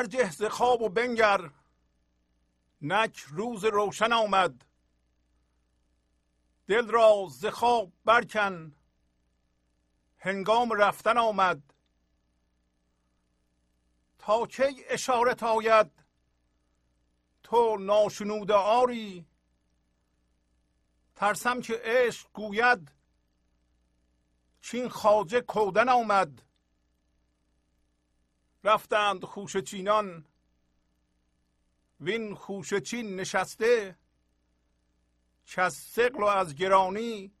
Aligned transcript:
برجه 0.00 0.30
ز 0.30 0.44
خواب 0.44 0.82
و 0.82 0.88
بنگر. 0.88 1.50
نک 2.82 3.18
روز 3.18 3.64
روشن 3.64 4.12
آمد. 4.12 4.64
دل 6.66 6.88
را 6.88 7.26
ز 7.30 7.46
خواب 7.46 7.92
برکن. 8.04 8.76
هنگام 10.18 10.72
رفتن 10.72 11.18
آمد. 11.18 11.74
تا 14.18 14.46
کی 14.46 14.84
اشارت 14.88 15.42
آید؟ 15.42 15.90
تو 17.42 17.76
ناشنوده 17.76 18.54
آری. 18.54 19.26
ترسم 21.16 21.60
که 21.60 21.80
عشق 21.84 22.28
گوید. 22.32 22.92
چین 24.60 24.88
خاجه 24.88 25.40
کودن 25.40 25.88
آمد. 25.88 26.42
رفتند 28.64 29.24
خوش 29.24 29.56
چینان 29.56 30.24
وین 32.00 32.34
خوش 32.34 32.74
چین 32.74 33.16
نشسته 33.16 33.98
که 35.44 35.62
از 35.62 35.74
سقل 35.74 36.22
و 36.22 36.26
از 36.26 36.54
گرانی 36.54 37.32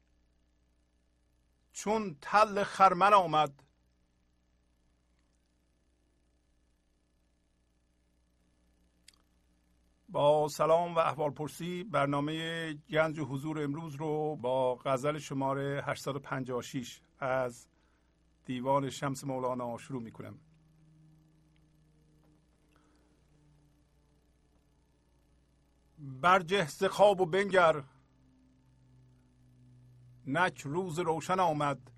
چون 1.72 2.16
تل 2.20 2.64
خرمن 2.64 3.12
آمد. 3.12 3.62
با 10.08 10.48
سلام 10.48 10.94
و 10.94 10.98
احوال 10.98 11.30
پرسی 11.30 11.84
برنامه 11.84 12.72
گنج 12.72 13.18
و 13.18 13.24
حضور 13.24 13.62
امروز 13.62 13.94
رو 13.94 14.36
با 14.36 14.74
غزل 14.74 15.18
شماره 15.18 15.82
856 15.86 17.00
از 17.18 17.66
دیوان 18.44 18.90
شمس 18.90 19.24
مولانا 19.24 19.78
شروع 19.78 20.02
می 20.02 20.12
کنم 20.12 20.38
برجه 26.00 26.68
ز 26.68 26.84
خواب 26.84 27.20
و 27.20 27.26
بنگر. 27.26 27.84
نک 30.26 30.60
روز 30.60 30.98
روشن 30.98 31.40
آمد 31.40 31.90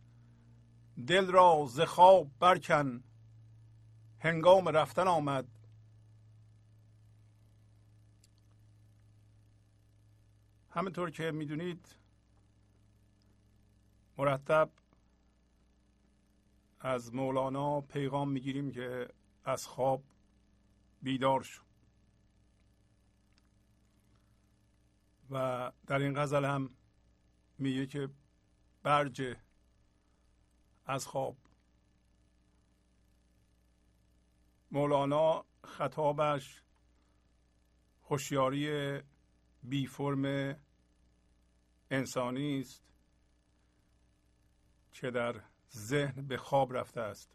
دل 1.07 1.27
را 1.27 1.67
ز 1.69 1.81
خواب 1.81 2.31
برکن. 2.39 3.05
هنگام 4.19 4.69
رفتن 4.69 5.09
آمد. 5.09 5.49
همینطور 10.71 11.11
که 11.11 11.31
می‌دونید 11.31 11.97
مرتب 14.19 14.71
از 16.81 17.15
مولانا 17.15 17.81
پیغام 17.81 18.31
می‌گیریم 18.31 18.71
که 18.71 19.09
از 19.45 19.67
خواب 19.67 20.03
بیدار 21.03 21.43
شو. 21.43 21.72
و 25.33 25.73
در 25.87 25.99
این 25.99 26.15
غزل 26.21 26.45
هم 26.45 26.71
میگه 27.59 27.87
که 27.87 28.09
برجه 28.83 29.37
از 30.87 31.07
خواب. 31.07 31.37
مولانا 34.71 35.45
خطابش 35.65 36.63
هوشیاری 38.05 39.01
بی 39.63 39.87
فرم 39.87 40.57
انسانی 41.91 42.61
است 42.61 42.83
که 44.93 45.11
در 45.11 45.41
ذهن 45.77 46.27
به 46.27 46.37
خواب 46.37 46.77
رفته 46.77 47.01
است. 47.01 47.31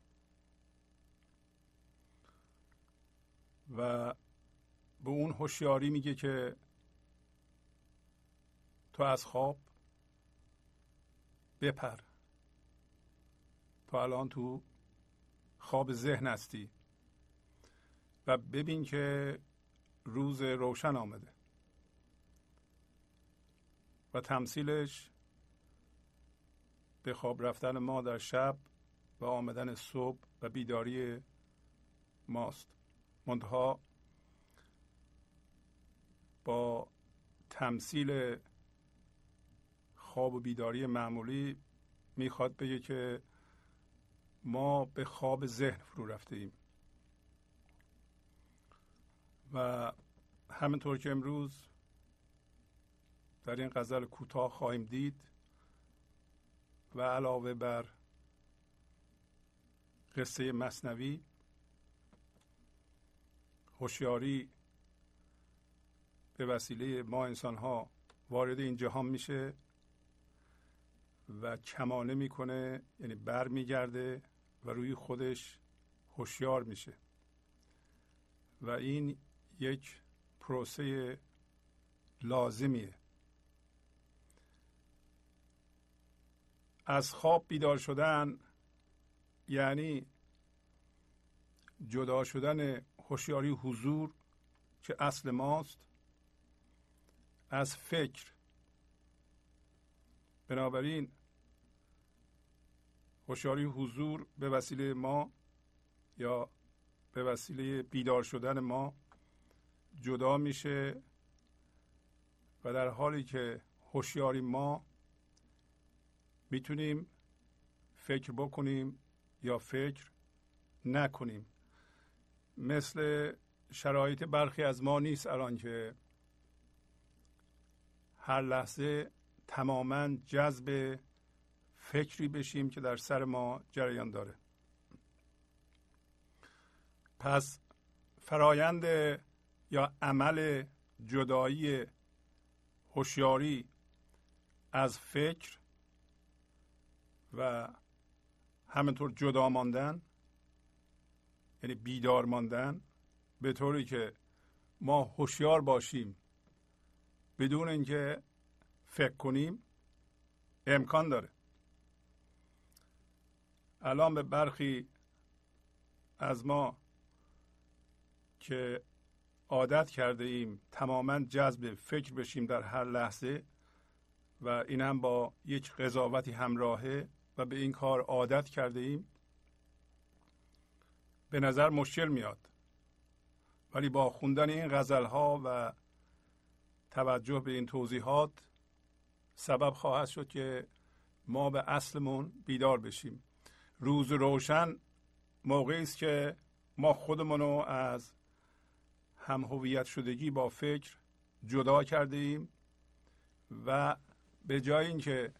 و 3.78 4.14
به 5.04 5.10
اون 5.10 5.32
هوشیاری 5.32 5.90
میگه 5.90 6.16
که 6.16 6.56
تو 8.98 9.04
از 9.04 9.26
خواب 9.26 9.58
بپر. 11.62 12.00
تو 13.88 13.98
الان 13.98 14.30
تو 14.30 14.62
خواب 15.60 15.94
ذهن 15.94 16.28
هستی 16.28 16.70
و 18.28 18.38
ببین 18.38 18.84
که 18.84 19.40
روز 20.06 20.42
روشن 20.42 20.96
آمده 20.96 21.34
و 24.14 24.22
تمثیلش 24.22 25.12
به 27.04 27.14
خواب 27.14 27.44
رفتن 27.46 27.78
ما 27.78 28.02
در 28.02 28.18
شب 28.18 28.58
و 29.20 29.26
آمدن 29.26 29.76
صبح 29.76 30.20
و 30.42 30.50
بیداری 30.50 31.24
ماست. 32.28 32.68
منتها 33.26 33.80
با 36.46 36.88
تمثیل 37.50 38.38
خواب 40.18 40.34
و 40.34 40.40
بیداری 40.40 40.86
معمولی 40.86 41.58
می‌خواد 42.16 42.56
بگه 42.56 42.80
که 42.80 43.22
ما 44.44 44.86
به 44.86 45.06
خواب 45.06 45.46
ذهن 45.46 45.78
فرو 45.78 46.06
رفته 46.06 46.36
ایم 46.36 46.52
و 49.54 49.92
همینطور 50.50 50.98
که 50.98 51.12
امروز 51.12 51.60
در 53.46 53.56
این 53.56 53.70
غزل 53.70 54.06
کوتاه 54.06 54.52
خواهیم 54.52 54.84
دید 54.84 55.16
و 56.96 57.02
علاوه 57.02 57.54
بر 57.54 57.86
قصه 60.16 60.52
مصنوی 60.52 61.20
هوشیاری 63.80 64.50
به 66.38 66.46
وسیله 66.46 67.04
ما 67.04 67.26
انسان 67.26 67.58
ها 67.58 67.90
وارد 68.30 68.60
این 68.60 68.76
جهان 68.76 69.06
میشه. 69.06 69.54
و 71.30 71.58
کمانه 71.58 72.14
می‌کنه 72.14 72.82
یعنی 73.00 73.16
بر 73.16 73.48
میگرده 73.48 74.22
و 74.64 74.70
روی 74.70 74.96
خودش 74.96 75.60
هوشیار 76.18 76.64
میشه. 76.64 76.98
و 78.62 78.70
این 78.70 79.18
یک 79.60 80.02
پروسه 80.40 81.20
لازمیه. 82.22 82.96
از 86.86 87.12
خواب 87.12 87.46
بیدار 87.48 87.78
شدن 87.78 88.40
یعنی 89.48 90.06
جدا 91.88 92.24
شدن 92.24 92.86
هوشیاری 93.00 93.50
حضور 93.50 94.14
که 94.84 94.96
اصل 95.00 95.32
ماست 95.32 95.80
از 97.50 97.76
فکر. 97.76 98.34
بنابراین 100.48 101.12
هوشیاری 103.28 103.64
حضور 103.64 104.26
به 104.38 104.50
وسیله 104.50 104.94
ما 104.94 105.32
یا 106.18 106.50
به 107.14 107.24
وسیله 107.24 107.84
بیدار 107.84 108.24
شدن 108.24 108.60
ما 108.60 108.94
جدا 110.02 110.38
میشه 110.38 111.02
و 112.64 112.74
در 112.74 112.88
حالی 112.88 113.24
که 113.24 113.62
هوشیاری 113.94 114.42
ما 114.42 114.86
می‌تونیم 116.52 117.08
فکر 117.96 118.32
بکنیم 118.32 119.00
یا 119.44 119.58
فکر 119.58 120.12
نکنیم. 120.86 121.46
مثل 122.58 123.34
شرایط 123.72 124.24
برخی 124.24 124.64
از 124.64 124.84
ما 124.84 125.00
نیست 125.00 125.28
الان 125.28 125.58
که 125.58 125.96
هر 128.18 128.42
لحظه 128.42 129.12
تماما 129.48 130.16
جذب 130.16 131.00
فکری 131.92 132.28
بشیم 132.28 132.70
که 132.70 132.82
در 132.82 132.98
سر 132.98 133.24
ما 133.24 133.64
جریان 133.72 134.12
داره. 134.12 134.36
پس 137.20 137.60
فرایند 138.22 138.84
یا 139.72 139.94
عمل 140.02 140.64
جدایی 141.06 141.86
هوشیاری 142.90 143.70
از 144.72 145.00
فکر 145.00 145.60
و 147.34 147.70
همینطور 148.68 149.12
جدا 149.12 149.50
ماندن 149.50 150.02
یعنی 151.64 151.76
بیدار 151.76 152.26
ماندن 152.26 152.82
به 153.42 153.54
طوری 153.54 153.86
که 153.86 154.14
ما 154.82 155.04
هوشیار 155.04 155.62
باشیم 155.62 156.18
بدون 157.40 157.70
اینکه 157.70 158.24
فکر 158.86 159.16
کنیم 159.16 159.64
امکان 160.68 161.10
داره. 161.10 161.37
الان 163.88 164.14
به 164.14 164.24
برخی 164.24 164.88
از 166.20 166.46
ما 166.46 166.78
که 168.40 168.82
عادت 169.50 169.90
کرده 169.90 170.24
ایم 170.24 170.62
تماما 170.72 171.20
جذب 171.20 171.74
فکر 171.74 172.14
بشیم 172.14 172.46
در 172.46 172.62
هر 172.62 172.84
لحظه 172.84 173.44
و 174.42 174.50
این 174.50 174.82
هم 174.82 175.02
با 175.02 175.34
یک 175.46 175.72
قضاوتی 175.72 176.32
همراهه 176.32 177.10
و 177.38 177.46
به 177.46 177.56
این 177.56 177.72
کار 177.72 178.02
عادت 178.02 178.50
کرده 178.50 178.80
ایم 178.80 179.08
به 181.30 181.40
نظر 181.40 181.70
مشکل 181.70 182.08
میاد. 182.08 182.50
ولی 183.74 183.90
با 183.90 184.10
خوندن 184.10 184.50
این 184.50 184.68
غزل 184.68 185.06
ها 185.06 185.42
و 185.46 185.74
توجه 186.92 187.40
به 187.40 187.52
این 187.52 187.66
توضیحات 187.66 188.32
سبب 189.36 189.74
خواهد 189.74 190.08
شد 190.08 190.28
که 190.28 190.68
ما 191.28 191.50
به 191.50 191.64
اصلمون 191.68 192.32
بیدار 192.46 192.80
بشیم. 192.80 193.24
روز 193.80 194.12
روشن 194.12 194.76
موقعی 195.46 195.82
است 195.82 195.98
که 195.98 196.38
ما 196.78 196.94
خودمون 196.94 197.40
رو 197.40 197.66
از 197.68 198.14
هم 199.18 199.44
هویت 199.44 199.86
شدگی 199.86 200.32
با 200.32 200.50
فکر 200.50 200.98
جدا 201.46 201.84
کرده 201.84 202.18
ایم 202.18 202.50
و 203.66 203.96
به 204.46 204.62
جای 204.62 204.88
اینکه 204.88 205.34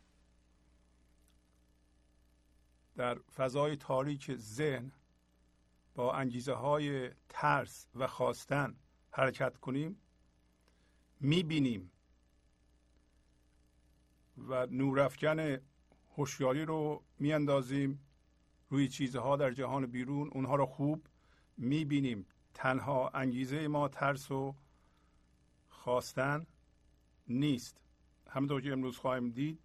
در 2.96 3.20
فضای 3.20 3.76
تاریک 3.76 4.36
ذهن 4.36 4.92
با 5.96 6.14
انگیزه 6.14 6.54
های 6.54 7.12
ترس 7.30 7.88
و 7.96 8.08
خواستن 8.08 8.76
حرکت 9.12 9.58
کنیم 9.58 10.02
می‌بینیم 11.20 11.92
و 14.38 14.66
نورافکن 14.66 15.58
هوشیاری 16.18 16.66
رو 16.66 17.04
میاندازیم. 17.20 18.07
روی 18.70 18.88
چیزها 18.88 19.36
در 19.36 19.52
جهان 19.52 19.86
بیرون 19.86 20.30
اونها 20.34 20.56
رو 20.56 20.66
خوب 20.66 21.08
می‌بینیم. 21.58 22.26
تنها 22.54 23.10
انگیزه 23.10 23.68
ما 23.68 23.88
ترس 23.88 24.32
و 24.32 24.56
خواستن 25.70 26.46
نیست. 27.28 27.82
همونطور 28.30 28.62
که 28.62 28.72
امروز 28.72 28.98
خواهیم 28.98 29.30
دید 29.30 29.60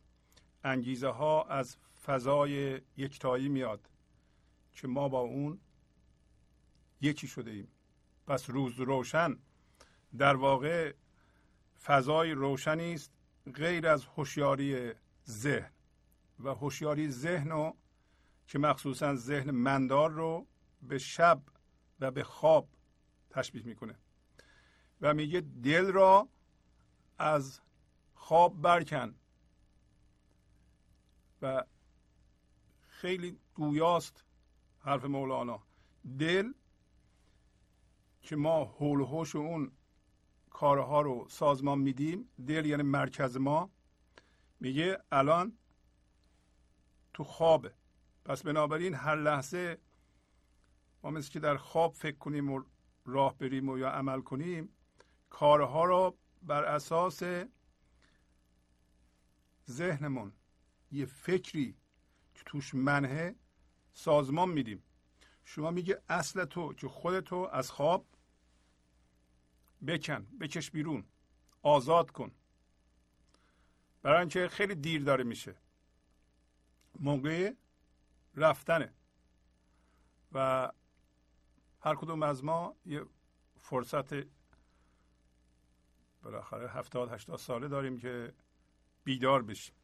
انگیزه 0.65 1.09
ها 1.09 1.43
از 1.43 1.77
فضای 2.05 2.81
یکتایی 2.97 3.49
میاد 3.49 3.91
که 4.73 4.89
ما 4.89 5.09
با 5.09 5.21
اون 5.21 5.61
یکی 7.01 7.27
شده 7.29 7.51
ایم. 7.51 7.69
پس 8.27 8.51
روز 8.51 8.81
روشن 8.81 9.39
در 10.19 10.37
واقع 10.37 10.95
فضای 11.85 12.33
روشنی 12.33 12.95
است 12.95 13.13
غیر 13.55 13.87
از 13.87 14.05
هوشیاری 14.05 14.93
ذهن. 15.29 15.71
و 16.41 16.49
هوشیاری 16.49 17.11
ذهن 17.11 17.51
رو 17.51 17.77
که 18.53 18.59
مخصوصا 18.59 19.15
ذهن 19.15 19.51
مندار 19.51 20.11
رو 20.11 20.47
به 20.83 20.99
شب 20.99 21.43
و 22.01 22.11
به 22.11 22.25
خواب 22.25 22.69
تشبیه 23.31 23.63
می‌کنه. 23.63 23.99
و 25.01 25.15
میگه 25.15 25.41
دل 25.41 25.93
را 25.93 26.29
از 27.19 27.61
خواب 28.15 28.63
برکن. 28.63 29.15
و 31.43 31.65
خیلی 32.89 33.39
گویاست 33.55 34.25
حرف 34.79 35.05
مولانا. 35.05 35.63
دل 36.19 36.53
که 38.23 38.37
ما 38.37 38.65
حول 38.65 39.01
و 39.01 39.07
حوش 39.07 39.37
اون 39.37 39.73
کارها 40.51 41.01
رو 41.01 41.27
سازمان 41.29 41.79
میدیم 41.79 42.29
دل 42.47 42.67
یعنی 42.67 42.83
مرکز 42.83 43.37
ما 43.37 43.71
میگه 44.61 44.99
الان 45.13 45.59
تو 47.15 47.25
خوابه. 47.25 47.82
پس 48.25 48.43
بنابراین 48.43 48.95
هر 48.95 49.17
لحظه 49.17 49.79
ما 51.03 51.11
مثل 51.11 51.31
که 51.31 51.41
در 51.41 51.57
خواب 51.57 51.95
فکر 51.95 52.17
کنیم 52.17 52.51
و 52.51 52.63
راه 53.05 53.39
بریم 53.39 53.69
و 53.69 53.79
یا 53.79 53.91
عمل 53.91 54.21
کنیم 54.21 54.69
کارها 55.31 55.85
را 55.85 56.15
بر 56.43 56.65
اساس 56.65 57.23
ذهنمون 59.71 60.33
یه 60.93 61.07
فکری 61.07 61.77
که 62.35 62.43
توش 62.47 62.75
منه 62.75 63.35
سازمان 63.93 64.49
میدیم. 64.49 64.83
شما 65.45 65.71
میگه 65.71 66.03
اصل 66.09 66.45
تو 66.45 66.75
که 66.75 66.89
خودتو 66.89 67.37
از 67.53 67.71
خواب 67.71 68.07
بکن 69.87 70.27
بکش 70.41 70.71
بیرون 70.71 71.05
آزاد 71.63 72.11
کن. 72.11 72.31
برای 74.03 74.21
اینکه 74.21 74.49
خیلی 74.49 74.75
دیر 74.75 75.03
داره 75.03 75.25
میشه. 75.25 75.57
موقع 77.01 77.53
رفتنه. 78.35 78.93
و 80.33 80.73
هر 81.81 81.95
کدوم 81.95 82.23
از 82.23 82.45
ما 82.45 82.77
یه 82.87 83.05
فرصت 83.57 84.27
بالاخره 86.23 86.71
هفتاد 86.71 87.13
هشتاد 87.13 87.39
ساله 87.39 87.69
داریم 87.69 87.99
که 87.99 88.35
بیدار 89.05 89.43
بشیم. 89.43 89.75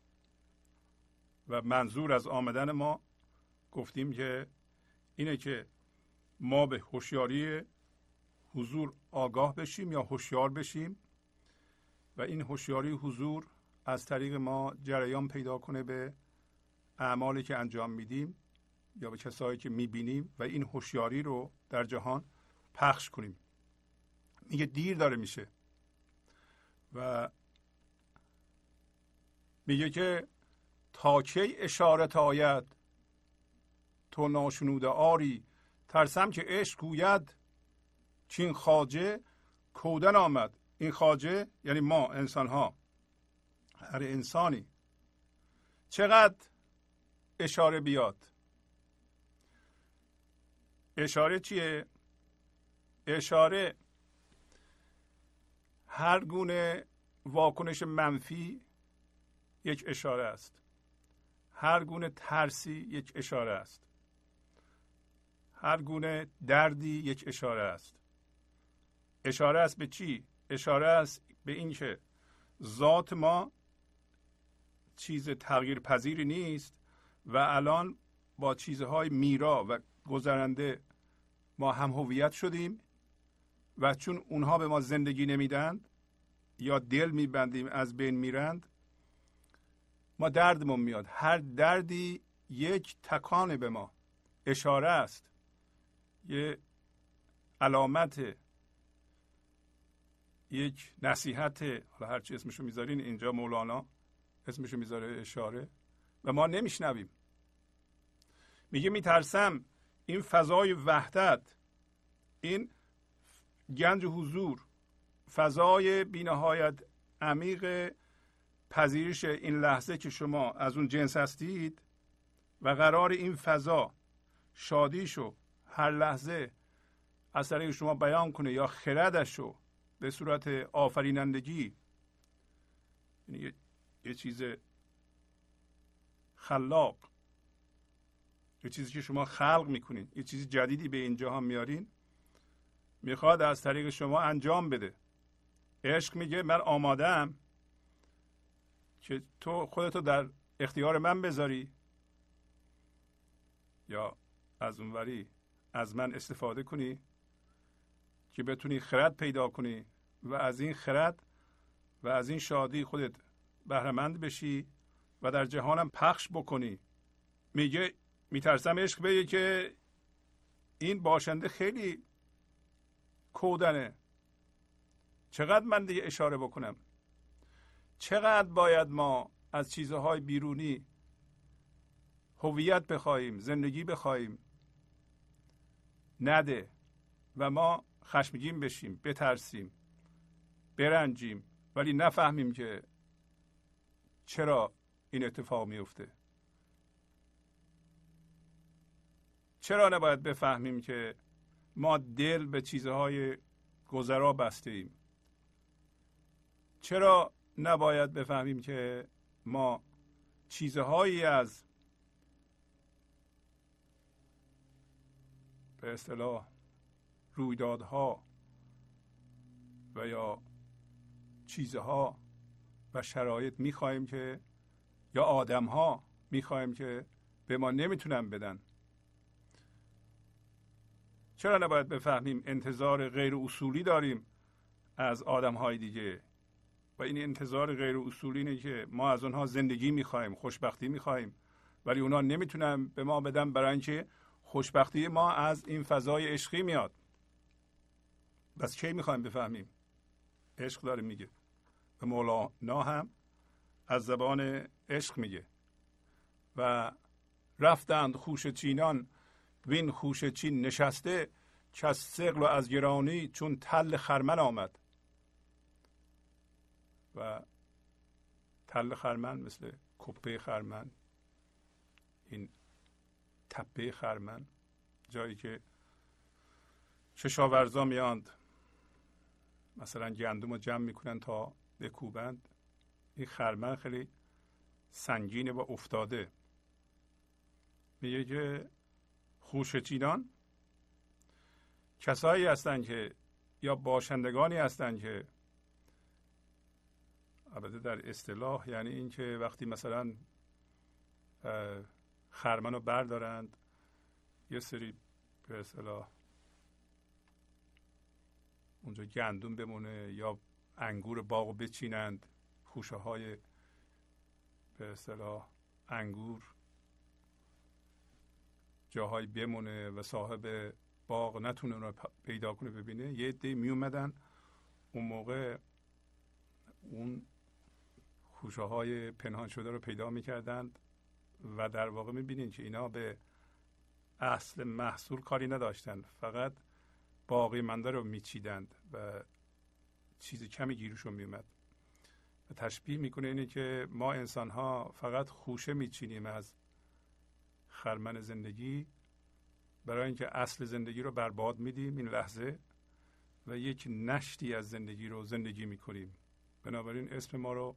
و 1.49 1.62
منظور 1.62 2.12
از 2.12 2.26
آمدن 2.26 2.71
ما 2.71 3.00
گفتیم 3.73 4.12
که 4.12 4.47
اینه 5.17 5.37
که 5.37 5.67
ما 6.40 6.67
به 6.67 6.78
هوشیاری 6.78 7.62
حضور 8.55 8.93
آگاه 9.11 9.55
بشیم 9.55 9.93
یا 9.93 10.02
هوشیار 10.02 10.50
بشیم 10.50 10.97
و 12.17 12.23
این 12.23 12.40
هوشیاری 12.40 12.90
حضور 12.90 13.47
از 13.85 14.07
طریق 14.07 14.35
ما 14.35 14.75
جریان 14.83 15.28
پیدا 15.28 15.59
کنه 15.59 15.83
به 15.83 16.12
اعمالی 16.99 17.43
که 17.43 17.57
انجام 17.57 17.90
میدیم 17.90 18.37
یا 18.97 19.11
به 19.11 19.17
کسایی 19.17 19.59
که 19.59 19.69
می‌بینیم 19.69 20.35
و 20.38 20.43
این 20.43 20.62
هوشیاری 20.62 21.23
رو 21.23 21.52
در 21.69 21.85
جهان 21.85 22.25
پخش 22.75 23.11
کنیم. 23.11 23.37
میگه 24.43 24.67
دیر 24.67 24.97
داره 24.97 25.17
میشه. 25.17 25.49
و 26.93 27.28
میگه 29.67 29.90
که 29.90 30.28
تا 30.93 31.23
کی 31.23 31.57
اشارت 31.57 32.17
آید؟ 32.17 32.76
تو 34.11 34.28
ناشنوده 34.28 34.87
آری. 34.87 35.45
ترسم 35.88 36.31
که 36.31 36.45
عشق 36.47 36.81
گوید. 36.81 37.35
چین 38.28 38.52
خاجه 38.52 39.21
کودن 39.73 40.17
آمد. 40.17 40.59
این 40.78 40.90
خاجه 40.90 41.47
یعنی 41.64 41.81
ما 41.81 42.12
انسان 42.12 42.47
ها 42.47 42.76
هر 43.78 44.02
انسانی. 44.02 44.69
چقدر 45.88 46.37
اشاره 47.40 47.80
بیاد. 47.80 48.26
اشاره 50.97 51.40
چیه؟ 51.40 51.87
اشاره 53.07 53.75
هر 55.87 56.25
گونه 56.25 56.85
واکنش 57.25 57.83
منفی 57.83 58.61
یک 59.64 59.85
اشاره 59.87 60.25
است. 60.25 60.62
هر 61.52 61.85
گونه 61.85 62.09
ترسی 62.09 62.73
یک 62.73 63.12
اشاره 63.14 63.52
است. 63.52 63.83
هر 65.54 65.83
گونه 65.83 66.26
دردی 66.47 66.99
یک 66.99 67.25
اشاره 67.26 67.62
است. 67.62 67.97
اشاره 69.25 69.61
است 69.61 69.78
به 69.78 69.87
چی؟ 69.87 70.26
اشاره 70.50 70.87
است 70.87 71.23
به 71.45 71.52
اینکه 71.52 71.99
ذات 72.62 73.12
ما 73.12 73.52
چیز 74.97 75.30
تغییر 75.30 75.80
پذیری 75.80 76.25
نیست. 76.25 76.77
و 77.28 77.37
الان 77.37 77.99
با 78.38 78.54
چیزهای 78.54 79.08
میرا 79.08 79.66
و 79.68 79.78
گذرنده 80.04 80.82
ما 81.58 81.73
هم 81.73 81.90
هویت 81.90 82.32
شدیم 82.32 82.80
و 83.78 83.94
چون 83.94 84.25
اونها 84.28 84.58
به 84.58 84.66
ما 84.66 84.80
زندگی 84.80 85.26
نمیدند 85.26 85.88
یا 86.58 86.78
دل 86.78 87.11
میبندیم 87.11 87.66
از 87.66 87.97
بین 87.97 88.14
میرند 88.14 88.66
ما 90.18 90.28
دردمون 90.28 90.80
میاد. 90.80 91.06
هر 91.08 91.38
دردی 91.38 92.23
یک 92.50 92.97
تکانه 93.02 93.56
به 93.56 93.68
ما 93.68 93.92
اشاره 94.47 94.88
است. 94.88 95.30
یه 96.28 96.58
علامت 97.61 98.37
یک 100.50 100.94
نصیحت 101.02 101.62
حالا 101.62 102.12
هر 102.12 102.20
چی 102.20 102.35
اسمشو 102.35 102.62
می‌ذارین 102.62 103.00
اینجا 103.00 103.32
مولانا 103.32 103.87
اسمشو 104.47 104.76
می‌ذاره 104.76 105.20
اشاره. 105.20 105.68
و 106.25 106.32
ما 106.32 106.47
نمیشنویم. 106.47 107.11
میگه 108.70 108.90
میترسم 108.90 109.64
این 110.06 110.22
فضای 110.22 110.72
وحدت 110.72 111.54
این 112.40 112.70
گنج 113.76 114.04
حضور 114.04 114.66
فضای 115.34 116.04
بینهایت 116.04 116.75
عمیق 117.20 117.94
پذیرش 118.70 119.25
این 119.25 119.60
لحظه 119.60 119.98
که 119.98 120.10
شما 120.10 120.50
از 120.50 120.76
اون 120.76 120.88
جنس 120.88 121.16
هستید 121.16 121.82
و 122.62 122.68
قرار 122.68 123.12
این 123.12 123.34
فضا 123.37 123.94
شادیشو 124.54 125.37
هر 125.66 125.90
لحظه 125.90 126.52
از 127.34 127.48
طریق 127.48 127.70
شما 127.70 127.94
بیان 127.94 128.32
کنه 128.32 128.52
یا 128.52 128.66
خردش 128.66 129.38
رو 129.38 129.56
به 129.98 130.10
صورت 130.10 130.48
آفرینندگی 130.72 131.76
یعنی 133.28 133.52
یه 134.04 134.14
چیز 134.14 134.42
خلاق 136.34 137.10
یه 138.64 138.70
چیزی 138.70 138.92
که 138.92 139.00
شما 139.00 139.24
خلق 139.24 139.66
می‌کنین 139.68 140.08
یه 140.16 140.22
چیز 140.22 140.48
جدیدی 140.48 140.88
به 140.88 140.96
این 140.96 141.16
جهان 141.16 141.44
میارین 141.44 141.86
می‌خواد 143.02 143.42
از 143.42 143.62
طریق 143.62 143.90
شما 143.90 144.20
انجام 144.20 144.68
بده. 144.68 144.94
عشق 145.84 146.16
میگه 146.16 146.42
من 146.42 146.60
آمادم 146.60 147.34
که 149.00 149.22
تو 149.40 149.66
خودتو 149.66 150.00
در 150.00 150.28
اختیار 150.60 150.98
من 150.98 151.22
بذاری 151.22 151.72
یا 153.88 154.16
از 154.60 154.80
اونوری 154.80 155.28
از 155.72 155.96
من 155.96 156.14
استفاده 156.14 156.62
کنی 156.62 156.98
که 158.32 158.42
بتونی 158.42 158.80
خرد 158.80 159.16
پیدا 159.16 159.48
کنی 159.48 159.84
و 160.22 160.34
از 160.34 160.60
این 160.60 160.74
خرد 160.74 161.22
و 162.02 162.08
از 162.08 162.28
این 162.28 162.38
شادی 162.38 162.84
خودت 162.84 163.12
بهرهمند 163.66 164.20
بشی 164.20 164.66
و 165.22 165.30
در 165.30 165.44
جهانم 165.44 165.90
پخش 165.90 166.28
بکنی. 166.32 166.78
میگه 167.54 167.94
میترسم 168.30 168.78
عشق 168.78 169.02
بگه 169.02 169.25
که 169.25 169.75
این 170.78 171.02
باشنده 171.02 171.49
خیلی 171.49 172.02
کودنه. 173.32 173.94
چقدر 175.30 175.64
من 175.64 175.85
دیگه 175.85 176.02
اشاره 176.04 176.37
بکنم؟ 176.37 176.76
چقدر 177.99 178.49
باید 178.49 178.88
ما 178.88 179.30
از 179.52 179.73
چیزهای 179.73 180.20
بیرونی 180.20 180.87
هویت 182.38 182.87
بخواهیم 182.87 183.38
زندگی 183.38 183.85
بخواهیم؟ 183.85 184.38
نده 186.20 186.70
و 187.37 187.50
ما 187.50 187.85
خشمگین 188.04 188.61
بشیم 188.61 189.00
بترسیم 189.04 189.73
برنجیم 190.76 191.44
ولی 191.76 191.92
نفهمیم 191.92 192.52
که 192.52 192.82
چرا 194.26 194.73
این 195.11 195.25
اتفاق 195.25 195.68
میفته. 195.68 196.17
چرا 199.68 199.88
نباید 199.88 200.22
بفهمیم 200.22 200.80
که 200.80 201.14
ما 201.76 201.98
دل 201.98 202.46
به 202.46 202.62
چیزهای 202.62 203.37
گذرا 203.88 204.32
بسته 204.32 204.70
ایم 204.70 204.90
چرا 206.80 207.32
نباید 207.58 208.12
بفهمیم 208.12 208.60
که 208.60 209.08
ما 209.46 209.82
چیزهایی 210.48 211.25
از 211.25 211.64
به 215.80 215.92
اصطلاح 215.92 216.48
رویدادها 217.34 218.22
و 219.94 220.06
یا 220.06 220.42
چیزها 221.46 222.18
و 222.94 223.02
شرایط 223.02 223.54
می‌خواهیم 223.60 224.06
که 224.06 224.40
یا 225.14 225.25
آدمها 225.25 226.04
می‌خواهیم 226.30 226.75
که 226.75 227.06
به 227.46 227.58
ما 227.58 227.70
نمی‌تونن 227.70 228.30
بدن. 228.30 228.60
چرا 231.38 231.59
نباید 231.59 231.88
بفهمیم 231.88 232.42
انتظار 232.47 233.09
غیر 233.09 233.37
اصولی 233.37 233.83
داریم 233.83 234.26
از 234.97 235.23
آدم 235.23 235.54
های 235.54 235.78
دیگه؟ 235.78 236.23
و 236.99 237.02
این 237.02 237.18
انتظار 237.18 237.75
غیر 237.75 237.99
اصولی 237.99 238.38
اینه 238.38 238.57
که 238.57 238.87
ما 238.90 239.11
از 239.11 239.25
اونها 239.25 239.47
زندگی 239.47 239.90
می‌خواهیم 239.90 240.35
خوشبختی 240.35 240.88
می‌خواهیم. 240.88 241.35
ولی 241.87 242.00
اونا 242.00 242.21
نمی‌تونن 242.21 242.88
به 242.88 243.04
ما 243.04 243.21
بدن 243.21 243.52
برای 243.52 243.71
اینکه 243.71 244.07
خوشبختی 244.42 245.09
ما 245.09 245.33
از 245.33 245.68
این 245.68 245.83
فضای 245.83 246.28
عشقی 246.28 246.62
میاد. 246.62 246.92
بس 248.59 248.76
کی 248.76 248.92
می‌خوایم 248.92 249.23
بفهمیم؟ 249.23 249.68
عشق 250.59 250.83
داره 250.83 251.02
میگه. 251.02 251.30
و 252.02 252.07
مولانا 252.07 252.83
هم 252.83 253.11
از 253.87 254.04
زبان 254.04 254.68
عشق 254.88 255.18
میگه. 255.18 255.47
و 256.57 256.92
رفتند 257.59 258.16
خوش 258.16 258.47
چینان 258.47 259.07
وین 259.68 259.90
خوش 259.90 260.25
چین 260.25 260.66
نشسته 260.66 261.28
که 261.72 261.87
از 261.87 261.96
سقل 261.96 262.40
و 262.40 262.44
از 262.44 262.68
گرانی 262.68 263.28
چون 263.28 263.56
تل 263.56 263.96
خرمن 263.96 264.38
آمد. 264.38 264.78
و 267.14 267.42
تل 268.68 268.94
خرمن 268.94 269.40
مثل 269.40 269.72
کپه 269.98 270.38
خرمن 270.38 270.90
این 272.30 272.48
تپه 273.50 273.92
خرمن 273.92 274.46
جایی 275.08 275.34
که 275.34 275.60
کشاورزا 277.16 277.84
میاند 277.84 278.30
مثلا 279.76 280.10
گندم 280.10 280.52
رو 280.52 280.58
جمع 280.58 280.84
می‌کنن 280.84 281.21
تا 281.21 281.52
بکوبند. 281.80 282.49
این 283.16 283.26
خرمن 283.26 283.76
خیلی 283.76 284.08
سنگینه 284.90 285.52
و 285.52 285.66
افتاده. 285.69 286.32
میگه 288.00 288.25
که 288.25 288.71
خوشچینان 289.50 290.30
کسایی 292.00 292.47
هستند 292.47 292.84
که 292.84 293.15
یا 293.63 293.75
باشندگانی 293.75 294.56
هستند 294.56 295.00
که 295.00 295.26
البته 297.54 297.78
در 297.78 298.08
اصطلاح 298.08 298.69
یعنی 298.69 298.91
اینکه 298.91 299.39
وقتی 299.41 299.65
مثلا 299.65 300.15
خرمن 302.30 302.75
رو 302.75 302.80
بردارند 302.80 303.56
یه 304.50 304.61
سری 304.61 304.97
به 305.49 305.61
اصطلاح 305.61 306.08
اونجا 308.82 309.04
گندم 309.04 309.56
بمونه 309.56 310.13
یا 310.13 310.39
انگور 310.78 311.23
باغ 311.23 311.58
بچینند 311.58 312.26
خوشه 312.65 312.97
های 312.97 313.37
به 314.78 314.91
اصطلاح 314.91 315.49
انگور 315.89 316.43
جاهایی 318.90 319.26
بمونه 319.26 319.90
و 319.90 320.02
صاحب 320.02 320.72
باغ 321.06 321.42
نتونه 321.42 321.76
رو 321.76 321.92
پیدا 322.24 322.54
کنه 322.54 322.70
ببینه 322.70 323.12
یه 323.12 323.28
عده 323.28 323.54
می 323.54 323.68
اومدن 323.68 324.12
اون 324.92 325.04
موقع 325.04 325.58
اون 326.82 327.22
خوشه 328.22 328.62
های 328.62 329.10
پنهان 329.10 329.48
شده 329.48 329.70
رو 329.70 329.78
پیدا 329.78 330.10
می‌کردند 330.10 330.78
و 331.56 331.68
در 331.68 331.88
واقع 331.88 332.12
می‌بینید 332.12 332.52
که 332.52 332.62
اینا 332.62 332.88
به 332.88 333.18
اصل 334.20 334.64
محصول 334.64 335.20
کاری 335.20 335.46
نداشتند 335.46 336.06
فقط 336.20 336.52
باقی 337.28 337.60
منده 337.60 337.90
رو 337.90 338.04
میچیدند 338.04 338.74
و 338.92 339.22
چیز 340.18 340.44
کمی 340.44 340.76
گیرشون 340.76 341.12
میومد 341.12 341.44
و 342.50 342.54
تشبیه 342.54 342.98
می‌کنه 342.98 343.28
اینه 343.28 343.46
که 343.46 343.86
ما 343.90 344.12
انسان 344.12 344.50
ها 344.50 344.92
فقط 344.94 345.28
خوشه 345.28 345.72
میچینیم 345.72 346.26
از 346.26 346.52
خرمن 347.78 348.21
زندگی 348.21 348.86
برای 349.84 350.04
اینکه 350.06 350.36
اصل 350.36 350.64
زندگی 350.64 351.02
رو 351.02 351.12
برباد 351.12 351.58
میدیم 351.58 351.97
این 351.97 352.08
لحظه 352.08 352.58
و 353.47 353.58
یک 353.58 353.86
نشتی 353.91 354.54
از 354.54 354.71
زندگی 354.71 355.08
رو 355.08 355.25
زندگی 355.25 355.67
می‌کنیم. 355.67 356.17
بنابراین 356.62 357.12
اسم 357.12 357.36
ما 357.36 357.52
رو 357.52 357.76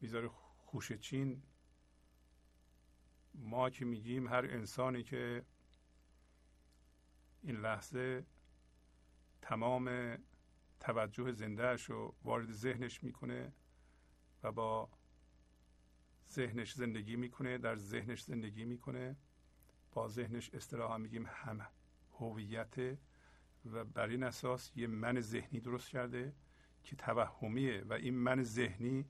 می‌ذاره 0.00 0.28
خوش 0.28 0.92
چین. 0.92 1.42
ما 3.34 3.70
که 3.70 3.84
میگیم 3.84 4.28
هر 4.28 4.46
انسانی 4.50 5.02
که 5.02 5.44
این 7.42 7.56
لحظه 7.56 8.26
تمام 9.42 10.16
توجه 10.80 11.32
زندهش 11.32 11.84
رو 11.90 12.14
وارد 12.24 12.52
ذهنش 12.52 13.02
می‌کنه 13.02 13.52
و 14.42 14.52
با 14.52 14.88
ذهنش 16.32 16.72
زندگی 16.72 17.16
می‌کنه 17.16 17.58
در 17.58 17.76
ذهنش 17.76 18.22
زندگی 18.22 18.64
می‌کنه. 18.64 19.16
با 19.92 20.08
ذهنش 20.08 20.50
اصطلاحا 20.54 20.98
میگیم 20.98 21.26
هم 21.26 21.66
هویت 22.12 22.98
و 23.64 23.84
بر 23.84 24.08
این 24.08 24.22
اساس 24.22 24.72
یه 24.76 24.86
من 24.86 25.20
ذهنی 25.20 25.60
درست 25.60 25.88
کرده 25.88 26.34
که 26.82 26.96
توهمیه 26.96 27.84
و 27.88 27.92
این 27.92 28.14
من 28.14 28.42
ذهنی 28.42 29.04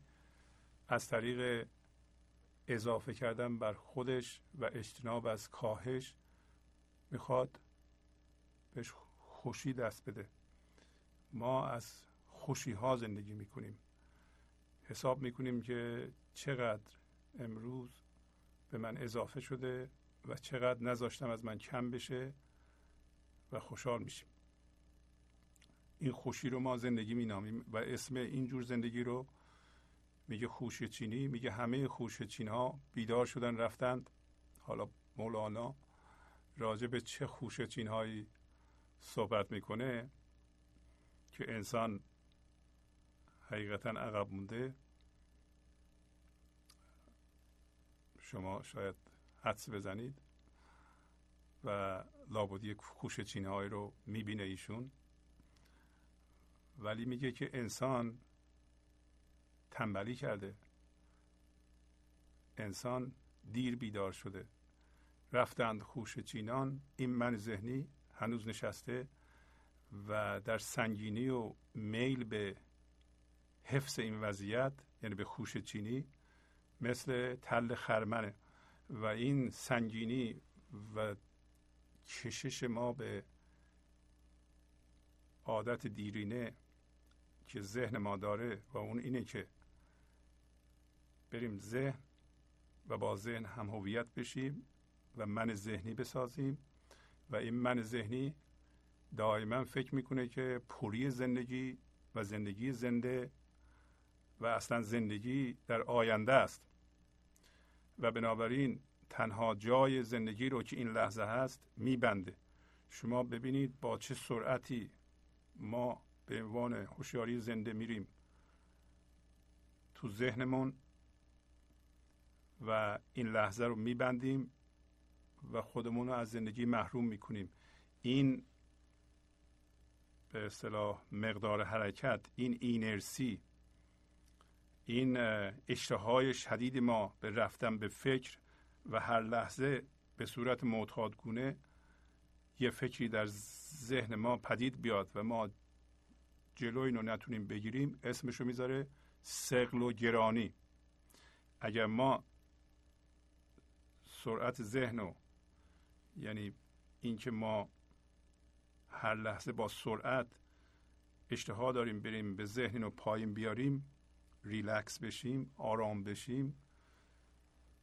از 0.88 1.08
طریق 1.08 1.68
اضافه 2.66 3.14
کردن 3.14 3.58
بر 3.58 3.72
خودش 3.72 4.42
و 4.54 4.64
اجتناب 4.64 5.26
از 5.26 5.50
کاهش 5.50 6.14
می‌خواد 7.10 7.60
بهش 8.74 8.92
خوشی 9.18 9.72
دست 9.72 10.10
بده. 10.10 10.28
ما 11.32 11.66
از 11.66 12.02
خوشی 12.26 12.72
ها 12.72 12.96
زندگی 12.96 13.32
می‌کنیم. 13.32 13.78
حساب 14.82 15.22
می‌کنیم 15.22 15.62
که 15.62 16.10
چقدر 16.34 17.01
امروز 17.38 17.90
به 18.70 18.78
من 18.78 18.96
اضافه 18.96 19.40
شده 19.40 19.90
و 20.28 20.34
چقدر 20.34 20.82
نذاشتم 20.82 21.30
از 21.30 21.44
من 21.44 21.58
کم 21.58 21.90
بشه 21.90 22.34
و 23.52 23.60
خوشحال 23.60 24.02
میشیم. 24.02 24.28
این 25.98 26.12
خوشی 26.12 26.50
رو 26.50 26.60
ما 26.60 26.76
زندگی 26.76 27.14
مینامیم 27.14 27.64
و 27.68 27.76
اسم 27.76 28.16
این 28.16 28.46
جور 28.46 28.62
زندگی 28.62 29.02
رو 29.02 29.26
میگه 30.28 30.48
خوش 30.48 30.82
چینی 30.82 31.28
میگه 31.28 31.50
همه 31.50 31.88
خوش 31.88 32.22
چین 32.22 32.48
ها 32.48 32.80
بیدار 32.94 33.26
شدن 33.26 33.56
رفتند. 33.56 34.10
حالا 34.60 34.88
مولانا 35.16 35.74
راجع 36.56 36.86
به 36.86 37.00
چه 37.00 37.26
خوش 37.26 37.60
چین 37.60 37.88
هایی 37.88 38.26
صحبت 38.98 39.52
می‌کنه 39.52 40.10
که 41.32 41.52
انسان 41.54 42.00
حقیقتا 43.40 43.90
عقب 43.90 44.32
مونده. 44.32 44.74
شما 48.32 48.62
شاید 48.62 48.94
حدس 49.42 49.68
بزنید 49.68 50.22
و 51.64 52.04
لابدی 52.28 52.74
خوش 52.74 53.20
چینه 53.20 53.68
رو 53.68 53.92
می‌بینه 54.06 54.42
ایشون. 54.42 54.90
ولی 56.78 57.04
میگه 57.04 57.32
که 57.32 57.50
انسان 57.52 58.18
تنبلی 59.70 60.14
کرده. 60.14 60.56
انسان 62.56 63.12
دیر 63.52 63.76
بیدار 63.76 64.12
شده. 64.12 64.48
رفتند 65.32 65.82
خوش 65.82 66.18
چینان 66.18 66.80
این 66.96 67.10
من 67.10 67.36
ذهنی 67.36 67.88
هنوز 68.14 68.48
نشسته 68.48 69.08
و 70.08 70.40
در 70.40 70.58
سنگینی 70.58 71.28
و 71.28 71.54
میل 71.74 72.24
به 72.24 72.56
حفظ 73.64 73.98
این 73.98 74.20
وضعیت 74.20 74.72
یعنی 75.02 75.14
به 75.14 75.24
خوش 75.24 75.56
چینی 75.56 76.06
مثل 76.82 77.34
تل 77.34 77.74
خرمنه 77.74 78.34
و 78.90 79.04
این 79.04 79.50
سنگینی 79.50 80.40
و 80.96 81.14
کشش 82.06 82.62
ما 82.62 82.92
به 82.92 83.24
عادت 85.44 85.86
دیرینه 85.86 86.52
که 87.46 87.60
ذهن 87.60 87.98
ما 87.98 88.16
داره 88.16 88.62
و 88.74 88.78
اون 88.78 88.98
اینه 88.98 89.24
که 89.24 89.46
بریم 91.30 91.58
ذهن 91.58 91.98
و 92.88 92.98
با 92.98 93.16
ذهن 93.16 93.44
هم 93.44 93.70
هویت 93.70 94.06
بشیم 94.14 94.66
و 95.16 95.26
من 95.26 95.54
ذهنی 95.54 95.94
بسازیم 95.94 96.58
و 97.30 97.36
این 97.36 97.54
من 97.54 97.82
ذهنی 97.82 98.34
دائما 99.16 99.64
فکر 99.64 99.94
می‌کنه 99.94 100.28
که 100.28 100.60
پوری 100.68 101.10
زندگی 101.10 101.78
و 102.14 102.24
زندگی 102.24 102.72
زنده 102.72 103.30
و 104.40 104.46
اصلا 104.46 104.82
زندگی 104.82 105.56
در 105.66 105.82
آینده 105.82 106.32
است. 106.32 106.71
و 108.02 108.10
بنابراین 108.10 108.80
تنها 109.10 109.54
جای 109.54 110.02
زندگی 110.02 110.48
رو 110.48 110.62
که 110.62 110.76
این 110.76 110.88
لحظه 110.88 111.22
هست 111.22 111.60
میبنده. 111.76 112.36
شما 112.88 113.22
ببینید 113.22 113.80
با 113.80 113.98
چه 113.98 114.14
سرعتی 114.14 114.90
ما 115.56 116.02
به 116.26 116.42
عنوان 116.42 116.72
هوشیاری 116.72 117.38
زنده 117.38 117.72
میریم 117.72 118.08
تو 119.94 120.08
ذهنمون 120.08 120.72
و 122.66 122.98
این 123.12 123.26
لحظه 123.26 123.64
رو 123.64 123.76
میبندیم 123.76 124.50
و 125.52 125.62
خودمون 125.62 126.06
رو 126.06 126.12
از 126.12 126.30
زندگی 126.30 126.64
محروم 126.64 127.04
می‌کنیم. 127.04 127.50
این 128.02 128.44
به 130.32 130.46
اصطلاح 130.46 131.02
مقدار 131.12 131.64
حرکت 131.64 132.26
این 132.34 132.58
اینرسی 132.60 133.40
این 134.86 135.16
اشتهای 135.68 136.34
شدید 136.34 136.78
ما 136.78 137.16
به 137.20 137.30
رفتن 137.30 137.78
به 137.78 137.88
فکر 137.88 138.38
و 138.90 139.00
هر 139.00 139.20
لحظه 139.20 139.82
به 140.16 140.26
صورت 140.26 140.64
معتادگونه 140.64 141.56
یه 142.58 142.70
فکری 142.70 143.08
در 143.08 143.26
ذهن 143.86 144.14
ما 144.14 144.36
پدید 144.36 144.82
بیاد 144.82 145.10
و 145.14 145.22
ما 145.22 145.50
جلوی 146.54 146.86
اینو 146.86 147.02
نتونیم 147.02 147.46
بگیریم 147.46 147.98
اسمشو 148.02 148.44
می‌ذاره 148.44 148.86
سقل 149.22 149.82
و 149.82 149.92
گرانی 149.92 150.54
اگر 151.60 151.86
ما 151.86 152.24
سرعت 154.06 154.62
ذهن 154.62 154.98
و 154.98 155.14
یعنی 156.16 156.54
اینکه 157.00 157.30
ما 157.30 157.68
هر 158.90 159.14
لحظه 159.14 159.52
با 159.52 159.68
سرعت 159.68 160.26
اشتها 161.30 161.72
داریم 161.72 162.00
بریم 162.00 162.36
به 162.36 162.44
ذهن 162.44 162.84
و 162.84 162.90
پایین 162.90 163.34
بیاریم 163.34 163.91
ریلکس 164.44 164.98
بشیم 164.98 165.50
آرام 165.56 166.04
بشیم 166.04 166.56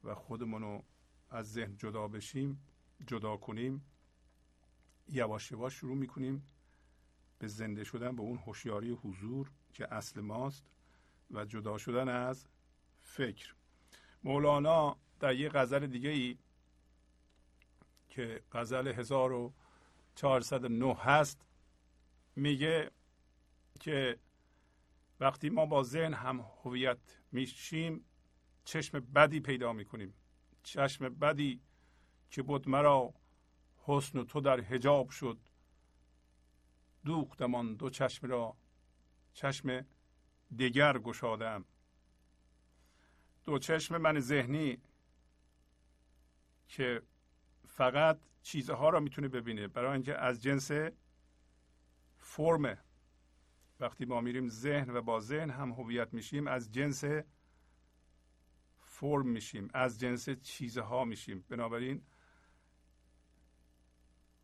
و 0.04 0.16
خودمون 0.16 0.62
رو 0.62 0.84
از 1.30 1.54
ذهن 1.54 1.78
جدا 1.78 2.08
بشیم 2.08 2.64
جدا 3.08 3.38
کنیم 3.38 3.86
یواش 5.08 5.52
یواش 5.52 5.74
شروع 5.74 5.98
می‌کنیم 5.98 6.48
به 7.40 7.48
زنده 7.48 7.84
شدن 7.84 8.16
به 8.16 8.22
اون 8.22 8.38
هوشیاری 8.38 8.92
حضور 8.92 9.52
که 9.74 9.94
اصل 9.94 10.22
ماست 10.22 10.66
و 11.32 11.46
جدا 11.46 11.78
شدن 11.78 12.10
از 12.10 12.46
فکر. 13.02 13.56
مولانا 14.24 14.98
در 15.20 15.36
یه 15.36 15.50
غزل 15.50 15.88
دیگه 15.88 16.10
ای 16.10 16.38
که 18.10 18.44
غزل 18.52 18.88
1409 18.88 20.96
هست 20.96 21.46
میگه 22.36 22.92
که 23.80 24.20
وقتی 25.20 25.50
ما 25.50 25.66
با 25.66 25.84
ذهن 25.84 26.14
هم 26.14 26.46
هویت 26.64 26.98
میشیم 27.32 28.06
چشم 28.66 29.00
بدی 29.00 29.40
پیدا 29.40 29.74
می‌کنیم. 29.74 30.14
چشم 30.64 31.10
بدی 31.10 31.62
که 32.30 32.44
بود 32.44 32.70
مرا 32.70 33.14
حسن 33.78 34.20
و 34.20 34.24
تو 34.24 34.42
در 34.42 34.62
حجاب 34.62 35.10
شد. 35.10 35.40
دوختمان 37.06 37.76
دو 37.76 37.90
چشم 37.90 38.28
را 38.28 38.58
چشم 39.34 39.86
دگر 40.60 40.98
گشادم 40.98 41.66
دو 43.46 43.60
چشم 43.60 43.98
من 43.98 44.20
ذهنی 44.20 44.82
که 46.68 47.02
فقط 47.68 48.20
چیزها 48.42 48.90
را 48.90 49.00
می‌تونه 49.00 49.28
ببینه 49.28 49.68
برای 49.68 49.94
اینکه 49.94 50.18
از 50.18 50.44
جنس 50.44 50.72
فرمه 52.18 52.78
وقتی 53.80 54.06
ما 54.06 54.22
میریم 54.22 54.48
ذهن 54.48 54.90
و 54.90 55.02
با 55.02 55.20
ذهن 55.20 55.50
هم 55.50 55.72
هویت 55.72 56.14
میشیم 56.14 56.48
از 56.48 56.72
جنس 56.72 57.04
فرم 58.76 59.28
میشیم 59.28 59.70
از 59.74 60.00
جنس 60.00 60.30
چیزها 60.30 61.06
میشیم. 61.06 61.46
بنابراین 61.50 62.02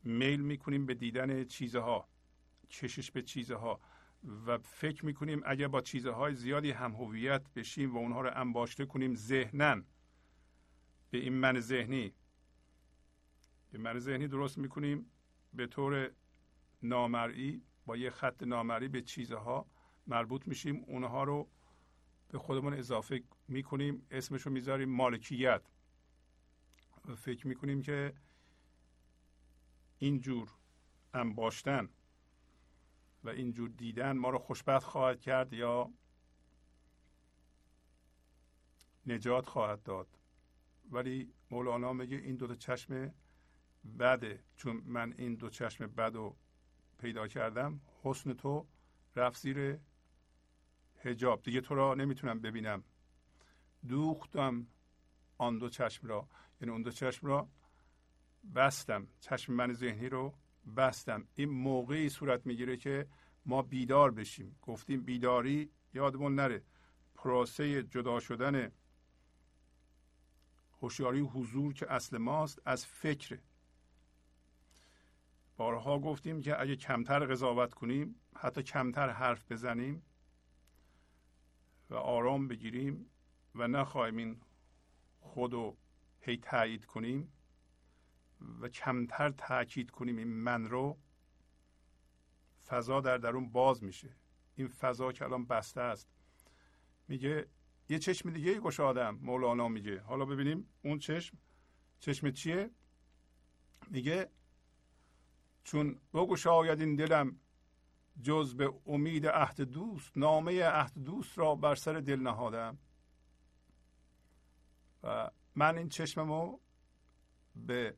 میل 0.03 0.41
می‌کنیم 0.41 0.85
به 0.85 0.93
دیدن 0.93 1.43
چیزها 1.43 2.09
کشش 2.69 3.11
به 3.11 3.21
چیزها 3.21 3.79
و 4.45 4.57
فکر 4.57 5.05
می‌کنیم 5.05 5.41
اگر 5.45 5.67
با 5.67 5.81
چیزهای 5.81 6.33
زیادی 6.35 6.71
هم 6.71 6.95
هویت 6.95 7.53
بشیم 7.53 7.93
و 7.93 7.97
اونها 7.97 8.21
رو 8.21 8.31
انباشته 8.35 8.85
کنیم 8.85 9.15
ذهنن 9.15 9.85
به 11.09 11.17
این 11.17 11.33
من 11.33 11.59
ذهنی. 11.59 12.13
به 13.71 13.77
من 13.77 13.99
ذهنی 13.99 14.27
درست 14.27 14.57
می‌کنیم 14.57 15.11
به 15.53 15.67
طور 15.67 16.11
نامرئی. 16.83 17.61
با 17.85 17.97
یه 17.97 18.09
خط 18.09 18.43
نامرئی 18.43 18.87
به 18.87 19.01
چیزها 19.01 19.65
مربوط 20.07 20.47
میشیم. 20.47 20.83
اونها 20.87 21.23
رو 21.23 21.49
به 22.27 22.39
خودمون 22.39 22.73
اضافه 22.73 23.23
می‌کنیم. 23.47 24.07
اسمش 24.11 24.41
رو 24.41 24.51
می‌ذاریم 24.51 24.89
مالکیت. 24.89 25.61
و 27.05 27.15
فکر 27.15 27.47
می‌کنیم 27.47 27.81
که 27.81 28.13
اینجور 29.97 30.51
انباشتن 31.13 31.89
و 33.23 33.29
اینجور 33.29 33.69
دیدن 33.69 34.11
ما 34.11 34.29
رو 34.29 34.37
خوشبخت 34.37 34.85
خواهد 34.85 35.21
کرد 35.21 35.53
یا 35.53 35.91
نجات 39.07 39.45
خواهد 39.45 39.83
داد. 39.83 40.07
ولی 40.91 41.33
مولانا 41.51 41.93
میگه 41.93 42.17
این 42.17 42.35
دو 42.35 42.55
چشم 42.55 43.13
بده 43.99 44.43
چون 44.55 44.83
من 44.85 45.13
این 45.17 45.35
دو 45.35 45.49
چشم 45.49 45.87
بد 45.87 46.15
رو 46.15 46.37
پیدا 47.05 47.27
کردم 47.27 47.81
حسن 48.03 48.33
تو 48.33 48.67
رفت 49.15 49.41
زیر 49.41 49.79
هجاب 51.03 51.41
دیگه 51.41 51.61
تو 51.61 51.75
را 51.75 51.93
نمی‌تونم 51.93 52.39
ببینم. 52.39 52.83
دوختم 53.87 54.67
آن 55.37 55.57
دو 55.57 55.69
چشم 55.69 56.07
را. 56.07 56.27
یعنی 56.61 56.71
اون 56.71 56.81
دو 56.81 56.91
چشم 56.91 57.27
را 57.27 57.49
بستم. 58.55 59.07
چشم 59.19 59.53
من 59.53 59.73
ذهنی 59.73 60.09
رو 60.09 60.33
بستم. 60.77 61.27
این 61.35 61.49
موقعی 61.49 62.09
صورت 62.09 62.45
می‌گیره 62.45 62.77
که 62.77 63.07
ما 63.45 63.61
بیدار 63.61 64.11
بشیم. 64.11 64.55
گفتیم 64.61 65.01
بیداری 65.01 65.69
یادمون 65.93 66.35
نره. 66.35 66.63
پروسه 67.15 67.83
جدا 67.83 68.19
شدن 68.19 68.71
هوشیاری 70.81 71.19
حضور 71.19 71.73
که 71.73 71.91
اصل 71.91 72.17
ماست 72.17 72.61
از 72.65 72.85
فکر 72.85 73.39
بارها 75.57 75.99
گفتیم 75.99 76.41
که 76.41 76.61
اگه 76.61 76.75
کمتر 76.75 77.25
قضاوت 77.25 77.73
کنیم 77.73 78.15
حتی 78.35 78.63
کمتر 78.63 79.09
حرف 79.09 79.51
بزنیم 79.51 80.03
و 81.89 81.95
آرام 81.95 82.47
بگیریم 82.47 83.09
و 83.55 83.67
نخواهیم 83.67 84.17
این 84.17 84.41
خود 85.19 85.53
رو 85.53 85.77
هی 86.19 86.37
تایید 86.37 86.85
کنیم 86.85 87.31
و 88.59 88.69
کمتر 88.69 89.29
تاکید 89.29 89.91
کنیم 89.91 90.17
این 90.17 90.27
من 90.27 90.65
رو 90.65 90.97
فضا 92.67 93.01
در 93.01 93.17
درون 93.17 93.51
باز 93.51 93.83
میشه. 93.83 94.15
این 94.55 94.67
فضا 94.67 95.11
که 95.11 95.25
الان 95.25 95.45
بسته 95.45 95.81
است. 95.81 96.09
میگه 97.07 97.47
یه 97.89 97.99
چشم 97.99 98.29
دیگه 98.29 98.59
گشادم 98.59 99.19
مولانا 99.21 99.67
میگه. 99.67 99.99
حالا 99.99 100.25
ببینیم 100.25 100.69
اون 100.81 100.99
چشم 100.99 101.37
چشم 101.99 102.31
چیه؟ 102.31 102.69
میگه 103.91 104.29
چون 105.65 105.99
بگشاید 106.13 106.81
این 106.81 106.95
دلم 106.95 107.39
جز 108.21 108.55
به 108.55 108.73
امید 108.87 109.27
عهد 109.27 109.61
دوست 109.61 110.17
نامه 110.17 110.63
عهد 110.63 111.03
دوست 111.03 111.37
را 111.39 111.55
بر 111.55 111.75
سر 111.75 111.93
دل 111.93 112.19
نهادم. 112.19 112.77
و 115.03 115.31
من 115.55 115.77
این 115.77 115.89
چشممو 115.89 116.59
به 117.55 117.95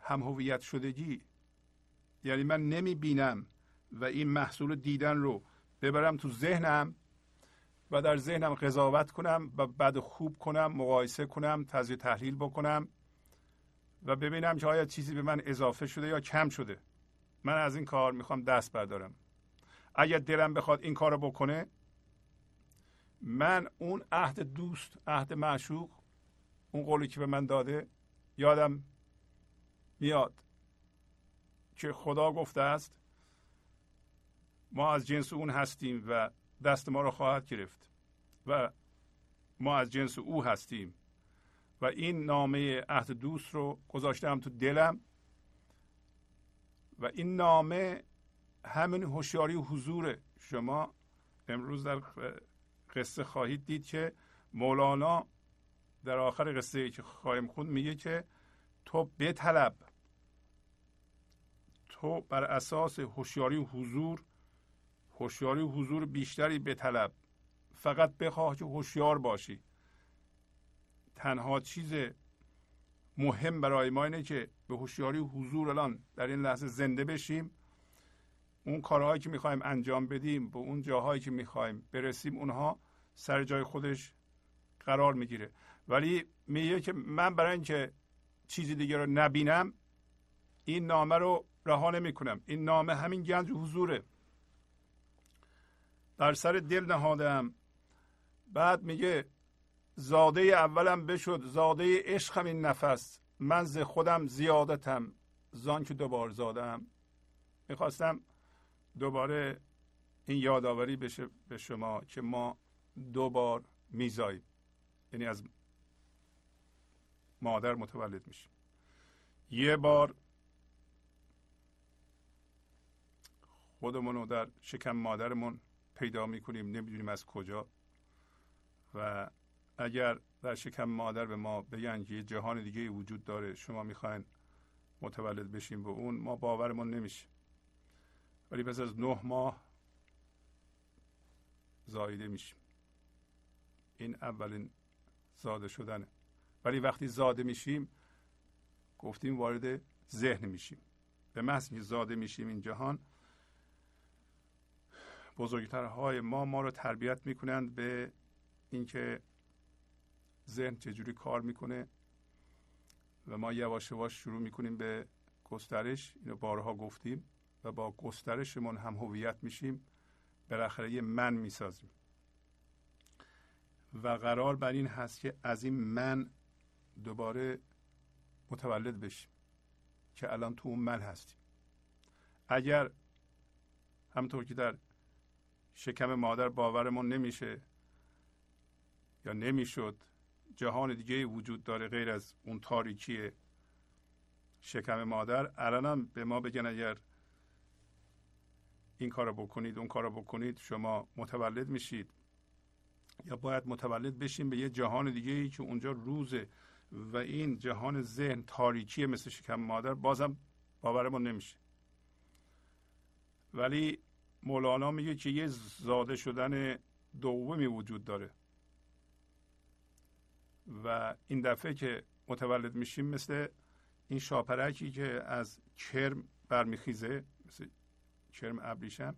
هم 0.00 0.22
هویت 0.22 0.60
شدگی 0.60 1.22
یعنی 2.24 2.42
من 2.42 2.68
نمی 2.68 2.94
بینم 2.94 3.46
و 3.92 4.04
این 4.04 4.28
محصول 4.28 4.74
دیدن 4.76 5.16
رو 5.16 5.42
ببرم 5.82 6.16
تو 6.16 6.30
ذهنم 6.30 6.94
و 7.90 8.02
در 8.02 8.16
ذهنم 8.16 8.54
قضاوت 8.54 9.10
کنم 9.10 9.52
و 9.56 9.66
بعد 9.66 9.98
خوب 9.98 10.38
کنم 10.38 10.66
مقایسه 10.66 11.26
کنم 11.26 11.64
تجزیه 11.64 11.96
تحلیل 11.96 12.36
بکنم. 12.36 12.88
و 14.04 14.16
ببینم 14.16 14.58
که 14.58 14.66
آیا 14.66 14.84
چیزی 14.84 15.14
به 15.14 15.22
من 15.22 15.42
اضافه 15.44 15.86
شده 15.86 16.06
یا 16.06 16.20
کم 16.20 16.48
شده. 16.48 16.80
من 17.44 17.58
از 17.58 17.76
این 17.76 17.84
کار 17.84 18.12
می‌خوام 18.12 18.42
دست 18.42 18.72
بردارم. 18.72 19.14
اگر 19.94 20.18
دلم 20.18 20.54
بخواد 20.54 20.82
این 20.82 20.94
کار 20.94 21.10
رو 21.10 21.18
بکنه 21.18 21.66
من 23.22 23.68
اون 23.78 24.04
عهد 24.12 24.40
دوست 24.40 24.98
عهد 25.06 25.32
معشوق 25.32 25.90
اون 26.72 26.84
قولی 26.84 27.08
که 27.08 27.20
به 27.20 27.26
من 27.26 27.46
داده 27.46 27.88
یادم 28.36 28.84
میاد 30.00 30.34
که 31.76 31.92
خدا 31.92 32.32
گفته 32.32 32.60
است 32.60 32.92
ما 34.72 34.94
از 34.94 35.06
جنس 35.06 35.32
اون 35.32 35.50
هستیم 35.50 36.04
و 36.08 36.30
دست 36.64 36.88
ما 36.88 37.02
رو 37.02 37.10
خواهد 37.10 37.46
گرفت 37.46 37.90
و 38.46 38.70
ما 39.60 39.78
از 39.78 39.90
جنس 39.90 40.18
او 40.18 40.44
هستیم. 40.44 40.94
و 41.80 41.86
این 41.86 42.24
نامه 42.24 42.80
عهد 42.80 43.10
دوست 43.10 43.54
رو 43.54 43.78
گذاشتم 43.88 44.40
تو 44.40 44.50
دلم 44.50 45.00
و 46.98 47.10
این 47.14 47.36
نامه 47.36 48.02
همین 48.64 49.02
هوشیاری 49.02 49.54
حضور 49.54 50.18
شما 50.40 50.94
امروز 51.48 51.84
در 51.84 52.02
قصه 52.94 53.24
خواهید 53.24 53.64
دید 53.64 53.86
که 53.86 54.12
مولانا 54.54 55.26
در 56.04 56.18
آخر 56.18 56.58
قصه 56.58 56.90
که 56.90 57.02
خواهیم 57.02 57.46
خوند 57.46 57.70
میگه 57.70 57.94
که 57.94 58.24
تو 58.84 59.04
بطلب. 59.04 59.76
تو 61.88 62.20
بر 62.20 62.44
اساس 62.44 62.98
هوشیاری 62.98 63.56
حضور 63.56 64.24
هوشیاری 65.18 65.60
حضور 65.60 66.06
بیشتری 66.06 66.58
بطلب. 66.58 67.12
فقط 67.74 68.16
بخواه 68.16 68.56
که 68.56 68.64
هوشیار 68.64 69.18
باشی. 69.18 69.60
تنها 71.22 71.60
چیز 71.60 71.94
مهم 73.18 73.60
برای 73.60 73.90
ما 73.90 74.04
اینه 74.04 74.22
که 74.22 74.50
به 74.68 74.76
هوشیاری 74.76 75.18
حضور 75.18 75.70
الان 75.70 75.98
در 76.16 76.26
این 76.26 76.42
لحظه 76.42 76.66
زنده 76.66 77.04
بشیم. 77.04 77.50
اون 78.64 78.80
کارهایی 78.80 79.20
که 79.20 79.30
می‌خوایم 79.30 79.60
انجام 79.64 80.06
بدیم 80.06 80.50
به 80.50 80.58
اون 80.58 80.82
جاهایی 80.82 81.20
که 81.20 81.30
می‌خوایم 81.30 81.88
برسیم 81.92 82.38
اونها 82.38 82.80
سر 83.14 83.44
جای 83.44 83.62
خودش 83.62 84.12
قرار 84.80 85.14
می‌گیره. 85.14 85.50
ولی 85.88 86.24
میگه 86.46 86.80
که 86.80 86.92
من 86.92 87.34
برای 87.34 87.52
اینکه 87.52 87.92
چیزی 88.46 88.74
دیگه 88.74 88.96
رو 88.96 89.06
نبینم 89.06 89.74
این 90.64 90.86
نامه 90.86 91.18
رو 91.18 91.46
رها 91.66 91.90
نمی‌کنم. 91.90 92.40
این 92.46 92.64
نامه 92.64 92.94
همین 92.94 93.22
گنج 93.22 93.50
حضوره. 93.50 94.02
در 96.18 96.32
سر 96.32 96.52
دل 96.52 96.84
نهادم 96.84 97.54
بعد 98.46 98.82
میگه 98.82 99.24
زاده 100.00 100.40
اولم 100.40 101.06
بشد 101.06 101.40
زاده 101.44 102.02
عشقم 102.02 102.46
این 102.46 102.60
نفس. 102.60 103.18
من 103.38 103.64
ز 103.64 103.78
خودم 103.78 104.26
زیادتم. 104.26 105.12
زان 105.52 105.84
که 105.84 105.94
دوبار 105.94 106.30
زادم. 106.30 106.86
می‌خواستم 107.68 108.20
دوباره 108.98 109.60
این 110.26 110.38
یادآوری 110.38 110.96
بشه 110.96 111.28
به 111.48 111.58
شما 111.58 112.00
که 112.00 112.20
ما 112.20 112.58
دو 113.12 113.30
بار 113.30 113.64
میزاییم. 113.90 114.42
یعنی 115.12 115.26
از 115.26 115.44
مادر 117.42 117.74
متولد 117.74 118.26
میشیم. 118.26 118.50
یه 119.50 119.76
بار 119.76 120.14
خودمون 123.80 124.14
رو 124.14 124.26
در 124.26 124.48
شکم 124.60 124.90
مادرمون 124.90 125.60
پیدا 125.94 126.26
می‌کنیم. 126.26 126.66
نمی‌دونیم 126.66 127.08
از 127.08 127.24
کجا. 127.24 127.66
و 128.94 129.30
اگر 129.80 130.20
در 130.42 130.54
شکم 130.54 130.84
مادر 130.84 131.26
به 131.26 131.36
ما 131.36 131.62
بگن 131.62 132.04
که 132.04 132.14
یه 132.14 132.22
جهان 132.22 132.62
دیگه 132.62 132.88
وجود 132.88 133.24
داره 133.24 133.54
شما 133.54 133.82
می‌خواین 133.82 134.24
متولد 135.00 135.50
بشیم 135.50 135.82
به 135.82 135.88
اون 135.88 136.14
ما 136.14 136.36
باورمون 136.36 136.94
نمیشه. 136.94 137.26
ولی 138.50 138.62
پس 138.62 138.80
از 138.80 139.00
نه 139.00 139.20
ماه 139.22 139.64
زایده 141.86 142.28
میشیم. 142.28 142.58
این 143.98 144.16
اولین 144.22 144.70
زاده 145.36 145.68
شدنه. 145.68 146.06
ولی 146.64 146.80
وقتی 146.80 147.08
زاده 147.08 147.42
میشیم 147.42 147.88
گفتیم 148.98 149.38
وارد 149.38 149.80
ذهن 150.10 150.48
میشیم. 150.48 150.78
به 151.32 151.42
محض 151.42 151.70
که 151.70 151.80
زاده 151.80 152.14
میشیم 152.14 152.48
این 152.48 152.60
جهان 152.60 152.98
بزرگترهای 155.38 156.20
ما 156.20 156.44
ما 156.44 156.60
رو 156.60 156.70
تربیت 156.70 157.26
می‌کنند 157.26 157.74
به 157.74 158.12
اینکه 158.70 159.22
ذهن 160.48 160.76
چجوری 160.76 161.12
کار 161.12 161.40
می‌کنه 161.40 161.88
و 163.26 163.38
ما 163.38 163.52
یواش 163.52 163.90
یواش 163.90 164.12
شروع 164.12 164.40
می‌کنیم 164.40 164.76
به 164.76 165.08
گسترش 165.44 166.16
اینو 166.16 166.36
بارها 166.36 166.74
گفتیم 166.74 167.24
و 167.64 167.72
با 167.72 167.90
گسترشمون 167.92 168.76
هم 168.76 168.96
هویت 168.96 169.36
میشیم 169.42 169.86
بالاخره 170.48 170.92
یه 170.92 171.00
من 171.00 171.34
می‌سازیم. 171.34 171.90
و 173.92 174.08
قرار 174.08 174.56
بر 174.56 174.72
این 174.72 174.86
هست 174.86 175.20
که 175.20 175.36
از 175.42 175.64
این 175.64 175.74
من 175.74 176.30
دوباره 177.04 177.58
متولد 178.50 179.00
بشیم 179.00 179.30
که 180.14 180.32
الان 180.32 180.54
تو 180.54 180.68
اون 180.68 180.78
من 180.78 181.00
هستیم. 181.00 181.38
اگر 182.48 182.90
همطور 184.10 184.44
که 184.44 184.54
در 184.54 184.78
شکم 185.74 186.14
مادر 186.14 186.48
باورمون 186.48 187.12
نمیشه 187.12 187.60
یا 189.24 189.32
نمی‌شد 189.32 190.04
جهان 190.60 190.94
دیگه 190.94 191.24
وجود 191.26 191.62
داره 191.62 191.88
غیر 191.88 192.10
از 192.10 192.34
اون 192.42 192.60
تاریکی 192.60 193.30
شکم 194.60 195.02
مادر 195.02 195.52
الان 195.58 196.06
به 196.06 196.24
ما 196.24 196.40
بگن 196.40 196.66
اگر 196.66 196.98
این 198.98 199.10
کارو 199.10 199.32
بکنید 199.32 199.78
اون 199.78 199.88
کارو 199.88 200.10
بکنید 200.10 200.58
شما 200.58 201.08
متولد 201.16 201.68
میشید. 201.68 202.14
یا 203.24 203.36
باید 203.36 203.62
متولد 203.66 204.18
بشیم 204.18 204.50
به 204.50 204.56
یه 204.56 204.68
جهان 204.68 205.12
دیگه 205.12 205.32
ای 205.32 205.48
که 205.48 205.62
اونجا 205.62 205.92
روزه. 205.92 206.48
و 206.92 207.16
این 207.16 207.58
جهان 207.58 208.02
ذهن 208.02 208.42
تاریکی 208.42 209.06
مثل 209.06 209.30
شکم 209.30 209.54
مادر. 209.60 209.94
بازم 209.94 210.36
باورمون 210.80 211.26
نمیشه. 211.26 211.56
ولی 213.54 213.98
مولانا 214.42 214.90
میگه 214.90 215.14
که 215.14 215.30
یه 215.30 215.46
زاده 215.46 216.16
شدن 216.16 216.78
دومی 217.20 217.66
وجود 217.66 218.04
داره. 218.04 218.30
و 220.70 221.14
این 221.28 221.40
دفعه 221.40 221.74
که 221.74 222.04
متولد 222.28 222.74
میشیم 222.74 223.06
مثل 223.06 223.48
این 224.08 224.18
شاپرکی 224.18 224.90
که 224.90 225.22
از 225.26 225.60
کرم 225.76 226.28
برمیخیزه 226.48 227.24
مثل 227.46 227.68
کرم 228.32 228.58
ابریشم. 228.62 229.16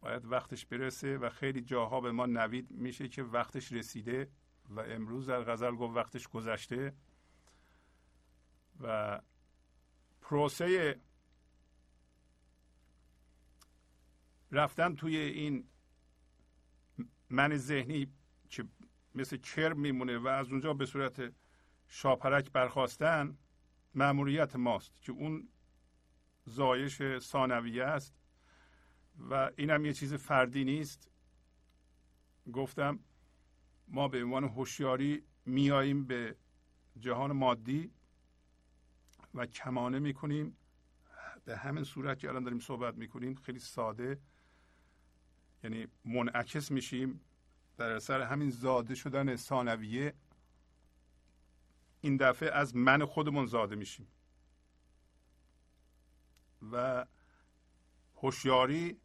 باید 0.00 0.24
وقتش 0.24 0.66
برسه 0.66 1.18
و 1.18 1.30
خیلی 1.30 1.60
جاها 1.60 2.00
به 2.00 2.12
ما 2.12 2.26
نوید 2.26 2.70
میشه 2.70 3.08
که 3.08 3.22
وقتش 3.22 3.72
رسیده 3.72 4.30
و 4.68 4.80
امروز 4.80 5.26
در 5.26 5.44
غزل 5.44 5.76
گفت 5.76 5.96
وقتش 5.96 6.28
گذشته. 6.28 6.94
و 8.80 9.20
پروسه 10.20 11.00
رفتن 14.50 14.94
توی 14.94 15.16
این 15.16 15.68
من 17.30 17.56
ذهنی 17.56 18.12
که 18.48 18.64
مثل 19.14 19.36
کرم 19.36 19.80
میمونه 19.80 20.18
و 20.18 20.26
از 20.26 20.50
اونجا 20.50 20.74
به 20.74 20.86
صورت 20.86 21.32
شاپرک 21.88 22.52
برخواستن 22.52 23.38
معمولیت 23.94 24.56
ماست 24.56 25.02
که 25.02 25.12
اون 25.12 25.48
زایش 26.44 27.18
ثانویه 27.18 27.84
است. 27.84 28.14
و 29.30 29.50
اینم 29.56 29.84
یه 29.84 29.92
چیز 29.92 30.14
فردی 30.14 30.64
نیست. 30.64 31.10
گفتم 32.52 32.98
ما 33.88 34.08
به 34.08 34.24
عنوان 34.24 34.44
هوشیاری 34.44 35.24
میاییم 35.46 36.04
به 36.04 36.36
جهان 37.00 37.32
مادی 37.32 37.90
و 39.34 39.46
کمانه 39.46 39.98
می‌کنیم. 39.98 40.56
به 41.44 41.56
همین 41.56 41.84
صورت 41.84 42.18
که 42.18 42.28
الان 42.28 42.42
داریم 42.42 42.60
صحبت 42.60 42.94
می‌کنیم 42.94 43.34
خیلی 43.34 43.58
ساده 43.58 44.20
یعنی 45.64 45.86
منعکس 46.04 46.70
میشیم. 46.70 47.20
در 47.76 47.90
اثر 47.90 48.20
همین 48.20 48.50
زاده 48.50 48.94
شدن 48.94 49.36
ثانویه 49.36 50.14
این 52.00 52.16
دفعه 52.16 52.50
از 52.50 52.76
من 52.76 53.04
خودمون 53.04 53.46
زاده 53.46 53.76
میشیم. 53.76 54.08
و 56.72 57.06
هوشیاری 58.16 59.00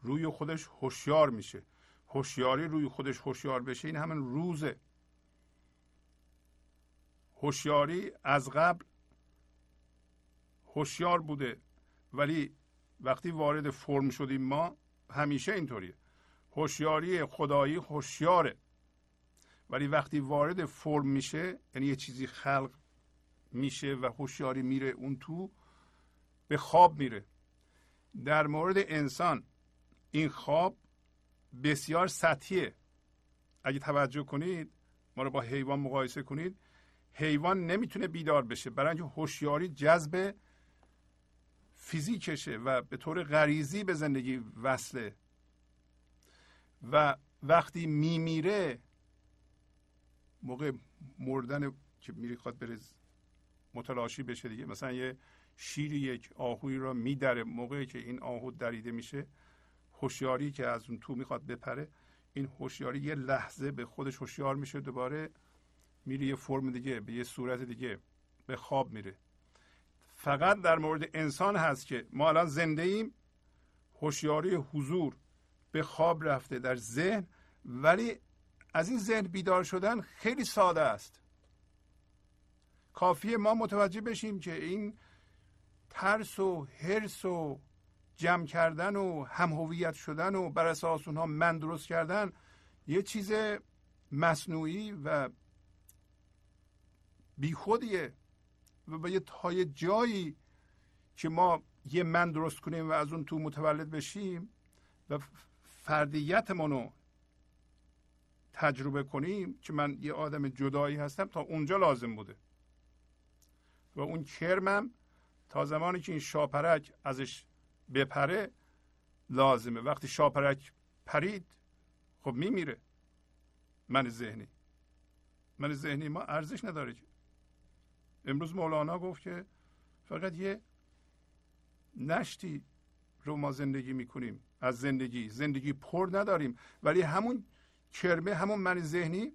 روی 0.00 0.28
خودش 0.28 0.66
هوشیار 0.66 1.30
میشه. 1.30 1.62
هوشیاری 2.08 2.68
روی 2.68 2.88
خودش 2.88 3.18
هوشیار 3.18 3.62
بشه 3.62 3.88
این 3.88 3.96
همین 3.96 4.18
روزه. 4.18 4.80
هوشیاری 7.36 8.12
از 8.24 8.50
قبل 8.50 8.84
هوشیار 10.66 11.20
بوده 11.22 11.60
ولی 12.12 12.56
وقتی 13.00 13.30
وارد 13.30 13.70
فرم 13.70 14.10
شدیم 14.10 14.42
ما 14.42 14.76
همیشه 15.10 15.52
اینطوریه. 15.52 16.01
هوشیاری 16.52 17.24
خدایی 17.24 17.74
هوشیاره. 17.74 18.56
ولی 19.70 19.86
وقتی 19.86 20.20
وارد 20.20 20.64
فرم 20.64 21.08
میشه 21.08 21.58
یعنی 21.74 21.86
یه 21.86 21.96
چیزی 21.96 22.26
خلق 22.26 22.70
میشه 23.52 23.94
و 23.94 24.06
هوشیاری 24.18 24.62
میره 24.62 24.88
اون 24.88 25.16
تو 25.16 25.50
به 26.48 26.56
خواب 26.56 26.98
میره. 26.98 27.24
در 28.24 28.46
مورد 28.46 28.74
انسان 28.78 29.44
این 30.10 30.28
خواب 30.28 30.76
بسیار 31.62 32.06
سطحیه. 32.06 32.74
اگه 33.64 33.78
توجه 33.78 34.22
کنید 34.22 34.72
ما 35.16 35.22
رو 35.22 35.30
با 35.30 35.40
حیوان 35.40 35.80
مقایسه 35.80 36.22
کنید 36.22 36.58
حیوان 37.12 37.66
نمی‌تونه 37.66 38.08
بیدار 38.08 38.42
بشه. 38.42 38.70
برای 38.70 38.88
اینکه 38.88 39.14
هوشیاری 39.14 39.68
جذب 39.68 40.34
فیزیکشه 41.76 42.56
و 42.56 42.82
به 42.82 42.96
طور 42.96 43.22
غریزی 43.22 43.84
به 43.84 43.94
زندگی 43.94 44.42
وصله. 44.62 45.16
و 46.82 47.16
وقتی 47.42 47.86
میمیره 47.86 48.78
موقع 50.42 50.72
مردن 51.18 51.72
که 52.00 52.12
می‌خواد 52.12 52.58
بره 52.58 52.78
متلاشی 53.74 54.22
بشه 54.22 54.48
دیگه. 54.48 54.66
مثلا 54.66 54.92
یه 54.92 55.16
شیری 55.56 55.98
یک 55.98 56.30
آهوی 56.34 56.76
را 56.76 56.92
میدره 56.92 57.44
موقعی 57.44 57.86
که 57.86 57.98
این 57.98 58.22
آهو 58.22 58.50
دریده 58.50 58.90
میشه 58.90 59.26
هوشیاری 60.00 60.50
که 60.50 60.66
از 60.66 60.90
اون 60.90 60.98
تو 60.98 61.14
می‌خواد 61.14 61.46
بپره 61.46 61.88
این 62.32 62.46
هوشیاری 62.46 63.00
یه 63.00 63.14
لحظه 63.14 63.72
به 63.72 63.84
خودش 63.84 64.16
هوشیار 64.16 64.56
میشه 64.56 64.80
دوباره 64.80 65.30
میره 66.06 66.26
یه 66.26 66.34
فرم 66.34 66.72
دیگه 66.72 67.00
به 67.00 67.12
یه 67.12 67.24
صورت 67.24 67.60
دیگه 67.60 67.98
به 68.46 68.56
خواب 68.56 68.92
میره. 68.92 69.16
فقط 70.14 70.60
در 70.60 70.78
مورد 70.78 71.10
انسان 71.14 71.56
هست 71.56 71.86
که 71.86 72.06
ما 72.12 72.28
الان 72.28 72.46
زنده 72.46 72.82
ایم 72.82 73.14
هوشیاری 74.00 74.54
حضور 74.54 75.16
به 75.72 75.82
خواب 75.82 76.24
رفته 76.24 76.58
در 76.58 76.76
ذهن 76.76 77.26
ولی 77.64 78.18
از 78.74 78.88
این 78.88 78.98
ذهن 78.98 79.22
بیدار 79.22 79.64
شدن 79.64 80.00
خیلی 80.00 80.44
ساده 80.44 80.80
است. 80.80 81.20
کافیه 82.92 83.36
ما 83.36 83.54
متوجه 83.54 84.00
بشیم 84.00 84.40
که 84.40 84.54
این 84.54 84.98
ترس 85.90 86.38
و 86.38 86.66
حرس 86.78 87.24
و 87.24 87.60
جمع 88.16 88.46
کردن 88.46 88.96
و 88.96 89.24
هم 89.24 89.52
هویت 89.52 89.94
شدن 89.94 90.34
و 90.34 90.50
بر 90.50 90.66
اساس 90.66 91.08
اونها 91.08 91.26
من 91.26 91.58
درست 91.58 91.86
کردن 91.86 92.32
یه 92.86 93.02
چیز 93.02 93.32
مصنوعی 94.12 94.92
و 94.92 95.28
بیخودیه 97.38 98.12
و 98.88 98.98
به 98.98 99.10
یه 99.10 99.64
جایی 99.64 100.36
که 101.16 101.28
ما 101.28 101.62
یه 101.84 102.02
من 102.02 102.32
درست 102.32 102.60
کنیم 102.60 102.88
و 102.88 102.92
از 102.92 103.12
اون 103.12 103.24
تو 103.24 103.38
متولد 103.38 103.90
بشیم 103.90 104.48
و 105.10 105.18
فردیتمون 105.82 106.92
تجربه 108.52 109.02
کنیم 109.02 109.58
که 109.58 109.72
من 109.72 109.96
یه 110.00 110.12
آدم 110.12 110.48
جدایی 110.48 110.96
هستم 110.96 111.24
تا 111.24 111.40
اونجا 111.40 111.76
لازم 111.76 112.16
بوده. 112.16 112.36
و 113.96 114.00
اون 114.00 114.24
کرمم 114.24 114.90
تا 115.48 115.64
زمانی 115.64 116.00
که 116.00 116.12
این 116.12 116.20
شاپرک 116.20 116.92
ازش 117.04 117.44
بپره 117.94 118.50
لازمه. 119.30 119.80
وقتی 119.80 120.08
شاپرک 120.08 120.72
پرید 121.06 121.46
خب 122.20 122.34
میمیره 122.34 122.80
من 123.88 124.08
ذهنی. 124.08 124.48
من 125.58 125.74
ذهنی 125.74 126.08
ما 126.08 126.22
ارزش 126.22 126.64
نداره 126.64 126.96
امروز 128.24 128.54
مولانا 128.54 128.98
گفت 128.98 129.22
که 129.22 129.46
فقط 130.04 130.36
یه 130.36 130.60
نشتی 131.96 132.62
رو 133.24 133.36
ما 133.36 133.52
زندگی 133.52 133.92
می‌کنیم. 133.92 134.40
از 134.62 134.80
زندگی. 134.80 135.28
زندگی 135.28 135.72
پر 135.72 136.08
نداریم. 136.12 136.56
ولی 136.82 137.02
همون 137.02 137.44
کرمه 137.92 138.34
همون 138.34 138.58
من 138.58 138.80
ذهنی 138.80 139.32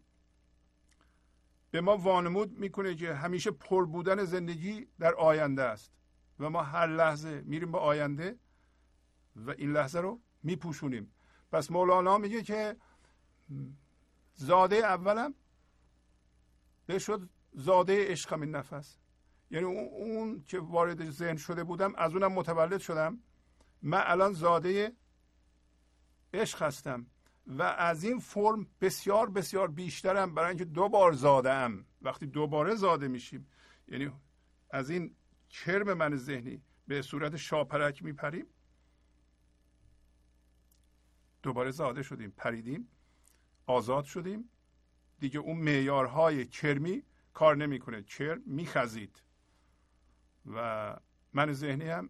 به 1.72 1.82
ما 1.82 1.98
وانمود 1.98 2.60
می‌کنه 2.60 2.96
که 2.96 3.14
همیشه 3.14 3.52
پر 3.52 3.86
بودن 3.86 4.24
زندگی 4.24 4.88
در 5.00 5.14
آینده 5.14 5.64
است. 5.64 5.92
و 6.40 6.50
ما 6.50 6.64
هر 6.64 6.88
لحظه 6.88 7.42
میریم 7.46 7.72
به 7.72 7.78
آینده 7.78 8.40
و 9.36 9.52
این 9.52 9.72
لحظه 9.74 10.00
رو 10.00 10.22
میپوشونیم. 10.44 11.12
پس 11.52 11.72
مولانا 11.72 12.18
میگه 12.18 12.44
که 12.44 12.78
زاده 14.36 14.76
اولم 14.76 15.34
بشد 16.88 17.30
زاده 17.54 18.12
عشقم 18.12 18.42
این 18.42 18.56
نفس. 18.56 18.98
یعنی 19.52 19.66
اون 19.66 20.44
که 20.48 20.60
وارد 20.60 21.10
ذهن 21.10 21.36
شده 21.36 21.64
بودم 21.64 21.96
از 21.96 22.14
اونم 22.14 22.32
متولد 22.32 22.80
شدم. 22.80 23.20
من 23.82 24.04
الان 24.06 24.34
زاده 24.34 24.94
عشق 26.38 26.62
هستم 26.62 27.06
و 27.48 27.62
از 27.64 28.04
این 28.04 28.20
فرم 28.20 28.68
بسیار 28.82 29.30
بسیار 29.30 29.68
بیشترم 29.68 30.36
برای 30.36 30.50
اینکه 30.50 30.66
دو 30.66 30.90
بار 30.90 31.12
زاده 31.12 31.52
ام 31.52 31.86
وقتی 32.02 32.26
دوباره 32.26 32.76
زاده 32.76 33.08
میشیم 33.08 33.48
یعنی 33.88 34.12
از 34.70 34.90
این 34.90 35.16
کرم 35.50 35.94
من 35.94 36.16
ذهنی 36.16 36.62
به 36.88 37.02
صورت 37.02 37.36
شاپرک 37.36 38.04
میپریم 38.04 38.46
دوباره 41.44 41.72
زاده 41.72 42.04
شدیم 42.04 42.34
پریدیم 42.38 42.88
آزاد 43.68 44.06
شدیم. 44.06 44.50
دیگه 45.20 45.40
اون 45.40 45.58
معیارهای 45.58 46.46
کرمی 46.46 47.04
کار 47.34 47.56
نمی‌کنه. 47.56 48.04
کرم 48.04 48.42
میخزید. 48.46 49.22
و 50.46 50.96
من 51.34 51.54
ذهنی 51.54 51.90
هم 51.90 52.10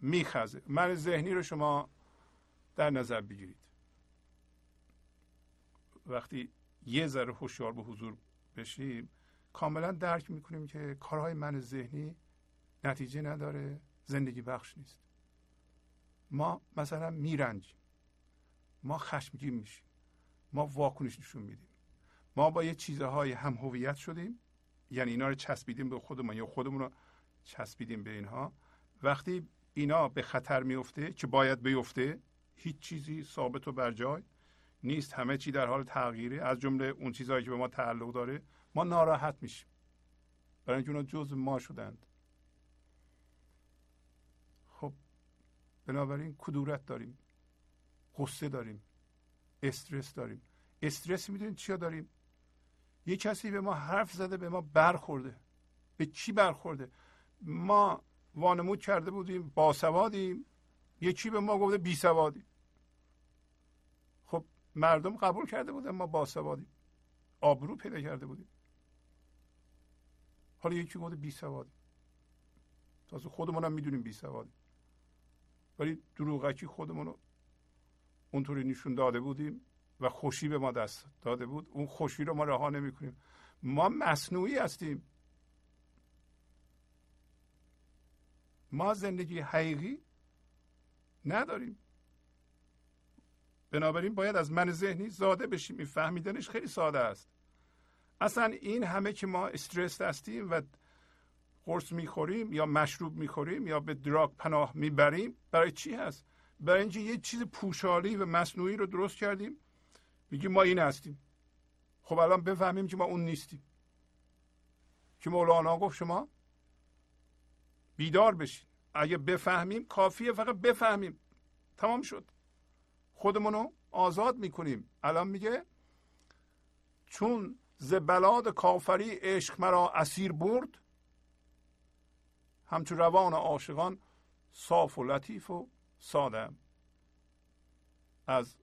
میخزه. 0.00 0.62
من 0.66 0.94
ذهنی 0.94 1.30
رو 1.30 1.42
شما 1.42 1.90
در 2.76 2.90
نظر 2.90 3.20
بگیرید. 3.20 3.65
وقتی 6.06 6.52
یه 6.86 7.06
ذره 7.06 7.34
هوشیار 7.34 7.72
به 7.72 7.82
حضور 7.82 8.16
بشیم 8.56 9.10
کاملا 9.52 9.92
درک 9.92 10.30
می‌کنیم 10.30 10.66
که 10.66 10.96
کارهای 11.00 11.34
من 11.34 11.60
ذهنی 11.60 12.16
نتیجه 12.84 13.22
نداره 13.22 13.80
زندگی 14.04 14.42
بخش 14.42 14.78
نیست. 14.78 14.98
ما 16.30 16.60
مثلا 16.76 17.10
میرنجیم. 17.10 17.76
ما 18.82 18.98
خشمگین 18.98 19.54
میشیم. 19.54 19.84
ما 20.52 20.66
واکنش 20.66 21.18
نشون 21.18 21.42
میدیم. 21.42 21.68
ما 22.36 22.50
با 22.50 22.64
یه 22.64 22.74
چیزهای 22.74 23.32
هم 23.32 23.54
هویت 23.54 23.96
شدیم 23.96 24.38
یعنی 24.90 25.10
اینا 25.10 25.28
رو 25.28 25.34
چسبیدیم 25.34 25.88
به 25.88 26.00
خودمون 26.00 26.36
یا 26.36 26.46
خودمون 26.46 26.80
رو 26.80 26.90
چسبیدیم 27.44 28.02
به 28.02 28.10
اینها. 28.10 28.52
وقتی 29.02 29.48
اینا 29.74 30.08
به 30.08 30.22
خطر 30.22 30.62
میفته 30.62 31.12
که 31.12 31.26
باید 31.26 31.62
بیفته 31.62 32.20
هیچ 32.54 32.78
چیزی 32.78 33.24
ثابت 33.24 33.68
و 33.68 33.72
بر 33.72 33.92
جای 33.92 34.22
نیست 34.82 35.14
همه 35.14 35.38
چی 35.38 35.52
در 35.52 35.66
حال 35.66 35.84
تغییره. 35.84 36.42
از 36.42 36.58
جمله 36.58 36.84
اون 36.84 37.12
چیزهایی 37.12 37.44
که 37.44 37.50
به 37.50 37.56
ما 37.56 37.68
تعلق 37.68 38.12
داره 38.12 38.42
ما 38.74 38.84
ناراحت 38.84 39.36
میشیم. 39.40 39.68
برای 40.64 40.76
اینکه 40.76 40.90
اونا 40.90 41.02
جز 41.02 41.32
ما 41.32 41.58
شدند. 41.58 42.06
خب 44.66 44.92
بنابراین 45.86 46.34
کدورت 46.38 46.86
داریم. 46.86 47.18
قصه 48.18 48.48
داریم. 48.48 48.82
استرس 49.62 50.14
داریم. 50.14 50.42
استرس 50.82 51.30
می‌دونید 51.30 51.54
چیا 51.54 51.76
داریم؟ 51.76 52.08
یه 53.06 53.16
کسی 53.16 53.50
به 53.50 53.60
ما 53.60 53.74
حرف 53.74 54.12
زده 54.12 54.36
به 54.36 54.48
ما 54.48 54.60
برخورده. 54.60 55.40
به 55.96 56.06
چی 56.06 56.32
برخورده؟ 56.32 56.90
ما 57.40 58.04
وانمود 58.34 58.80
کرده 58.80 59.10
بودیم 59.10 59.48
باسوادیم 59.48 60.46
یکی 61.00 61.30
به 61.30 61.40
ما 61.40 61.58
گفته 61.58 61.78
بیسوادیم 61.78 62.46
مردم 64.76 65.16
قبول 65.16 65.46
کرده 65.46 65.72
بودن 65.72 65.90
ما 65.90 66.06
باسوادیم 66.06 66.68
آبرو 67.40 67.76
پیدا 67.76 68.00
کرده 68.00 68.26
بودیم. 68.26 68.48
حالا 70.58 70.76
یکی 70.76 70.98
گفته 70.98 71.16
بیسوادیم 71.16 71.72
تازه 73.08 73.28
خودمون 73.28 73.64
هم 73.64 73.72
می‌دونیم 73.72 74.02
بیسوادیم 74.02 74.52
ولی 75.78 76.02
دروغکی 76.16 76.66
خودمون 76.66 77.06
رو 77.06 77.18
اونطوری 78.30 78.64
نشون 78.64 78.94
داده 78.94 79.20
بودیم 79.20 79.60
و 80.00 80.08
خوشی 80.08 80.48
به 80.48 80.58
ما 80.58 80.72
دست 80.72 81.06
داده 81.22 81.46
بود. 81.46 81.68
اون 81.70 81.86
خوشی 81.86 82.24
رو 82.24 82.34
ما 82.34 82.44
رها 82.44 82.70
نمی 82.70 82.92
کنیم 82.92 83.16
ما 83.62 83.88
مصنوعی 83.88 84.58
هستیم. 84.58 85.02
ما 88.72 88.94
زندگی 88.94 89.40
حقیقی 89.40 90.02
نداریم. 91.24 91.78
بنابراین 93.76 94.14
باید 94.14 94.36
از 94.36 94.52
من 94.52 94.72
ذهنی 94.72 95.08
زاده 95.08 95.46
بشیم. 95.46 95.76
این 95.76 95.86
فهمیدنش 95.86 96.50
خیلی 96.50 96.66
ساده 96.66 96.98
است. 96.98 97.28
اصلا 98.20 98.44
این 98.44 98.84
همه 98.84 99.12
که 99.12 99.26
ما 99.26 99.48
استرس 99.48 100.00
هستیم 100.00 100.50
و 100.50 100.60
قرص 101.64 101.92
می‌خوریم 101.92 102.52
یا 102.52 102.66
مشروب 102.66 103.16
می‌خوریم 103.16 103.66
یا 103.66 103.80
به 103.80 103.94
دراگ 103.94 104.36
پناه 104.36 104.72
می‌بریم 104.74 105.36
برای 105.50 105.72
چی 105.72 105.94
هست؟ 105.94 106.26
برای 106.60 106.80
اینکه 106.80 107.00
یه 107.00 107.18
چیز 107.18 107.42
پوشالی 107.42 108.16
و 108.16 108.26
مصنوعی 108.26 108.76
رو 108.76 108.86
درست 108.86 109.16
کردیم. 109.16 109.56
میگیم 110.30 110.52
ما 110.52 110.62
این 110.62 110.78
هستیم. 110.78 111.18
خب 112.02 112.18
الان 112.18 112.40
بفهمیم 112.40 112.86
که 112.86 112.96
ما 112.96 113.04
اون 113.04 113.24
نیستیم. 113.24 113.62
که 115.20 115.30
مولانا 115.30 115.78
گفت 115.78 115.96
شما 115.96 116.28
بیدار 117.96 118.34
بشین. 118.34 118.68
اگه 118.94 119.18
بفهمیم 119.18 119.86
کافیه 119.86 120.32
فقط 120.32 120.56
بفهمیم. 120.56 121.20
تمام 121.76 122.02
شد. 122.02 122.30
خودمونو 123.16 123.72
آزاد 123.90 124.36
می‌کنیم. 124.36 124.90
الان 125.02 125.28
میگه 125.28 125.64
چون 127.06 127.58
ز 127.78 127.94
بلاد 127.94 128.48
کافری 128.54 129.10
عشق 129.10 129.60
مرا 129.60 129.90
اسیر 129.90 130.32
برد 130.32 130.78
همچون 132.66 132.98
روان 132.98 133.32
عاشقان 133.32 133.98
صاف 134.52 134.98
و 134.98 135.04
لطیف 135.04 135.50
و 135.50 135.68
ساده 135.98 136.50
از 138.26 138.56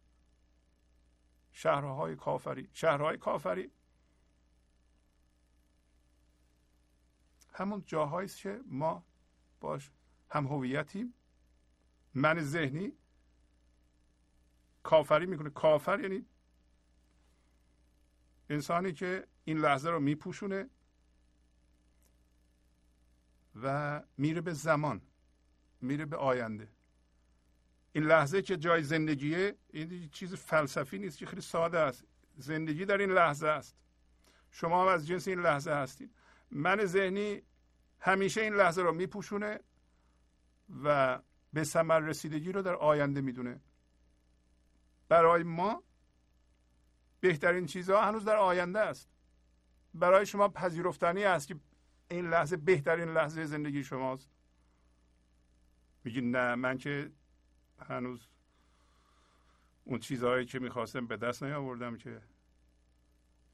شهرهای 1.51 2.15
کافری 2.15 2.69
شهرهای 2.73 3.17
کافری. 3.17 3.71
همون 7.53 7.83
جاهایی 7.85 8.29
که 8.29 8.61
ما 8.65 9.03
باش 9.59 9.91
هم 10.29 10.47
هویتیم 10.47 11.13
من 12.13 12.39
ذهنی 12.41 12.93
کافری 14.83 15.25
می‌کنه. 15.25 15.49
کافر 15.49 15.99
یعنی 15.99 16.25
انسانی 18.49 18.93
که 18.93 19.27
این 19.43 19.57
لحظه 19.57 19.89
رو 19.89 19.99
میپوشونه 19.99 20.69
و 23.63 24.01
میره 24.17 24.41
به 24.41 24.53
زمان 24.53 25.01
میره 25.81 26.05
به 26.05 26.17
آینده. 26.17 26.67
این 27.91 28.03
لحظه 28.03 28.41
که 28.41 28.57
جای 28.57 28.83
زندگیه 28.83 29.55
این 29.69 30.09
چیز 30.09 30.33
فلسفی 30.35 30.99
نیست 30.99 31.17
که 31.17 31.25
خیلی 31.25 31.41
ساده 31.41 31.79
است. 31.79 32.03
زندگی 32.37 32.85
در 32.85 32.97
این 32.97 33.11
لحظه 33.11 33.47
است. 33.47 33.75
شما 34.51 34.81
هم 34.81 34.87
از 34.87 35.07
جنس 35.07 35.27
این 35.27 35.39
لحظه 35.39 35.71
هستید. 35.71 36.15
من 36.51 36.85
ذهنی 36.85 37.41
همیشه 37.99 38.41
این 38.41 38.53
لحظه 38.53 38.81
رو 38.81 38.93
میپوشونه 38.93 39.59
و 40.83 41.19
به 41.53 41.63
ثمر 41.63 41.99
رسیدگی 41.99 42.51
رو 42.51 42.61
در 42.61 42.75
آینده 42.75 43.21
می‌دونه. 43.21 43.61
برای 45.13 45.43
ما 45.43 45.83
بهترین 47.19 47.65
چیزها 47.65 48.05
هنوز 48.05 48.25
در 48.25 48.35
آینده 48.35 48.79
است. 48.79 49.09
برای 49.93 50.25
شما 50.25 50.49
پذیرفتنی 50.49 51.23
است 51.23 51.47
که 51.47 51.55
این 52.11 52.29
لحظه 52.29 52.57
بهترین 52.57 53.09
لحظه 53.09 53.45
زندگی 53.45 53.83
شماست. 53.83 54.29
میگی 56.03 56.21
نه 56.21 56.55
من 56.55 56.77
که 56.77 57.11
هنوز 57.79 58.27
اون 59.83 59.99
چیزهایی 59.99 60.45
که 60.45 60.59
می‌خواستم 60.59 61.07
به 61.07 61.17
دست 61.17 61.43
نیاوردم 61.43 61.97
که. 61.97 62.21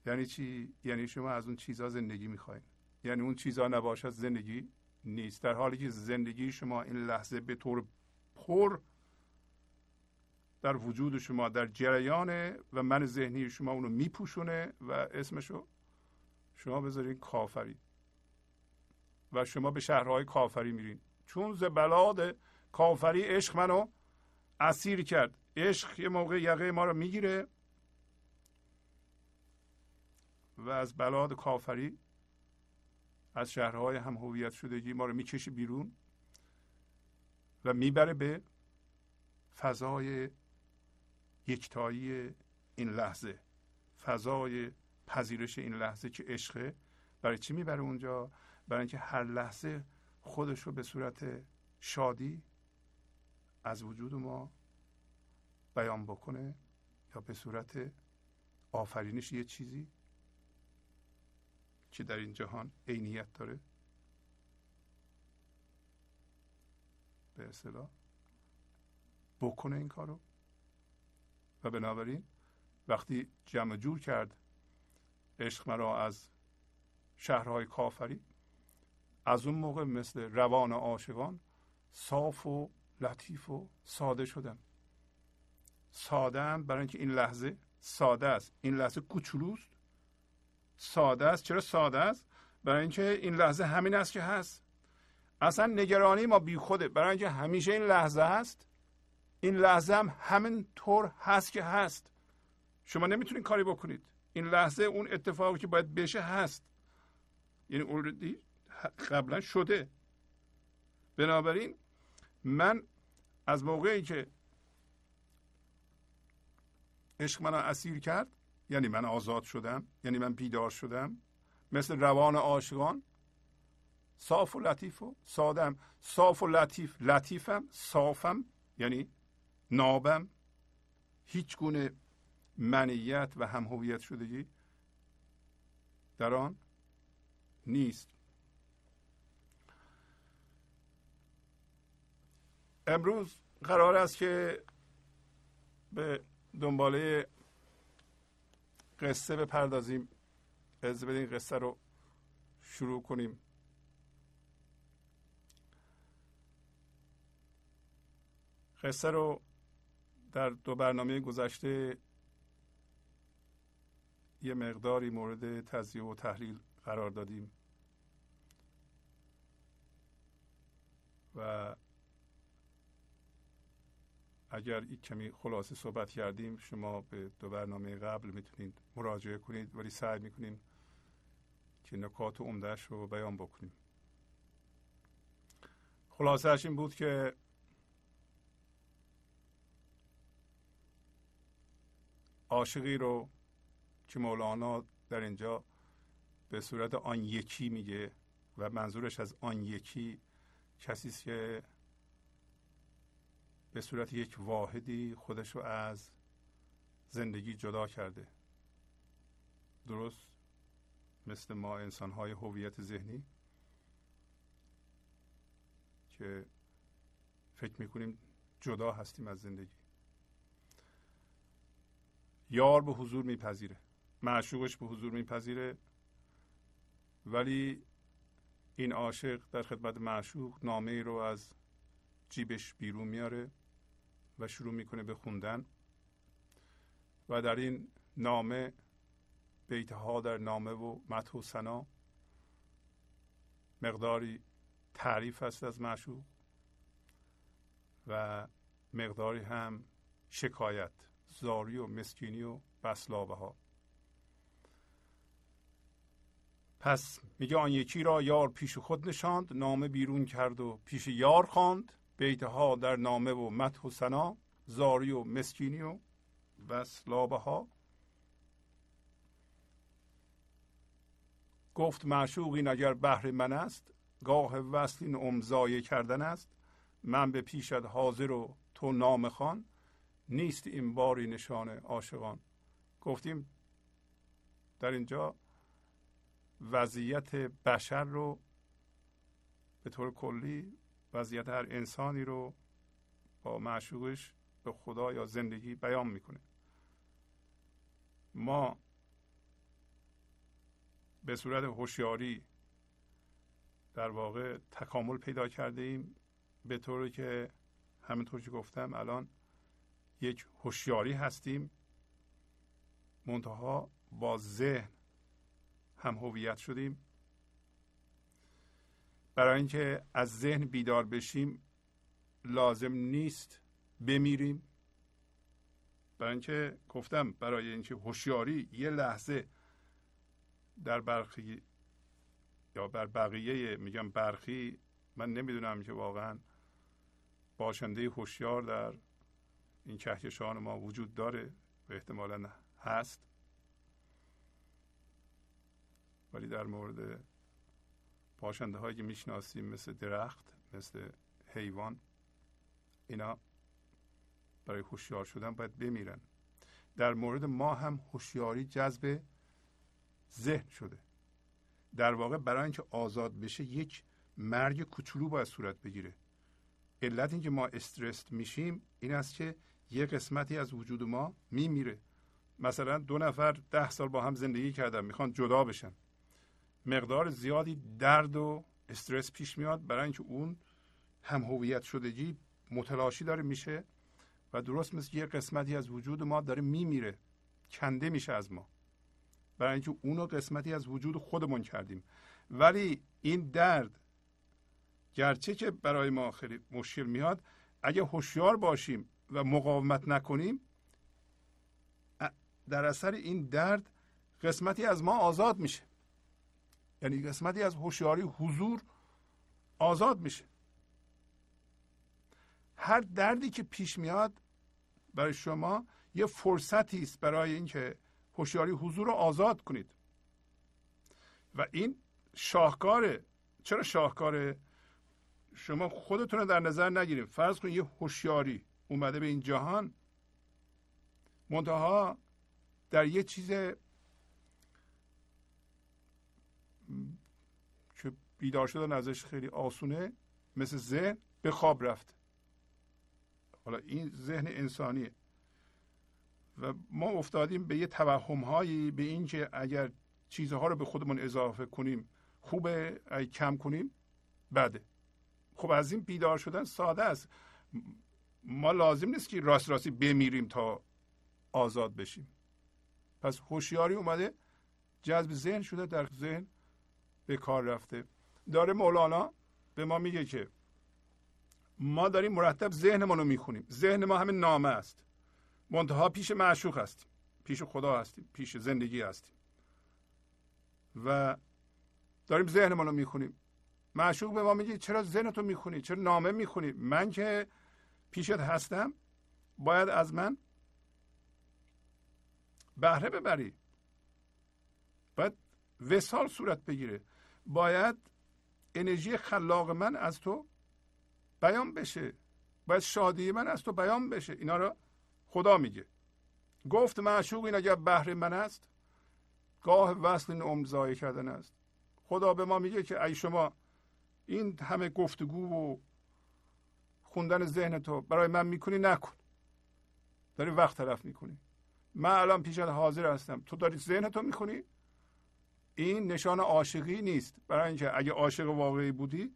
یعنی 0.06 0.26
چی؟ 0.26 0.74
یعنی 0.84 1.08
شما 1.08 1.30
از 1.30 1.46
اون 1.46 1.56
چیزها 1.56 1.88
زندگی 1.88 2.28
می‌خواین. 2.28 2.62
یعنی 3.04 3.22
اون 3.22 3.34
چیزها 3.34 3.68
نباشد 3.68 4.10
زندگی 4.10 4.68
نیست. 5.04 5.42
در 5.42 5.54
حالی 5.54 5.76
که 5.76 5.88
زندگی 5.88 6.52
شما 6.52 6.82
این 6.82 7.06
لحظه 7.06 7.40
به 7.40 7.54
طور 7.54 7.84
پر 8.34 8.80
در 10.62 10.76
وجود 10.76 11.18
شما 11.18 11.48
در 11.48 11.66
جریان 11.66 12.56
و 12.72 12.82
من 12.82 13.06
ذهنی 13.06 13.50
شما 13.50 13.72
اونو 13.72 13.88
میپوشونه 13.88 14.72
و 14.80 14.92
اسمشو 14.92 15.66
شما 16.56 16.80
بذارین 16.80 17.18
کافری 17.18 17.78
و 19.32 19.44
شما 19.44 19.70
به 19.70 19.80
شهرهای 19.80 20.24
کافری 20.24 20.72
میرین. 20.72 21.00
چون 21.26 21.52
ز 21.52 21.64
بلاد 21.64 22.36
کافری 22.72 23.22
عشق 23.22 23.56
منو 23.56 23.88
اسیر 24.60 25.02
کرد. 25.02 25.34
عشق 25.56 26.00
یه 26.00 26.08
موقع 26.08 26.40
یقه 26.40 26.70
ما 26.70 26.84
رو 26.84 26.94
می‌گیره 26.94 27.46
و 30.58 30.70
از 30.70 30.96
بلاد 30.96 31.36
کافری 31.36 31.98
از 33.34 33.50
شهرهای 33.50 33.96
هم 33.96 34.16
هویت 34.16 34.52
شدگی 34.52 34.92
ما 34.92 35.06
رو 35.06 35.14
می‌کشه 35.14 35.50
بیرون 35.50 35.92
و 37.64 37.74
می‌بره 37.74 38.14
به 38.14 38.42
فضای 39.56 40.30
یکتایی 41.46 42.34
این 42.74 42.90
لحظه 42.90 43.40
فضای 44.02 44.72
پذیرش 45.06 45.58
این 45.58 45.74
لحظه 45.74 46.10
که 46.10 46.24
عشقه 46.26 46.76
برای 47.22 47.38
چی 47.38 47.52
می‌بره 47.52 47.80
اونجا؟ 47.80 48.30
برای 48.68 48.80
اینکه 48.80 48.98
هر 48.98 49.24
لحظه 49.24 49.84
خودش 50.20 50.60
رو 50.60 50.72
به 50.72 50.82
صورت 50.82 51.44
شادی 51.80 52.42
از 53.64 53.82
وجود 53.82 54.14
ما 54.14 54.52
بیان 55.74 56.06
بکنه 56.06 56.54
یا 57.14 57.20
به 57.20 57.34
صورت 57.34 57.92
آفرینش 58.72 59.32
یه 59.32 59.44
چیزی 59.44 59.88
که 61.90 62.04
در 62.04 62.16
این 62.16 62.32
جهان 62.32 62.72
عینیت 62.88 63.32
داره. 63.32 63.60
به 67.36 67.48
اصطلاح 67.48 67.88
بکنه 69.40 69.76
این 69.76 69.88
کارو. 69.88 70.20
و 71.64 71.70
بنابراین 71.70 72.24
وقتی 72.88 73.28
جمع 73.44 73.76
جور 73.76 74.00
کرد 74.00 74.36
عشق 75.38 75.68
مرا 75.68 76.04
از 76.04 76.30
شهرهای 77.16 77.66
کافری 77.66 78.20
از 79.26 79.46
اون 79.46 79.54
موقع 79.54 79.84
مثل 79.84 80.20
روان 80.20 80.72
عاشقان 80.72 81.40
صاف 81.92 82.46
و 82.46 82.70
لطیف 83.00 83.50
و 83.50 83.68
ساده 83.84 84.24
شدم. 84.24 84.58
ساده 85.90 86.40
هم 86.42 86.66
برای 86.66 86.78
اینکه 86.78 86.98
این 86.98 87.10
لحظه 87.10 87.56
ساده 87.80 88.26
است. 88.26 88.54
این 88.60 88.76
لحظه 88.76 89.00
کوچولوست. 89.00 89.70
ساده 90.76 91.26
است. 91.26 91.44
چرا 91.44 91.60
ساده 91.60 91.98
است؟ 91.98 92.26
برای 92.64 92.80
اینکه 92.80 93.10
این 93.10 93.36
لحظه 93.36 93.64
همین 93.64 93.94
است 93.94 94.12
که 94.12 94.22
هست. 94.22 94.64
اصلا 95.40 95.66
نگرانی 95.66 96.26
ما 96.26 96.38
بی 96.38 96.56
خوده 96.56 96.88
برای 96.88 97.08
اینکه 97.08 97.28
همیشه 97.28 97.72
این 97.72 97.82
لحظه 97.82 98.22
هست. 98.22 98.66
این 99.40 99.56
لحظه 99.56 99.94
هم 99.94 100.16
همین 100.20 100.66
طور 100.76 101.12
هست 101.18 101.52
که 101.52 101.62
هست. 101.62 102.10
شما 102.84 103.06
نمی‌تونید 103.06 103.44
کاری 103.44 103.64
بکنید. 103.64 104.02
این 104.32 104.44
لحظه 104.44 104.84
اون 104.84 105.12
اتفاقی 105.12 105.58
که 105.58 105.66
باید 105.66 105.94
بشه 105.94 106.20
هست. 106.20 106.64
یعنی 107.68 107.84
اوردی 107.84 108.38
قبلا 109.10 109.40
شده. 109.40 109.88
بنابراین 111.16 111.74
من 112.44 112.82
از 113.46 113.64
موقعی 113.64 114.02
که 114.02 114.26
عشق 117.20 117.42
من 117.42 117.54
اسیر 117.54 118.00
کرد 118.00 118.28
یعنی 118.70 118.88
من 118.88 119.04
آزاد 119.04 119.42
شدم 119.42 119.86
یعنی 120.04 120.18
من 120.18 120.34
بیدار 120.34 120.70
شدم 120.70 121.16
مثل 121.72 122.00
روان 122.00 122.36
عاشقان 122.36 123.02
صاف 124.18 124.56
و 124.56 124.60
لطیف 124.60 125.02
و 125.02 125.16
سادم. 125.24 125.78
صاف 126.00 126.42
و 126.42 126.46
لطیف 126.46 126.96
لطیفم 127.00 127.68
صافم 127.70 128.44
یعنی 128.78 129.08
نابم. 129.70 130.28
هیچ 131.26 131.56
گونه 131.56 131.92
منیت 132.58 133.32
و 133.36 133.46
هم 133.46 133.64
هویت 133.64 134.00
شدگی 134.00 134.46
در 136.18 136.34
آن 136.34 136.56
نیست. 137.66 138.08
امروز 142.86 143.40
قرار 143.62 143.96
است 143.96 144.16
که 144.16 144.64
به 145.92 146.24
دنباله 146.60 147.26
قصه 149.00 149.36
بپردازیم. 149.36 150.08
از 150.82 151.04
بدین 151.04 151.30
قصه 151.30 151.58
رو 151.58 151.78
شروع 152.62 153.02
کنیم. 153.02 153.38
قصه 158.82 159.10
رو 159.10 159.40
در 160.32 160.50
دو 160.50 160.74
برنامه 160.74 161.20
گذشته 161.20 161.98
یه 164.42 164.54
مقداری 164.54 165.10
مورد 165.10 165.60
تزیه 165.60 166.02
و 166.02 166.14
تحلیل 166.14 166.58
قرار 166.84 167.10
دادیم. 167.10 167.50
و 171.34 171.76
اگر 174.50 174.82
یک 174.82 175.02
کمی 175.02 175.30
خلاصه 175.30 175.74
صحبت 175.74 176.10
کردیم 176.10 176.56
شما 176.56 177.00
به 177.00 177.30
دو 177.38 177.50
برنامه 177.50 177.96
قبل 177.96 178.30
می‌تونید 178.30 178.78
مراجعه 178.96 179.38
کنید 179.38 179.74
ولی 179.74 179.90
سعی 179.90 180.18
می‌کنیم 180.18 180.60
که 181.84 181.96
نکات 181.96 182.40
عمدهش 182.40 182.82
رو 182.82 183.06
بیان 183.06 183.36
بکنیم. 183.36 183.72
خلاصهش 186.08 186.66
این 186.66 186.76
بود 186.76 186.94
که 186.94 187.34
عاشقی 192.50 192.96
رو 192.96 193.28
که 194.08 194.18
مولانا 194.18 194.84
در 195.08 195.20
اینجا 195.20 195.64
به 196.50 196.60
صورت 196.60 196.94
آن 196.94 197.24
یکی 197.24 197.68
میگه 197.68 198.12
و 198.58 198.70
منظورش 198.70 199.20
از 199.20 199.34
آن 199.40 199.62
یکی 199.62 200.20
کسی 200.80 201.10
که 201.10 201.62
به 203.72 203.80
صورت 203.80 204.12
یک 204.12 204.36
واحدی 204.38 205.14
خودش 205.14 205.50
رو 205.50 205.62
از 205.62 206.10
زندگی 207.10 207.54
جدا 207.54 207.86
کرده. 207.86 208.26
درست 209.86 210.26
مثل 211.26 211.54
ما 211.54 211.78
انسان 211.78 212.12
های 212.12 212.32
هویت 212.32 212.82
ذهنی 212.82 213.24
که 216.10 216.46
فکر 217.54 217.74
می‌کنیم 217.78 218.18
جدا 218.60 218.92
هستیم 218.92 219.26
از 219.28 219.40
زندگی. 219.40 219.79
یار 222.50 222.82
به 222.82 222.92
حضور 222.92 223.24
میپذیره. 223.24 223.76
معشوقش 224.22 224.76
به 224.76 224.86
حضور 224.86 225.12
میپذیره. 225.12 225.78
ولی 227.26 227.82
این 228.76 228.92
عاشق 228.92 229.42
در 229.50 229.62
خدمت 229.62 229.96
معشوق 229.96 230.64
نامه 230.64 230.90
ای 230.90 231.00
رو 231.02 231.14
از 231.14 231.52
جیبش 232.28 232.74
بیرون 232.74 233.08
میاره 233.08 233.50
و 234.38 234.48
شروع 234.48 234.74
می‌کنه 234.74 235.02
به 235.02 235.14
خوندن. 235.14 235.66
و 237.28 237.42
در 237.42 237.56
این 237.56 237.88
نامه 238.16 238.72
بیت 239.68 239.92
ها 239.92 240.20
در 240.20 240.38
نامه 240.38 240.70
و 240.70 241.00
مدح 241.08 241.32
و 241.32 241.42
سنا 241.42 241.86
مقداری 243.82 244.42
تعریف 244.94 245.42
است 245.42 245.64
از 245.64 245.80
معشوق 245.80 246.24
و 248.06 248.48
مقداری 248.92 249.40
هم 249.40 249.84
شکایت. 250.28 251.09
زاری 251.30 251.78
و 251.78 251.86
مسکینی 251.86 252.42
و 252.42 252.60
بسلابه 252.82 253.34
ها 253.34 253.56
پس 256.80 257.20
میگه 257.38 257.56
آن 257.56 257.72
یکی 257.72 258.02
را 258.02 258.22
یار 258.22 258.48
پیش 258.48 258.78
خود 258.78 259.08
نشاند 259.08 259.56
نامه 259.56 259.88
بیرون 259.88 260.24
کرد 260.24 260.60
و 260.60 260.80
پیش 260.84 261.06
یار 261.06 261.46
خواند. 261.46 261.92
بیت 262.16 262.42
ها 262.42 262.76
در 262.76 262.96
نامه 262.96 263.32
و 263.32 263.50
مدح 263.50 263.80
و 263.80 263.90
سنا 263.90 264.36
زاری 264.66 265.10
و 265.10 265.24
مسکینی 265.24 265.82
و 265.82 265.98
بسلابه 266.68 267.38
ها 267.38 267.68
گفت 271.74 272.04
معشوقی 272.04 272.68
اگر 272.68 272.94
بهر 272.94 273.30
من 273.30 273.52
است 273.52 273.92
گاه 274.24 274.58
وصل 274.58 275.04
این 275.04 275.14
امضای 275.14 275.82
کردن 275.82 276.22
است 276.22 276.50
من 277.02 277.32
به 277.32 277.40
پیشت 277.40 277.72
حاضر 277.72 278.30
و 278.30 278.56
تو 278.74 278.92
نام 278.92 279.28
خان 279.28 279.64
نیست 280.30 280.66
این 280.66 280.94
باری 280.94 281.26
نشان 281.26 281.68
عاشقان. 281.68 282.40
گفتیم 283.00 283.50
در 284.78 284.90
اینجا 284.90 285.34
وضعیت 286.60 287.34
بشر 287.34 288.04
رو 288.04 288.40
به 289.82 289.90
طور 289.90 290.14
کلی 290.14 290.78
وضعیت 291.12 291.48
هر 291.48 291.66
انسانی 291.70 292.24
رو 292.24 292.54
با 293.42 293.58
معشوقش 293.58 294.34
به 294.62 294.72
خدا 294.72 295.12
یا 295.12 295.26
زندگی 295.26 295.74
بیان 295.74 296.06
می‌کنه. 296.06 296.40
ما 298.34 298.78
به 301.24 301.36
صورت 301.36 301.64
هوشیاری 301.64 302.44
در 303.94 304.08
واقع 304.10 304.58
تکامل 304.70 305.18
پیدا 305.18 305.48
کرده 305.48 305.82
ایم 305.82 306.14
به 306.64 306.78
طوری 306.78 307.10
که 307.10 307.52
همینطور 308.02 308.40
که 308.40 308.50
گفتم 308.50 308.94
الان 308.94 309.28
یک 310.20 310.46
هوشیاری 310.64 311.12
هستیم. 311.12 311.70
منتها 313.26 313.90
با 314.12 314.38
ذهن 314.38 314.88
هم 315.96 316.18
هویت 316.18 316.58
شدیم. 316.58 316.98
برای 319.34 319.56
اینکه 319.56 320.04
از 320.14 320.40
ذهن 320.40 320.64
بیدار 320.64 321.04
بشیم 321.04 321.62
لازم 322.44 322.92
نیست 322.92 323.60
بمیریم. 324.06 324.62
برای 326.18 326.32
اینکه 326.32 326.78
گفتم 326.88 327.32
برای 327.32 327.72
اینکه 327.72 327.94
هوشیاری 327.94 328.68
یه 328.72 328.90
لحظه 328.90 329.48
در 330.84 331.00
برخی 331.00 331.62
یا 332.76 332.88
بر 332.88 333.06
بقیه 333.06 333.76
میگم 333.76 334.10
برخی 334.10 334.78
من 335.16 335.32
نمی‌دونم 335.32 335.82
که 335.82 335.92
واقعا 335.92 336.38
باشنده 337.58 338.10
هوشیار 338.10 338.62
در 338.62 338.94
این 339.84 339.98
کهکشان 339.98 340.58
ما 340.58 340.80
وجود 340.80 341.14
داره 341.14 341.52
و 341.88 341.92
احتمالا 341.92 342.50
هست. 342.80 343.20
ولی 346.32 346.48
در 346.48 346.66
مورد 346.66 347.24
باشنده 348.40 348.78
هایی 348.78 348.96
که 348.96 349.02
می‌شناسیم 349.02 349.64
مثل 349.64 349.92
درخت 349.92 350.52
مثل 350.72 351.08
حیوان 351.46 352.00
اینا 353.06 353.38
برای 354.66 354.80
هوشیار 354.80 355.24
شدن 355.24 355.50
باید 355.50 355.78
بمیرن. 355.78 356.20
در 356.96 357.14
مورد 357.14 357.44
ما 357.44 357.74
هم 357.74 358.00
هوشیاری 358.12 358.64
جذب 358.64 359.22
ذهن 360.32 360.68
شده. 360.70 360.98
در 361.96 362.14
واقع 362.14 362.36
برای 362.36 362.62
اینکه 362.62 362.84
آزاد 362.90 363.40
بشه 363.40 363.64
یک 363.64 364.04
مرگ 364.36 364.82
کوچولو 364.82 365.28
باید 365.28 365.46
صورت 365.46 365.82
بگیره. 365.82 366.14
علت 367.02 367.32
اینکه 367.32 367.50
ما 367.50 367.66
استرس 367.66 368.32
میشیم 368.32 368.82
این 369.00 369.14
است 369.14 369.34
که 369.34 369.56
یه 369.90 370.06
قسمتی 370.06 370.58
از 370.58 370.74
وجود 370.74 371.02
ما 371.02 371.34
میمیره. 371.50 371.98
مثلا 372.58 372.98
دو 372.98 373.18
نفر 373.18 373.52
ده 373.70 373.90
سال 373.90 374.08
با 374.08 374.22
هم 374.22 374.34
زندگی 374.34 374.72
کردن 374.72 375.04
می‌خوان 375.04 375.32
جدا 375.32 375.64
بشن. 375.64 375.92
مقدار 376.86 377.30
زیادی 377.30 377.82
درد 377.98 378.36
و 378.36 378.64
استرس 378.88 379.32
پیش 379.32 379.58
میاد 379.58 379.86
برای 379.86 380.02
اینکه 380.02 380.22
اون 380.22 380.56
هم 381.22 381.42
هویت 381.42 381.82
شدگی 381.82 382.36
متلاشی 382.70 383.24
داره 383.24 383.42
میشه 383.42 383.84
و 384.52 384.62
درست 384.62 384.94
مثل 384.94 385.16
یه 385.16 385.26
قسمتی 385.26 385.76
از 385.76 385.90
وجود 385.90 386.22
ما 386.22 386.40
داره 386.40 386.62
میمیره. 386.62 387.18
کنده 387.70 388.10
میشه 388.10 388.32
از 388.32 388.52
ما. 388.52 388.68
برای 389.58 389.72
اینکه 389.72 389.96
اونو 390.02 390.26
قسمتی 390.26 390.74
از 390.74 390.88
وجود 390.88 391.16
خودمون 391.16 391.62
کردیم. 391.62 392.04
ولی 392.50 393.02
این 393.20 393.50
درد 393.50 393.98
گرچه 395.14 395.54
که 395.54 395.70
برای 395.70 396.10
ما 396.10 396.30
خیلی 396.30 396.60
مشکل 396.70 397.02
میاد 397.02 397.42
اگه 397.82 398.04
هوشیار 398.04 398.56
باشیم 398.56 399.08
و 399.30 399.44
مقاومت 399.44 400.08
نکنیم 400.08 400.60
در 402.68 402.84
اثر 402.84 403.12
این 403.12 403.44
درد 403.46 403.90
قسمتی 404.42 404.86
از 404.86 405.02
ما 405.02 405.18
آزاد 405.18 405.58
میشه. 405.58 405.82
یعنی 407.02 407.22
قسمتی 407.22 407.62
از 407.62 407.74
هوشیاری 407.74 408.22
حضور 408.22 408.82
آزاد 409.78 410.20
میشه. 410.20 410.44
هر 412.76 413.00
دردی 413.00 413.50
که 413.50 413.62
پیش 413.62 413.98
میاد 413.98 414.40
برای 415.14 415.34
شما 415.34 415.86
یه 416.14 416.26
فرصتی 416.26 417.02
است 417.02 417.20
برای 417.20 417.54
اینکه 417.54 417.98
هوشیاری 418.34 418.72
حضور 418.72 419.06
رو 419.06 419.12
آزاد 419.12 419.62
کنید. 419.62 419.94
و 421.54 421.66
این 421.72 421.96
شاهکاره. 422.34 423.24
چرا 423.62 423.82
شاهکاره؟ 423.82 424.58
شما 425.54 425.88
خودتون 425.88 426.38
رو 426.38 426.44
در 426.44 426.60
نظر 426.60 426.90
نگیرید. 426.90 427.24
فرض 427.24 427.58
کنید 427.58 427.74
یه 427.74 427.84
هوشیاری. 427.84 428.64
اومده 428.90 429.20
به 429.20 429.26
این 429.26 429.40
جهان. 429.40 429.94
منتها 431.50 432.18
در 432.90 433.06
یه 433.06 433.22
چیز 433.22 433.50
که 437.96 438.12
بیدار 438.38 438.66
شدن 438.66 438.92
ازش 438.92 439.24
خیلی 439.24 439.48
آسونه 439.48 440.12
مثل 440.56 440.76
ذهن 440.76 441.18
به 441.42 441.50
خواب 441.50 441.84
رفت. 441.84 442.14
حالا 443.64 443.78
این 443.78 444.10
ذهن 444.14 444.46
انسانیه. 444.46 445.14
و 446.58 446.74
ما 446.90 447.10
افتادیم 447.10 447.64
به 447.66 447.76
یه 447.76 447.86
توهم 447.86 448.44
هایی 448.44 448.90
به 448.90 449.02
اینکه 449.02 449.48
اگر 449.52 449.90
چیزها 450.28 450.66
رو 450.66 450.76
به 450.76 450.84
خودمون 450.84 451.18
اضافه 451.18 451.66
کنیم 451.66 452.08
خوبه 452.40 453.00
کم 453.32 453.56
کنیم 453.56 453.90
بده. 454.54 454.84
خب 455.56 455.70
از 455.70 455.92
این 455.92 456.00
بیدار 456.00 456.38
شدن 456.38 456.64
ساده 456.64 457.04
است. 457.04 457.28
ما 458.44 458.72
لازم 458.72 459.08
نیست 459.08 459.28
که 459.28 459.40
راست 459.40 459.70
راستی 459.70 459.90
بمیریم 459.90 460.48
تا 460.48 460.82
آزاد 461.52 461.96
بشیم. 461.96 462.28
پس 463.20 463.40
هوشیاری 463.40 463.94
اومده 463.94 464.34
جذب 465.02 465.32
ذهن 465.32 465.62
شده 465.62 465.86
در 465.86 466.06
ذهن 466.06 466.46
به 467.26 467.36
کار 467.36 467.62
رفته. 467.62 468.04
داره 468.52 468.72
مولانا 468.72 469.32
به 469.74 469.84
ما 469.84 469.98
میگه 469.98 470.24
که 470.24 470.48
ما 471.78 472.08
داریم 472.08 472.32
مرتب 472.32 472.72
ذهنمون 472.72 473.18
رو 473.18 473.24
می‌خونیم. 473.24 473.66
ذهن 473.70 474.04
ما 474.04 474.18
همین 474.18 474.40
نامه 474.40 474.68
است. 474.68 474.98
منتها 475.70 476.08
پیش 476.08 476.30
معشوق 476.30 476.78
هستیم. 476.78 477.08
پیش 477.44 477.62
خدا 477.62 478.00
هستیم. 478.00 478.28
پیش 478.32 478.56
زندگی 478.56 479.02
هستیم. 479.02 479.34
و 481.04 481.36
داریم 482.26 482.46
ذهنمون 482.46 482.86
رو 482.86 482.92
می‌خونیم. 482.92 483.36
معشوق 483.94 484.34
به 484.34 484.42
ما 484.42 484.54
میگه 484.54 484.78
چرا 484.78 485.02
ذهنتو 485.02 485.42
می‌خونی؟ 485.42 485.80
چرا 485.80 486.02
نامه 486.02 486.30
می‌خونی؟ 486.30 486.72
من 486.72 487.10
که 487.10 487.46
پیشت 488.10 488.30
هستم 488.30 488.94
باید 489.58 489.88
از 489.88 490.14
من 490.14 490.36
بهره 492.76 493.10
ببری. 493.10 493.54
باید 495.16 495.32
وسال 495.80 496.28
صورت 496.28 496.64
بگیره. 496.64 497.04
باید 497.46 497.96
انرژی 498.74 499.16
خلاق 499.16 499.70
من 499.70 499.96
از 499.96 500.20
تو 500.20 500.46
بیان 501.40 501.74
بشه. 501.74 502.12
باید 502.66 502.80
شادی 502.80 503.32
من 503.32 503.48
از 503.48 503.62
تو 503.62 503.72
بیان 503.72 504.10
بشه. 504.10 504.32
اینا 504.32 504.56
رو 504.56 504.76
خدا 505.26 505.58
میگه. 505.58 505.86
گفت 506.70 506.98
معشوق 506.98 507.44
این 507.44 507.54
اگر 507.54 507.74
بهر 507.74 508.14
من 508.14 508.32
است 508.32 508.68
گاه 509.62 509.90
وصل 509.90 510.32
این 510.32 510.42
عمر 510.42 510.94
کردن 510.94 511.28
است. 511.28 511.54
خدا 512.04 512.34
به 512.34 512.44
ما 512.44 512.58
میگه 512.58 512.82
که 512.82 513.04
ای 513.04 513.14
شما 513.14 513.52
این 514.26 514.58
همه 514.58 514.88
گفتگو 514.88 515.54
و 515.54 515.76
خوندن 517.10 517.44
ذهن 517.46 517.78
تو 517.78 518.00
برای 518.00 518.26
من 518.26 518.46
می‌کنی 518.46 518.78
نکن. 518.78 519.12
داری 520.36 520.50
وقت 520.50 520.76
طرف 520.76 521.04
می‌کنی. 521.04 521.38
من 521.94 522.10
الان 522.10 522.42
پیشت 522.42 522.58
حاضر 522.58 523.12
هستم. 523.12 523.40
تو 523.46 523.56
داری 523.56 523.78
ذهن 523.78 524.08
تو 524.08 524.22
می‌کنی؟ 524.22 524.62
این 525.74 526.12
نشان 526.12 526.40
عاشقی 526.40 527.02
نیست. 527.02 527.34
برای 527.48 527.68
اینکه 527.68 527.96
اگه 527.96 528.12
عاشق 528.12 528.48
واقعی 528.48 528.92
بودی 528.92 529.34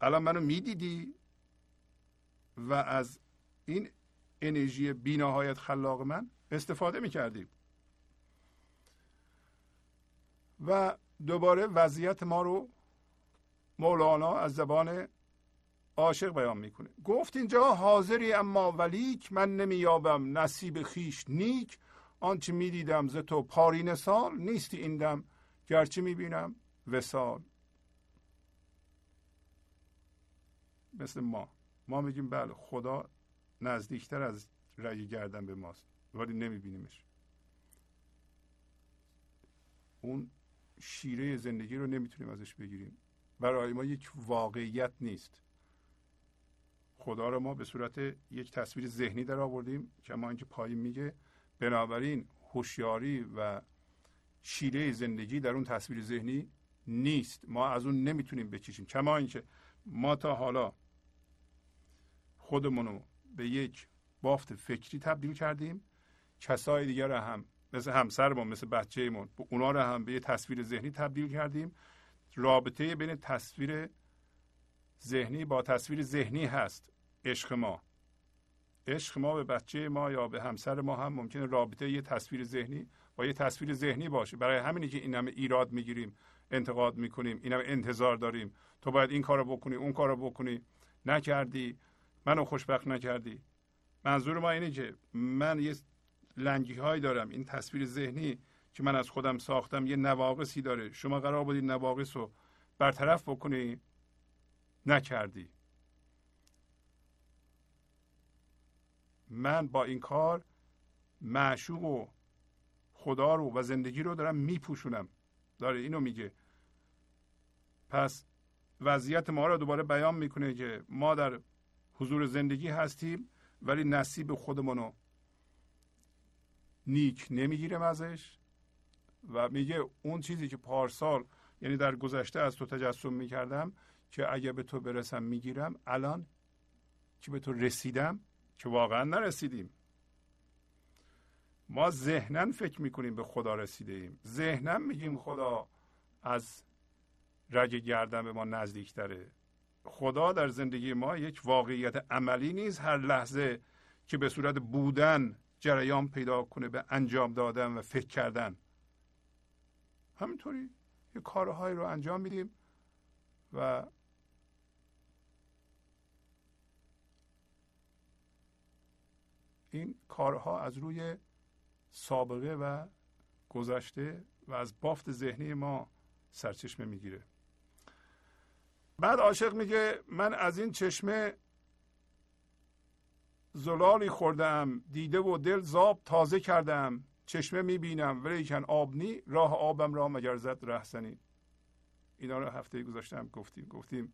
الان 0.00 0.22
منو 0.22 0.40
می‌دیدی 0.40 1.14
و 2.56 2.72
از 2.72 3.18
این 3.64 3.90
انرژی 4.42 4.92
بینهایت 4.92 5.58
خلاق 5.58 6.02
من 6.02 6.30
استفاده 6.50 7.00
می‌کردیم 7.00 7.48
و 10.66 10.96
دوباره 11.26 11.66
وضعیت 11.66 12.22
ما 12.22 12.42
رو 12.42 12.68
مولانا 13.78 14.38
از 14.38 14.54
زبان 14.54 15.08
عاشق 16.00 16.34
بیان 16.34 16.58
می‌کنه. 16.58 16.88
گفت 17.04 17.36
اینجا 17.36 17.74
حاضری 17.74 18.32
اما 18.32 18.72
ولیک 18.72 19.32
من 19.32 19.56
نمییابم 19.56 20.38
نصیب 20.38 20.82
خیش 20.82 21.24
نیک. 21.28 21.78
آنچه 22.20 22.52
می‌دیدم 22.52 23.08
ز 23.08 23.16
تو 23.16 23.42
پارین 23.42 23.94
سال 23.94 24.36
نیستی 24.38 24.76
این 24.76 24.96
دم 24.96 25.24
گرچه 25.66 26.00
می‌بینم 26.02 26.54
وسال 26.86 27.42
مثل 30.92 31.20
ما. 31.20 31.48
ما 31.88 32.00
میگیم 32.00 32.30
بله 32.30 32.54
خدا 32.54 33.10
نزدیکتر 33.60 34.22
از 34.22 34.48
رگ 34.78 34.98
گردن 34.98 35.46
به 35.46 35.54
ماست 35.54 35.86
ولی 36.14 36.34
نمیبینیمش. 36.34 37.04
اون 40.00 40.30
شیره 40.80 41.36
زندگی 41.36 41.76
رو 41.76 41.86
نمی‌تونیم 41.86 42.32
ازش 42.32 42.54
بگیریم. 42.54 42.96
برای 43.40 43.72
ما 43.72 43.84
یک 43.84 44.10
واقعیت 44.14 44.92
نیست. 45.00 45.42
خدا 47.00 47.28
رو 47.28 47.40
ما 47.40 47.54
به 47.54 47.64
صورت 47.64 47.98
یک 48.30 48.50
تصویر 48.50 48.86
ذهنی 48.86 49.24
در 49.24 49.40
آوردیم 49.40 49.92
که 50.04 50.14
ما 50.14 50.28
اینکه 50.28 50.44
پایین 50.44 50.78
میگه 50.78 51.14
بنابراین 51.58 52.28
هوشیاری 52.52 53.20
و 53.36 53.60
شیره 54.42 54.92
زندگی 54.92 55.40
در 55.40 55.50
اون 55.50 55.64
تصویر 55.64 56.02
ذهنی 56.02 56.48
نیست. 56.86 57.44
ما 57.48 57.68
از 57.68 57.86
اون 57.86 58.04
نمی‌تونیم 58.04 58.50
بچشیم 58.50 58.86
کما 58.86 59.16
اینکه 59.16 59.42
ما 59.86 60.16
تا 60.16 60.34
حالا 60.34 60.72
خودمونو 62.36 63.02
به 63.36 63.48
یک 63.48 63.88
بافت 64.22 64.54
فکری 64.54 64.98
تبدیل 64.98 65.32
کردیم. 65.32 65.84
کسای 66.40 66.86
دیگر 66.86 67.08
رو 67.08 67.14
هم 67.14 67.44
مثل 67.72 67.92
همسرمون 67.92 68.48
مثل 68.48 68.66
بچه‌مون 68.66 69.28
اونا 69.36 69.70
رو 69.70 69.80
هم 69.80 70.04
به 70.04 70.12
یه 70.12 70.20
تصویر 70.20 70.62
ذهنی 70.62 70.90
تبدیل 70.90 71.28
کردیم. 71.28 71.74
رابطه 72.34 72.94
بین 72.94 73.16
تصویر 73.16 73.88
ذهنی 75.02 75.44
با 75.44 75.62
تصویر 75.62 76.02
ذهنی 76.02 76.46
هست. 76.46 76.89
عشق 77.24 77.52
ما. 77.52 77.82
عشق 78.86 79.18
ما 79.18 79.34
به 79.34 79.44
بچه 79.44 79.88
ما 79.88 80.10
یا 80.10 80.28
به 80.28 80.42
همسر 80.42 80.80
ما 80.80 80.96
هم 80.96 81.12
ممکنه 81.12 81.46
رابطه 81.46 81.90
یه 81.90 82.02
تصویر 82.02 82.44
ذهنی 82.44 82.86
با 83.16 83.26
یه 83.26 83.32
تصویر 83.32 83.74
ذهنی 83.74 84.08
باشه. 84.08 84.36
برای 84.36 84.58
همینی 84.58 84.88
که 84.88 84.98
این 84.98 85.14
همه 85.14 85.30
ایراد 85.30 85.72
می‌گیریم 85.72 86.16
انتقاد 86.50 86.96
می‌کنیم 86.96 87.40
این 87.42 87.52
همه 87.52 87.64
انتظار 87.66 88.16
داریم. 88.16 88.52
تو 88.82 88.90
باید 88.90 89.10
این 89.10 89.22
کارو 89.22 89.44
بکنی 89.44 89.74
اون 89.74 89.92
کارو 89.92 90.16
بکنی. 90.16 90.60
نکردی 91.06 91.78
منو 92.26 92.44
خوشبخت 92.44 92.86
نکردی. 92.86 93.40
منظور 94.04 94.38
ما 94.38 94.50
اینه 94.50 94.70
که 94.70 94.94
من 95.12 95.60
یه 95.60 95.74
لنگی 96.36 96.74
هایی 96.74 97.00
دارم. 97.00 97.28
این 97.28 97.44
تصویر 97.44 97.84
ذهنی 97.84 98.38
که 98.74 98.82
من 98.82 98.96
از 98.96 99.10
خودم 99.10 99.38
ساختم 99.38 99.86
یه 99.86 99.96
نواقصی 99.96 100.62
داره. 100.62 100.92
شما 100.92 101.20
قرار 101.20 101.44
بودید 101.44 101.64
نواقص 101.64 102.16
رو 102.16 102.32
برطرف 102.78 103.22
بکنی. 103.28 103.80
نکردی. 104.86 105.50
من 109.30 109.68
با 109.68 109.84
این 109.84 110.00
کار 110.00 110.44
معشوق 111.20 111.84
و 111.84 112.06
خدا 112.92 113.34
رو 113.34 113.52
و 113.58 113.62
زندگی 113.62 114.02
رو 114.02 114.14
دارم 114.14 114.36
میپوشونم. 114.36 115.08
داره 115.58 115.80
اینو 115.80 116.00
میگه. 116.00 116.32
پس 117.88 118.26
وضعیت 118.80 119.30
ما 119.30 119.46
رو 119.46 119.56
دوباره 119.56 119.82
بیان 119.82 120.14
می‌کنه 120.14 120.54
که 120.54 120.82
ما 120.88 121.14
در 121.14 121.40
حضور 121.94 122.26
زندگی 122.26 122.68
هستیم 122.68 123.28
ولی 123.62 123.84
نصیب 123.84 124.34
خودمونو 124.34 124.92
نیک 126.86 127.26
نمی‌گیرم 127.30 127.82
ازش. 127.82 128.38
و 129.28 129.48
میگه 129.48 129.84
اون 130.02 130.20
چیزی 130.20 130.48
که 130.48 130.56
پارسال 130.56 131.24
یعنی 131.60 131.76
در 131.76 131.96
گذشته 131.96 132.40
از 132.40 132.56
تو 132.56 132.66
تجسم 132.66 133.12
می‌کردم 133.12 133.72
که 134.10 134.32
اگه 134.32 134.52
به 134.52 134.62
تو 134.62 134.80
برسم 134.80 135.22
می‌گیرم 135.22 135.74
الان 135.86 136.26
که 137.20 137.30
به 137.30 137.38
تو 137.38 137.52
رسیدم 137.52 138.20
که 138.60 138.68
واقعا 138.68 139.04
نرسیدیم. 139.04 139.70
ما 141.68 141.90
ذهنا 141.90 142.52
فکر 142.52 142.82
می‌کنیم 142.82 143.14
به 143.14 143.24
خدا 143.24 143.54
رسیده 143.54 143.92
ایم 143.92 144.20
ذهنا 144.26 144.78
میگیم 144.78 145.18
خدا 145.18 145.68
از 146.22 146.62
رگ 147.50 147.74
گردن 147.74 148.24
به 148.24 148.32
ما 148.32 148.44
نزدیک 148.44 148.94
داره 148.94 149.30
خدا 149.84 150.32
در 150.32 150.48
زندگی 150.48 150.92
ما 150.92 151.16
یک 151.16 151.40
واقعیت 151.44 152.04
عملی 152.10 152.52
نیست. 152.52 152.80
هر 152.80 152.96
لحظه 152.96 153.60
که 154.06 154.18
به 154.18 154.28
صورت 154.28 154.58
بودن 154.58 155.36
جریان 155.60 156.08
پیدا 156.08 156.42
کنه 156.42 156.68
به 156.68 156.84
انجام 156.90 157.32
دادن 157.32 157.72
و 157.78 157.82
فکر 157.82 158.06
کردن. 158.06 158.56
همینطوری 160.16 160.70
یه 161.14 161.20
کارهایی 161.20 161.76
رو 161.76 161.84
انجام 161.84 162.20
میدیم 162.20 162.50
و 163.52 163.86
این 169.70 169.94
کارها 170.08 170.60
از 170.60 170.78
روی 170.78 171.16
سابقه 171.90 172.54
و 172.54 172.86
گذشته 173.48 174.24
و 174.48 174.54
از 174.54 174.80
بافت 174.80 175.10
ذهنی 175.12 175.54
ما 175.54 175.90
سرچشمه 176.32 176.86
می‌گیره. 176.86 177.22
بعد 178.98 179.18
عاشق 179.18 179.54
میگه 179.54 180.00
من 180.08 180.34
از 180.34 180.58
این 180.58 180.72
چشمه 180.72 181.34
زلالی 183.52 184.08
خوردم 184.08 184.84
دیده 184.92 185.18
و 185.18 185.38
دل 185.38 185.60
زاب 185.60 186.02
تازه 186.04 186.40
کردم 186.40 187.04
چشمه 187.26 187.62
می‌بینم 187.62 188.24
ولیکن 188.24 188.64
آب 188.64 188.96
نی 188.96 189.22
راه 189.26 189.54
آبم 189.54 189.94
را 189.94 190.08
مگر 190.08 190.36
زد 190.36 190.58
رهزنی 190.62 191.18
اینا 192.18 192.38
رو 192.38 192.48
هفته 192.48 192.82
گذاشتم 192.82 193.28
گفتیم 193.28 193.64
گفتیم. 193.64 194.12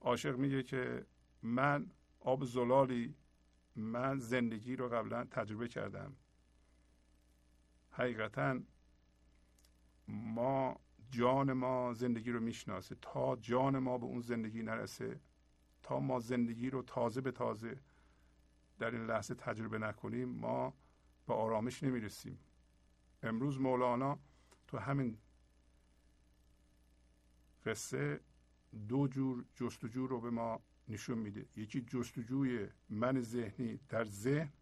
عاشق 0.00 0.36
میگه 0.36 0.62
که 0.62 1.06
من 1.42 1.90
آب 2.20 2.44
زلالی 2.44 3.14
من 3.76 4.18
زندگی 4.18 4.76
رو 4.76 4.88
قبلا 4.88 5.24
تجربه 5.24 5.68
کردم. 5.68 6.16
حقیقتا 7.90 8.60
ما 10.08 10.80
جان 11.10 11.52
ما 11.52 11.92
زندگی 11.92 12.30
رو 12.30 12.40
می‌شناسه. 12.40 12.96
تا 13.02 13.36
جان 13.36 13.78
ما 13.78 13.98
به 13.98 14.06
اون 14.06 14.20
زندگی 14.20 14.62
نرسه 14.62 15.20
تا 15.82 16.00
ما 16.00 16.20
زندگی 16.20 16.70
رو 16.70 16.82
تازه 16.82 17.20
به 17.20 17.32
تازه 17.32 17.80
در 18.78 18.90
این 18.90 19.06
لحظه 19.06 19.34
تجربه 19.34 19.78
نکنیم 19.78 20.28
ما 20.28 20.74
به 21.26 21.34
آرامش 21.34 21.82
نمی‌رسیم. 21.82 22.38
امروز 23.22 23.60
مولانا 23.60 24.18
تو 24.66 24.78
همین 24.78 25.18
قصه 27.64 28.20
دو 28.88 29.08
جور 29.08 29.44
جستجو 29.54 30.06
رو 30.06 30.20
به 30.20 30.30
ما 30.30 30.60
نشون 30.88 31.18
میده. 31.18 31.46
یکی 31.56 31.80
جستجوی 31.80 32.68
من 32.88 33.20
ذهنی 33.20 33.80
در 33.88 34.04
ذهن 34.04 34.52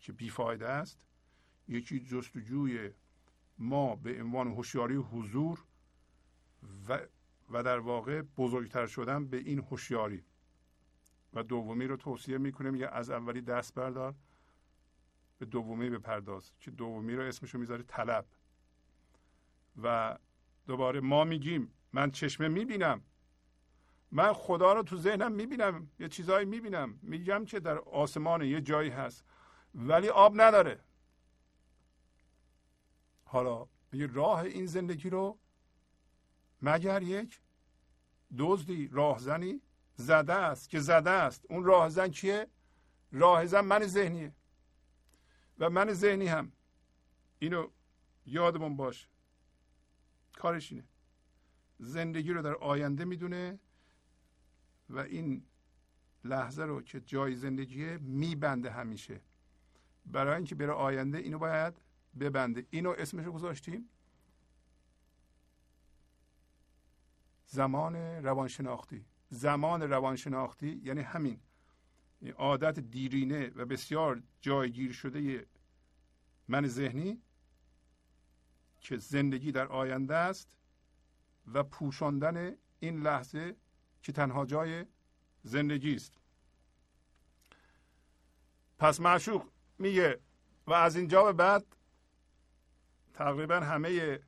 که 0.00 0.12
بیفایده 0.12 0.68
است. 0.68 0.98
یکی 1.68 2.00
جستجوی 2.00 2.90
ما 3.58 3.96
به 3.96 4.22
عنوان 4.22 4.48
هوشیاری 4.48 4.94
حضور 4.96 5.64
و 6.88 7.00
و 7.50 7.62
در 7.62 7.78
واقع 7.78 8.22
بزرگتر 8.22 8.86
شدن 8.86 9.26
به 9.26 9.36
این 9.36 9.58
هوشیاری. 9.58 10.24
و 11.34 11.42
دومی 11.42 11.86
رو 11.86 11.96
توصیه 11.96 12.38
می‌کنه 12.38 12.70
میگه 12.70 12.88
از 12.88 13.10
اولی 13.10 13.40
دست 13.40 13.74
بردار 13.74 14.14
به 15.38 15.46
دومی 15.46 15.90
بپرداز 15.90 16.52
که 16.60 16.70
دومی 16.70 17.14
رو 17.14 17.22
اسمشو 17.22 17.58
می‌ذاره 17.58 17.82
طلب. 17.82 18.26
و 19.82 20.18
دوباره 20.66 21.00
ما 21.00 21.24
میگیم 21.24 21.72
من 21.92 22.10
چشمه 22.10 22.48
می‌بینم. 22.48 23.02
من 24.10 24.32
خدا 24.32 24.72
رو 24.72 24.82
تو 24.82 24.96
ذهنم 24.96 25.32
می‌بینم 25.32 25.90
یه 25.98 26.08
چیزایی 26.08 26.46
می‌بینم. 26.46 26.98
میگم 27.02 27.44
که 27.44 27.60
در 27.60 27.78
آسمان 27.78 28.42
یه 28.42 28.60
جایی 28.60 28.90
هست 28.90 29.24
ولی 29.74 30.08
آب 30.08 30.40
نداره. 30.40 30.80
حالا 33.24 33.68
یه 33.92 34.06
راه 34.06 34.40
این 34.40 34.66
زندگی 34.66 35.10
رو 35.10 35.38
مگر 36.62 37.02
یک 37.02 37.40
دزدی 38.38 38.88
راهزنی 38.92 39.62
زده 39.94 40.34
است 40.34 40.70
که 40.70 40.80
زده 40.80 41.10
است؟ 41.10 41.44
اون 41.50 41.64
راهزن 41.64 42.08
کیه؟ 42.08 42.46
راهزن 43.12 43.60
من 43.60 43.86
ذهنیه 43.86 44.34
و 45.58 45.70
من 45.70 45.92
ذهنی 45.92 46.26
هم. 46.26 46.52
اینو 47.38 47.70
یادمون 48.26 48.76
باش. 48.76 49.08
کارش 50.34 50.72
اینه. 50.72 50.84
زندگی 51.78 52.32
رو 52.32 52.42
در 52.42 52.54
آینده 52.54 53.04
می‌دونه 53.04 53.58
و 54.90 54.98
این 54.98 55.42
لحظه 56.24 56.62
رو 56.62 56.82
که 56.82 57.00
جای 57.00 57.34
زندگیه 57.34 57.98
میبنده 57.98 58.70
همیشه. 58.70 59.20
برای 60.06 60.36
اینکه 60.36 60.54
بره 60.54 60.72
آینده 60.72 61.18
اینو 61.18 61.38
باید 61.38 61.74
ببنده. 62.20 62.66
اینو 62.70 62.94
اسمش 62.98 63.24
رو 63.24 63.32
گذاشتیم. 63.32 63.88
زمان 67.46 67.96
روانشناختی. 67.96 69.04
زمان 69.28 69.82
روانشناختی 69.82 70.80
یعنی 70.84 71.00
همین. 71.00 71.40
عادت 72.36 72.78
دیرینه 72.78 73.52
و 73.56 73.64
بسیار 73.64 74.22
جایگیر 74.40 74.92
شده 74.92 75.46
من 76.48 76.66
ذهنی 76.66 77.22
که 78.80 78.96
زندگی 78.96 79.52
در 79.52 79.66
آینده 79.66 80.14
است 80.14 80.56
و 81.46 81.62
پوشاندن 81.62 82.54
این 82.80 83.00
لحظه 83.00 83.56
که 84.02 84.12
تنها 84.12 84.46
جای 84.46 84.86
زندگی 85.42 85.94
است. 85.94 86.18
پس 88.78 89.00
معشوق 89.00 89.48
میگه 89.78 90.20
و 90.66 90.72
از 90.72 90.96
اینجا 90.96 91.24
به 91.24 91.32
بعد 91.32 91.66
تقریبا 93.14 93.60
همه 93.60 94.20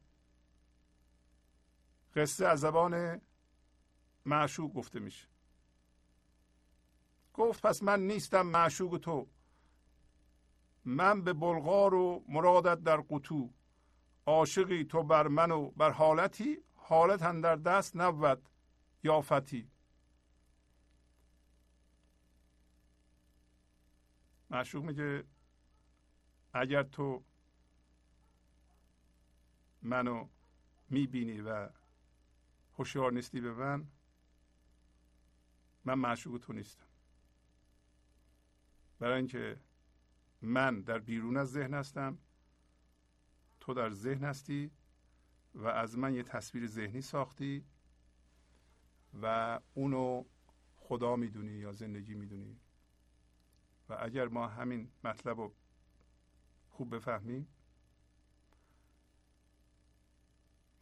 قصه 2.14 2.46
از 2.46 2.60
زبان 2.60 3.20
معشوق 4.26 4.72
گفته 4.72 4.98
میشه. 4.98 5.26
گفت 7.34 7.66
پس 7.66 7.82
من 7.82 8.00
نیستم 8.00 8.42
معشوق 8.42 8.98
تو. 8.98 9.28
من 10.84 11.24
به 11.24 11.32
بلغار 11.32 11.94
و 11.94 12.24
مرادت 12.28 12.82
در 12.82 12.96
قطو. 12.96 13.50
عاشقی 14.26 14.84
تو 14.84 15.02
بر 15.02 15.28
من 15.28 15.50
و 15.50 15.70
بر 15.70 15.90
حالتی. 15.90 16.58
حالت 16.74 17.40
در 17.40 17.56
دست 17.56 17.96
نبود. 17.96 18.49
یافتی. 19.02 19.70
معشوق 24.50 24.84
میگه 24.84 25.24
اگر 26.52 26.82
تو 26.82 27.24
منو 29.82 30.28
می‌بینی 30.90 31.40
و 31.40 31.68
هوشیار 32.78 33.12
نیستی 33.12 33.40
به 33.40 33.52
من 33.52 33.86
من 35.84 35.94
معشوق 35.94 36.38
تو 36.38 36.52
نیستم. 36.52 36.86
برای 38.98 39.16
اینکه 39.16 39.60
من 40.42 40.80
در 40.80 40.98
بیرون 40.98 41.36
از 41.36 41.50
ذهن 41.50 41.74
هستم 41.74 42.18
تو 43.60 43.74
در 43.74 43.90
ذهن 43.90 44.24
هستی 44.24 44.70
و 45.54 45.66
از 45.66 45.98
من 45.98 46.14
یه 46.14 46.22
تصویر 46.22 46.66
ذهنی 46.66 47.00
ساختی. 47.00 47.64
و 49.22 49.60
اونو 49.74 50.24
خدا 50.76 51.16
می‌دونی 51.16 51.52
یا 51.52 51.72
زندگی 51.72 52.14
می‌دونی. 52.14 52.60
و 53.88 53.96
اگر 54.00 54.28
ما 54.28 54.48
همین 54.48 54.90
مطلب 55.04 55.40
رو 55.40 55.54
خوب 56.68 56.94
بفهمیم 56.94 57.48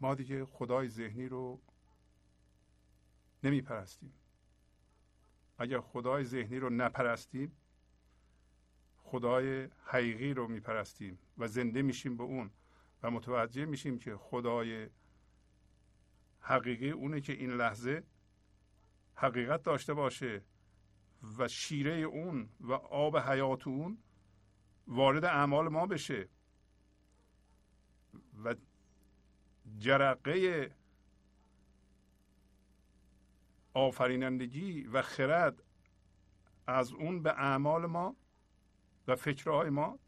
ما 0.00 0.14
دیگه 0.14 0.44
خدای 0.44 0.88
ذهنی 0.88 1.28
رو 1.28 1.60
نمی 3.42 3.62
پرستیم 3.62 4.12
اگر 5.58 5.80
خدای 5.80 6.24
ذهنی 6.24 6.58
رو 6.58 6.70
نپرستیم 6.70 7.56
خدای 8.96 9.68
حقیقی 9.84 10.34
رو 10.34 10.48
میپرستیم 10.48 11.18
و 11.38 11.48
زنده 11.48 11.82
میشیم 11.82 12.16
به 12.16 12.22
اون 12.22 12.50
و 13.02 13.10
متوجه 13.10 13.64
میشیم 13.64 13.98
که 13.98 14.16
خدای 14.16 14.90
حقیقی 16.40 16.90
اونه 16.90 17.20
که 17.20 17.32
این 17.32 17.50
لحظه 17.50 18.04
حقیقت 19.20 19.62
داشته 19.62 19.94
باشه 19.94 20.42
و 21.38 21.48
شیره 21.48 21.92
اون 21.92 22.48
و 22.60 22.72
آب 22.72 23.16
حیات 23.16 23.66
اون 23.66 23.98
وارد 24.86 25.24
اعمال 25.24 25.68
ما 25.68 25.86
بشه 25.86 26.28
و 28.44 28.54
جرقه 29.78 30.70
آفرینندگی 33.74 34.82
و 34.82 35.02
خرد 35.02 35.62
از 36.66 36.92
اون 36.92 37.22
به 37.22 37.30
اعمال 37.30 37.86
ما 37.86 38.16
و 39.08 39.16
فکرهای 39.16 39.70
ما 39.70 39.98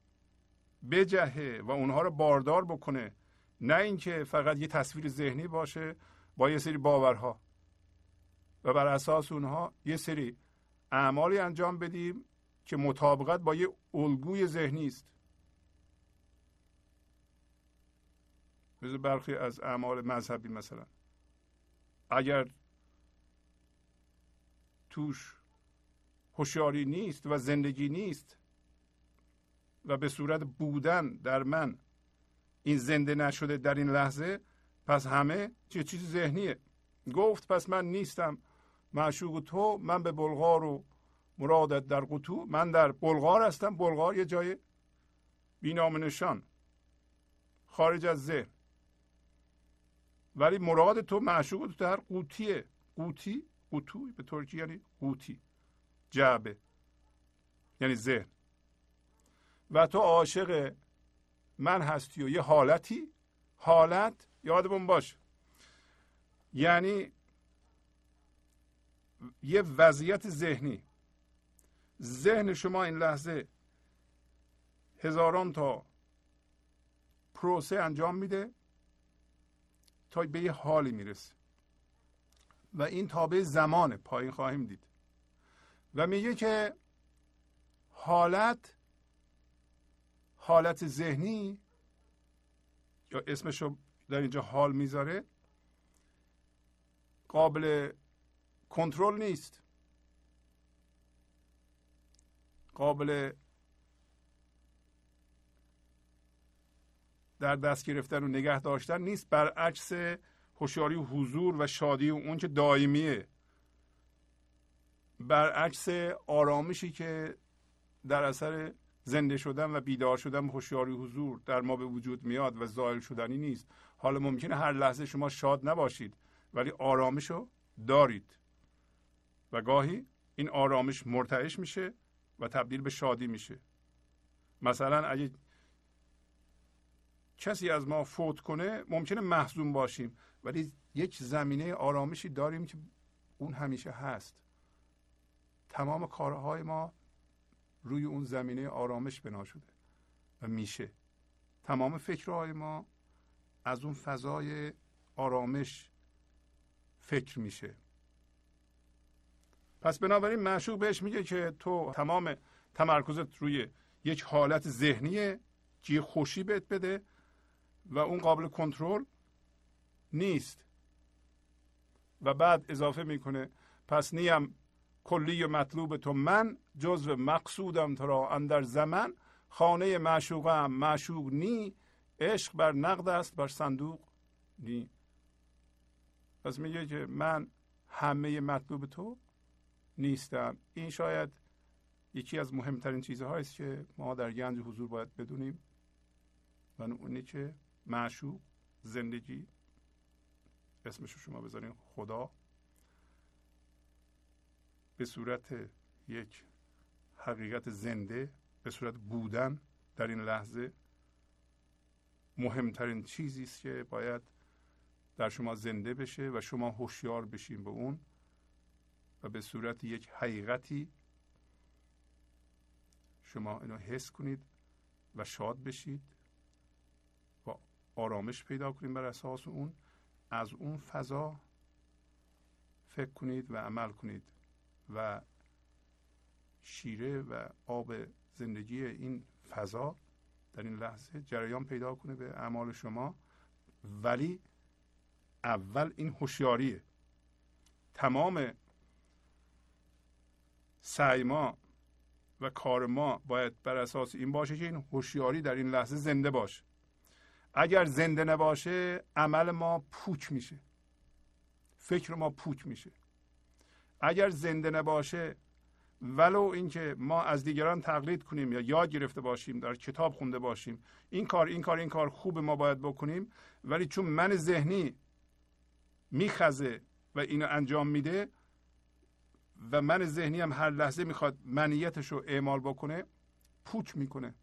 بجهه 0.90 1.60
و 1.64 1.70
اونها 1.70 2.02
رو 2.02 2.10
باردار 2.10 2.64
بکنه. 2.64 3.14
نه 3.60 3.74
اینکه 3.74 4.24
فقط 4.24 4.56
یه 4.56 4.66
تصویر 4.66 5.08
ذهنی 5.08 5.46
باشه 5.46 5.96
با 6.36 6.50
یه 6.50 6.58
سری 6.58 6.78
باورها. 6.78 7.40
و 8.64 8.72
بر 8.72 8.86
اساس 8.86 9.32
اونها 9.32 9.74
یه 9.84 9.96
سری 9.96 10.36
اعمالی 10.92 11.38
انجام 11.38 11.78
بدیم 11.78 12.24
که 12.64 12.76
مطابقت 12.76 13.40
با 13.40 13.54
یه 13.54 13.68
الگوی 13.94 14.46
ذهنی 14.46 14.86
است. 14.86 15.06
مثل 18.82 18.96
برخی 18.96 19.34
از 19.34 19.60
اعمال 19.60 20.06
مذهبی 20.06 20.48
مثلا. 20.48 20.86
اگر 22.10 22.50
توش 24.90 25.36
هوشیاری 26.34 26.84
نیست 26.84 27.26
و 27.26 27.38
زندگی 27.38 27.88
نیست 27.88 28.36
و 29.84 29.96
به 29.96 30.08
صورت 30.08 30.40
بودن 30.44 31.08
در 31.14 31.42
من 31.42 31.78
این 32.62 32.78
زنده 32.78 33.14
نشده 33.14 33.56
در 33.56 33.74
این 33.74 33.90
لحظه 33.90 34.40
پس 34.86 35.06
همه 35.06 35.50
چه 35.68 35.84
چیز 35.84 36.10
ذهنیه. 36.10 36.58
گفت 37.14 37.52
پس 37.52 37.68
من 37.68 37.84
نیستم. 37.84 38.38
معشوق 38.92 39.42
تو 39.46 39.78
من 39.82 40.02
به 40.02 40.12
بلغار 40.12 40.64
و 40.64 40.84
مرادت 41.38 41.88
در 41.88 42.00
قطو. 42.00 42.46
من 42.46 42.70
در 42.70 42.92
بلغار 42.92 43.42
هستم. 43.42 43.76
بلغار 43.76 44.16
یه 44.16 44.24
جای 44.24 44.56
بینام 45.60 46.04
نشان. 46.04 46.42
خارج 47.66 48.06
از 48.06 48.24
ذهن. 48.24 48.50
ولی 50.36 50.58
مراد 50.58 51.00
تو 51.00 51.20
معشوق 51.20 51.66
تو 51.66 51.72
در 51.72 51.96
قوتیه 51.96 52.64
قوتی 52.96 53.42
قوتو 53.70 54.06
به 54.16 54.22
ترکی 54.22 54.56
یعنی 54.56 54.80
قوتی 55.00 55.40
جعبه. 56.10 56.56
یعنی 57.80 57.94
ذهن. 57.94 58.26
و 59.70 59.86
تو 59.86 59.98
عاشق 59.98 60.74
من 61.58 61.82
هستی 61.82 62.22
و 62.22 62.28
یه 62.28 62.40
حالتی. 62.40 63.12
حالت 63.56 64.28
یادمون 64.44 64.86
باش 64.86 65.16
یعنی 66.52 67.12
یه 69.42 69.62
وضعیت 69.62 70.28
ذهنی. 70.28 70.82
ذهن 72.02 72.54
شما 72.54 72.84
این 72.84 72.98
لحظه 72.98 73.48
هزاران 74.98 75.52
تا 75.52 75.86
پروسه 77.34 77.76
انجام 77.76 78.16
میده 78.16 78.50
تا 80.10 80.22
به 80.22 80.40
یه 80.40 80.52
حالی 80.52 80.90
می‌رسه. 80.90 81.34
و 82.74 82.82
این 82.82 83.08
تابع 83.08 83.42
زمان 83.42 83.96
پایین 83.96 84.30
خواهیم 84.30 84.66
دید. 84.66 84.86
و 85.94 86.06
میگه 86.06 86.34
که 86.34 86.74
حالت 87.90 88.74
حالت 90.36 90.86
ذهنی 90.86 91.58
یا 93.10 93.22
اسمشو 93.26 93.76
در 94.08 94.20
اینجا 94.20 94.42
حال 94.42 94.72
می‌ذاره 94.72 95.24
قابل 97.28 97.92
کنترل 98.70 99.22
نیست. 99.22 99.62
قابل 102.74 103.32
در 107.38 107.56
دست 107.56 107.86
گرفتن 107.86 108.24
و 108.24 108.28
نگه 108.28 108.60
داشتن 108.60 109.02
نیست. 109.02 109.30
برعکس 109.30 109.92
هوشیاری 110.56 110.94
و 110.94 111.02
حضور 111.02 111.62
و 111.62 111.66
شادی 111.66 112.10
و 112.10 112.14
اون 112.14 112.36
که 112.36 112.48
دائمیه. 112.48 113.28
برعکس 115.20 115.88
آرامشی 116.26 116.90
که 116.90 117.36
در 118.08 118.22
اثر 118.22 118.74
زنده 119.04 119.36
شدن 119.36 119.76
و 119.76 119.80
بیدار 119.80 120.16
شدن 120.16 120.46
به 120.46 120.52
هوشیاری 120.52 120.92
حضور 120.92 121.40
در 121.46 121.60
ما 121.60 121.76
به 121.76 121.84
وجود 121.84 122.24
میاد 122.24 122.62
و 122.62 122.66
زائل 122.66 123.00
شدنی 123.00 123.38
نیست. 123.38 123.68
حالا 123.96 124.18
ممکنه 124.18 124.56
هر 124.56 124.72
لحظه 124.72 125.06
شما 125.06 125.28
شاد 125.28 125.68
نباشید 125.68 126.16
ولی 126.54 126.70
آرامش 126.70 127.30
رو 127.30 127.48
دارید. 127.86 128.39
و 129.52 129.62
گاهی 129.62 130.06
این 130.36 130.48
آرامش 130.48 131.06
مرتعش 131.06 131.58
میشه 131.58 131.94
و 132.38 132.48
تبدیل 132.48 132.80
به 132.80 132.90
شادی 132.90 133.26
میشه. 133.26 133.60
مثلا 134.62 135.06
اگه 135.06 135.30
کسی 137.38 137.70
از 137.70 137.88
ما 137.88 138.04
فوت 138.04 138.40
کنه 138.40 138.84
ممکنه 138.88 139.20
محزون 139.20 139.72
باشیم 139.72 140.16
ولی 140.44 140.72
یک 140.94 141.16
زمینه 141.16 141.74
آرامشی 141.74 142.28
داریم 142.28 142.66
که 142.66 142.78
اون 143.38 143.54
همیشه 143.54 143.90
هست. 143.90 144.36
تمام 145.68 146.06
کارهای 146.06 146.62
ما 146.62 146.92
روی 147.82 148.04
اون 148.04 148.24
زمینه 148.24 148.68
آرامش 148.68 149.20
بنا 149.20 149.44
شده 149.44 149.72
و 150.42 150.48
میشه. 150.48 150.92
تمام 151.64 151.98
فکرهای 151.98 152.52
ما 152.52 152.86
از 153.64 153.84
اون 153.84 153.94
فضای 153.94 154.72
آرامش 155.16 155.90
فکر 156.98 157.38
میشه. 157.38 157.76
پس 159.80 159.98
بنابراین 159.98 160.40
معشوق 160.40 160.78
بهش 160.78 161.02
میگه 161.02 161.22
که 161.24 161.54
تو 161.58 161.92
تمام 161.94 162.36
تمرکزت 162.74 163.36
روی 163.36 163.68
یک 164.04 164.22
حالت 164.22 164.68
ذهنیه 164.68 165.40
که 165.82 166.02
خوشی 166.02 166.42
بهت 166.42 166.68
بده 166.68 167.02
و 167.86 167.98
اون 167.98 168.18
قابل 168.18 168.48
کنترل 168.48 169.04
نیست. 170.12 170.64
و 172.22 172.34
بعد 172.34 172.66
اضافه 172.68 173.02
می‌کنه 173.02 173.50
پس 173.88 174.14
نیم 174.14 174.54
کلی 175.04 175.46
مطلوب 175.46 175.96
تو 175.96 176.12
من 176.12 176.58
جزو 176.78 177.16
مقصودم 177.16 177.94
تو 177.94 178.06
را 178.06 178.30
اندر 178.30 178.62
زمن. 178.62 179.14
خانه 179.48 179.98
معشوقم 179.98 180.70
معشوق 180.70 181.32
نی 181.32 181.74
عشق 182.18 182.56
بر 182.56 182.72
نقد 182.72 183.08
است 183.08 183.36
بر 183.36 183.48
صندوق 183.48 184.00
نی. 184.58 184.90
پس 186.44 186.58
میگه 186.58 186.86
که 186.86 187.06
من 187.08 187.50
همه 187.88 188.40
مطلوب 188.40 188.86
تو 188.86 189.18
نیستم. 190.00 190.56
این 190.74 190.90
شاید 190.90 191.30
یکی 192.14 192.38
از 192.38 192.54
مهمترین 192.54 193.00
چیزهایی 193.00 193.40
است 193.40 193.54
که 193.54 193.86
ما 193.98 194.14
در 194.14 194.32
گنج 194.32 194.58
حضور 194.58 194.88
باید 194.88 195.16
بدونیم. 195.16 195.58
و 196.78 196.82
اونی 196.82 197.22
که 197.22 197.54
معشوق 197.86 198.40
زندگی 198.82 199.46
اسمشو 200.84 201.18
شما 201.18 201.40
بذارین 201.40 201.72
خدا. 201.72 202.30
به 204.96 205.04
صورت 205.04 205.70
یک 206.08 206.44
حقیقت 207.16 207.70
زنده 207.70 208.32
به 208.62 208.70
صورت 208.70 208.94
بودن 208.94 209.60
در 209.96 210.06
این 210.06 210.20
لحظه 210.20 210.72
مهمترین 212.38 213.02
چیزی 213.02 213.42
است 213.42 213.60
که 213.60 213.86
باید 213.90 214.22
در 215.16 215.28
شما 215.28 215.54
زنده 215.54 215.94
بشه 215.94 216.30
و 216.30 216.40
شما 216.40 216.70
هوشیار 216.70 217.26
بشین 217.26 217.64
به 217.64 217.70
اون. 217.70 218.00
و 219.22 219.28
به 219.28 219.40
صورت 219.40 219.84
یک 219.84 220.08
حقیقتی 220.08 220.92
شما 223.22 223.60
اینو 223.60 223.76
حس 223.76 224.10
کنید 224.10 224.40
و 225.16 225.24
شاد 225.24 225.62
بشید 225.62 226.02
و 227.46 227.54
آرامش 227.94 228.44
پیدا 228.44 228.72
کنید 228.72 228.94
بر 228.94 229.04
اساس 229.04 229.48
اون. 229.48 229.74
از 230.30 230.52
اون 230.52 230.78
فضا 230.78 231.40
فکر 232.88 233.10
کنید 233.10 233.50
و 233.50 233.56
عمل 233.56 233.92
کنید 233.92 234.22
و 234.94 235.20
شیره 236.62 237.22
و 237.22 237.48
آب 237.66 237.94
زندگی 238.34 238.84
این 238.84 239.24
فضا 239.48 239.96
در 240.52 240.62
این 240.62 240.76
لحظه 240.76 241.22
جریان 241.22 241.64
پیدا 241.64 241.94
کنه 241.94 242.14
به 242.14 242.30
اعمال 242.38 242.72
شما. 242.72 243.14
ولی 243.84 244.40
اول 245.44 245.92
این 245.96 246.08
هوشیاریه. 246.08 246.82
تمام 247.94 248.52
سعی 250.80 251.22
ما 251.22 251.58
و 252.40 252.50
کار 252.50 252.86
ما 252.86 253.22
باید 253.26 253.62
بر 253.62 253.76
اساس 253.76 254.14
این 254.14 254.32
باشه 254.32 254.56
که 254.56 254.64
این 254.64 254.84
هوشیاری 254.92 255.42
در 255.42 255.54
این 255.54 255.70
لحظه 255.70 255.96
زنده 255.96 256.30
باشه. 256.30 256.62
اگر 257.54 257.84
زنده 257.84 258.24
نباشه 258.24 259.04
عمل 259.16 259.50
ما 259.50 259.84
پوچ 259.90 260.32
میشه. 260.32 260.60
فکر 261.76 262.14
ما 262.14 262.30
پوچ 262.30 262.66
میشه. 262.66 262.90
اگر 264.00 264.30
زنده 264.30 264.70
نباشه 264.70 265.36
ولو 266.02 266.42
اینکه 266.42 266.94
ما 266.98 267.22
از 267.22 267.44
دیگران 267.44 267.80
تقلید 267.80 268.22
کنیم 268.22 268.52
یا 268.52 268.60
یاد 268.60 268.90
گرفته 268.90 269.20
باشیم 269.20 269.60
در 269.60 269.74
کتاب 269.74 270.12
خونده 270.12 270.38
باشیم 270.38 270.82
این 271.10 271.26
کار 271.26 271.46
این 271.46 271.62
کار 271.62 271.78
این 271.78 271.88
کار 271.88 272.08
خوب 272.08 272.38
ما 272.38 272.56
باید 272.56 272.78
بکنیم 272.82 273.30
ولی 273.64 273.86
چون 273.86 274.04
من 274.04 274.36
ذهنی 274.36 274.94
میخزه 276.10 276.80
و 277.14 277.20
اینو 277.20 277.46
انجام 277.50 277.88
میده 277.88 278.28
و 279.72 279.82
من 279.82 280.04
ذهنی 280.04 280.40
هم 280.40 280.52
هر 280.52 280.70
لحظه 280.70 281.04
می‌خواد 281.04 281.38
منیتش 281.44 282.12
رو 282.12 282.24
اعمال 282.26 282.60
بکنه 282.60 283.04
پوچ 283.64 283.96
می‌کنه. 283.96 284.34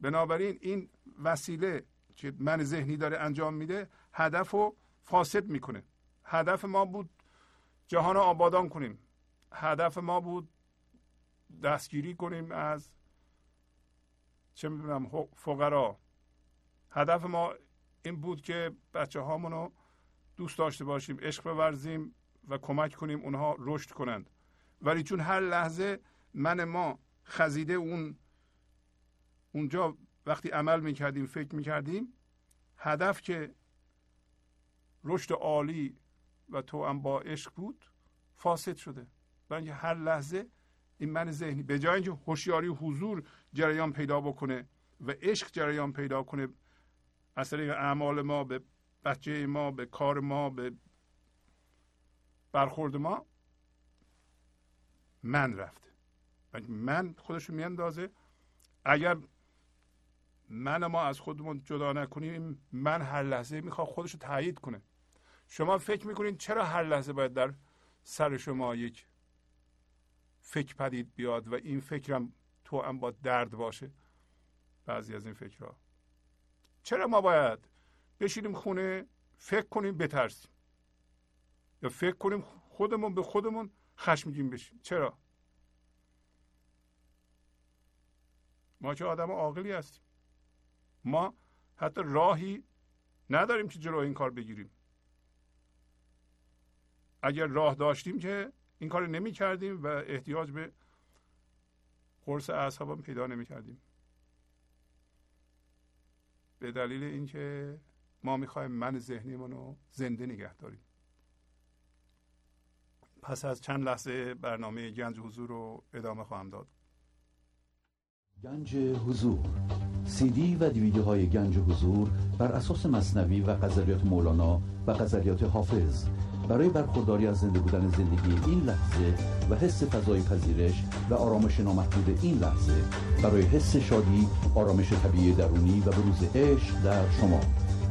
بنابراین 0.00 0.58
این 0.60 0.90
وسیله 1.22 1.84
که 2.16 2.32
من 2.38 2.64
ذهنی 2.64 2.96
داره 2.96 3.18
انجام 3.18 3.54
میده 3.54 3.90
هدف 4.12 4.50
رو 4.50 4.76
فاسد 5.02 5.46
می‌کنه. 5.46 5.82
هدف 6.24 6.64
ما 6.64 6.84
بود 6.84 7.10
جهان 7.88 8.14
رو 8.14 8.20
آبادان 8.20 8.68
کنیم. 8.68 8.98
هدف 9.52 9.98
ما 9.98 10.20
بود 10.20 10.48
دستگیری 11.62 12.14
کنیم 12.14 12.52
از 12.52 12.90
چه 14.54 14.68
می‌دونم 14.68 15.10
فقرا. 15.36 15.98
هدف 16.90 17.24
ما 17.24 17.54
این 18.02 18.20
بود 18.20 18.40
که 18.40 18.76
بچه 18.94 19.20
هامونو 19.20 19.70
دوست 20.36 20.58
داشته 20.58 20.84
باشیم 20.84 21.18
عشق 21.20 21.52
بورزیم 21.52 22.14
و 22.48 22.58
کمک 22.58 22.94
کنیم 22.94 23.20
اونها 23.20 23.56
رشد 23.58 23.90
کنند. 23.90 24.30
ولی 24.82 25.02
چون 25.02 25.20
هر 25.20 25.40
لحظه 25.40 26.00
من 26.34 26.64
ما 26.64 26.98
خزیده 27.24 27.72
اون 27.72 28.16
اونجا 29.52 29.96
وقتی 30.26 30.48
عمل 30.48 30.80
می‌کردیم 30.80 31.26
فکر 31.26 31.54
می‌کردیم 31.54 32.12
هدف 32.78 33.20
که 33.22 33.54
رشد 35.04 35.32
عالی 35.32 35.96
و 36.48 36.62
تو 36.62 36.86
هم 36.86 37.02
با 37.02 37.20
عشق 37.20 37.52
بود 37.54 37.84
فاسد 38.34 38.76
شده. 38.76 39.06
برای 39.48 39.68
هر 39.68 39.94
لحظه 39.94 40.46
این 40.98 41.10
من 41.10 41.30
ذهنی 41.30 41.62
به 41.62 41.78
جای 41.78 41.94
اینکه 41.94 42.10
هوشیاری 42.10 42.68
حضور 42.68 43.22
جریان 43.52 43.92
پیدا 43.92 44.20
بکنه 44.20 44.68
و 45.00 45.10
عشق 45.10 45.50
جریان 45.52 45.92
پیدا 45.92 46.22
کنه 46.22 46.48
از 47.36 47.54
اعمال 47.54 48.22
ما 48.22 48.44
به 48.44 48.60
بچه 49.04 49.46
ما 49.46 49.70
به 49.70 49.86
کار 49.86 50.20
ما 50.20 50.50
به 50.50 50.72
برخورد 52.52 52.96
ما 52.96 53.26
من 55.26 55.56
رفته 55.56 55.90
من 56.68 57.14
خودشو 57.18 57.52
میاندازه. 57.52 58.10
اگر 58.84 59.16
من 60.48 60.86
ما 60.86 61.02
از 61.02 61.20
خودمون 61.20 61.62
جدا 61.64 61.92
نکنیم 61.92 62.66
من 62.72 63.02
هر 63.02 63.22
لحظه 63.22 63.60
می‌خواد 63.60 63.86
خودش 63.86 64.12
رو 64.12 64.18
تایید 64.18 64.58
کنه. 64.58 64.82
شما 65.48 65.78
فکر 65.78 66.06
می‌کنید 66.06 66.38
چرا 66.38 66.64
هر 66.64 66.82
لحظه 66.82 67.12
باید 67.12 67.32
در 67.32 67.54
سر 68.02 68.36
شما 68.36 68.74
یک 68.74 69.06
فکر 70.40 70.74
پدید 70.74 71.14
بیاد 71.14 71.48
و 71.48 71.54
این 71.54 71.80
فکرم 71.80 72.32
تو 72.64 72.82
هم 72.82 72.98
با 72.98 73.10
درد 73.10 73.50
باشه؟ 73.50 73.90
بعضی 74.86 75.14
از 75.14 75.24
این 75.24 75.34
فکرها. 75.34 75.76
چرا 76.82 77.06
ما 77.06 77.20
باید 77.20 77.68
بشینیم 78.20 78.52
خونه 78.52 79.06
فکر 79.38 79.68
کنیم 79.68 79.98
بترسیم؟ 79.98 80.50
یا 81.82 81.88
فکر 81.88 82.16
کنیم 82.16 82.40
خودمون 82.40 83.14
به 83.14 83.22
خودمون 83.22 83.70
خشمگین 83.98 84.50
بشیم. 84.50 84.80
چرا؟ 84.82 85.18
ما 88.80 88.94
که 88.94 89.04
آدم 89.04 89.30
عاقلی 89.30 89.72
هستیم. 89.72 90.02
ما 91.04 91.34
حتی 91.76 92.00
راهی 92.04 92.64
نداریم 93.30 93.68
که 93.68 93.78
جلو 93.78 93.96
این 93.96 94.14
کار 94.14 94.30
بگیریم. 94.30 94.70
اگر 97.22 97.46
راه 97.46 97.74
داشتیم 97.74 98.18
که 98.18 98.52
این 98.78 98.90
کار 98.90 99.06
نمی 99.06 99.32
کردیم 99.32 99.82
و 99.82 99.86
احتیاج 99.86 100.50
به 100.50 100.72
قرص 102.22 102.50
اعصاب 102.50 103.02
پیدا 103.02 103.26
نمی 103.26 103.44
کردیم 103.44 103.82
به 106.58 106.72
دلیل 106.72 107.02
اینکه 107.02 107.80
ما 108.22 108.36
می‌خوایم 108.36 108.70
من 108.70 108.98
ذهنیمون 108.98 109.50
رو 109.50 109.76
زنده 109.90 110.26
نگه 110.26 110.54
داریم. 110.54 110.85
پس 113.26 113.44
از 113.44 113.60
چند 113.60 113.84
لحظه 113.84 114.34
برنامه 114.34 114.90
گنج 114.90 115.18
حضور 115.18 115.48
رو 115.48 115.82
ادامه 115.94 116.24
خواهم 116.24 116.50
داد. 116.50 116.66
گنج 118.44 118.76
حضور. 118.76 119.38
سی 120.04 120.30
دی 120.30 120.56
و 120.56 120.68
دیویدیو 120.70 121.02
های 121.02 121.26
گنج 121.26 121.58
حضور 121.58 122.10
بر 122.38 122.52
اساس 122.52 122.86
مصنوی 122.86 123.40
و 123.40 123.50
قذریات 123.50 124.04
مولانا 124.04 124.60
و 124.86 124.90
قذریات 124.90 125.42
حافظ. 125.42 126.06
برای 126.48 126.68
برخورداری 126.68 127.26
از 127.26 127.40
زنده 127.40 127.58
بودن 127.58 127.88
زندگی 127.88 128.50
این 128.50 128.60
لحظه 128.60 129.14
و 129.50 129.54
حس 129.54 129.82
فضای 129.82 130.22
پذیرش 130.22 130.84
و 131.10 131.14
آرامش 131.14 131.60
نامحدود 131.60 132.18
این 132.22 132.38
لحظه 132.38 132.84
برای 133.22 133.42
حس 133.42 133.76
شادی 133.76 134.28
آرامش 134.54 134.92
طبیعی 134.92 135.32
درونی 135.32 135.80
و 135.80 135.90
بروز 135.90 136.22
عشق 136.34 136.82
در 136.82 137.10
شما. 137.10 137.40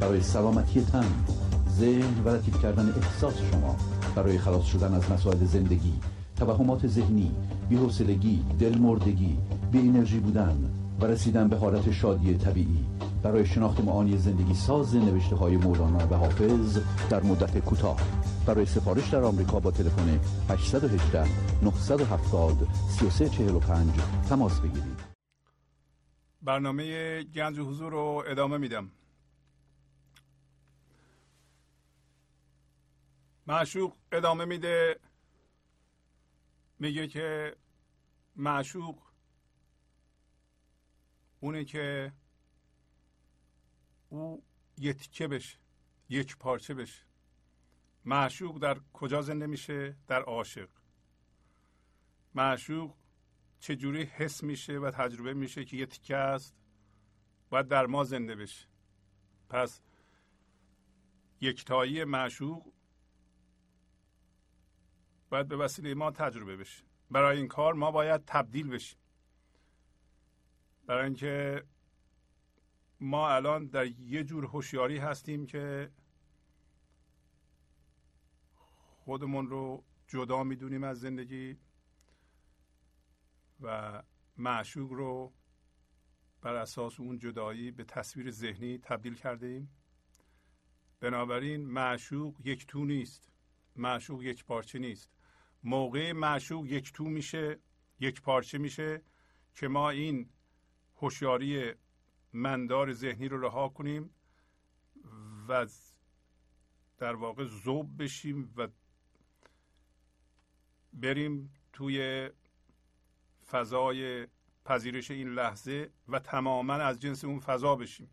برای 0.00 0.20
سلامتی 0.20 0.84
تن 0.84 1.24
ذهن 1.68 2.24
و 2.24 2.28
لطیف 2.28 2.62
کردن 2.62 2.88
احساس 2.88 3.38
شما. 3.52 3.95
برای 4.16 4.38
خلاص 4.38 4.64
شدن 4.64 4.94
از 4.94 5.10
مسائل 5.10 5.44
زندگی 5.44 5.94
توهمات 6.36 6.86
ذهنی 6.86 7.32
بی‌حوصلگی 7.68 8.44
دلمردگی 8.60 9.38
بی 9.72 9.78
انرژی 9.78 10.18
بودن 10.18 10.70
و 11.00 11.06
رسیدن 11.06 11.48
به 11.48 11.56
حالت 11.56 11.92
شادی 11.92 12.34
طبیعی. 12.34 12.84
برای 13.22 13.46
شناخت 13.46 13.80
معانی 13.80 14.18
زندگی 14.18 14.54
ساز 14.54 14.96
نوشته 14.96 15.36
های 15.36 15.56
مولانا 15.56 16.06
و 16.10 16.14
حافظ 16.14 16.78
در 17.10 17.22
مدت 17.22 17.58
کوتاه. 17.58 18.00
برای 18.46 18.66
سفارش 18.66 19.08
در 19.08 19.22
آمریکا 19.22 19.60
با 19.60 19.70
تلفن 19.70 20.20
818 20.50 21.24
970 21.62 22.68
3345 22.88 23.90
تماس 24.28 24.60
بگیرید. 24.60 25.00
برنامه 26.42 26.84
گنج 27.22 27.58
حضور 27.58 27.92
رو 27.92 28.24
ادامه 28.28 28.56
میدم. 28.56 28.90
معشوق 33.46 33.96
ادامه 34.12 34.44
میده. 34.44 35.00
میگه 36.78 37.08
که 37.08 37.56
معشوق 38.36 39.02
اونه 41.40 41.64
که 41.64 42.12
او 44.08 44.42
یتیکه 44.78 45.28
بشه 45.28 45.58
یک 46.08 46.36
پارچه 46.36 46.74
بشه. 46.74 47.02
معشوق 48.04 48.58
در 48.58 48.80
کجا 48.92 49.22
زنده 49.22 49.46
میشه؟ 49.46 49.96
در 50.06 50.22
عاشق. 50.22 50.68
معشوق 52.34 52.94
چجوری 53.60 54.02
حس 54.02 54.42
میشه 54.42 54.78
و 54.78 54.90
تجربه 54.90 55.34
میشه 55.34 55.64
که 55.64 55.76
یه 55.76 55.86
تیکه 55.86 56.16
است؟ 56.16 56.54
باید 57.50 57.68
در 57.68 57.86
ما 57.86 58.04
زنده 58.04 58.36
بشه. 58.36 58.66
پس 59.48 59.80
یکتایی 61.40 62.04
معشوق 62.04 62.72
باید 65.30 65.48
به 65.48 65.56
وسیله 65.56 65.94
ما 65.94 66.10
تجربه 66.10 66.56
بشه. 66.56 66.84
برای 67.10 67.36
این 67.36 67.48
کار 67.48 67.74
ما 67.74 67.90
باید 67.90 68.24
تبدیل 68.26 68.68
بشیم. 68.68 68.98
برای 70.86 71.04
اینکه 71.04 71.64
ما 73.00 73.30
الان 73.30 73.66
در 73.66 73.86
یه 73.86 74.24
جور 74.24 74.44
هوشیاری 74.44 74.98
هستیم 74.98 75.46
که 75.46 75.90
خودمون 79.04 79.48
رو 79.48 79.84
جدا 80.08 80.44
می‌دونیم 80.44 80.84
از 80.84 81.00
زندگی 81.00 81.58
و 83.60 84.02
معشوق 84.36 84.92
رو 84.92 85.32
بر 86.40 86.54
اساس 86.54 87.00
اون 87.00 87.18
جدایی 87.18 87.70
به 87.70 87.84
تصویر 87.84 88.30
ذهنی 88.30 88.78
تبدیل 88.78 89.14
کرده 89.14 89.46
ایم 89.46 89.70
بنابراین 91.00 91.66
معشوق 91.66 92.46
یک 92.46 92.66
تو 92.66 92.84
نیست. 92.84 93.30
معشوق 93.76 94.22
یک 94.22 94.44
پارچه 94.44 94.78
نیست. 94.78 95.15
موقع 95.62 96.12
معشوق 96.12 96.66
یک 96.66 96.92
تو 96.92 97.04
میشه 97.04 97.58
یک 98.00 98.20
پارچه 98.20 98.58
میشه 98.58 99.02
که 99.54 99.68
ما 99.68 99.90
این 99.90 100.30
هوشیاری 100.96 101.74
مندار 102.32 102.92
ذهنی 102.92 103.28
رو 103.28 103.40
رها 103.40 103.68
کنیم 103.68 104.10
و 105.48 105.66
در 106.98 107.14
واقع 107.14 107.44
زوب 107.44 108.02
بشیم 108.02 108.52
و 108.56 108.68
بریم 110.92 111.54
توی 111.72 112.30
فضای 113.50 114.26
پذیرش 114.64 115.10
این 115.10 115.28
لحظه 115.28 115.90
و 116.08 116.18
تماما 116.18 116.74
از 116.74 117.00
جنس 117.00 117.24
اون 117.24 117.40
فضا 117.40 117.76
بشیم. 117.76 118.10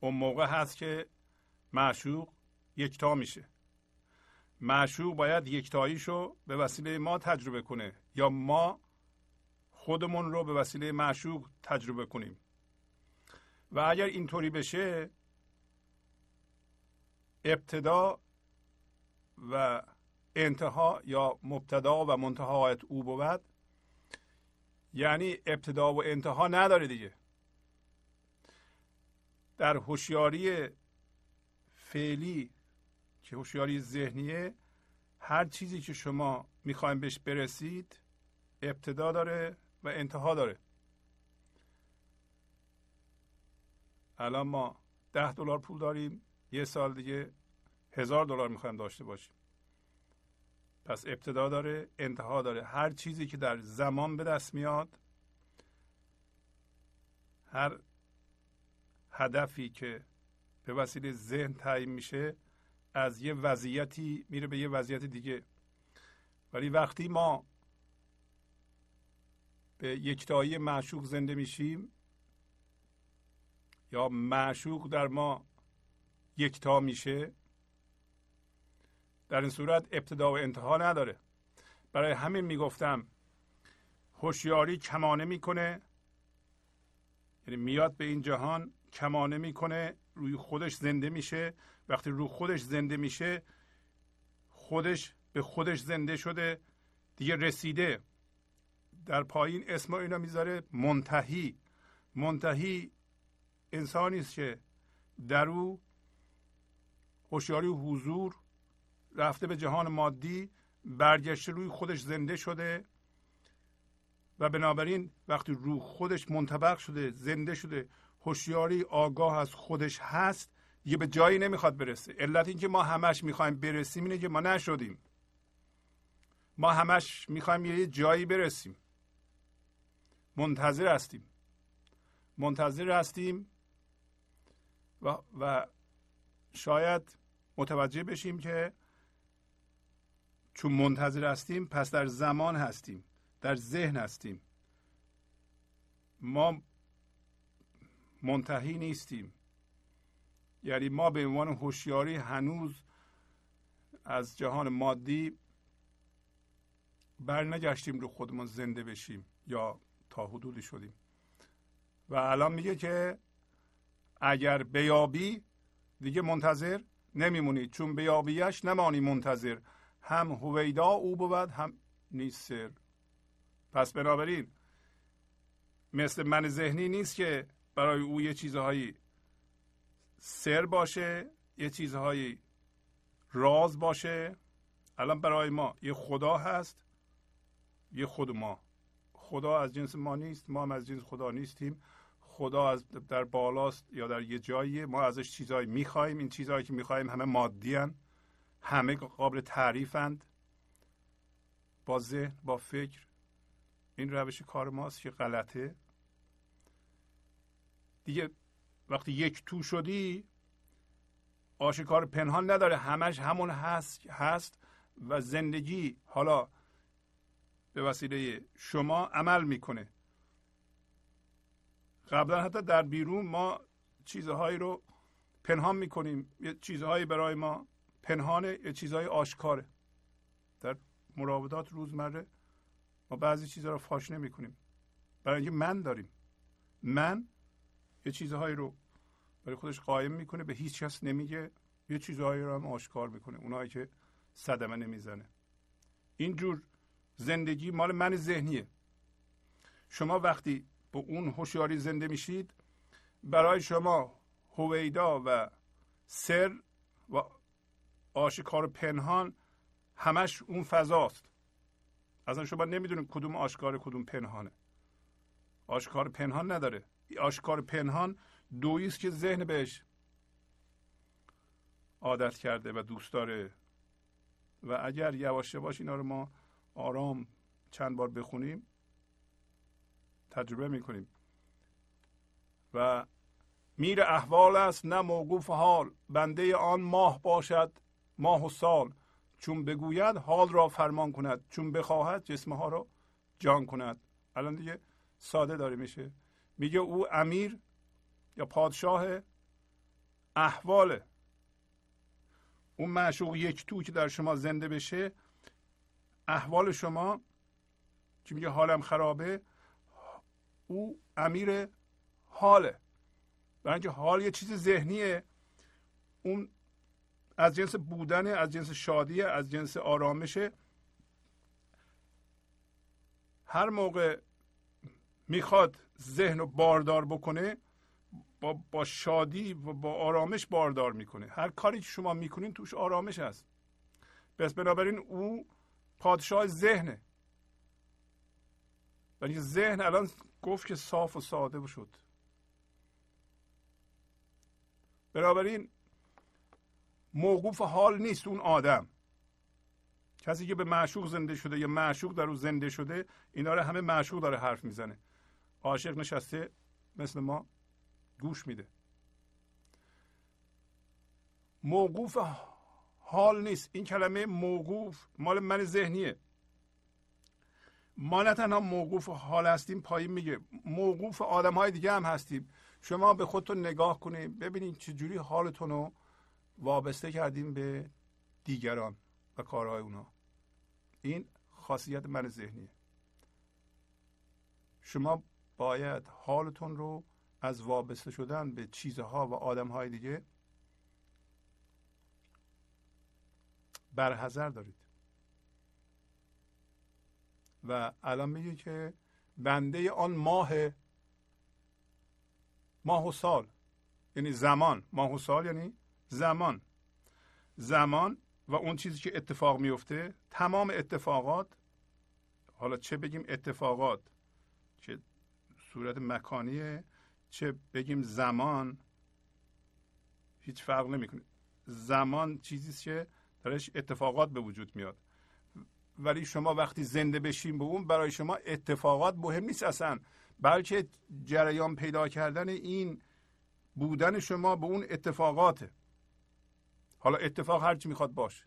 اون 0.00 0.14
موقع 0.14 0.46
هست 0.46 0.76
که 0.76 1.06
معشوق 1.72 2.32
یکتا 2.76 3.14
میشه. 3.14 3.48
معشوق 4.60 5.16
باید 5.16 5.48
یکتاییشو 5.48 6.36
به 6.46 6.56
وسیله 6.56 6.98
ما 6.98 7.18
تجربه 7.18 7.62
کنه 7.62 7.92
یا 8.14 8.28
ما 8.28 8.80
خودمون 9.70 10.32
رو 10.32 10.44
به 10.44 10.52
وسیله 10.52 10.92
معشوق 10.92 11.48
تجربه 11.62 12.06
کنیم. 12.06 12.38
و 13.72 13.80
اگر 13.80 14.04
اینطوری 14.04 14.50
بشه 14.50 15.10
ابتدا 17.44 18.20
و 19.38 19.82
انتها 20.36 21.00
یا 21.04 21.38
مبتدا 21.42 22.04
و 22.04 22.16
منتهایت 22.16 22.84
او 22.84 23.04
بود. 23.04 23.40
یعنی 24.94 25.38
ابتدا 25.46 25.94
و 25.94 26.04
انتها 26.04 26.48
نداره 26.48 26.86
دیگه. 26.86 27.14
در 29.58 29.76
هوشیاری 29.76 30.68
فعلی 31.74 32.50
که 33.30 33.36
هوشیاری 33.36 33.80
ذهنیه 33.80 34.54
هر 35.18 35.44
چیزی 35.44 35.80
که 35.80 35.92
شما 35.92 36.46
می‌خوایم 36.64 37.00
بهش 37.00 37.18
برسید 37.18 38.00
ابتدا 38.62 39.12
داره 39.12 39.56
و 39.82 39.88
انتها 39.88 40.34
داره. 40.34 40.58
الان 44.18 44.48
ما 44.48 44.80
ده 45.12 45.32
دلار 45.32 45.58
پول 45.58 45.78
داریم 45.78 46.22
یه 46.52 46.64
سال 46.64 46.94
دیگه 46.94 47.32
هزار 47.92 48.26
دلار 48.26 48.48
می‌خوایم 48.48 48.76
داشته 48.76 49.04
باشیم. 49.04 49.34
پس 50.84 51.06
ابتدا 51.06 51.48
داره 51.48 51.88
انتها 51.98 52.42
داره. 52.42 52.64
هر 52.64 52.90
چیزی 52.90 53.26
که 53.26 53.36
در 53.36 53.58
زمان 53.58 54.16
به 54.16 54.24
دست 54.24 54.54
میاد 54.54 54.98
هر 57.46 57.78
هدفی 59.10 59.68
که 59.68 60.04
به 60.64 60.74
وسیله 60.74 61.12
ذهن 61.12 61.54
تعیین 61.54 61.90
میشه 61.90 62.36
از 62.94 63.22
یه 63.22 63.34
وضعیتی 63.34 64.26
میره 64.28 64.46
به 64.46 64.58
یه 64.58 64.68
وضعیت 64.68 65.04
دیگه. 65.04 65.42
ولی 66.52 66.68
وقتی 66.68 67.08
ما 67.08 67.46
به 69.78 69.88
یکتایی 69.88 70.58
معشوق 70.58 71.04
زنده 71.04 71.34
میشیم 71.34 71.92
یا 73.92 74.08
معشوق 74.08 74.88
در 74.88 75.08
ما 75.08 75.46
یکتا 76.36 76.80
میشه 76.80 77.32
در 79.28 79.40
این 79.40 79.50
صورت 79.50 79.86
ابتدا 79.92 80.32
و 80.32 80.38
انتها 80.38 80.76
نداره. 80.76 81.16
برای 81.92 82.12
همین 82.12 82.44
می‌گفتم 82.44 83.06
هوشیاری 84.14 84.78
کمانه 84.78 85.24
می‌کنه 85.24 85.80
یعنی 87.46 87.56
میاد 87.56 87.96
به 87.96 88.04
این 88.04 88.22
جهان 88.22 88.72
کمانه 88.92 89.38
می‌کنه 89.38 89.94
روی 90.20 90.36
خودش 90.36 90.74
زنده 90.74 91.10
میشه. 91.10 91.54
وقتی 91.88 92.10
روی 92.10 92.28
خودش 92.28 92.60
زنده 92.60 92.96
میشه 92.96 93.42
خودش 94.48 95.14
به 95.32 95.42
خودش 95.42 95.80
زنده 95.80 96.16
شده 96.16 96.60
دیگه 97.16 97.36
رسیده. 97.36 98.02
در 99.06 99.22
پایین 99.22 99.64
اسم 99.68 99.94
اینا 99.94 100.18
می‌ذاره 100.18 100.62
منتهی. 100.72 101.58
منتهی 102.14 102.92
انسانی 103.72 104.18
است 104.18 104.34
که 104.34 104.58
در 105.28 105.48
او 105.48 105.80
هوشیاری 107.32 107.66
حضور 107.66 108.36
رفته 109.16 109.46
به 109.46 109.56
جهان 109.56 109.88
مادی 109.88 110.50
برگشته 110.84 111.52
روی 111.52 111.68
خودش 111.68 112.00
زنده 112.00 112.36
شده 112.36 112.84
و 114.38 114.48
بنابراین 114.48 115.10
وقتی 115.28 115.52
روح 115.52 115.80
خودش 115.80 116.30
منطبق 116.30 116.78
شده 116.78 117.10
زنده 117.10 117.54
شده 117.54 117.88
هوشیاری 118.20 118.82
آگاه 118.82 119.38
از 119.38 119.54
خودش 119.54 119.98
هست 120.00 120.50
دیگه 120.82 120.96
به 120.96 121.06
جایی 121.06 121.38
نمی‌خواد 121.38 121.76
برسه. 121.76 122.12
علت 122.18 122.48
اینکه 122.48 122.68
ما 122.68 122.82
همش 122.82 123.24
می‌خوایم 123.24 123.60
برسیم 123.60 124.04
اینه 124.04 124.18
که 124.18 124.28
ما 124.28 124.40
نشدیم. 124.40 124.98
ما 126.58 126.72
همش 126.72 127.28
می‌خوایم 127.28 127.64
یه 127.64 127.86
جایی 127.86 128.26
برسیم. 128.26 128.76
منتظر 130.36 130.94
هستیم. 130.94 131.30
منتظر 132.38 132.90
هستیم 132.90 133.50
و, 135.02 135.16
و 135.40 135.66
شاید 136.52 137.18
متوجه 137.56 138.04
بشیم 138.04 138.38
که 138.38 138.72
چون 140.54 140.72
منتظر 140.72 141.24
هستیم 141.24 141.66
پس 141.66 141.90
در 141.90 142.06
زمان 142.06 142.56
هستیم 142.56 143.04
در 143.40 143.56
ذهن 143.56 143.96
هستیم. 143.96 144.40
ما 146.20 146.62
منتهی 148.22 148.78
نیستیم. 148.78 149.32
یعنی 150.62 150.88
ما 150.88 151.10
به 151.10 151.26
عنوان 151.26 151.48
هوشیاری 151.48 152.16
هنوز 152.16 152.82
از 154.04 154.38
جهان 154.38 154.68
مادی 154.68 155.38
بر 157.20 157.44
نگشتیم 157.44 158.00
رو 158.00 158.08
خودمون 158.08 158.46
زنده 158.46 158.82
بشیم 158.82 159.26
یا 159.46 159.80
تا 160.10 160.26
حدودی 160.26 160.62
شدیم. 160.62 160.94
و 162.08 162.14
الان 162.14 162.52
میگه 162.52 162.76
که 162.76 163.18
اگر 164.20 164.62
بیابی 164.62 165.44
دیگه 166.00 166.22
منتظر 166.22 166.80
نمیمونی. 167.14 167.66
چون 167.66 167.94
بیابیش 167.94 168.64
نمانی 168.64 169.00
منتظر. 169.00 169.58
هم 170.02 170.32
هویدا 170.32 170.86
او 170.86 171.16
بود 171.16 171.32
هم 171.50 171.78
نیست 172.10 172.52
پس 173.72 173.92
بنابراین 173.92 174.52
مثل 175.92 176.22
من 176.22 176.48
ذهنی 176.48 176.88
نیست 176.88 177.14
که 177.14 177.46
برای 177.74 178.00
او 178.00 178.20
یه 178.20 178.34
چیزهایی 178.34 178.94
سر 180.20 180.66
باشه 180.66 181.30
یه 181.58 181.70
چیزهایی 181.70 182.38
راز 183.32 183.78
باشه. 183.78 184.36
الان 184.98 185.20
برای 185.20 185.50
ما 185.50 185.76
یه 185.82 185.94
خدا 185.94 186.36
هست 186.36 186.84
یه 187.92 188.06
خود 188.06 188.30
ما. 188.30 188.60
خدا 189.12 189.60
از 189.60 189.74
جنس 189.74 189.94
ما 189.94 190.16
نیست 190.16 190.50
ما 190.50 190.62
هم 190.62 190.72
از 190.72 190.86
جنس 190.86 191.02
خدا 191.02 191.30
نیستیم. 191.30 191.82
خدا 192.20 192.70
از 192.70 192.88
در 192.88 193.24
بالاست 193.24 193.92
یا 193.92 194.06
در 194.06 194.22
یه 194.22 194.38
جایی 194.38 194.84
ما 194.84 195.02
ازش 195.02 195.30
چیزهایی 195.30 195.66
می‌خوایم 195.66 196.18
این 196.18 196.28
چیزهایی 196.28 196.64
که 196.64 196.72
می‌خوایم 196.72 197.10
همه 197.10 197.24
مادی 197.24 197.78
همه 198.62 198.96
قابل 198.96 199.40
تعریفند 199.40 200.24
با 201.86 201.98
ذهن 201.98 202.36
با 202.44 202.56
فکر. 202.56 203.06
این 203.96 204.10
روش 204.10 204.42
کار 204.42 204.70
ماست 204.70 205.00
که 205.00 205.10
غلطه. 205.10 205.74
دیگه 208.04 208.30
وقتی 208.88 209.12
یک 209.12 209.42
تو 209.46 209.62
شدی 209.62 210.28
آشکار 211.58 212.06
پنهان 212.06 212.50
نداره. 212.50 212.76
همش 212.76 213.18
همون 213.18 213.50
هست 213.50 214.10
هست 214.10 214.58
و 215.08 215.20
زندگی 215.20 215.96
حالا 216.04 216.48
به 217.72 217.82
وسیله 217.82 218.44
شما 218.56 219.06
عمل 219.06 219.44
می‌کنه. 219.44 219.88
قبلا 222.08 222.42
حتی 222.42 222.62
در 222.62 222.82
بیرون 222.82 223.26
ما 223.26 223.60
چیزهایی 224.04 224.58
رو 224.58 224.82
پنهان 225.44 225.76
می‌کنیم. 225.76 226.30
یه 226.40 226.54
چیزهایی 226.54 227.04
برای 227.04 227.34
ما 227.34 227.68
پنهانه 228.02 228.58
یه 228.64 228.72
چیزهای 228.72 229.06
آشکاره. 229.06 229.68
در 230.60 230.76
مراودات 231.16 231.72
روزمره 231.72 232.26
ما 233.10 233.16
بعضی 233.16 233.46
چیزها 233.46 233.72
رو 233.72 233.78
فاش 233.78 234.10
نمی 234.10 234.30
کنیم 234.30 234.56
برای 235.24 235.36
اینکه 235.36 235.50
من 235.50 235.82
داریم. 235.82 236.08
من 236.82 237.28
یه 238.04 238.12
چیزهایی 238.12 238.54
رو 238.54 238.74
برای 239.44 239.56
خودش 239.56 239.80
قایم 239.80 240.12
می‌کنه 240.12 240.44
به 240.44 240.52
هیچ 240.52 240.82
کس 240.82 241.04
نمیگه. 241.04 241.50
یه 241.88 241.98
چیزهایی 241.98 242.42
رو 242.42 242.54
هم 242.54 242.66
آشکار 242.66 243.08
می‌کنه 243.08 243.38
اونایی 243.38 243.68
که 243.68 243.88
صدمه 244.34 244.76
نمی‌زنه. 244.76 245.28
اینجور 246.16 246.62
زندگی 247.16 247.70
مال 247.70 247.92
من 247.92 248.16
ذهنیه. 248.16 248.66
شما 249.88 250.18
وقتی 250.18 250.66
به 250.92 250.98
اون 250.98 251.28
هوشیاری 251.28 251.78
زنده 251.78 252.08
میشید 252.08 252.54
برای 253.22 253.60
شما 253.60 254.20
هویدا 254.56 255.22
و 255.26 255.50
سر 256.06 256.52
و 257.10 257.22
آشکار 258.14 258.66
پنهان 258.66 259.34
همش 259.96 260.42
اون 260.42 260.62
فضاست. 260.62 261.26
اصلا 262.26 262.44
شما 262.44 262.64
نمی‌دونید 262.64 263.08
کدوم 263.10 263.36
آشکار 263.36 263.78
کدوم 263.78 264.04
پنهانه. 264.04 264.50
آشکار 265.66 266.08
پنهان 266.08 266.52
نداره. 266.52 266.84
آشکار 267.18 267.60
پنهان 267.60 268.18
دویی 268.60 268.86
است 268.86 269.00
که 269.00 269.10
ذهن 269.10 269.44
بهش 269.44 269.82
عادت 272.00 272.38
کرده 272.38 272.72
و 272.72 272.82
دوست 272.82 273.12
داره. 273.12 273.54
و 274.62 274.80
اگر 274.84 275.14
یواش 275.14 275.54
یواش 275.54 275.80
اینا 275.80 275.96
رو 275.96 276.02
ما 276.02 276.32
آرام 276.74 277.26
چند 277.70 277.96
بار 277.96 278.08
بخونیم 278.08 278.66
تجربه 280.30 280.68
می‌کنیم. 280.68 281.08
و 282.74 283.06
میر 283.78 284.02
احوال 284.02 284.56
است 284.56 284.86
نه 284.86 285.00
موقوف 285.00 285.50
حال 285.50 285.90
بنده 286.08 286.56
آن 286.56 286.80
ماه 286.80 287.22
باشد 287.22 287.72
ماه 288.18 288.44
و 288.46 288.48
سال. 288.48 288.92
چون 289.38 289.64
بگوید 289.64 290.16
حال 290.16 290.48
را 290.48 290.68
فرمان 290.68 291.12
کند. 291.12 291.44
چون 291.50 291.72
بخواهد 291.72 292.24
جسمها 292.24 292.68
را 292.68 292.86
جان 293.38 293.66
کند. 293.66 294.00
الان 294.36 294.54
دیگه 294.54 294.80
ساده 295.18 295.56
داره 295.56 295.76
میشه 295.76 296.12
میگه 296.60 296.78
او 296.78 297.14
امیر 297.14 297.58
یا 298.36 298.46
پادشاه 298.46 299.20
احواله. 300.36 301.04
اون 302.76 302.90
معشوق 302.90 303.36
یک 303.36 303.66
تو 303.66 303.82
که 303.82 303.92
در 303.92 304.08
شما 304.08 304.36
زنده 304.36 304.68
بشه 304.68 305.12
احوال 306.28 306.72
شما 306.72 307.20
که 308.24 308.34
میگه 308.34 308.48
حالم 308.48 308.80
خرابه 308.80 309.40
او 310.66 311.00
امیر 311.16 311.68
حاله. 312.24 312.78
برای 313.62 313.74
اینکه 313.74 313.90
حال 313.90 314.22
یه 314.22 314.30
چیز 314.30 314.52
ذهنیه. 314.52 315.24
اون 316.22 316.48
از 317.36 317.54
جنس 317.54 317.74
بودن 317.74 318.26
از 318.26 318.50
جنس 318.50 318.70
شادی 318.70 319.22
از 319.22 319.48
جنس 319.48 319.76
آرامشه. 319.76 320.52
هر 323.46 323.68
موقع 323.68 324.20
می‌خواد 325.30 325.78
ذهن 326.00 326.38
رو 326.38 326.46
باردار 326.46 327.04
بکنه 327.04 327.56
با, 328.40 328.52
با 328.52 328.84
شادی 328.84 329.54
و 329.54 329.72
با 329.72 329.94
آرامش 329.94 330.46
باردار 330.46 330.92
می‌کنه. 330.92 331.26
هر 331.26 331.48
کاری 331.48 331.80
که 331.80 331.86
شما 331.86 332.14
می‌کنین 332.14 332.54
توش 332.54 332.74
آرامش 332.74 333.18
هست. 333.18 333.46
پس 334.38 334.54
بنابراین 334.54 334.98
او 334.98 335.46
پادشاه 335.98 336.46
ذهنه. 336.46 337.00
ولی 339.20 339.40
ذهن 339.40 339.80
الان 339.80 340.10
گفت 340.42 340.66
که 340.66 340.74
صاف 340.74 341.16
و 341.16 341.20
ساده 341.20 341.66
شد. 341.66 341.88
بنابراین 345.12 345.68
موقوف 347.14 347.60
حال 347.60 347.98
نیست 347.98 348.26
اون 348.26 348.40
آدم. 348.40 348.88
کسی 350.18 350.46
که 350.46 350.54
به 350.54 350.64
معشوق 350.64 351.06
زنده 351.06 351.34
شده 351.34 351.58
یا 351.58 351.66
معشوق 351.66 352.12
در 352.14 352.22
او 352.24 352.34
زنده 352.34 352.70
شده 352.70 353.06
اینا 353.32 353.54
رو 353.54 353.62
همه 353.62 353.80
معشوق 353.80 354.22
داره 354.22 354.38
حرف 354.38 354.64
می‌زنه. 354.64 354.98
عاشق 355.62 355.98
نشسته 355.98 356.50
مثل 356.96 357.20
ما 357.20 357.46
گوش 358.20 358.46
میده. 358.46 358.68
موقوف 361.62 362.16
حال 362.98 363.42
نیست. 363.42 363.70
این 363.72 363.84
کلمه 363.84 364.26
موقوف 364.26 365.06
مال 365.18 365.38
من 365.38 365.64
ذهنیه. 365.64 366.18
ما 367.96 368.22
نه 368.22 368.34
تنها 368.34 368.60
موقوف 368.60 369.08
حال 369.08 369.46
هستیم 369.46 369.80
پایین 369.80 370.10
میگه. 370.10 370.40
موقوف 370.64 371.22
آدم 371.22 371.54
های 371.54 371.70
دیگه 371.70 371.92
هم 371.92 372.04
هستیم. 372.04 372.52
شما 372.82 373.14
به 373.14 373.26
خودتون 373.26 373.66
نگاه 373.66 374.00
کنید 374.00 374.38
ببینید 374.38 374.76
چجوری 374.76 375.16
حالتون 375.16 375.70
رو 375.70 375.92
وابسته 376.58 377.12
کردیم 377.12 377.54
به 377.54 377.90
دیگران 378.44 378.96
و 379.38 379.42
کارهای 379.42 379.80
اونا. 379.80 380.06
این 381.02 381.28
خاصیت 381.50 382.06
من 382.06 382.28
ذهنیه. 382.28 382.70
شما 384.80 385.22
باید 385.60 386.08
حالتون 386.08 386.76
رو 386.76 387.04
از 387.40 387.62
وابسته 387.62 388.10
شدن 388.10 388.54
به 388.54 388.66
چیزها 388.66 389.26
و 389.26 389.34
آدمهای 389.34 389.88
دیگه 389.88 390.24
برحضر 393.92 394.48
دارید. 394.48 394.74
و 397.68 397.92
الان 398.02 398.28
میگه 398.28 398.54
که 398.54 398.94
بنده 399.36 399.90
آن 399.90 400.16
ماه 400.16 400.50
ماه 402.84 403.06
و 403.06 403.12
سال 403.12 403.48
یعنی 404.16 404.32
زمان. 404.32 404.84
ماه 404.92 405.12
و 405.12 405.18
سال 405.18 405.46
یعنی 405.46 405.72
زمان. 406.08 406.60
زمان 407.56 408.18
و 408.48 408.54
اون 408.54 408.76
چیزی 408.76 408.98
که 408.98 409.16
اتفاق 409.16 409.58
میفته 409.58 410.14
تمام 410.30 410.70
اتفاقات 410.70 411.56
حالا 412.54 412.76
چه 412.76 412.96
بگیم 412.96 413.24
اتفاقات 413.28 414.09
صورت 415.72 415.98
مکانیه 415.98 416.84
چه 417.30 417.54
بگیم 417.74 418.02
زمان 418.02 418.78
هیچ 420.40 420.62
فرق 420.62 420.86
نمی‌کنه. 420.86 421.20
زمان 421.66 422.38
چیزی 422.38 422.84
که 422.84 423.06
درش 423.44 423.70
اتفاقات 423.74 424.30
به 424.30 424.40
وجود 424.40 424.76
میاد. 424.76 424.96
ولی 425.98 426.24
شما 426.24 426.54
وقتی 426.54 426.84
زنده 426.84 427.20
بشین 427.20 427.58
به 427.58 427.64
اون 427.64 427.86
برای 427.86 428.10
شما 428.10 428.34
اتفاقات 428.34 429.14
مهم 429.16 429.44
نیست 429.44 429.62
اصلا. 429.62 429.98
بلکه 430.40 430.88
جریان 431.22 431.76
پیدا 431.76 432.08
کردن 432.08 432.48
این 432.48 433.02
بودن 433.74 434.18
شما 434.18 434.56
به 434.56 434.66
اون 434.66 434.86
اتفاقاته. 434.90 435.70
حالا 436.98 437.18
اتفاق 437.18 437.62
هرچی 437.62 437.88
می‌خواد 437.88 438.12
باشه. 438.12 438.44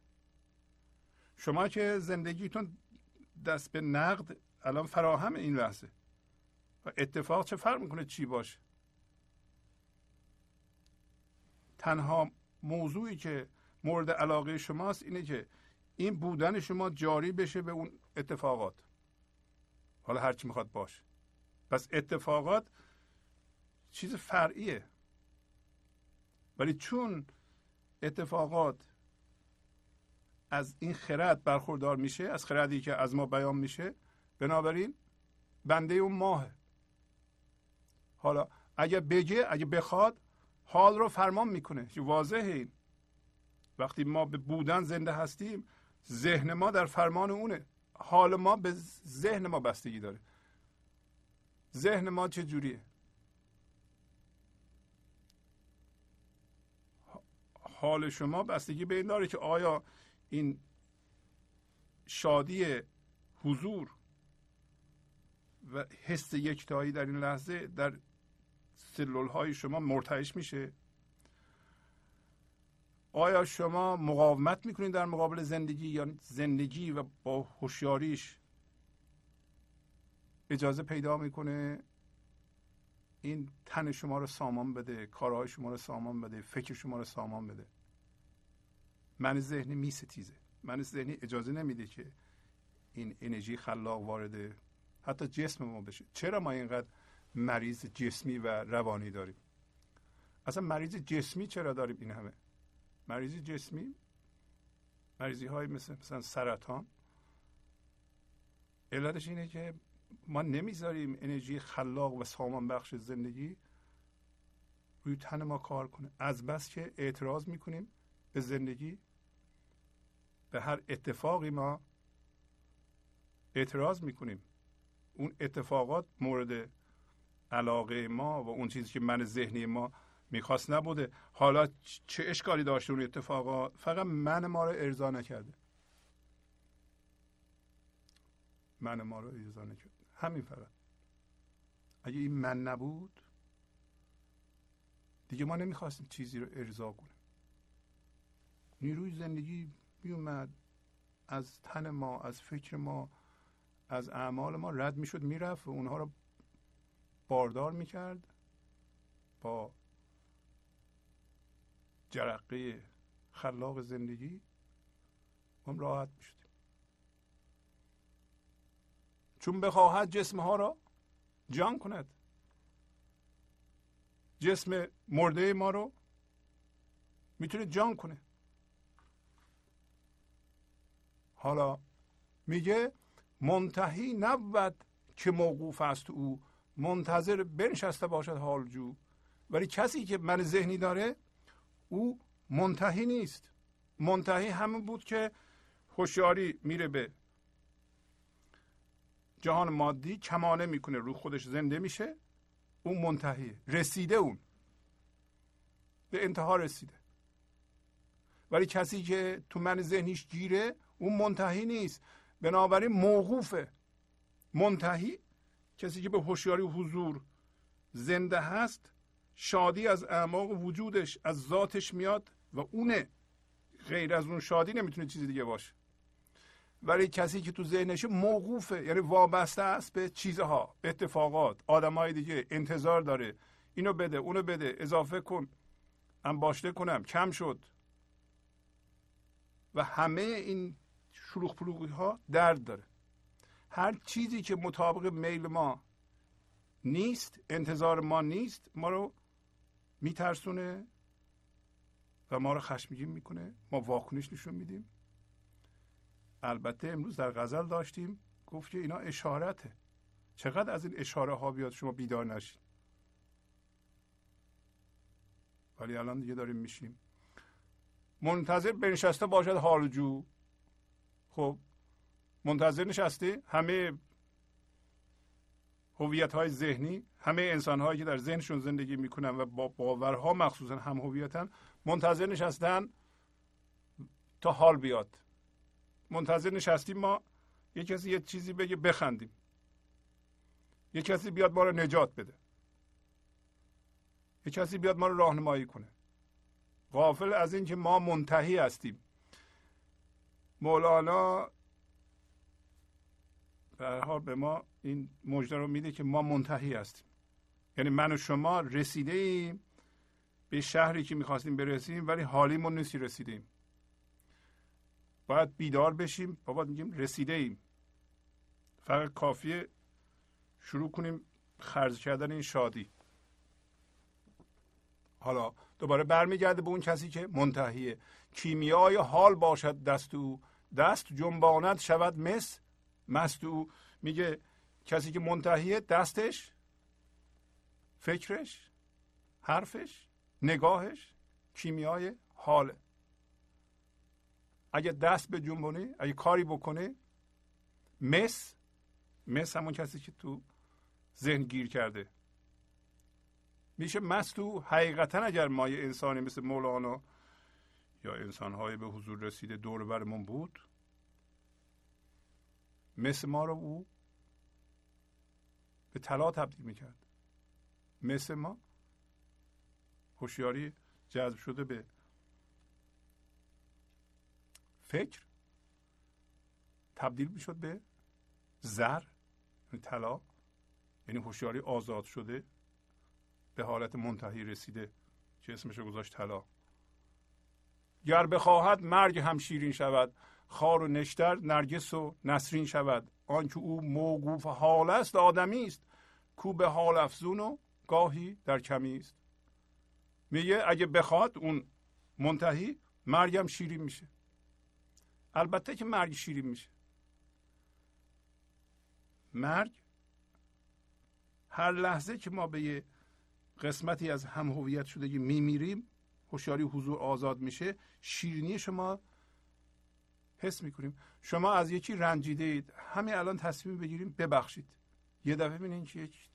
شما 1.37 1.67
که 1.67 1.99
زندگیتون 1.99 2.77
دست 3.45 3.71
به 3.71 3.81
نقد 3.81 4.37
الان 4.63 4.87
فراهم 4.87 5.35
این 5.35 5.55
لحظه 5.55 5.91
و 6.85 6.91
اتفاق 6.97 7.45
چه 7.45 7.55
فرق 7.55 7.81
می‌کنه 7.81 8.05
چی 8.05 8.25
باشه؟ 8.25 8.59
تنها 11.77 12.31
موضوعی 12.63 13.15
که 13.15 13.47
مورد 13.83 14.11
علاقه 14.11 14.57
شماست 14.57 15.03
اینه 15.03 15.23
که 15.23 15.47
این 15.95 16.19
بودن 16.19 16.59
شما 16.59 16.89
جاری 16.89 17.31
بشه 17.31 17.61
به 17.61 17.71
اون 17.71 17.91
اتفاقات. 18.17 18.73
حالا 20.03 20.21
هرچی 20.21 20.47
می‌خواد 20.47 20.71
باشه. 20.71 21.01
پس 21.69 21.87
اتفاقات 21.91 22.67
چیز 23.91 24.15
فرعیه. 24.15 24.83
ولی 26.57 26.73
چون 26.73 27.25
اتفاقات 28.03 28.95
از 30.49 30.75
این 30.79 30.93
خرد 30.93 31.43
برخوردار 31.43 31.95
میشه 31.95 32.23
از 32.23 32.45
خردی 32.45 32.81
که 32.81 32.95
از 32.95 33.15
ما 33.15 33.25
بیان 33.25 33.55
میشه 33.55 33.95
بنابراین 34.39 34.93
بنده 35.65 35.93
اون 35.93 36.11
ماه 36.11 36.47
حالا 38.23 38.47
اگه 38.77 38.99
بگه 38.99 39.45
اگه 39.49 39.65
بخواد 39.65 40.17
حال 40.65 40.97
رو 40.97 41.07
فرمان 41.07 41.47
می‌کنه. 41.47 41.85
که 41.85 42.01
واضحه 42.01 42.53
این؟ 42.53 42.71
وقتی 43.79 44.03
ما 44.03 44.25
به 44.25 44.37
بودن 44.37 44.83
زنده 44.83 45.11
هستیم 45.11 45.67
ذهن 46.11 46.53
ما 46.53 46.71
در 46.71 46.85
فرمان 46.85 47.31
اونه. 47.31 47.65
حال 47.93 48.35
ما 48.35 48.55
به 48.55 48.71
ذهن 49.07 49.47
ما 49.47 49.59
بستگی 49.59 49.99
داره. 49.99 50.19
ذهن 51.75 52.09
ما 52.09 52.27
چه 52.27 52.43
جوریه؟ 52.43 52.81
حال 57.59 58.09
شما 58.09 58.43
بستگی 58.43 58.85
به 58.85 58.95
این 58.95 59.07
داره 59.07 59.27
که 59.27 59.37
آیا 59.37 59.83
این 60.29 60.59
شادی 62.05 62.81
حضور 63.35 63.91
و 65.73 65.85
حس 66.03 66.33
یکتایی 66.33 66.91
در 66.91 67.05
این 67.05 67.19
لحظه 67.19 67.67
در 67.67 67.93
سلول 68.93 69.27
های 69.27 69.53
شما 69.53 69.79
مرتعش 69.79 70.35
میشه. 70.35 70.71
آیا 73.11 73.45
شما 73.45 73.97
مقاومت 73.97 74.65
می‌کنید 74.65 74.91
در 74.91 75.05
مقابل 75.05 75.43
زندگی 75.43 75.87
یا 75.87 76.07
زندگی 76.21 76.91
و 76.91 77.03
با 77.23 77.41
هوشیاریش 77.41 78.37
اجازه 80.49 80.83
پیدا 80.83 81.17
می‌کنه؟ 81.17 81.83
این 83.21 83.49
تن 83.65 83.91
شما 83.91 84.17
رو 84.17 84.27
سامان 84.27 84.73
بده 84.73 85.05
کارهای 85.05 85.47
شما 85.47 85.69
رو 85.69 85.77
سامان 85.77 86.21
بده 86.21 86.41
فکر 86.41 86.73
شما 86.73 86.97
رو 86.97 87.03
سامان 87.03 87.47
بده. 87.47 87.65
من 89.19 89.39
ذهنی 89.39 89.75
میستیزه. 89.75 90.33
من 90.63 90.81
ذهنی 90.81 91.17
اجازه 91.21 91.51
نمیده 91.51 91.87
که 91.87 92.11
این 92.93 93.15
انرژی 93.21 93.57
خلاق 93.57 94.01
وارد 94.01 94.55
حتی 95.01 95.27
جسم 95.27 95.65
ما 95.65 95.81
بشه. 95.81 96.05
چرا 96.13 96.39
ما 96.39 96.51
اینقدر 96.51 96.87
مریض 97.35 97.85
جسمی 97.85 98.37
و 98.37 98.47
روانی 98.47 99.11
داریم. 99.11 99.35
اصلا 100.45 100.63
مریض 100.63 100.95
جسمی 100.95 101.47
چرا 101.47 101.73
داریم 101.73 101.97
این 101.99 102.11
همه؟ 102.11 102.33
مریض 103.07 103.35
جسمی؟ 103.35 103.95
مریضی 105.19 105.45
های 105.45 105.67
مثل 105.67 105.93
مثلا 105.93 106.21
سرطان. 106.21 106.87
علتش 108.91 109.27
اینه 109.27 109.47
که 109.47 109.73
ما 110.27 110.41
نمی‌ذاریم 110.41 111.17
انرژی 111.21 111.59
خلاق 111.59 112.13
و 112.13 112.23
سامان 112.23 112.67
بخش 112.67 112.95
زندگی 112.95 113.57
روی 115.03 115.15
تن 115.15 115.43
ما 115.43 115.57
کار 115.57 115.87
کنه. 115.87 116.11
از 116.19 116.45
بس 116.45 116.69
که 116.69 116.93
اعتراض 116.97 117.47
می‌کنیم 117.47 117.87
به 118.33 118.39
زندگی. 118.39 118.99
به 120.51 120.61
هر 120.61 120.81
اتفاقی 120.89 121.49
ما 121.49 121.81
اعتراض 123.55 124.03
می‌کنیم. 124.03 124.43
اون 125.13 125.35
اتفاقات 125.39 126.05
مورد 126.19 126.69
علاقه 127.53 128.07
ما 128.07 128.43
و 128.43 128.49
اون 128.49 128.67
چیزی 128.67 128.93
که 128.93 128.99
من 128.99 129.23
ذهنی 129.23 129.65
ما 129.65 129.91
می‌خواست 130.31 130.69
نبوده. 130.69 131.11
حالا 131.33 131.67
چه 132.07 132.23
اشکالی 132.27 132.63
داشته 132.63 132.93
اون 132.93 133.01
اتفاقات 133.01 133.77
فقط 133.77 134.05
من 134.05 134.45
ما 134.45 134.65
رو 134.65 134.71
ارضا 134.71 135.11
نکرده. 135.11 135.53
من 138.81 139.01
ما 139.01 139.19
رو 139.19 139.27
ارضا 139.27 139.65
نکرده. 139.65 140.05
همین 140.15 140.41
فقط. 140.41 140.71
اگه 142.03 142.19
این 142.19 142.33
من 142.33 142.63
نبود 142.63 143.19
دیگه 145.27 145.45
ما 145.45 145.55
نمی‌خواستیم 145.55 146.07
چیزی 146.09 146.39
رو 146.39 146.47
ارضا 146.53 146.91
کنیم. 146.91 147.15
نیروی 148.81 149.11
زندگی 149.11 149.73
میومد 150.03 150.49
از 151.27 151.61
تن 151.61 151.89
ما 151.89 152.19
از 152.19 152.41
فکر 152.41 152.77
ما 152.77 153.11
از 153.89 154.09
اعمال 154.09 154.55
ما 154.55 154.71
رد 154.71 154.97
می‌شد 154.97 155.23
می‌رفت 155.23 155.67
و 155.67 155.69
اونها 155.69 155.97
رو 155.97 156.11
باردار 157.33 157.71
می‌کرد 157.71 158.27
با 159.41 159.71
جرقه 162.11 162.83
خلاق 163.31 163.81
زندگی 163.81 164.41
هم 165.67 165.79
راحت 165.79 166.09
می‌شدیم. 166.17 166.49
چون 169.39 169.61
بخواهد 169.61 170.09
جسم 170.09 170.39
ها 170.39 170.55
را 170.55 170.77
جان 171.49 171.79
کند. 171.79 172.07
جسم 174.39 174.87
مرده 175.07 175.53
ما 175.53 175.69
رو 175.69 175.91
می‌تونه 177.39 177.65
جان 177.65 177.95
کنه. 177.95 178.17
حالا 181.35 181.79
میگه 182.47 182.91
منتهی 183.41 184.13
نبود 184.13 184.83
که 185.17 185.31
موقوف 185.31 185.81
است 185.81 186.09
او 186.09 186.41
منتظر 186.77 187.43
بنشسته 187.43 188.07
باشد 188.07 188.37
حال 188.37 188.67
جو 188.67 188.95
ولی 189.49 189.67
کسی 189.67 190.05
که 190.05 190.17
من 190.17 190.43
ذهنی 190.43 190.77
داره 190.77 191.15
او 191.89 192.19
منتهی 192.49 193.05
نیست. 193.05 193.43
منتهی 193.99 194.47
همون 194.47 194.85
بود 194.85 195.03
که 195.03 195.31
هوشیاری 195.97 196.59
میره 196.63 196.87
به 196.87 197.11
جهان 199.41 199.69
مادی 199.69 200.17
کمانه 200.17 200.65
می‌کنه 200.65 200.97
رو 200.97 201.13
خودش 201.13 201.47
زنده 201.47 201.79
میشه. 201.79 202.15
اون 202.83 203.01
منتهی 203.01 203.57
رسیده 203.67 204.15
اون. 204.15 204.39
به 206.09 206.23
انتها 206.23 206.55
رسیده. 206.55 206.93
ولی 208.51 208.65
کسی 208.65 209.03
که 209.03 209.43
تو 209.49 209.59
من 209.59 209.81
ذهنیش 209.81 210.27
گیره 210.27 210.75
اون 210.97 211.17
منتهی 211.17 211.65
نیست. 211.65 212.03
بنابراین 212.41 212.91
موقوفه. 212.91 213.71
منتهی 214.53 215.19
کسی 215.77 216.01
که 216.01 216.09
به 216.09 216.21
هوشیاری 216.21 216.63
حضور 216.63 217.21
زنده 217.91 218.39
هست 218.39 218.89
شادی 219.35 219.87
از 219.87 220.03
اعماق 220.03 220.51
وجودش 220.51 221.17
از 221.23 221.41
ذاتش 221.41 221.93
میاد 221.93 222.31
و 222.53 222.59
اونه. 222.71 223.09
غیر 223.87 224.13
از 224.13 224.25
اون 224.25 224.39
شادی 224.39 224.73
نمی‌تونه 224.73 225.07
چیزی 225.07 225.27
دیگه 225.27 225.43
باشه. 225.43 225.73
ولی 226.83 227.07
کسی 227.07 227.41
که 227.41 227.51
تو 227.51 227.63
ذهنش 227.63 228.05
موقوفه 228.05 228.83
یعنی 228.83 228.99
وابسته 228.99 229.61
است 229.61 229.93
به 229.93 230.09
چیزها 230.09 230.75
اتفاقات 230.83 231.61
آدمای 231.67 232.13
دیگه 232.13 232.47
انتظار 232.51 233.01
داره. 233.01 233.35
اینو 233.73 233.93
بده 233.93 234.17
اونو 234.17 234.43
بده 234.43 234.75
اضافه 234.79 235.21
کن. 235.21 235.47
انباشته 236.25 236.71
کنم 236.71 237.03
کم 237.03 237.31
شد. 237.31 237.59
و 239.75 239.83
همه 239.83 240.21
این 240.21 240.75
شلوغ 241.11 241.55
پلوغی 241.55 241.87
ها 241.87 242.19
درد 242.31 242.63
داره. 242.63 242.83
هر 243.75 243.99
چیزی 244.05 244.41
که 244.41 244.55
مطابق 244.55 245.13
میل 245.13 245.47
ما 245.47 245.83
نیست 246.83 247.39
انتظار 247.49 247.99
ما 247.99 248.21
نیست 248.21 248.67
ما 248.75 248.89
رو 248.89 249.13
میترسونه 250.01 250.87
و 252.31 252.39
ما 252.39 252.53
رو 252.53 252.59
خشمگین 252.59 253.09
می‌کنه. 253.09 253.55
ما 253.71 253.81
واکنش 253.81 254.33
نشون 254.33 254.55
میدیم. 254.55 254.89
البته 256.43 256.87
امروز 256.87 257.15
در 257.15 257.31
غزل 257.31 257.67
داشتیم 257.67 258.19
گفت 258.45 258.71
که 258.71 258.77
اینا 258.77 258.97
اشارته. 258.97 259.73
چقدر 260.35 260.73
از 260.73 260.85
این 260.85 260.93
اشاره 260.97 261.35
ها 261.35 261.51
بیاد 261.51 261.71
شما 261.71 261.91
بیدار 261.91 262.25
نشین. 262.25 262.61
ولی 265.79 265.97
الان 265.97 266.19
دیگه 266.19 266.33
داریم 266.33 266.55
میشیم. 266.55 266.99
منتظر 268.21 268.71
بنشسته 268.71 269.25
باشد 269.25 269.55
حال 269.55 269.87
جو 269.87 270.25
خب 271.29 271.59
منتظر 272.43 272.83
نشسته 272.83 273.43
همه 273.47 273.91
هویت 275.95 276.35
های 276.35 276.49
ذهنی 276.49 277.03
همه 277.19 277.41
انسان 277.41 277.81
هایی 277.81 277.99
که 277.99 278.05
در 278.05 278.17
ذهنشون 278.17 278.59
زندگی 278.59 278.95
می‌کنن 278.95 279.29
و 279.29 279.45
با 279.45 279.67
باورها 279.67 280.33
مخصوصا 280.33 280.75
هم 280.75 280.97
هویتن 280.97 281.49
منتظر 281.85 282.25
نشستن 282.25 282.89
تا 284.41 284.51
حال 284.51 284.77
بیاد. 284.77 285.17
منتظر 286.09 286.49
نشستیم 286.49 286.97
ما 286.97 287.21
یه 287.75 287.83
کسی 287.83 288.11
یه 288.11 288.19
چیزی 288.19 288.53
بگه 288.53 288.75
بخندیم. 288.75 289.29
یه 290.93 291.01
کسی 291.01 291.31
بیاد 291.31 291.53
ما 291.53 291.63
رو 291.63 291.71
نجات 291.71 292.15
بده. 292.15 292.33
یه 294.45 294.51
کسی 294.51 294.77
بیاد 294.77 294.97
ما 294.97 295.07
رو 295.07 295.17
راهنمایی 295.17 295.65
کنه. 295.65 295.87
غافل 296.91 297.33
از 297.33 297.53
اینکه 297.53 297.75
ما 297.75 297.99
منتهی 297.99 298.57
هستیم. 298.57 298.99
مولانا 300.61 301.51
به 303.77 304.01
حال 304.05 304.19
به 304.19 304.35
ما 304.35 304.63
این 304.81 305.09
مژده 305.25 305.57
رو 305.57 305.67
میده 305.67 305.91
که 305.91 306.03
ما 306.03 306.21
منتهی 306.21 306.73
هستیم. 306.73 307.05
یعنی 307.77 307.89
من 307.89 308.11
و 308.11 308.17
شما 308.17 308.59
رسیده 308.59 309.11
ایم 309.11 309.63
به 310.49 310.61
شهری 310.61 311.03
که 311.03 311.15
می‌خواستیم 311.15 311.55
برسیم 311.55 312.07
ولی 312.07 312.21
حالیمون 312.21 312.77
نیستی 312.77 312.97
رسیدیم 312.97 313.47
باید 315.27 315.57
بیدار 315.57 315.93
بشیم. 315.93 316.37
بابا 316.45 316.63
میگیم 316.63 316.91
رسیده 316.91 317.33
ایم 317.33 317.59
فقط 318.81 319.13
کافیه 319.13 319.67
شروع 320.59 320.91
کنیم 320.91 321.21
خرج 321.59 321.99
کردن 321.99 322.31
این 322.31 322.41
شادی. 322.41 322.89
حالا 325.19 325.53
دوباره 325.79 326.03
برمیگرده 326.03 326.61
به 326.61 326.69
اون 326.69 326.79
کسی 326.79 327.09
که 327.09 327.27
منتهیه. 327.27 327.97
کیمیای 328.35 328.95
حال 328.95 329.35
باشد 329.35 329.83
دست 329.83 330.15
او. 330.15 330.41
دست 330.77 331.13
جنباند 331.13 331.79
شود 331.79 332.19
مس. 332.19 332.59
مست 333.07 333.43
او 333.43 333.71
میگه 334.01 334.39
کسی 334.85 335.11
که 335.11 335.19
منتهیه 335.19 335.79
دستش 335.79 336.53
فکرش 337.99 338.69
حرفش 339.41 340.07
نگاهش 340.41 341.13
کیمیای 341.53 342.15
حاله. 342.33 342.75
اگه 344.73 344.91
دست 344.91 345.29
به 345.29 345.39
جنبونه 345.39 345.95
اگه 345.99 346.13
کاری 346.13 346.43
بکنه 346.43 346.95
مس 348.01 348.55
مس 349.27 349.57
همون 349.57 349.73
کسی 349.73 349.99
که 349.99 350.11
تو 350.11 350.41
ذهن 351.17 351.43
گیر 351.43 351.67
کرده. 351.67 352.07
میشه 353.77 353.99
مستو 353.99 354.59
حقیقتا 354.59 355.19
اگر 355.19 355.47
ما 355.47 355.69
یه 355.69 355.83
انسانی 355.83 356.19
مثل 356.19 356.41
مولانا 356.41 357.01
یا 358.03 358.15
انسانهای 358.15 358.77
به 358.77 358.85
حضور 358.85 359.19
رسیده 359.19 359.57
دور 359.57 359.85
برمون 359.85 360.25
بود 360.25 360.59
مثل 362.97 363.27
ما 363.29 363.45
رو 363.45 363.53
او 363.53 363.87
به 365.93 365.99
طلا 365.99 366.31
تبدیل 366.31 366.65
می‌کرد. 366.65 367.05
مثل 368.01 368.33
ما 368.33 368.57
هوشیاری 370.17 370.73
جذب 371.09 371.37
شده 371.37 371.63
به 371.63 371.85
فکر 374.83 375.23
تبدیل 376.95 377.27
می‌شد 377.27 377.55
به 377.55 377.81
زر 378.59 379.03
یعنی 379.67 379.81
طلا 379.81 380.21
یعنی 381.07 381.19
هوشیاری 381.21 381.59
آزاد 381.59 382.05
شده 382.05 382.43
به 383.55 383.63
حالت 383.63 383.95
منتهی 383.95 384.43
رسیده 384.43 384.91
که 385.41 385.53
اسمش 385.53 385.79
گذاشت 385.79 386.13
طلا. 386.13 386.45
گر 388.05 388.27
بخواهد 388.27 388.81
مرگ 388.81 389.19
هم 389.19 389.37
شیرین 389.37 389.71
شود. 389.71 390.15
خار 390.47 390.83
و 390.83 390.87
نشتر 390.87 391.35
نرگس 391.35 391.93
و 391.93 392.15
نسرین 392.25 392.65
شود. 392.65 393.11
آنکه 393.27 393.57
او 393.57 393.81
موقوف 393.81 394.45
حال 394.45 394.89
است 394.89 395.15
آدمی 395.15 395.65
است. 395.65 395.83
کو 396.35 396.53
به 396.53 396.67
حال 396.67 396.97
افزون 396.97 397.39
و 397.39 397.57
گاهی 397.87 398.37
در 398.45 398.59
کمی 398.59 398.97
است. 398.97 399.15
میگه 400.31 400.63
اگه 400.67 400.85
بخواد 400.85 401.37
اون 401.37 401.63
منتهی 402.17 402.79
مرگم 403.05 403.47
شیرین 403.47 403.81
میشه. 403.81 404.07
البته 405.33 405.75
که 405.75 405.85
مرگ 405.85 406.13
شیرین 406.13 406.45
میشه. 406.45 406.69
مرگ 409.33 409.71
هر 411.49 411.71
لحظه 411.71 412.17
که 412.17 412.29
ما 412.29 412.47
به 412.47 412.61
یه 412.61 412.83
قسمتی 413.61 414.11
از 414.11 414.25
هم 414.25 414.51
هویت 414.51 414.85
شدگی 414.85 415.17
میمیریم 415.17 415.87
هوشیاری 416.31 416.63
حضور 416.63 416.97
آزاد 416.97 417.39
میشه 417.39 417.75
شیرینی 418.01 418.59
شما 418.59 418.99
حس 420.43 420.63
می‌کنیم. 420.63 420.97
شما 421.21 421.53
از 421.53 421.71
یکی 421.71 421.95
رنجیده 421.95 422.43
اید. 422.43 422.73
همین 422.77 423.13
الان 423.13 423.37
تصمیم 423.37 423.77
بگیریم 423.77 424.15
ببخشید. 424.17 424.67
یه 425.25 425.35
دفعه 425.35 425.57
ببینید 425.57 425.87
که 425.87 425.99
یک 425.99 426.29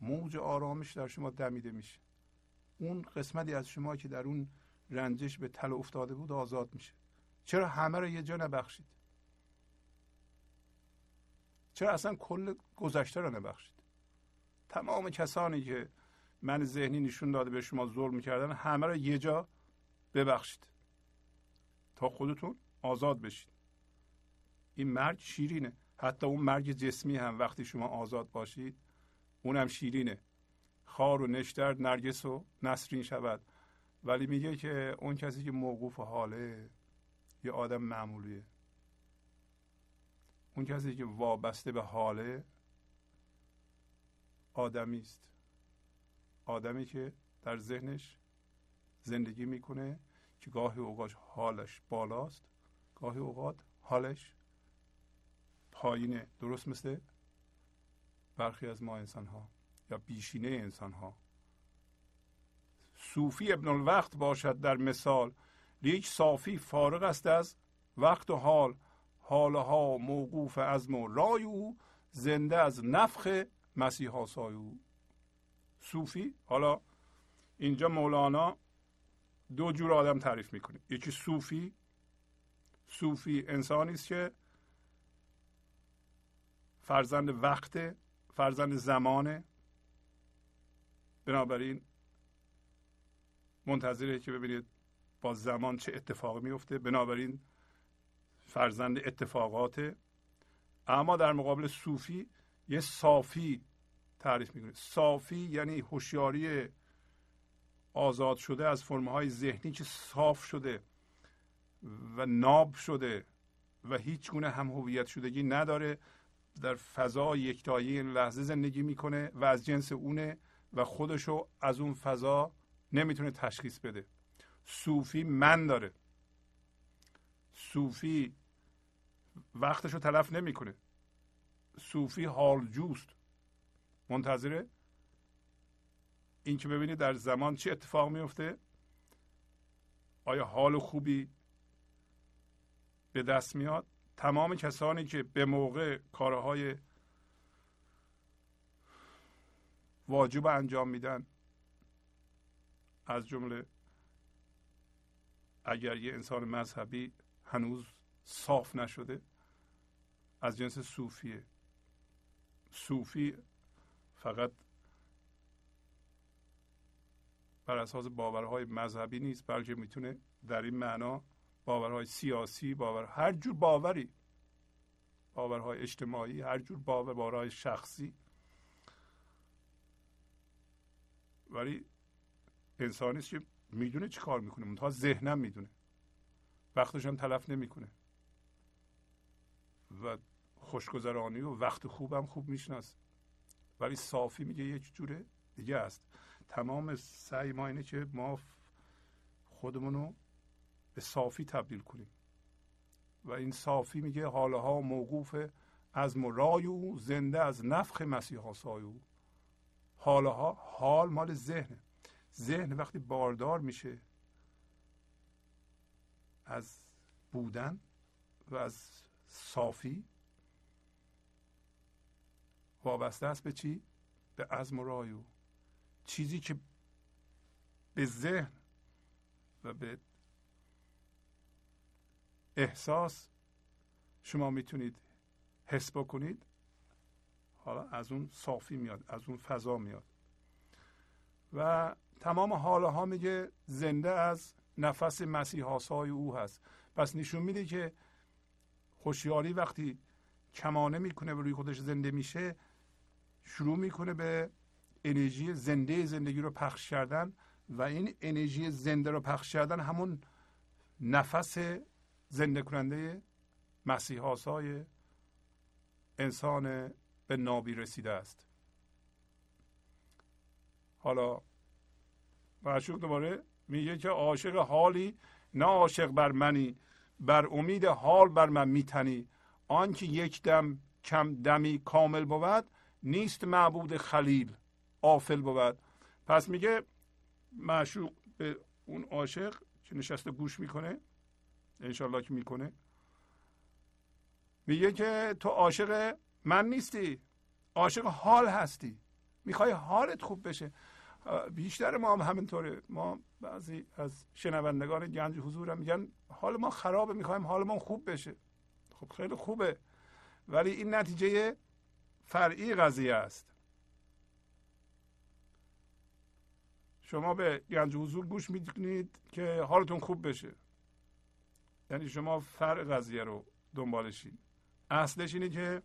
موج 0.00 0.36
آرامش 0.36 0.92
در 0.92 1.06
شما 1.06 1.30
دمیده 1.30 1.70
میشه. 1.70 2.00
اون 2.78 3.02
قسمتی 3.02 3.54
از 3.54 3.68
شما 3.68 3.96
که 3.96 4.08
در 4.08 4.22
اون 4.22 4.48
رنجش 4.90 5.38
به 5.38 5.48
تل 5.48 5.72
افتاده 5.72 6.14
بود 6.14 6.32
آزاد 6.32 6.74
میشه. 6.74 6.92
چرا 7.44 7.68
همه 7.68 7.98
رو 7.98 8.08
یه 8.08 8.22
جا 8.22 8.36
نبخشید؟ 8.36 8.86
چرا 11.74 11.90
اصلا 11.90 12.14
کل 12.14 12.54
گذشته 12.76 13.20
رو 13.20 13.30
نبخشید؟ 13.30 13.82
تمام 14.68 15.10
کسانی 15.10 15.64
که 15.64 15.88
من 16.42 16.64
ذهنی 16.64 17.00
نشون 17.00 17.32
داده 17.32 17.50
به 17.50 17.60
شما 17.60 17.86
ظلم 17.86 18.14
می‌کردن 18.14 18.52
همه 18.52 18.86
رو 18.86 18.96
یه 18.96 19.18
جا 19.18 19.48
ببخشید. 20.14 20.66
تا 21.96 22.08
خودتون 22.08 22.56
آزاد 22.82 23.20
بشید. 23.20 23.52
این 24.74 24.88
مرگ 24.92 25.18
شیرینه. 25.18 25.72
حتی 25.98 26.26
اون 26.26 26.40
مرگ 26.40 26.72
جسمی 26.72 27.16
هم 27.16 27.38
وقتی 27.38 27.64
شما 27.64 27.86
آزاد 27.86 28.30
باشید 28.30 28.76
اونم 29.42 29.66
شیرینه. 29.66 30.20
خار 30.84 31.22
و 31.22 31.26
نشتر 31.26 31.74
نرگس 31.74 32.24
و 32.24 32.44
نسرین 32.62 33.02
شود. 33.02 33.52
ولی 34.04 34.26
میگه 34.26 34.56
که 34.56 34.96
اون 34.98 35.14
کسی 35.14 35.44
که 35.44 35.50
موقوف 35.50 36.00
حاله 36.00 36.70
یه 37.44 37.52
آدم 37.52 37.82
معمولیه. 37.82 38.44
اون 40.56 40.64
کسی 40.66 40.96
که 40.96 41.04
وابسته 41.04 41.72
به 41.72 41.82
حاله 41.82 42.44
آدمی 44.52 45.00
است. 45.00 45.22
آدمی 46.44 46.84
که 46.84 47.12
در 47.42 47.56
ذهنش 47.56 48.18
زندگی 49.02 49.44
می‌کنه 49.44 50.00
که 50.40 50.50
گاهی 50.50 50.80
اوقات 50.80 51.12
حالش 51.16 51.82
بالاست. 51.88 52.44
گاهی 53.00 53.18
اوقات 53.18 53.56
حالش 53.80 54.34
پایینه. 55.72 56.26
درست 56.40 56.68
مثل 56.68 56.96
برخی 58.36 58.66
از 58.66 58.82
ما 58.82 58.96
انسان 58.96 59.26
ها 59.26 59.48
یا 59.90 59.98
بیشینه 59.98 60.48
انسان 60.48 60.92
ها 60.92 61.16
صوفی 62.94 63.52
ابن 63.52 63.68
الوقت 63.68 64.16
باشد 64.16 64.60
در 64.60 64.76
مثال. 64.76 65.32
لیک 65.82 66.06
صافی 66.06 66.58
فارغ 66.58 67.02
است 67.02 67.26
از 67.26 67.56
وقت 67.96 68.30
و 68.30 68.36
حال. 68.36 68.74
حالها 69.18 69.96
موقوف 69.96 70.58
از 70.58 70.90
و 70.90 71.06
رای 71.06 71.42
او 71.42 71.78
زنده 72.10 72.58
از 72.58 72.84
نفخ 72.84 73.44
مسیحا 73.76 74.26
سای 74.26 74.54
او. 74.54 74.80
صوفی 75.80 76.34
حالا 76.44 76.80
اینجا 77.58 77.88
مولانا 77.88 78.56
دو 79.56 79.72
جور 79.72 79.92
آدم 79.92 80.18
تعریف 80.18 80.52
می‌کنه. 80.52 80.80
یکی 80.90 81.10
صوفی 81.10 81.74
صوفی 82.90 83.44
انسانی 83.48 83.92
است 83.92 84.06
که 84.06 84.32
فرزند 86.80 87.44
وقت 87.44 87.96
فرزند 88.34 88.72
زمانه 88.72 89.44
بنابراین 91.24 91.82
منتظره 93.66 94.18
که 94.18 94.32
ببینید 94.32 94.66
با 95.20 95.34
زمان 95.34 95.76
چه 95.76 95.92
اتفاقی 95.94 96.40
میفته. 96.40 96.78
بنابراین 96.78 97.40
فرزند 98.46 98.98
اتفاقات. 98.98 99.96
اما 100.86 101.16
در 101.16 101.32
مقابل 101.32 101.66
صوفی 101.66 102.30
یه 102.68 102.80
صافی 102.80 103.64
تعریف 104.18 104.54
می‌کنه. 104.54 104.72
صافی 104.72 105.36
یعنی 105.36 105.80
هوشیاری 105.80 106.68
آزاد 107.92 108.36
شده 108.36 108.68
از 108.68 108.84
فرمهای 108.84 109.28
ذهنی 109.28 109.72
که 109.72 109.84
صاف 109.84 110.44
شده. 110.44 110.82
و 112.16 112.26
ناب 112.26 112.74
شده 112.74 113.26
و 113.84 113.98
هیچ 113.98 114.30
گونه 114.30 114.50
هم 114.50 114.70
هویت 114.70 115.06
شدگی 115.06 115.42
نداره 115.42 115.98
در 116.62 116.74
فضا 116.74 117.36
یکتایی 117.36 118.02
لحظه 118.02 118.42
زندگی 118.42 118.82
می‌کنه 118.82 119.30
و 119.34 119.44
از 119.44 119.64
جنس 119.64 119.92
اونه 119.92 120.38
و 120.72 120.84
خودشو 120.84 121.48
از 121.60 121.80
اون 121.80 121.94
فضا 121.94 122.52
نمی‌تونه 122.92 123.30
تشخیص 123.30 123.78
بده. 123.78 124.06
صوفی 124.66 125.24
من 125.24 125.66
داره. 125.66 125.94
صوفی 127.52 128.34
وقتشو 129.54 129.98
تلف 129.98 130.32
نمی‌کنه. 130.32 130.74
صوفی 131.78 132.24
حال 132.24 132.66
جوست 132.66 133.08
منتظره؟ 134.08 134.68
این 136.42 136.56
که 136.56 136.68
ببینید 136.68 136.98
در 136.98 137.14
زمان 137.14 137.54
چه 137.54 137.72
اتفاق 137.72 138.08
میفته 138.08 138.58
آیا 140.24 140.44
حال 140.44 140.78
خوبی 140.78 141.28
به 143.12 143.22
دست 143.22 143.56
میاد. 143.56 143.86
تمام 144.16 144.54
کسانی 144.54 145.04
که 145.04 145.22
به 145.22 145.44
موقع 145.44 145.98
کارهای 146.12 146.76
واجب 150.08 150.46
انجام 150.46 150.88
میدن 150.88 151.26
از 153.06 153.26
جمله 153.26 153.66
اگر 155.64 155.96
یه 155.96 156.12
انسان 156.12 156.44
مذهبی 156.44 157.12
هنوز 157.44 157.94
صاف 158.24 158.76
نشده 158.76 159.22
از 160.40 160.58
جنس 160.58 160.78
صوفیه. 160.78 161.44
صوفی 162.70 163.36
فقط 164.14 164.52
بر 167.66 167.78
اساس 167.78 168.06
باورهای 168.06 168.64
مذهبی 168.64 169.20
نیست 169.20 169.44
بلکه 169.46 169.74
می‌تونه 169.74 170.18
در 170.48 170.62
این 170.62 170.76
معنا 170.76 171.24
باورهای 171.64 172.04
سیاسی 172.04 172.74
باور 172.74 173.04
هر 173.04 173.32
جور 173.32 173.54
باوری 173.54 174.12
باورهای 175.34 175.78
اجتماعی 175.78 176.40
هر 176.40 176.58
جور 176.58 176.78
باور 176.78 177.14
باورهای 177.14 177.50
شخصی. 177.50 178.14
ولی 181.50 181.84
انسانی 182.78 183.22
که 183.22 183.42
می‌دونه 183.72 184.08
چی 184.08 184.20
کار 184.20 184.40
می‌کنه 184.40 184.64
منتها 184.66 184.90
ذهنم 184.90 185.38
می‌دونه. 185.38 185.68
وقتش 186.76 187.06
هم 187.06 187.16
تلف 187.16 187.50
نمی‌کنه. 187.50 187.90
و 190.02 190.18
خوشگذرانی 190.56 191.40
و 191.40 191.54
وقت 191.54 191.86
خوبم 191.86 192.26
خوب 192.26 192.48
می‌شناسه. 192.48 192.96
ولی 193.80 193.96
صافی 193.96 194.44
میگه 194.44 194.64
یک 194.64 194.94
جوره 194.94 195.26
دیگه 195.54 195.76
است. 195.76 196.02
تمام 196.48 196.96
سعی 196.96 197.52
ما 197.52 197.66
اینه 197.66 197.82
که 197.82 198.06
ما 198.12 198.38
خودمونو 199.48 200.14
به 200.94 201.00
صافی 201.00 201.44
تبدیل 201.44 201.80
کنیم. 201.80 202.10
و 203.24 203.32
این 203.32 203.52
صافی 203.52 204.00
میگه 204.00 204.26
حالها 204.26 204.80
موقوف 204.80 205.34
از 205.92 206.16
مرای 206.16 206.66
او 206.66 206.98
زنده 206.98 207.40
از 207.44 207.64
نفخ 207.64 208.02
مسیحا 208.02 208.54
سای 208.54 208.82
او. 208.82 209.00
حالها 209.96 210.52
حال 210.52 211.10
مال 211.10 211.34
ذهنه. 211.34 211.78
ذهن 212.34 212.72
وقتی 212.72 212.98
باردار 212.98 213.60
میشه 213.60 214.00
از 216.44 216.84
بودن 217.32 217.80
و 218.48 218.56
از 218.56 219.02
صافی 219.28 220.04
وابسته 222.84 223.26
است 223.26 223.42
به 223.42 223.52
چی؟ 223.52 223.82
به 224.36 224.44
عزم 224.44 224.78
و 224.78 224.84
رایو 224.84 225.22
چیزی 226.04 226.40
که 226.40 226.60
به 227.94 228.06
ذهن 228.06 228.52
و 229.64 229.72
به 229.72 229.98
احساس 232.60 233.28
شما 234.22 234.50
می‌تونید 234.50 234.96
حس 235.66 235.90
بکنید. 235.90 236.46
حالا 237.56 237.82
از 237.82 238.12
اون 238.12 238.28
صافی 238.32 238.76
میاد 238.76 239.04
از 239.08 239.28
اون 239.28 239.36
فضا 239.36 239.78
میاد. 239.78 240.04
و 241.52 241.94
تمام 242.20 242.52
حاله 242.52 242.88
ها 242.88 243.04
میگه 243.04 243.52
زنده 243.66 244.10
از 244.10 244.54
نفس 244.78 245.22
مسیح 245.22 245.66
او 245.66 246.36
هست. 246.36 246.60
پس 246.96 247.16
نشون 247.16 247.42
میده 247.42 247.64
که 247.64 247.92
خوشیاری 248.96 249.52
وقتی 249.52 249.98
کمانه 250.54 250.98
می‌کنه 250.98 251.34
و 251.34 251.42
روی 251.42 251.52
خودش 251.52 251.80
زنده 251.80 252.10
میشه 252.10 252.56
شروع 253.44 253.78
می‌کنه 253.78 254.14
به 254.14 254.50
انرژی 255.04 255.54
زنده 255.54 256.06
زندگی 256.06 256.40
رو 256.40 256.50
پخش 256.50 256.90
کردن 256.90 257.32
و 257.68 257.82
این 257.82 258.14
انرژی 258.20 258.70
زنده 258.70 259.10
رو 259.10 259.20
پخش 259.20 259.52
کردن 259.52 259.80
همون 259.80 260.20
نفس 261.00 261.58
زنده 262.30 262.62
کننده 262.62 263.22
مسیحاسای 263.86 264.84
انسان 266.18 266.94
به 267.26 267.36
نابی 267.36 267.74
رسیده 267.74 268.10
است. 268.10 268.46
حالا 270.98 271.40
معشوق 272.62 273.00
دوباره 273.00 273.42
میگه 273.68 273.98
که 273.98 274.08
عاشق 274.08 274.56
حالی 274.56 275.18
نه 275.54 275.64
عاشق 275.64 276.06
بر 276.06 276.32
منی 276.32 276.78
بر 277.20 277.46
امید 277.46 277.84
حال 277.84 278.28
بر 278.28 278.48
من 278.48 278.68
میتنی. 278.68 279.28
آنکه 279.68 280.06
یک 280.06 280.42
دم 280.42 280.78
کم 281.04 281.34
دمی 281.34 281.82
کامل 281.84 282.24
بود 282.24 282.64
نیست 283.02 283.44
معبود 283.44 283.96
خلیل 283.96 284.56
آفل 285.02 285.40
بود. 285.40 285.78
پس 286.26 286.48
میگه 286.48 286.82
معشوق 287.52 288.12
به 288.36 288.56
اون 288.84 289.04
عاشق 289.04 289.54
که 289.84 289.96
نشسته 289.96 290.30
گوش 290.30 290.60
می‌کنه 290.60 291.00
انشالله 291.80 292.22
که 292.22 292.34
می‌کنه. 292.34 292.72
میگه 294.66 294.92
که 294.92 295.36
تو 295.40 295.48
عاشق 295.48 296.18
من 296.44 296.68
نیستی. 296.68 297.20
عاشق 297.74 298.04
حال 298.06 298.48
هستی. 298.48 299.00
می‌خوای 299.44 299.70
حالت 299.70 300.22
خوب 300.22 300.48
بشه. 300.48 300.72
بیشتر 301.50 301.96
ما 301.96 302.12
هم 302.12 302.20
همینطوره. 302.20 302.82
ما 302.88 303.20
بعضی 303.40 303.86
از 303.96 304.24
شنوندگان 304.34 305.10
گنج 305.10 305.38
حضور 305.38 305.70
هم 305.70 305.78
میگن 305.78 306.08
حال 306.28 306.56
ما 306.56 306.70
خرابه 306.70 307.12
می‌خوایم 307.12 307.46
حال 307.46 307.64
ما 307.64 307.78
خوب 307.78 308.10
بشه. 308.10 308.36
خب 308.94 309.12
خیلی 309.12 309.34
خوبه. 309.34 309.78
ولی 310.48 310.70
این 310.70 310.94
نتیجه 310.94 311.56
فرعی 312.24 312.74
قضیه 312.74 313.14
است. 313.14 313.54
شما 317.02 317.34
به 317.34 317.58
گنج 317.70 317.96
حضور 317.96 318.26
گوش 318.26 318.50
می‌کنید 318.50 319.18
که 319.32 319.62
حالتون 319.62 320.00
خوب 320.00 320.28
بشه. 320.28 320.54
یعنی 321.90 322.08
شما 322.08 322.40
فرع 322.40 322.84
قضیه 322.84 323.24
رو 323.24 323.44
دنبالشید 323.74 324.38
اصلش 324.90 325.34
اینه 325.34 325.48
که 325.48 325.82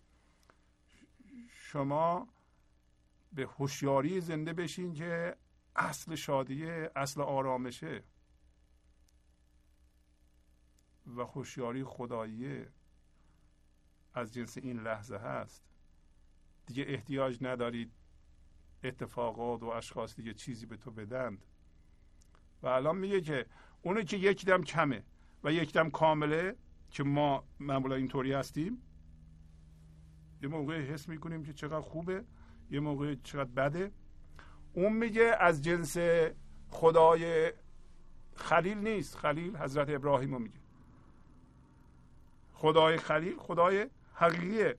شما 1.49 2.27
به 3.33 3.45
هوشیاری 3.45 4.21
زنده 4.21 4.53
بشین 4.53 4.93
که 4.93 5.35
اصل 5.75 6.15
شادیه 6.15 6.91
اصل 6.95 7.21
آرامشه 7.21 8.03
و 11.07 11.21
هوشیاری 11.21 11.83
خداییه 11.83 12.71
از 14.13 14.33
جنس 14.33 14.57
این 14.57 14.79
لحظه 14.79 15.17
هست. 15.17 15.63
دیگه 16.65 16.85
احتیاج 16.87 17.37
ندارید 17.41 17.91
اتفاقات 18.83 19.63
و 19.63 19.65
اشخاص 19.65 20.15
دیگه 20.15 20.33
چیزی 20.33 20.65
به 20.65 20.77
تو 20.77 20.91
بدند. 20.91 21.45
و 22.61 22.67
الان 22.67 22.97
میگه 22.97 23.21
که 23.21 23.45
اونو 23.81 24.01
که 24.01 24.17
یک 24.17 24.45
دم 24.45 24.63
کمه. 24.63 25.03
و 25.45 25.51
یک 25.51 25.73
دم 25.73 25.89
کامله 25.89 26.55
که 26.89 27.03
ما 27.03 27.43
معمولا 27.59 27.95
اینطوری 27.95 28.33
هستیم. 28.33 28.77
یه 30.41 30.49
موقع 30.49 30.81
حس 30.81 31.09
می‌کنیم 31.09 31.43
که 31.43 31.53
چقدر 31.53 31.81
خوبه 31.81 32.25
یه 32.71 32.79
موقع 32.79 33.15
چقدر 33.23 33.49
بده. 33.49 33.91
اون 34.73 34.93
میگه 34.93 35.35
از 35.39 35.63
جنس 35.63 35.97
خدای 36.69 37.53
خلیل 38.35 38.77
نیست. 38.77 39.17
خلیل 39.17 39.57
حضرت 39.57 39.89
ابراهیم 39.89 40.33
رو 40.33 40.39
میگه. 40.39 40.59
خدای 42.53 42.97
خلیل 42.97 43.37
خدای 43.37 43.89
حقیقیه. 44.13 44.77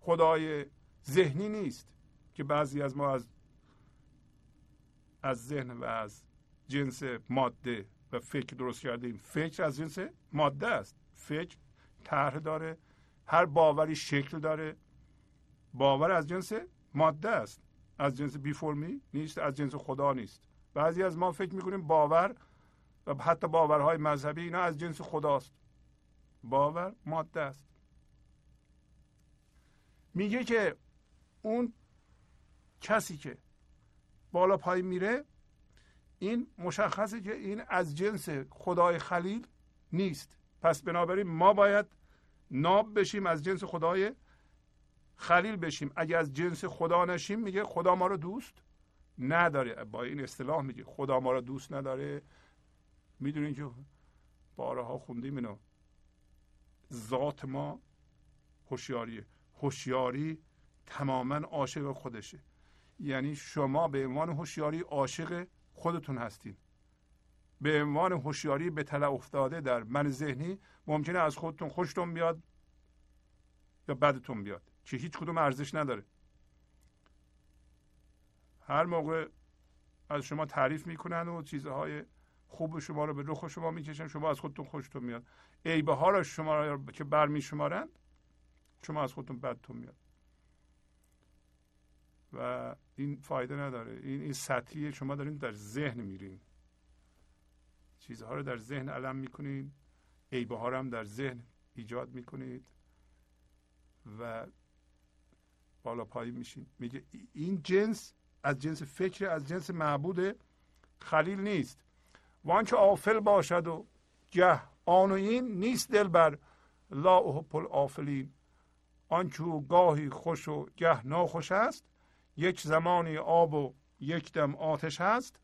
خدای 0.00 0.66
ذهنی 1.10 1.48
نیست 1.48 1.88
که 2.34 2.44
بعضی 2.44 2.82
از 2.82 2.96
ما 2.96 3.14
از 3.14 3.28
از 5.22 5.46
ذهن 5.46 5.70
و 5.70 5.84
از 5.84 6.22
جنس 6.68 7.02
ماده 7.28 7.86
و 8.12 8.20
فکر 8.20 8.56
درست 8.56 8.80
کردیم 8.80 9.16
فکر 9.16 9.62
از 9.64 9.76
جنس 9.76 9.98
ماده 10.32 10.66
است. 10.66 10.96
فکر 11.14 11.56
طرح 12.04 12.38
داره. 12.38 12.78
هر 13.26 13.44
باوری 13.44 13.96
شکل 13.96 14.38
داره. 14.38 14.76
باور 15.74 16.10
از 16.10 16.26
جنس 16.26 16.52
ماده 16.94 17.28
است. 17.28 17.62
از 17.98 18.16
جنس 18.16 18.36
بی 18.36 18.52
فرمی 18.52 19.00
نیست 19.14 19.38
از 19.38 19.54
جنس 19.54 19.74
خدا 19.74 20.12
نیست. 20.12 20.42
بعضی 20.74 21.02
از 21.02 21.18
ما 21.18 21.32
فکر 21.32 21.54
می‌کنیم 21.54 21.86
باور 21.86 22.36
و 23.06 23.14
حتی 23.14 23.48
باورهای 23.48 23.96
مذهبی 23.96 24.42
اینا 24.42 24.60
از 24.60 24.78
جنس 24.78 25.00
خداست 25.00 25.52
باور 26.44 26.94
ماده 27.06 27.40
است. 27.40 27.66
میگه 30.14 30.44
که 30.44 30.76
اون 31.42 31.72
کسی 32.80 33.16
که 33.16 33.38
بالا 34.32 34.56
پای 34.56 34.82
میره 34.82 35.24
این 36.22 36.46
مشخصه 36.58 37.20
که 37.20 37.34
این 37.34 37.62
از 37.68 37.96
جنس 37.96 38.28
خدای 38.50 38.98
خلیل 38.98 39.46
نیست. 39.92 40.36
پس 40.62 40.82
بنابراین 40.82 41.26
ما 41.26 41.52
باید 41.52 41.86
ناب 42.50 43.00
بشیم 43.00 43.26
از 43.26 43.44
جنس 43.44 43.64
خدای 43.64 44.14
خلیل 45.16 45.56
بشیم. 45.56 45.90
اگه 45.96 46.16
از 46.16 46.32
جنس 46.32 46.64
خدا 46.64 47.04
نشیم 47.04 47.40
میگه 47.40 47.64
خدا 47.64 47.94
ما 47.94 48.06
رو 48.06 48.16
دوست 48.16 48.62
نداره. 49.18 49.84
با 49.84 50.02
این 50.02 50.20
اصطلاح 50.20 50.62
میگه 50.62 50.84
خدا 50.84 51.20
ما 51.20 51.32
رو 51.32 51.40
دوست 51.40 51.72
نداره. 51.72 52.22
می‌دونین 53.20 53.54
که 53.54 53.70
بارها 54.56 54.98
خوندیم 54.98 55.36
اینو. 55.36 55.56
ذات 56.92 57.44
ما 57.44 57.80
هوشیاریه. 58.70 59.26
هوشیاری 59.62 60.38
تماما 60.86 61.36
عاشق 61.36 61.92
خودشه. 61.92 62.38
یعنی 62.98 63.36
شما 63.36 63.88
به 63.88 64.06
عنوان 64.06 64.28
هوشیاری 64.30 64.80
عاشق 64.80 65.46
خودتون 65.80 66.18
هستین. 66.18 66.56
به 67.60 67.82
عنوان 67.82 68.12
هوشیاری 68.12 68.70
به 68.70 68.82
طلع 68.82 69.12
افتاده 69.12 69.60
در 69.60 69.82
من 69.82 70.08
ذهنی 70.08 70.58
ممکنه 70.86 71.18
از 71.18 71.36
خودتون 71.36 71.68
خوشتون 71.68 72.14
بیاد 72.14 72.42
یا 73.88 73.94
بدتون 73.94 74.44
بیاد. 74.44 74.62
که 74.84 74.96
هیچ 74.96 75.18
کدوم 75.18 75.38
ارزش 75.38 75.74
نداره. 75.74 76.04
هر 78.66 78.84
موقع 78.84 79.28
از 80.08 80.22
شما 80.24 80.46
تعریف 80.46 80.86
می‌کنن 80.86 81.28
و 81.28 81.42
چیزهای 81.42 82.04
خوب 82.48 82.78
شما 82.78 83.04
رو 83.04 83.14
به 83.14 83.24
رخ 83.26 83.48
شما 83.48 83.70
می‌کشن 83.70 84.08
شما 84.08 84.30
از 84.30 84.40
خودتون 84.40 84.64
خوشتون 84.64 85.04
میاد. 85.04 85.26
عیبه 85.64 85.94
ها 85.94 86.10
رو 86.10 86.22
شما 86.22 86.64
رو 86.64 86.84
که 86.84 87.04
برمی 87.04 87.42
شمارن 87.42 87.88
شما 88.82 89.02
از 89.02 89.12
خودتون 89.12 89.40
بدتون 89.40 89.76
میاد. 89.76 89.96
و 92.32 92.74
این 92.96 93.16
فایده 93.16 93.56
نداره. 93.56 94.00
این 94.02 94.22
این 94.22 94.32
سطحی 94.32 94.92
شما 94.92 95.14
دارین 95.14 95.36
در 95.36 95.52
ذهن 95.52 96.00
میرین. 96.00 96.40
چیزها 97.98 98.34
رو 98.34 98.42
در 98.42 98.56
ذهن 98.56 98.88
علم 98.88 99.16
می‌کنین. 99.16 99.72
عیبه 100.32 100.58
ها 100.58 100.68
رو 100.68 100.76
هم 100.76 100.90
در 100.90 101.04
ذهن 101.04 101.42
ایجاد 101.74 102.14
می‌کنید 102.14 102.66
و 104.18 104.46
بالا 105.82 106.04
پایین 106.04 106.34
میشین. 106.34 106.66
میگه 106.78 107.04
این 107.32 107.60
جنس 107.62 108.14
از 108.42 108.58
جنس 108.58 108.82
فکر 108.82 109.26
از 109.26 109.48
جنس 109.48 109.70
معبود 109.70 110.36
خلیل 111.00 111.40
نیست. 111.40 111.78
وان 112.44 112.64
که 112.64 112.76
آفل 112.76 113.20
باشد 113.20 113.66
و 113.66 113.86
گه 114.30 114.60
آن 114.84 115.10
و 115.10 115.14
این 115.14 115.58
نیست 115.58 115.90
دل 115.90 116.08
بر 116.08 116.38
لا 116.90 117.18
احب 117.18 117.56
الافلین 117.56 118.32
آنچه 119.08 119.60
گاهی 119.68 120.10
خوش 120.10 120.48
و 120.48 120.66
گه 120.76 121.06
ناخوش 121.06 121.52
است 121.52 121.84
یک 122.36 122.60
زمانی 122.60 123.16
آب 123.16 123.54
و 123.54 123.74
یک 124.00 124.32
دم 124.32 124.54
آتش 124.54 125.00
هست 125.00 125.40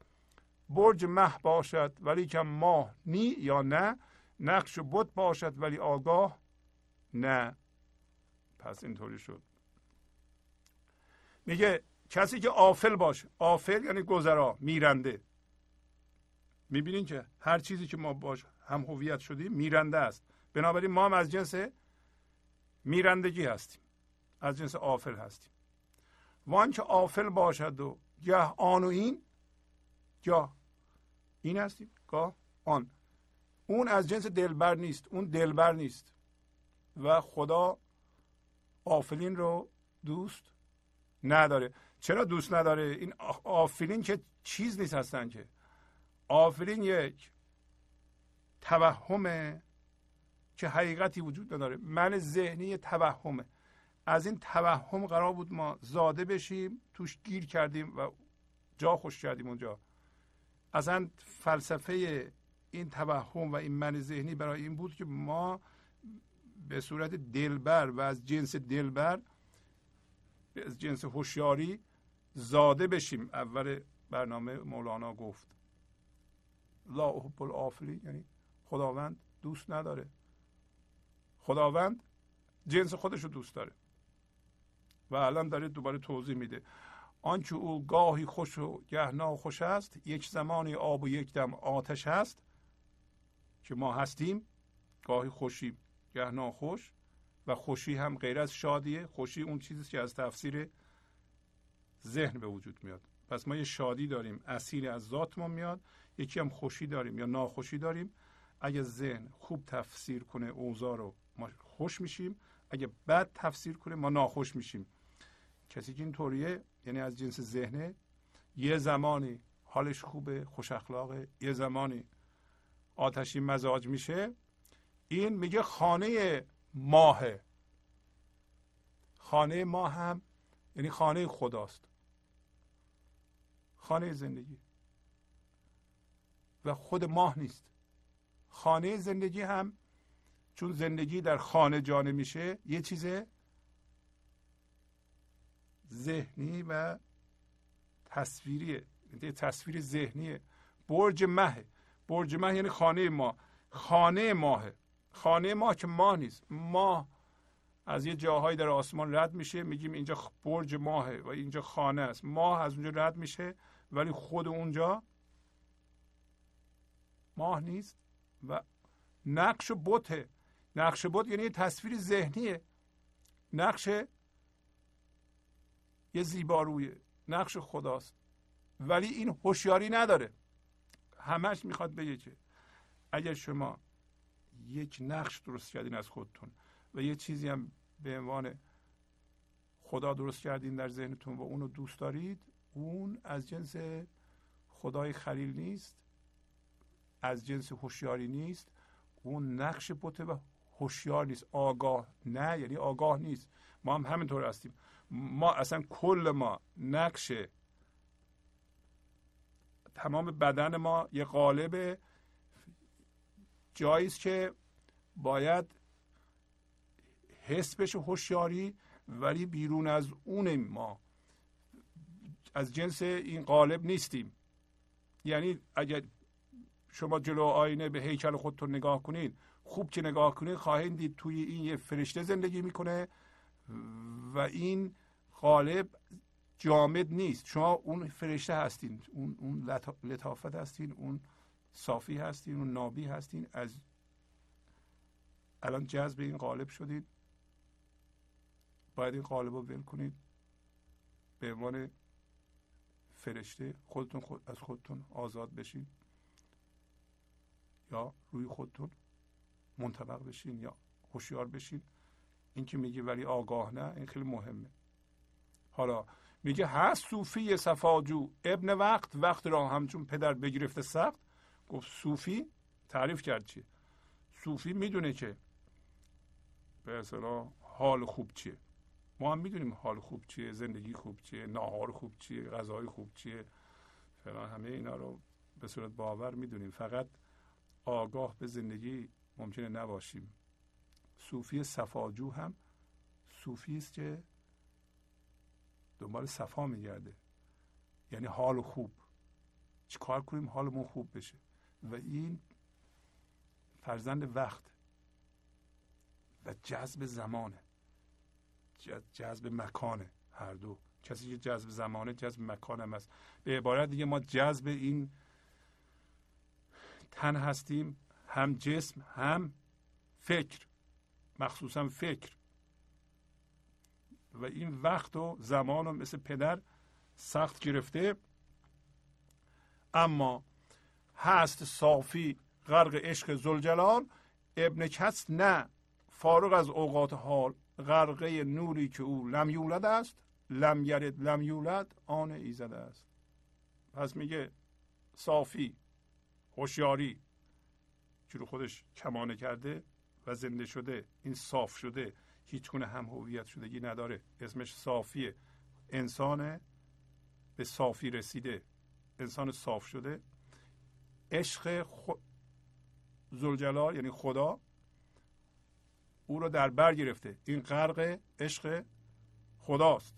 برج 0.68 1.04
مه 1.04 1.38
باشد 1.38 1.96
ولی 2.00 2.26
که 2.26 2.40
ماه 2.40 2.94
نی 3.06 3.34
یا 3.38 3.62
نه 3.62 3.98
نقش 4.40 4.78
بت 4.92 5.06
باشد 5.14 5.62
ولی 5.62 5.78
آگاه 5.78 6.38
نه. 7.14 7.56
پس 8.58 8.84
اینطوری 8.84 9.18
شد. 9.18 9.42
میگه 11.46 11.82
کسی 12.10 12.40
که 12.40 12.48
آفل 12.50 12.96
باشه 12.96 13.28
آفل 13.38 13.84
یعنی 13.84 14.02
گذرا 14.02 14.56
میرنده. 14.60 15.20
می‌بینین 16.70 17.04
که 17.04 17.26
هر 17.40 17.58
چیزی 17.58 17.86
که 17.86 17.96
ما 17.96 18.12
باش 18.12 18.44
هم 18.66 18.84
هویت 18.84 19.18
شدیم 19.18 19.52
میرنده 19.52 19.98
است. 19.98 20.24
بنابراین 20.52 20.90
ما 20.90 21.04
هم 21.04 21.12
از 21.12 21.30
جنس 21.30 21.54
میرندگی 22.84 23.46
هستیم. 23.46 23.80
از 24.40 24.58
جنس 24.58 24.74
آفل 24.74 25.16
هستیم. 25.16 25.52
وان 26.47 26.70
که 26.70 26.82
آفل 26.82 27.28
باشد 27.28 27.81
و 27.81 27.98
گه 28.23 28.36
آن 28.56 28.85
و 28.85 28.86
این 28.86 29.23
یا 30.24 30.52
این 31.43 31.56
هستیم 31.56 31.90
گاه 32.06 32.36
آن. 32.64 32.90
اون 33.66 33.89
از 33.89 34.09
جنس 34.09 34.27
دلبر 34.27 34.74
نیست 34.74 35.09
اون 35.10 35.24
دلبر 35.24 35.73
نیست. 35.73 36.12
و 36.97 37.20
خدا 37.20 37.78
آفلین 38.85 39.36
رو 39.36 39.68
دوست 40.05 40.44
نداره. 41.24 41.74
چرا 42.01 42.24
دوست 42.24 42.52
نداره؟ 42.52 42.82
این 42.82 43.14
آفلین 43.44 44.02
که 44.02 44.20
چیز 44.44 44.81
نیست 44.81 44.94
هستن 44.94 45.28
که. 45.28 45.48
آفرین 46.28 46.82
یک 46.82 47.31
توهمه 48.60 49.62
که 50.56 50.68
حقیقتی 50.68 51.20
وجود 51.20 51.55
نداره. 51.55 51.77
من 51.77 52.18
ذهنی 52.18 52.77
توهمه. 52.77 53.44
از 54.07 54.27
این 54.27 54.39
توهم 54.39 55.07
قرار 55.07 55.33
بود 55.33 55.53
ما 55.53 55.78
زاده 55.81 56.24
بشیم 56.24 56.81
توش 56.95 57.19
گیر 57.24 57.47
کردیم 57.47 57.97
و 57.97 58.11
جا 58.78 58.97
خوش 58.97 59.23
کردیم 59.23 59.49
اونجا. 59.49 59.78
اصلا 60.74 61.09
فلسفه 61.16 62.33
این 62.70 62.91
توهم 62.91 63.53
و 63.53 63.57
این 63.57 63.73
من 63.73 64.01
ذهنی 64.01 64.35
برای 64.35 64.62
این 64.62 64.77
بود 64.77 64.95
که 64.95 65.05
ما 65.05 65.61
به 66.69 66.81
صورت 66.81 67.15
دلبر 67.15 67.91
و 67.91 68.01
از 68.01 68.27
جنس 68.27 68.57
دلبر 68.57 69.20
از 70.66 70.78
جنس 70.78 71.05
هوشیاری 71.05 71.81
زاده 72.35 72.87
بشیم. 72.87 73.31
اول 73.33 73.81
برنامه 74.11 74.57
مولانا 74.57 75.15
گفت 75.15 75.47
لا 76.87 77.11
احب 77.11 77.43
الافلی 77.43 78.01
یعنی 78.05 78.24
خداوند 78.65 79.16
دوست 79.43 79.70
نداره. 79.70 80.09
خداوند 81.39 82.03
جنس 82.66 82.95
خودش 82.95 83.24
رو 83.24 83.28
دوست 83.28 83.55
داره. 83.55 83.73
و 85.11 85.15
الان 85.15 85.49
داره 85.49 85.69
دوباره 85.69 85.99
توضیح 85.99 86.37
میده. 86.37 86.62
آنچه 87.23 87.57
او 87.57 87.87
گاهی 87.87 88.24
خوش 88.24 88.59
و 88.59 88.83
گه 88.89 89.37
خوش 89.37 89.62
است 89.62 90.01
یک 90.05 90.28
زمانی 90.28 90.74
آب 90.74 91.03
و 91.03 91.09
یک 91.09 91.33
دم 91.33 91.55
آتش 91.55 92.07
است 92.07 92.43
که 93.62 93.74
ما 93.74 93.95
هستیم 93.95 94.47
گاهی 95.05 95.28
خوشی 95.28 95.77
گه 96.15 96.31
ناخوش 96.31 96.93
و 97.47 97.55
خوشی 97.55 97.95
هم 97.95 98.19
غیر 98.19 98.39
از 98.39 98.53
شادیه. 98.53 99.07
خوشی 99.07 99.43
اون 99.43 99.59
چیزی 99.59 99.85
که 99.85 100.01
از 100.01 100.15
تفسیر 100.15 100.69
ذهن 102.07 102.41
به 102.41 102.47
وجود 102.47 102.78
میاد. 102.83 103.01
پس 103.28 103.49
ما 103.49 103.57
یه 103.57 103.65
شادی 103.65 104.07
داریم 104.07 104.41
اصیل 104.47 104.89
از 104.89 105.09
ذاتمون 105.09 105.51
میاد 105.51 105.81
یکی 106.19 106.41
هم 106.41 106.49
خوشی 106.49 106.87
داریم 106.87 107.19
یا 107.19 107.27
ناخوشی 107.27 107.78
داریم. 107.78 108.12
اگه 108.61 108.83
ذهن 108.83 109.28
خوب 109.33 109.65
تفسیر 109.66 110.24
کنه 110.24 110.47
اوضاع 110.47 110.97
رو 110.97 111.15
ما 111.39 111.51
خوش 111.59 112.01
میشیم. 112.01 112.37
اگه 112.70 112.91
بد 113.09 113.31
تفسیر 113.35 113.77
کنه 113.77 113.95
ما 113.95 114.11
ناخوش 114.11 114.57
میشیم. 114.57 114.87
کسی 115.68 115.94
که 115.94 116.02
اینطوریه 116.02 116.64
یعنی 116.86 117.01
از 117.01 117.16
جنس 117.18 117.40
ذهنه 117.40 117.94
یه 118.56 118.78
زمانی 118.78 119.40
حالش 119.64 120.05
خوبه 120.05 120.44
خوش 120.44 120.72
اخلاقه 120.72 121.28
یه 121.40 121.52
زمانی 121.52 122.05
آتشی 122.97 123.40
مزاج 123.40 123.88
میشه. 123.88 124.34
این 125.09 125.36
میگه 125.36 125.62
خانه 125.62 126.44
ماهه. 126.74 127.40
خانه 129.18 129.64
ما 129.64 129.88
هم 129.88 130.22
یعنی 130.76 130.90
خانه 130.90 131.26
خداست. 131.26 131.88
خانه 133.76 134.12
زندگی. 134.12 134.59
و 136.64 136.74
خود 136.74 137.05
ماه 137.05 137.38
نیست. 137.38 137.64
خانه 138.48 138.97
زندگی 138.97 139.40
هم 139.40 139.72
چون 140.55 140.72
زندگی 140.72 141.20
در 141.20 141.36
خانه 141.36 141.80
جانه 141.80 142.12
میشه 142.12 142.59
یه 142.66 142.82
چیز 142.82 143.06
ذهنی 145.92 146.62
و 146.62 146.98
تصویریه. 148.04 148.86
یه 149.22 149.32
تصویر 149.32 149.80
ذهنیه. 149.80 150.40
برج 150.88 151.24
مه 151.24 151.64
برج 152.08 152.36
مه 152.36 152.54
یعنی 152.56 152.68
خانه 152.68 153.08
ما. 153.08 153.36
خانه 153.70 154.32
ماهه. 154.34 154.74
خانه 155.10 155.54
ما 155.54 155.74
که 155.74 155.86
ماه 155.86 156.16
نیست. 156.16 156.44
ماه 156.50 157.08
از 157.86 158.06
یه 158.06 158.14
جاهایی 158.14 158.56
در 158.56 158.68
آسمان 158.68 159.14
رد 159.14 159.34
میشه. 159.34 159.62
میگیم 159.62 159.92
اینجا 159.92 160.32
برج 160.44 160.74
ماهه 160.74 161.20
و 161.24 161.28
اینجا 161.28 161.62
خانه 161.62 162.02
است. 162.02 162.24
ماه 162.24 162.60
از 162.60 162.74
اونجا 162.74 162.90
رد 162.90 163.16
میشه 163.16 163.54
ولی 163.92 164.10
خود 164.10 164.48
اونجا 164.48 165.02
ماه 167.36 167.60
نیست 167.60 167.96
و 168.48 168.60
نقش 169.26 169.72
بته 169.84 170.28
نقش 170.76 171.06
بت 171.12 171.28
یعنی 171.28 171.50
تصویر 171.50 171.98
ذهنیه. 171.98 172.60
نقش 173.52 173.88
یه 176.16 176.22
زیبارویه 176.22 177.01
نقش 177.28 177.56
خداست. 177.56 178.14
ولی 178.80 179.06
این 179.06 179.38
هوشیاری 179.44 179.88
نداره. 179.90 180.32
همش 181.18 181.64
می‌خواد 181.64 181.94
بگه 181.94 182.16
که 182.16 182.36
اگر 183.12 183.34
شما 183.34 183.78
یک 184.66 184.98
نقش 185.01 185.38
درست 185.38 185.70
کردین 185.70 185.94
از 185.94 186.09
خودتون 186.09 186.51
و 186.94 187.02
یه 187.02 187.16
چیزی 187.16 187.48
هم 187.48 187.72
به 188.01 188.18
عنوان 188.18 188.59
خدا 189.82 190.14
درست 190.14 190.40
کردین 190.40 190.76
در 190.76 190.88
ذهنتون 190.88 191.36
و 191.36 191.43
اونو 191.43 191.68
دوست 191.68 192.01
دارید 192.01 192.40
اون 192.72 193.18
از 193.24 193.48
جنس 193.48 193.76
خدای 194.68 195.12
خلیل 195.12 195.52
نیست 195.56 195.98
از 197.22 197.47
جنس 197.47 197.72
هوشیاری 197.72 198.28
نیست. 198.28 198.72
اون 199.22 199.60
نقش 199.60 199.93
بوته 199.93 200.24
و 200.24 200.38
هوشیار 200.78 201.26
نیست. 201.26 201.47
آگاه 201.52 202.09
نه 202.26 202.60
یعنی 202.60 202.76
آگاه 202.76 203.18
نیست. 203.18 203.48
ما 203.84 203.94
هم 203.94 204.06
همینطور 204.06 204.44
هستیم. 204.44 204.74
ما 205.11 205.53
اصلا 205.53 205.83
کل 205.83 206.33
ما 206.35 206.61
نقش 206.77 207.33
تمام 209.95 210.27
بدن 210.27 210.77
ما 210.77 211.09
یه 211.12 211.24
قالب 211.24 211.99
جایی 213.74 214.09
که 214.09 214.53
باید 215.16 215.65
حس 217.43 217.77
بشه 217.77 217.99
هوشیاری 217.99 218.74
ولی 219.09 219.47
بیرون 219.47 219.87
از 219.87 220.12
اون 220.24 220.57
ما. 220.57 221.01
از 222.55 222.73
جنس 222.73 223.03
این 223.03 223.43
قالب 223.43 223.85
نیستیم. 223.85 224.33
یعنی 225.24 225.61
اگر 225.77 226.03
شما 226.91 227.20
جلو 227.20 227.43
آینه 227.43 227.89
به 227.89 228.01
هیکل 228.01 228.37
خودتون 228.37 228.74
نگاه 228.74 229.03
کنید 229.03 229.39
خوب 229.65 229.91
که 229.91 230.03
نگاه 230.03 230.35
کنید 230.35 230.55
خواهید 230.57 230.97
دید 230.97 231.16
توی 231.16 231.43
این 231.43 231.65
یه 231.65 231.77
فرشته 231.77 232.23
زندگی 232.23 232.62
می‌کنه. 232.62 233.09
و 234.34 234.38
این 234.38 234.94
قالب 235.32 235.97
جامد 236.59 237.14
نیست. 237.14 237.47
شما 237.47 237.72
اون 237.72 238.09
فرشته 238.09 238.55
هستین 238.55 239.02
اون, 239.12 239.36
اون 239.38 239.70
لطافت 240.02 240.55
هستین 240.55 240.93
اون 240.93 241.20
صافی 241.72 242.16
هستین 242.16 242.56
اون 242.56 242.72
نابی 242.72 243.05
هستین. 243.05 243.47
از 243.52 243.80
الان 245.62 245.86
جذب 245.86 246.20
این 246.20 246.36
قالب 246.36 246.68
شدید. 246.68 247.06
باید 248.94 249.14
این 249.14 249.22
قالب 249.22 249.55
رو 249.55 249.62
ول 249.62 249.82
کنید. 249.82 250.14
به 251.38 251.52
عنوان 251.52 251.90
فرشته 253.14 253.74
خودتون 253.86 254.20
خود 254.20 254.43
از 254.51 254.59
خودتون 254.59 255.05
آزاد 255.10 255.55
بشین. 255.55 255.86
یا 257.90 258.14
روی 258.32 258.47
خودتون 258.47 258.90
منطبق 259.78 260.24
بشین 260.24 260.59
یا 260.59 260.76
هوشیار 261.12 261.47
بشین. 261.47 261.82
این 262.57 262.65
که 262.65 262.78
میگه 262.78 263.03
ولی 263.03 263.24
آگاه 263.24 263.74
نه 263.74 263.93
این 263.97 264.07
خیلی 264.07 264.24
مهمه. 264.24 264.70
حالا 265.73 266.07
میگه 266.43 266.66
هست 266.66 267.07
صوفی 267.07 267.57
صفاجو 267.57 268.31
ابن 268.45 268.70
وقت 268.70 269.16
وقت 269.16 269.47
را 269.47 269.69
همچون 269.69 270.05
پدر 270.05 270.35
بگرفته 270.35 270.83
سخت. 270.83 271.20
گفت 271.69 271.89
صوفی 271.91 272.51
تعریف 272.89 273.23
کرد 273.23 273.45
چیه؟ 273.45 273.65
صوفی 274.33 274.73
می‌دونه 274.73 275.12
که 275.12 275.37
به 276.85 276.99
اصطلاح 276.99 277.49
حال 277.61 278.05
خوب 278.05 278.33
چیه. 278.35 278.57
ما 279.20 279.33
هم 279.33 279.39
می‌دونیم 279.39 279.74
حال 279.74 280.01
خوب 280.01 280.24
چیه 280.27 280.53
زندگی 280.53 280.93
خوب 280.93 281.20
چیه 281.20 281.47
ناهار 281.47 281.93
خوب 281.93 282.19
چیه 282.19 282.51
غذای 282.51 282.87
خوب 282.87 283.12
چیه. 283.12 283.45
فلان 284.24 284.51
همه 284.51 284.69
اینا 284.69 284.97
رو 284.97 285.20
به 285.61 285.69
صورت 285.69 285.91
باور 285.91 286.35
می‌دونیم. 286.35 286.70
فقط 286.70 287.07
آگاه 287.85 288.39
به 288.39 288.47
زندگی 288.47 289.09
ممکنه 289.37 289.69
نباشیم. 289.69 290.33
صوفی 291.18 291.64
صفاجو 291.64 292.30
هم 292.30 292.55
صوفی 293.30 293.76
است 293.76 293.93
که 293.93 294.22
دنبال 295.98 296.26
صفا 296.26 296.66
میگرده. 296.66 297.16
یعنی 298.12 298.26
حال 298.26 298.62
خوب. 298.62 298.93
چیکار 299.88 300.22
کنیم 300.22 300.48
حالمون 300.48 300.84
خوب 300.84 301.16
بشه. 301.18 301.34
و 301.82 301.94
این 301.94 302.40
فرزند 303.82 304.36
وقت 304.36 304.62
و 306.44 306.55
جذب 306.62 307.05
زمانه. 307.05 307.62
جذب 309.12 309.47
مکانه. 309.47 310.10
هر 310.32 310.55
دو. 310.55 310.78
کسی 311.02 311.30
که 311.30 311.38
جذب 311.38 311.68
زمانه 311.70 312.14
جذب 312.14 312.43
مکان 312.43 312.80
هم 312.80 312.94
است. 312.94 313.10
به 313.44 313.56
عبارت 313.56 313.90
دیگه 313.90 314.05
ما 314.05 314.20
جذب 314.20 314.66
این 314.66 315.10
تن 317.10 317.36
هستیم. 317.36 317.97
هم 318.28 318.55
جسم 318.55 319.01
هم 319.01 319.55
فکر. 320.20 320.65
مخصوصا 321.40 321.88
فکر. 321.88 322.36
و 324.34 324.44
این 324.44 324.74
وقت 324.74 325.16
و 325.16 325.36
زمان 325.40 325.84
رو 325.84 325.92
مثل 325.92 326.18
پدر 326.18 326.62
سخت 327.14 327.58
گرفته. 327.58 328.16
اما 329.94 330.44
هست 331.16 331.64
صافی 331.64 332.38
غرق 332.66 332.94
عشق 332.94 333.34
زلجلال 333.34 334.06
ابن 334.56 334.88
کس 334.88 335.30
نه. 335.30 335.68
فارغ 336.10 336.52
از 336.52 336.68
اوقات 336.68 337.12
حال 337.12 337.54
غرقه 337.78 338.44
نوری 338.44 338.88
که 338.88 339.02
او 339.02 339.28
لم 339.28 339.50
یولد 339.50 339.84
است. 339.84 340.16
لم 340.50 340.82
یرد 340.82 341.22
لم 341.22 341.42
یولد 341.42 341.94
آن 342.06 342.30
ایزد 342.30 342.72
است. 342.72 343.06
پس 343.92 344.16
میگه 344.16 344.52
صافی 345.14 345.76
هوشیاری 346.56 347.20
که 348.28 348.38
رو 348.38 348.46
خودش 348.46 348.84
کمانه 348.96 349.36
کرده؟ 349.36 349.82
و 350.27 350.35
زنده 350.35 350.66
شده 350.66 351.05
این 351.23 351.35
صاف 351.35 351.77
شده 351.77 352.12
هیچ 352.47 352.70
گونه 352.70 352.86
هم 352.86 353.07
هویت 353.07 353.47
شدگی 353.47 353.81
نداره. 353.81 354.20
اسمش 354.40 354.77
صافیه. 354.77 355.35
انسان 355.90 356.61
به 357.57 357.65
صافی 357.65 358.11
رسیده. 358.11 358.62
انسان 359.19 359.53
صاف 359.53 359.86
شده. 359.86 360.20
عشق 361.31 361.82
خ... 361.82 362.11
زلجلال 363.32 363.97
یعنی 363.97 364.11
خدا 364.11 364.61
او 366.27 366.40
رو 366.40 366.48
در 366.48 366.70
بر 366.70 366.94
گرفته. 366.94 367.36
این 367.44 367.61
غرق 367.61 368.19
عشق 368.39 368.85
خداست. 369.61 370.16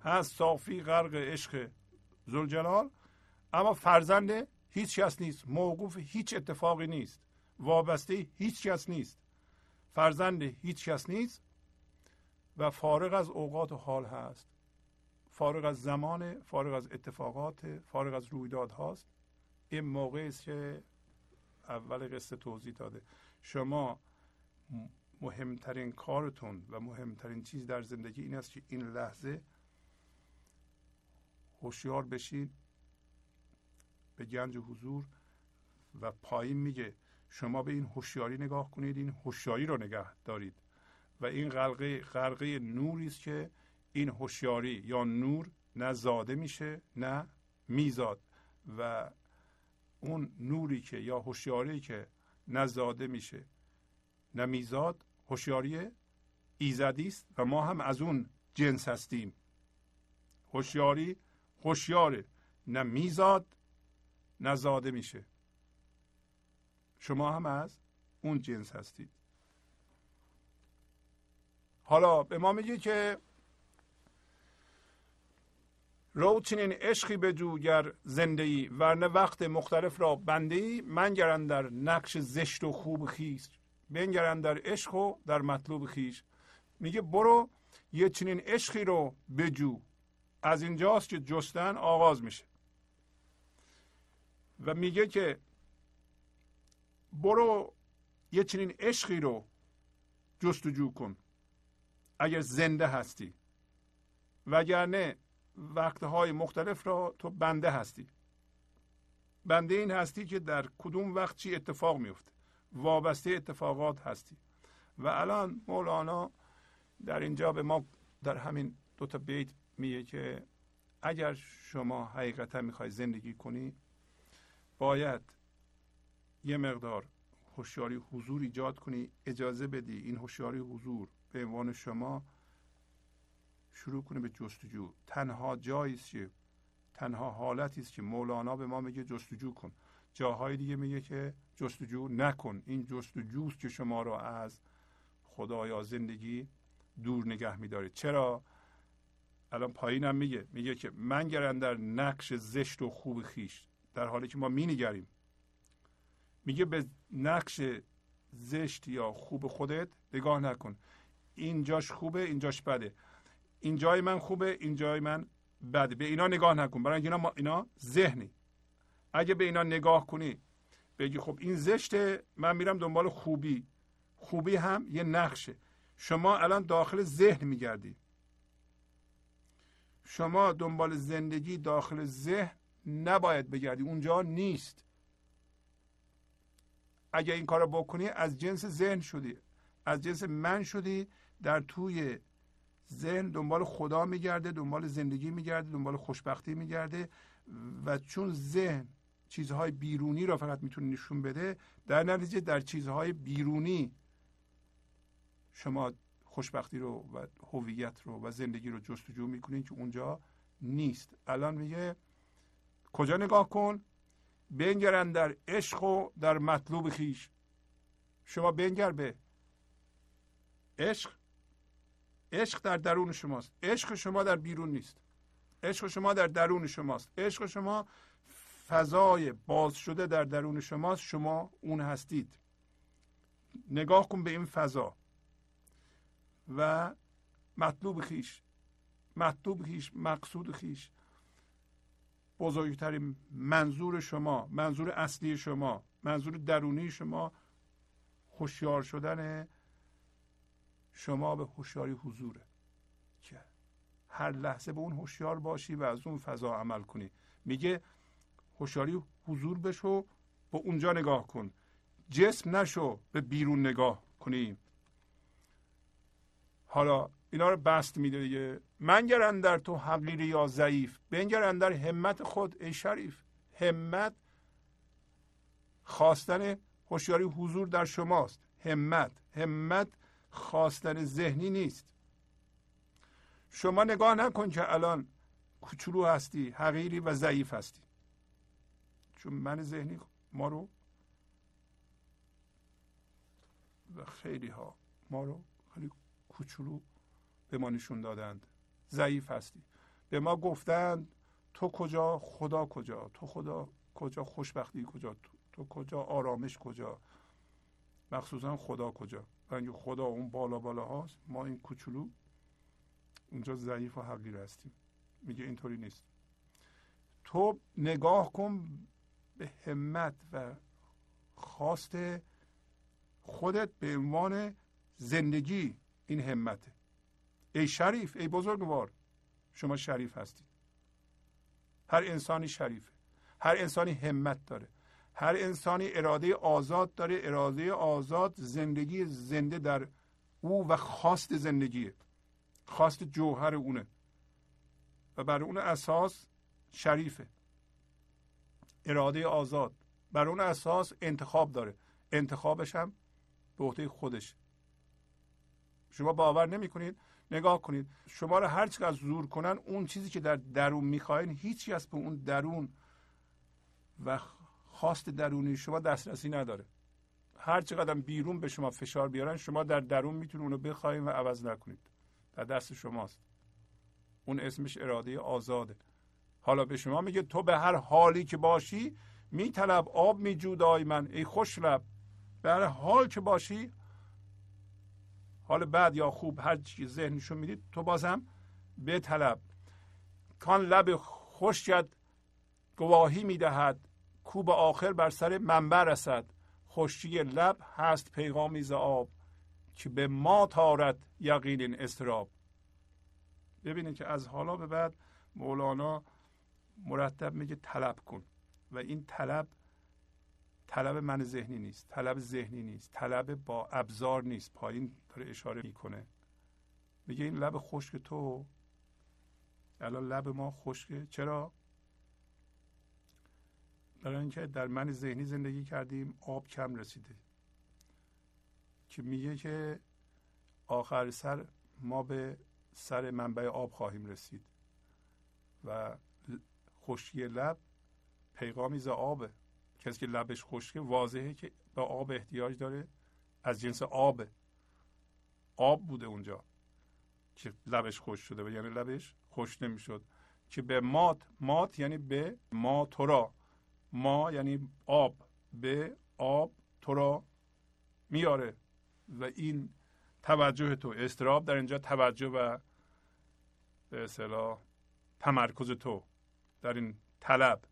هست 0.00 0.36
صافی 0.36 0.82
غرق 0.82 1.14
عشق 1.14 1.70
زلجلال 2.26 2.90
اما 3.52 3.74
فرزند 3.74 4.48
هیچ 4.70 5.00
کس 5.00 5.20
نیست. 5.20 5.48
موقوف 5.48 5.96
هیچ 5.96 6.34
اتفاقی 6.34 6.86
نیست. 6.86 7.20
وابسته 7.58 8.14
هیچ 8.14 8.66
کس 8.66 8.88
نیست. 8.90 9.18
فرزند 9.94 10.42
هیچ 10.42 10.88
کس 10.88 11.10
نیست 11.10 11.42
و 12.56 12.70
فارغ 12.70 13.14
از 13.14 13.28
اوقات 13.28 13.72
و 13.72 13.76
حال 13.76 14.04
هست. 14.04 14.48
فارغ 15.30 15.64
از 15.64 15.82
زمان 15.82 16.40
فارغ 16.40 16.74
از 16.74 16.92
اتفاقات 16.92 17.78
فارغ 17.78 18.14
از 18.14 18.26
رویداد 18.26 18.70
هاست. 18.70 19.08
این 19.68 19.80
موقع 19.80 20.26
است 20.28 20.42
که 20.42 20.82
اول 21.68 22.16
قصه 22.16 22.36
توضیح 22.36 22.74
داده. 22.74 23.02
شما 23.42 24.00
مهمترین 25.20 25.92
کارتون 25.92 26.66
و 26.70 26.80
مهمترین 26.80 27.42
چیز 27.42 27.66
در 27.66 27.82
زندگی 27.82 28.22
این 28.22 28.34
است 28.34 28.50
که 28.50 28.62
این 28.68 28.82
لحظه 28.82 29.42
هوشیار 31.62 32.02
بشید 32.02 32.54
به 34.16 34.24
گنج 34.24 34.56
حضور 34.56 35.06
و 36.00 36.12
پایین 36.12 36.56
میگه 36.56 36.94
شما 37.28 37.62
به 37.62 37.72
این 37.72 37.84
هوشیاری 37.84 38.38
نگاه 38.38 38.70
کنید 38.70 38.96
این 38.96 39.14
هوشیاری 39.24 39.66
رو 39.66 39.76
نگه 39.76 40.06
دارید. 40.24 40.54
و 41.20 41.26
این 41.26 41.48
غرقه 41.48 42.00
غرقه 42.00 42.58
نوری 42.58 43.06
است 43.06 43.20
که 43.20 43.50
این 43.92 44.08
هوشیاری 44.08 44.82
یا 44.86 45.04
نور 45.04 45.50
نه 45.76 45.92
زاده 45.92 46.34
میشه 46.34 46.82
نه 46.96 47.26
میزاد. 47.68 48.20
و 48.78 49.10
اون 50.00 50.32
نوری 50.40 50.80
که 50.80 50.96
یا 50.96 51.18
هوشیاری 51.18 51.80
که 51.80 52.06
نه 52.48 52.66
زاده 52.66 53.06
میشه 53.06 53.44
نه 54.34 54.46
میزاد 54.46 55.04
هوشیاری 55.28 55.90
ایزدی 56.58 57.06
است 57.06 57.26
و 57.38 57.44
ما 57.44 57.64
هم 57.64 57.80
از 57.80 58.02
اون 58.02 58.28
جنس 58.54 58.88
هستیم. 58.88 59.34
هوشیاری 60.52 61.16
هوشیاره 61.64 62.24
نه 62.66 62.82
میزاد 62.82 63.46
نه 64.40 64.54
زاده 64.54 64.90
میشه. 64.90 65.24
شما 66.98 67.32
هم 67.32 67.46
از 67.46 67.78
اون 68.22 68.40
جنس 68.40 68.76
هستید. 68.76 69.10
حالا 71.82 72.22
به 72.22 72.38
ما 72.38 72.52
میگه 72.52 72.78
که 72.78 73.18
رو 76.14 76.40
چنین 76.40 76.72
عشقی 76.72 77.16
به 77.16 77.32
گر 77.62 77.92
زنده 78.04 78.42
ای 78.42 78.68
ورنه 78.68 79.06
وقت 79.06 79.42
مختلف 79.42 80.00
را 80.00 80.14
بنده 80.14 80.54
ای 80.54 80.80
من 80.80 81.14
گرن 81.14 81.46
در 81.46 81.70
نقش 81.70 82.18
زشت 82.18 82.64
و 82.64 82.72
خوب 82.72 83.04
خیش. 83.04 83.48
بنگرن 83.90 84.40
در 84.40 84.60
عشق 84.64 84.94
و 84.94 85.14
در 85.26 85.42
مطلوب 85.42 85.86
خیش. 85.86 86.24
میگه 86.80 87.02
برو 87.02 87.50
یه 87.92 88.10
چنین 88.10 88.40
عشقی 88.40 88.84
رو 88.84 89.14
بجو 89.38 89.80
از 90.42 90.62
اینجاست 90.62 91.08
که 91.08 91.20
جستن 91.20 91.76
آغاز 91.76 92.24
میشه. 92.24 92.44
و 94.60 94.74
میگه 94.74 95.06
که 95.06 95.38
برو 97.12 97.74
یه 98.32 98.44
چنین 98.44 98.74
عشقی 98.78 99.20
رو 99.20 99.44
جستجو 100.40 100.92
کن. 100.92 101.16
اگر 102.18 102.40
زنده 102.40 102.86
هستی. 102.86 103.34
وگرنه 104.46 105.16
وقتهای 105.56 106.32
مختلف 106.32 106.86
را 106.86 107.14
تو 107.18 107.30
بنده 107.30 107.70
هستی. 107.70 108.08
بنده 109.44 109.74
این 109.74 109.90
هستی 109.90 110.24
که 110.24 110.38
در 110.38 110.68
کدوم 110.78 111.14
وقت 111.14 111.36
چی 111.36 111.54
اتفاق 111.54 111.96
میفته 111.98 112.32
وابسته 112.72 113.30
اتفاقات 113.30 114.00
هستی. 114.00 114.36
و 114.98 115.06
الان 115.08 115.60
مولانا 115.68 116.30
در 117.06 117.20
اینجا 117.20 117.52
به 117.52 117.62
ما 117.62 117.86
در 118.22 118.36
همین 118.36 118.76
دو 118.98 119.06
تا 119.06 119.18
بیت 119.18 119.48
میگه 119.78 120.02
که 120.02 120.46
اگر 121.02 121.34
شما 121.34 122.04
حقیقتا 122.06 122.60
می‌خوای 122.60 122.90
زندگی 122.90 123.34
کنی 123.34 123.76
باید 124.78 125.35
یه 126.46 126.56
مقدار 126.56 127.06
هوشیاری 127.56 127.94
حضور 127.94 128.42
ایجاد 128.42 128.78
کنی 128.78 129.10
اجازه 129.26 129.66
بدی 129.66 129.98
این 129.98 130.16
هوشیاری 130.16 130.58
حضور 130.58 131.08
به 131.32 131.44
عنوان 131.44 131.72
شما 131.72 132.22
شروع 133.72 134.02
کنه 134.02 134.20
به 134.20 134.28
جستجو. 134.28 134.92
تنها 135.06 135.56
جایی 135.56 135.94
است 135.94 136.10
که 136.10 136.30
تنها 136.94 137.30
حالتی 137.30 137.80
است 137.80 137.92
که 137.92 138.02
مولانا 138.02 138.56
به 138.56 138.66
ما 138.66 138.80
میگه 138.80 139.04
جستجو 139.04 139.54
کن. 139.54 139.72
جاهای 140.14 140.56
دیگه 140.56 140.76
میگه 140.76 141.00
که 141.00 141.34
جستجو 141.56 142.08
نکن. 142.08 142.62
این 142.66 142.84
جستجوست 142.84 143.60
که 143.60 143.68
شما 143.68 144.02
را 144.02 144.20
از 144.20 144.60
خدا 145.22 145.66
یا 145.66 145.82
زندگی 145.82 146.48
دور 147.02 147.26
نگه 147.26 147.56
میدارید 147.56 147.92
چرا؟ 147.92 148.42
الان 149.52 149.72
پایینم 149.72 150.16
میگه. 150.16 150.46
میگه 150.52 150.74
که 150.74 150.90
من 150.90 151.28
گرن 151.28 151.58
در 151.58 151.76
نقش 151.76 152.34
زشت 152.34 152.82
و 152.82 152.90
خوب 152.90 153.22
خیش 153.22 153.64
در 153.94 154.06
حالی 154.06 154.28
که 154.28 154.38
ما 154.38 154.48
مینگریم. 154.48 155.08
میگه 156.46 156.64
به 156.64 156.86
نقش 157.12 157.60
زشت 158.32 158.88
یا 158.88 159.12
خوب 159.12 159.46
خودت 159.46 159.88
نگاه 160.12 160.40
نکن. 160.40 160.76
اینجاش 161.34 161.92
خوبه 161.92 162.22
اینجاش 162.22 162.62
بده. 162.62 162.94
این 163.60 163.76
جای 163.76 164.00
من 164.00 164.18
خوبه 164.18 164.56
این 164.60 164.74
جای 164.74 165.00
من 165.00 165.26
بده. 165.72 165.94
به 165.94 166.04
اینا 166.04 166.26
نگاه 166.26 166.54
نکن. 166.54 166.82
برای 166.82 167.02
اینا 167.02 167.32
اینا 167.36 167.66
ذهنی. 167.80 168.30
اگه 169.12 169.34
به 169.34 169.44
اینا 169.44 169.62
نگاه 169.62 170.06
کنی 170.06 170.38
بگی 170.98 171.18
خب 171.18 171.38
این 171.40 171.54
زشته 171.54 172.22
من 172.36 172.56
میرم 172.56 172.78
دنبال 172.78 173.08
خوبی. 173.08 173.66
خوبی 174.16 174.56
هم 174.56 174.86
یه 174.90 175.02
نقشه. 175.02 175.56
شما 175.96 176.38
الان 176.38 176.62
داخل 176.62 177.02
ذهن 177.02 177.48
میگردی. 177.48 177.96
شما 180.04 180.52
دنبال 180.52 180.94
زندگی 180.94 181.58
داخل 181.58 182.04
ذهن 182.04 182.56
نباید 182.86 183.50
بگردی. 183.50 183.82
اونجا 183.82 184.22
نیست. 184.22 184.85
اگه 187.16 187.34
این 187.34 187.46
کار 187.46 187.66
بکنی 187.66 188.08
از 188.08 188.38
جنس 188.38 188.66
ذهن 188.66 189.00
شدی 189.00 189.36
از 189.86 190.00
جنس 190.00 190.22
من 190.22 190.62
شدی 190.62 191.06
در 191.42 191.60
توی 191.60 192.18
ذهن 192.92 193.30
دنبال 193.30 193.64
خدا 193.64 194.04
میگرده 194.04 194.52
دنبال 194.52 194.86
زندگی 194.86 195.30
میگرده 195.30 195.70
دنبال 195.70 195.96
خوشبختی 195.96 196.54
میگرده 196.54 197.08
و 197.84 197.98
چون 197.98 198.32
ذهن 198.32 198.88
چیزهای 199.28 199.70
بیرونی 199.70 200.26
را 200.26 200.36
فقط 200.36 200.62
می‌تونه 200.62 200.86
نشون 200.86 201.22
بده 201.22 201.56
در 201.86 202.02
نتیجه 202.02 202.40
در 202.40 202.60
چیزهای 202.60 203.12
بیرونی 203.12 203.92
شما 205.52 205.92
خوشبختی 206.24 206.78
رو 206.78 207.08
و 207.14 207.26
هویت 207.52 208.00
رو 208.00 208.20
و 208.20 208.30
زندگی 208.30 208.70
رو 208.70 208.78
جستجو 208.80 209.26
می‌کنید 209.26 209.68
که 209.68 209.74
اونجا 209.74 210.20
نیست. 210.60 211.16
الان 211.26 211.54
میگه 211.54 211.96
کجا 212.92 213.16
نگاه 213.16 213.48
کن؟ 213.48 213.84
بنگرن 214.50 215.12
در 215.12 215.36
عشق 215.48 215.82
و 215.82 216.10
در 216.20 216.38
مطلوب 216.38 216.88
خیش. 216.88 217.30
شما 218.24 218.52
بنگر 218.52 218.92
به 218.92 219.14
عشق. 220.78 221.12
عشق 222.32 222.62
در 222.62 222.76
درون 222.76 223.12
شماست. 223.12 223.52
عشق 223.62 223.94
شما 223.94 224.22
در 224.22 224.36
بیرون 224.36 224.70
نیست. 224.70 224.96
عشق 225.62 225.86
شما 225.86 226.14
در 226.14 226.26
درون 226.26 226.66
شماست. 226.66 227.10
عشق 227.18 227.46
شما 227.46 227.86
فضای 228.68 229.32
باز 229.32 229.74
شده 229.74 230.06
در 230.06 230.24
درون 230.24 230.60
شماست. 230.60 231.02
شما 231.02 231.50
اون 231.60 231.80
هستید. 231.80 232.38
نگاه 233.70 234.08
کن 234.08 234.22
به 234.22 234.30
این 234.30 234.44
فضا 234.44 234.96
و 236.56 236.94
مطلوب 237.56 238.00
خیش. 238.00 238.42
مطلوب 239.16 239.62
خیش 239.62 239.92
مقصود 239.94 240.56
خیش. 240.56 240.90
بزرگترین 242.38 243.16
منظور 243.30 244.00
شما 244.00 244.48
منظور 244.50 244.90
اصلی 244.90 245.36
شما 245.36 245.84
منظور 246.02 246.36
درونی 246.36 246.90
شما 246.90 247.32
هوشیار 248.38 248.82
شدن 248.82 249.48
شما 250.92 251.36
به 251.36 251.44
هوشیاری 251.44 251.92
حضوره. 251.92 252.42
که 253.22 253.40
هر 254.08 254.32
لحظه 254.32 254.72
به 254.72 254.80
اون 254.80 254.92
هوشیار 254.92 255.40
باشی 255.40 255.74
و 255.74 255.82
از 255.82 256.06
اون 256.06 256.18
فضا 256.18 256.54
عمل 256.54 256.82
کنی. 256.82 257.10
میگه 257.44 257.80
هوشیاری 258.60 259.02
حضور 259.26 259.58
بشو 259.58 260.06
به 260.52 260.58
اونجا 260.58 260.92
نگاه 260.92 261.26
کن. 261.26 261.50
جسم 262.10 262.56
نشو 262.56 263.00
به 263.12 263.20
بیرون 263.20 263.66
نگاه 263.66 264.02
کنی. 264.18 264.56
حالا 266.66 267.10
اینا 267.36 267.50
رو 267.50 267.56
بست 267.56 267.96
میده 267.96 268.20
دیگه. 268.20 268.60
منگر 268.80 269.32
در 269.32 269.58
تو 269.58 269.76
حقیر 269.76 270.20
یا 270.20 270.46
ضعیف 270.46 270.98
بنگر 271.10 271.52
در 271.52 271.72
همت 271.72 272.22
خود 272.22 272.62
ای 272.62 272.72
شریف. 272.72 273.22
همت 273.60 274.14
خواستن 275.84 276.56
هوشیاری 276.90 277.24
حضور 277.24 277.66
در 277.66 277.84
شماست. 277.84 278.40
همت 278.64 279.12
همت 279.34 279.88
خواستن 280.30 281.04
ذهنی 281.04 281.50
نیست. 281.50 281.86
شما 283.50 283.84
نگاه 283.84 284.14
نکن 284.14 284.50
که 284.50 284.72
الان 284.72 285.08
کوچولو 285.60 286.04
هستی 286.04 286.50
حقیری 286.50 287.00
و 287.00 287.14
ضعیف 287.14 287.54
هستی. 287.54 287.82
چون 289.16 289.32
من 289.32 289.62
ذهنی 289.62 290.00
ما 290.32 290.48
رو 290.48 290.68
و 293.96 294.04
خیلی 294.04 294.48
ها 294.48 294.76
ما 295.10 295.24
رو 295.24 295.40
خیلی 295.74 295.90
کوچولو 296.28 296.80
به 297.50 297.58
ما 297.58 297.70
نشون 297.70 298.00
دادند. 298.00 298.46
ضعیف 298.90 299.30
هستی. 299.30 299.62
به 300.10 300.20
ما 300.20 300.36
گفتند 300.36 301.08
تو 301.54 301.68
کجا 301.68 302.18
خدا 302.18 302.66
کجا؟ 302.66 303.10
تو 303.14 303.26
خدا 303.26 303.68
کجا 303.94 304.24
خوشبختی 304.24 304.86
کجا؟ 304.92 305.14
تو, 305.14 305.30
تو 305.52 305.64
کجا 305.64 306.02
آرامش 306.02 306.58
کجا؟ 306.58 306.98
مخصوصا 308.12 308.56
خدا 308.56 308.90
کجا؟ 308.90 309.24
و 309.50 309.72
خدا 309.72 310.04
اون 310.04 310.28
بالا 310.28 310.58
بالا 310.58 310.84
هاست. 310.84 311.16
ما 311.28 311.46
این 311.46 311.58
کوچولو 311.58 312.08
اونجا 313.30 313.56
ضعیف 313.56 313.98
و 313.98 314.02
حقیر 314.02 314.36
هستیم. 314.36 314.72
میگه 315.22 315.44
اینطوری 315.44 315.76
نیست. 315.76 316.02
تو 317.24 317.60
نگاه 317.76 318.32
کن 318.32 318.86
به 319.36 319.52
همت 319.66 320.14
و 320.32 320.54
خواست 321.34 321.96
خودت 323.22 323.70
به 323.78 323.96
عنوان 323.96 324.56
زندگی. 324.96 325.76
این 326.06 326.20
همته. 326.20 326.75
ای 327.56 327.68
شریف 327.68 328.16
ای 328.16 328.28
بزرگوار 328.28 328.90
شما 329.54 329.76
شریف 329.76 330.18
هستید. 330.18 330.46
هر 331.88 332.02
انسانی 332.06 332.48
شریفه. 332.48 332.92
هر 333.40 333.56
انسانی 333.58 333.92
همت 333.92 334.46
داره. 334.46 334.68
هر 335.14 335.36
انسانی 335.38 335.88
اراده 335.92 336.34
آزاد 336.34 336.94
داره. 336.94 337.20
اراده 337.22 337.72
آزاد 337.72 338.34
زندگی 338.36 339.04
زنده 339.04 339.58
در 339.58 339.88
او 340.40 340.68
و 340.68 340.76
خواست 340.76 341.36
زندگیه. 341.36 341.94
خواست 342.64 343.04
جوهر 343.04 343.54
اونه. 343.54 343.86
و 345.16 345.24
بر 345.24 345.42
اون 345.42 345.58
اساس 345.58 346.26
شریفه. 346.72 347.28
اراده 348.86 349.26
آزاد. 349.26 349.74
بر 350.12 350.28
اون 350.28 350.40
اساس 350.40 350.92
انتخاب 351.02 351.52
داره. 351.52 351.74
انتخابش 352.12 352.76
هم 352.76 352.92
به 353.58 353.64
عهده 353.64 353.88
خودش 353.88 354.34
شما 355.90 356.12
باور 356.12 356.46
نمی 356.48 356.68
کنید 356.68 356.96
نگاه 357.30 357.62
کنید. 357.62 357.86
شما 358.06 358.38
رو 358.38 358.46
هر 358.46 358.66
چقدر 358.66 358.96
زور 358.96 359.26
کنن 359.26 359.58
اون 359.64 359.86
چیزی 359.86 360.10
که 360.10 360.20
در 360.20 360.36
درون 360.36 360.84
می‌خواین 360.84 361.30
هیچی 361.30 361.72
از 361.72 361.86
به 361.86 361.96
اون 361.96 362.16
درون 362.16 362.68
و 364.04 364.18
خواست 364.66 365.10
درونی 365.10 365.56
شما 365.56 365.78
دسترسی 365.80 366.28
نداره. 366.28 366.64
هر 367.38 367.60
چقدر 367.60 367.94
بیرون 367.94 368.40
به 368.40 368.48
شما 368.48 368.70
فشار 368.70 369.08
بیارن 369.08 369.36
شما 369.36 369.62
در 369.62 369.80
درون 369.80 370.14
می‌تونید 370.14 370.44
اونو 370.44 370.58
بخواید 370.58 371.02
و 371.02 371.10
عوض 371.10 371.44
نکنید. 371.44 371.78
در 372.32 372.44
دست 372.44 372.72
شماست. 372.72 373.20
اون 374.24 374.40
اسمش 374.40 374.78
اراده 374.78 375.18
آزاده. 375.18 375.76
حالا 376.40 376.64
به 376.64 376.76
شما 376.76 377.00
میگه 377.00 377.22
تو 377.22 377.42
به 377.42 377.58
هر 377.58 377.74
حالی 377.74 378.24
که 378.24 378.36
باشی 378.36 378.96
میطلب 379.30 379.88
آب 379.88 380.18
میجو 380.18 380.78
من. 380.84 381.06
ای 381.06 381.24
خوش 381.24 381.58
لب 381.58 381.82
به 382.42 382.50
هر 382.50 382.64
حال 382.64 383.08
که 383.08 383.20
باشی 383.20 383.72
حال 385.48 385.64
بعد 385.64 385.96
یا 385.96 386.10
خوب 386.10 386.40
هر 386.40 386.56
چی 386.56 386.86
ذهنشون 386.86 387.38
می‌دید 387.38 387.62
تو 387.72 387.82
بازم 387.82 388.22
به 388.78 389.00
طلب. 389.00 389.40
کان 390.38 390.60
لب 390.60 390.96
خشکت 390.96 391.88
گواهی 392.76 393.24
می‌دهد 393.24 393.88
کو 394.24 394.42
به 394.42 394.52
آخر 394.52 394.92
بر 394.92 395.10
سر 395.10 395.38
منبع 395.38 395.82
رسد. 395.82 396.24
خشکی 396.68 397.22
لب 397.22 397.56
هست 397.76 398.12
پیغامی 398.12 398.62
ز 398.62 398.72
آب 398.72 399.08
که 399.74 399.88
به 399.88 400.06
ما 400.06 400.46
تارد 400.46 401.06
یقین 401.20 401.60
این 401.60 401.80
استراب 401.80 402.30
ببینید 403.64 403.94
که 403.94 404.06
از 404.06 404.28
حالا 404.28 404.56
به 404.56 404.66
بعد 404.66 404.94
مولانا 405.36 406.02
مرتب 406.84 407.34
میگه 407.34 407.56
طلب 407.56 408.00
کن. 408.00 408.24
و 408.72 408.78
این 408.78 409.04
طلب 409.08 409.48
طلب 410.66 410.96
من 410.96 411.22
ذهنی 411.22 411.58
نیست 411.58 411.88
طلب 411.88 412.18
ذهنی 412.18 412.62
نیست 412.62 412.92
طلب 412.92 413.34
با 413.34 413.66
ابزار 413.66 414.22
نیست. 414.22 414.52
پایین 414.54 414.96
داره 415.08 415.30
اشاره 415.30 415.62
می‌کنه. 415.62 416.06
میگه 417.06 417.24
این 417.24 417.38
لب 417.38 417.58
خشک 417.58 417.96
تو. 417.96 418.46
الان 419.80 420.08
لب 420.08 420.28
ما 420.28 420.50
خشکه. 420.50 421.06
چرا؟ 421.10 421.52
برای 424.02 424.16
اینکه 424.16 424.46
در 424.46 424.66
من 424.66 424.92
ذهنی 424.92 425.24
زندگی 425.24 425.64
کردیم 425.64 426.18
آب 426.20 426.48
کم 426.48 426.74
رسیده. 426.74 427.16
که 428.88 429.02
میگه 429.02 429.36
که 429.36 429.80
آخر 430.66 431.10
سر 431.10 431.46
ما 431.80 432.02
به 432.02 432.38
سر 432.72 433.10
منبع 433.10 433.46
آب 433.46 433.72
خواهیم 433.72 434.06
رسید. 434.06 434.44
و 435.64 435.96
خشکی 436.82 437.28
لب 437.28 437.58
پیغامی 438.34 438.78
ز 438.78 438.88
آبه. 438.88 439.30
کسی 439.86 439.98
که 439.98 440.06
لبش 440.06 440.44
خشکه 440.44 440.80
واضحه 440.80 441.34
که 441.34 441.52
به 441.74 441.82
آب 441.82 442.10
احتیاج 442.10 442.58
داره. 442.58 442.88
از 443.44 443.60
جنس 443.60 443.82
آب. 443.82 444.26
آب 445.56 445.86
بوده 445.86 446.06
اونجا 446.06 446.44
که 447.34 447.52
لبش 447.66 447.98
خوش 447.98 448.20
شده 448.20 448.44
و 448.44 448.48
یعنی 448.48 448.68
لبش 448.68 449.14
خوش 449.28 449.62
نمی‌شد. 449.62 450.04
که 450.50 450.62
به 450.62 450.80
مات 450.80 451.28
مات 451.40 451.78
یعنی 451.78 451.98
به 451.98 452.38
ما 452.52 452.86
تو 452.86 453.06
را. 453.06 453.34
ما 453.92 454.32
یعنی 454.32 454.68
آب. 454.86 455.16
به 455.52 455.96
آب 456.18 456.52
تو 456.80 456.94
را 456.94 457.24
میاره 458.10 458.56
و 459.08 459.24
این 459.24 459.74
توجه 460.22 460.76
تو 460.76 460.94
استراب 460.96 461.44
در 461.44 461.54
اینجا 461.54 461.78
توجه 461.78 462.26
و 462.26 462.58
به 463.90 464.04
اصطلاح 464.04 464.58
تمرکز 465.20 465.70
تو 465.70 466.04
در 466.62 466.74
این 466.74 466.98
طلب. 467.20 467.64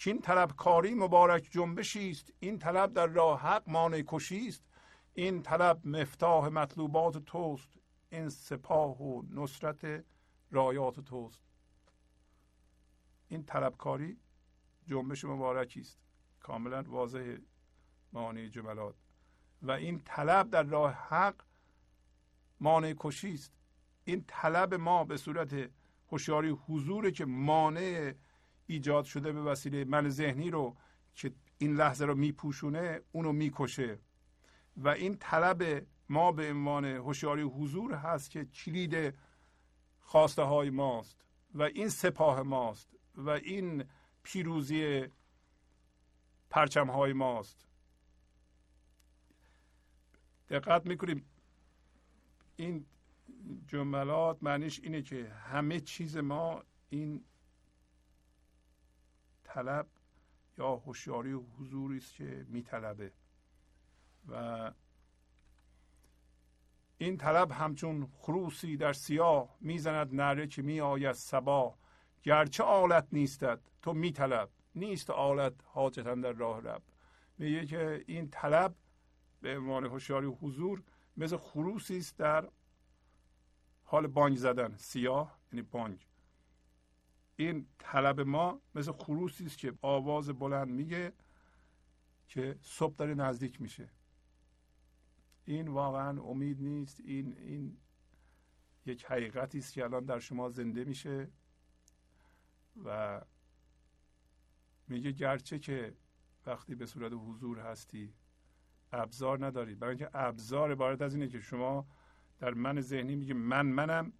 که 0.00 0.10
این 0.10 0.20
طلبکاری 0.20 0.94
مبارک 0.94 1.48
جنبشی 1.50 2.10
است. 2.10 2.32
این 2.40 2.58
طلب 2.58 2.92
در 2.92 3.06
راه 3.06 3.40
حق 3.40 3.62
مانع 3.66 4.02
کشی 4.06 4.48
است. 4.48 4.64
این 5.14 5.42
طلب 5.42 5.86
مفتاح 5.86 6.48
مطلوبات 6.48 7.18
توست. 7.18 7.68
این 8.10 8.28
سپاه 8.28 9.02
و 9.02 9.22
نصرت 9.30 10.04
رایات 10.50 11.00
توست. 11.00 11.42
این 13.28 13.42
طلبکاری 13.42 14.18
جنبش 14.86 15.24
مبارکی 15.24 15.80
است. 15.80 15.98
کاملا 16.40 16.82
واضح 16.82 17.36
معانی 18.12 18.48
جملات. 18.48 18.94
و 19.62 19.70
این 19.70 20.00
طلب 20.04 20.50
در 20.50 20.62
راه 20.62 20.92
حق 20.92 21.42
مانع 22.60 22.94
کشی 22.98 23.34
است. 23.34 23.52
این 24.04 24.24
طلب 24.26 24.74
ما 24.74 25.04
به 25.04 25.16
صورت 25.16 25.70
هوشیاری 26.08 26.50
حضور 26.50 27.10
که 27.10 27.24
مانع 27.24 28.14
ایجاد 28.70 29.04
شده 29.04 29.32
به 29.32 29.42
وسیله 29.42 29.84
من 29.84 30.08
ذهنی 30.08 30.50
رو 30.50 30.76
که 31.14 31.32
این 31.58 31.76
لحظه 31.76 32.04
رو 32.04 32.14
میپوشونه 32.14 33.00
اونو 33.12 33.32
می‌کشه. 33.32 33.98
و 34.76 34.88
این 34.88 35.16
طلب 35.16 35.86
ما 36.08 36.32
به 36.32 36.50
عنوان 36.50 36.84
هوشیاری 36.84 37.42
حضور 37.42 37.94
هست 37.94 38.30
که 38.30 38.44
کلید 38.44 39.14
خواسته 40.00 40.42
های 40.42 40.70
ماست 40.70 41.24
و 41.54 41.62
این 41.62 41.88
سپاه 41.88 42.42
ماست 42.42 42.96
و 43.14 43.30
این 43.30 43.84
پیروزی 44.22 45.08
پرچم 46.50 46.90
های 46.90 47.12
ماست. 47.12 47.66
دقت 50.48 50.86
می‌کنیم. 50.86 51.24
این 52.56 52.86
جملات 53.66 54.42
معنیش 54.42 54.80
اینه 54.80 55.02
که 55.02 55.28
همه 55.28 55.80
چیز 55.80 56.16
ما 56.16 56.62
این 56.88 57.24
طلب 59.54 59.86
یا 60.58 60.76
هوشیاری 60.76 61.32
و 61.32 61.42
حضوری 61.58 61.96
است 61.96 62.14
که 62.14 62.46
میطلبه. 62.48 63.12
و 64.28 64.72
این 66.98 67.16
طلب 67.16 67.52
همچون 67.52 68.06
خروسی 68.06 68.76
در 68.76 68.92
سیاه 68.92 69.56
می‌زند 69.60 70.14
نره 70.14 70.46
که 70.46 70.62
می 70.62 70.80
آید 70.80 71.12
سبا 71.12 71.74
گرچه 72.22 72.64
آلت 72.64 73.08
نیستد 73.12 73.60
تو 73.82 73.92
میطلب. 73.92 74.50
نیست 74.74 75.10
آلت 75.10 75.54
حاجتا 75.64 76.14
در 76.14 76.32
راه 76.32 76.60
رب. 76.60 76.82
میگه 77.38 77.66
که 77.66 78.04
این 78.06 78.30
طلب 78.30 78.74
به 79.40 79.58
عنوان 79.58 79.86
هوشیاری 79.86 80.26
و 80.26 80.34
حضور 80.34 80.82
مثل 81.16 81.36
خروسی 81.36 81.98
است 81.98 82.16
در 82.18 82.48
حال 83.84 84.06
بانگ 84.06 84.36
زدن. 84.36 84.76
سیاه 84.76 85.38
یعنی 85.52 85.62
بانگ. 85.62 86.06
این 87.40 87.66
طلب 87.78 88.20
ما 88.20 88.60
مثل 88.74 88.92
خروسی 88.92 89.46
است 89.46 89.58
که 89.58 89.74
آواز 89.82 90.28
بلند 90.28 90.68
میگه 90.68 91.12
که 92.28 92.58
صبح 92.62 92.94
داره 92.94 93.14
نزدیک 93.14 93.60
میشه. 93.60 93.90
این 95.44 95.68
واقعا 95.68 96.22
امید 96.22 96.62
نیست. 96.62 97.00
این 97.00 97.38
این 97.38 97.76
یک 98.86 99.04
حقیقتی 99.04 99.58
است 99.58 99.72
که 99.72 99.84
الان 99.84 100.04
در 100.04 100.18
شما 100.18 100.48
زنده 100.48 100.84
میشه 100.84 101.28
و 102.84 103.20
میگه 104.88 105.12
گرچه 105.12 105.58
که 105.58 105.96
وقتی 106.46 106.74
به 106.74 106.86
صورت 106.86 107.12
حضور 107.12 107.58
هستی 107.58 108.14
ابزار 108.92 109.46
ندارید 109.46 109.78
برای 109.78 109.90
اینکه 109.90 110.10
ابزار 110.14 110.72
عبارت 110.72 111.02
از 111.02 111.14
اینه 111.14 111.28
که 111.28 111.40
شما 111.40 111.86
در 112.38 112.54
من 112.54 112.80
ذهنی 112.80 113.16
میگه 113.16 113.34
من 113.34 113.66
منم 113.66 114.12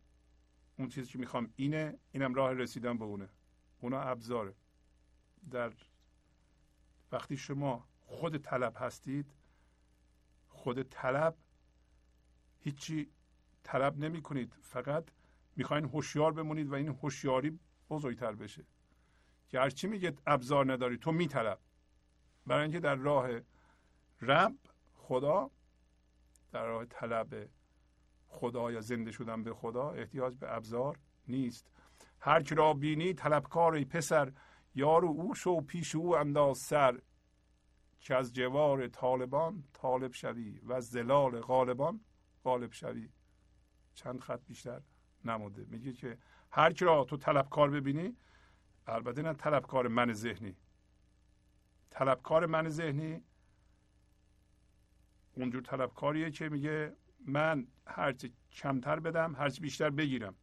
اون 0.81 0.89
چیزی 0.89 1.13
که 1.13 1.19
می‌خوام 1.19 1.53
اینه 1.57 1.99
اینم 2.13 2.35
راه 2.35 2.53
رسیدن 2.53 2.99
به 2.99 3.05
اونه. 3.05 3.29
اونا 3.81 4.01
ابزاره. 4.01 4.55
در 5.51 5.73
وقتی 7.13 7.37
شما 7.37 7.89
خود 8.01 8.37
طلب 8.37 8.77
هستید 8.77 9.35
خود 10.49 10.83
طلب 10.83 11.37
هیچی 12.59 13.11
طلب 13.63 13.99
نمی 13.99 14.23
کنید 14.23 14.55
فقط 14.61 15.05
می‌خواین 15.57 15.85
هوشیار 15.85 16.33
بمونید 16.33 16.69
و 16.69 16.75
این 16.75 16.89
هوشیاری 16.89 17.59
بزرگتر 17.91 18.33
بشه. 18.33 18.65
گرچه 19.49 19.89
میگه 19.89 20.15
ابزار 20.27 20.73
نداری 20.73 20.99
تو 20.99 21.13
میطلب. 21.13 21.61
برای 22.47 22.63
اینکه 22.63 22.81
در 22.81 22.95
راه 22.95 23.29
رب 24.21 24.57
خدا 24.95 25.51
در 26.53 26.67
راه 26.67 26.85
طلب 26.85 27.49
خدا 28.31 28.73
یا 28.73 28.81
زنده 28.81 29.11
شدن 29.11 29.43
به 29.43 29.55
خدا 29.55 29.91
احتیاج 29.91 30.35
به 30.35 30.57
ابزار 30.57 30.99
نیست. 31.29 31.71
هر 32.21 32.43
کی 32.43 32.55
را 32.55 32.75
بینی 32.75 33.15
طلبکاری 33.15 33.85
پسر 33.85 34.33
یارو 34.75 35.09
او 35.09 35.35
شو 35.35 35.61
پیش 35.61 35.95
او 35.95 36.17
انداز 36.17 36.59
سر. 36.59 37.01
که 38.01 38.15
از 38.15 38.33
جوار 38.33 38.89
طالبان 38.89 39.65
طالب 39.73 40.13
شوی 40.13 40.61
و 40.63 40.73
از 40.73 40.89
زلال 40.89 41.41
غالبان 41.41 42.01
غالب 42.45 42.73
شوی. 42.73 43.09
چند 43.95 44.21
خط 44.21 44.41
بیشتر 44.47 44.81
نموده 45.25 45.65
میگه 45.69 45.93
که 45.93 46.19
هر 46.51 46.73
کی 46.73 46.85
را 46.85 47.05
تو 47.05 47.17
طلبکار 47.17 47.71
ببینی 47.71 48.17
البته 48.87 49.23
نه 49.23 49.35
طلبکار 49.35 49.89
من 49.89 50.13
ذهنی. 50.13 50.57
طلبکار 51.91 52.47
من 52.47 52.69
ذهنی 52.69 53.23
اونجور 55.33 55.63
طلبکاریه 55.63 56.31
که 56.31 56.49
میگه 56.49 56.97
من 57.27 57.67
هرچی 57.87 58.33
کمتر 58.53 59.01
بدم 59.01 59.35
هرچی 59.35 59.61
بیشتر 59.61 59.91
بگیرم. 59.91 60.35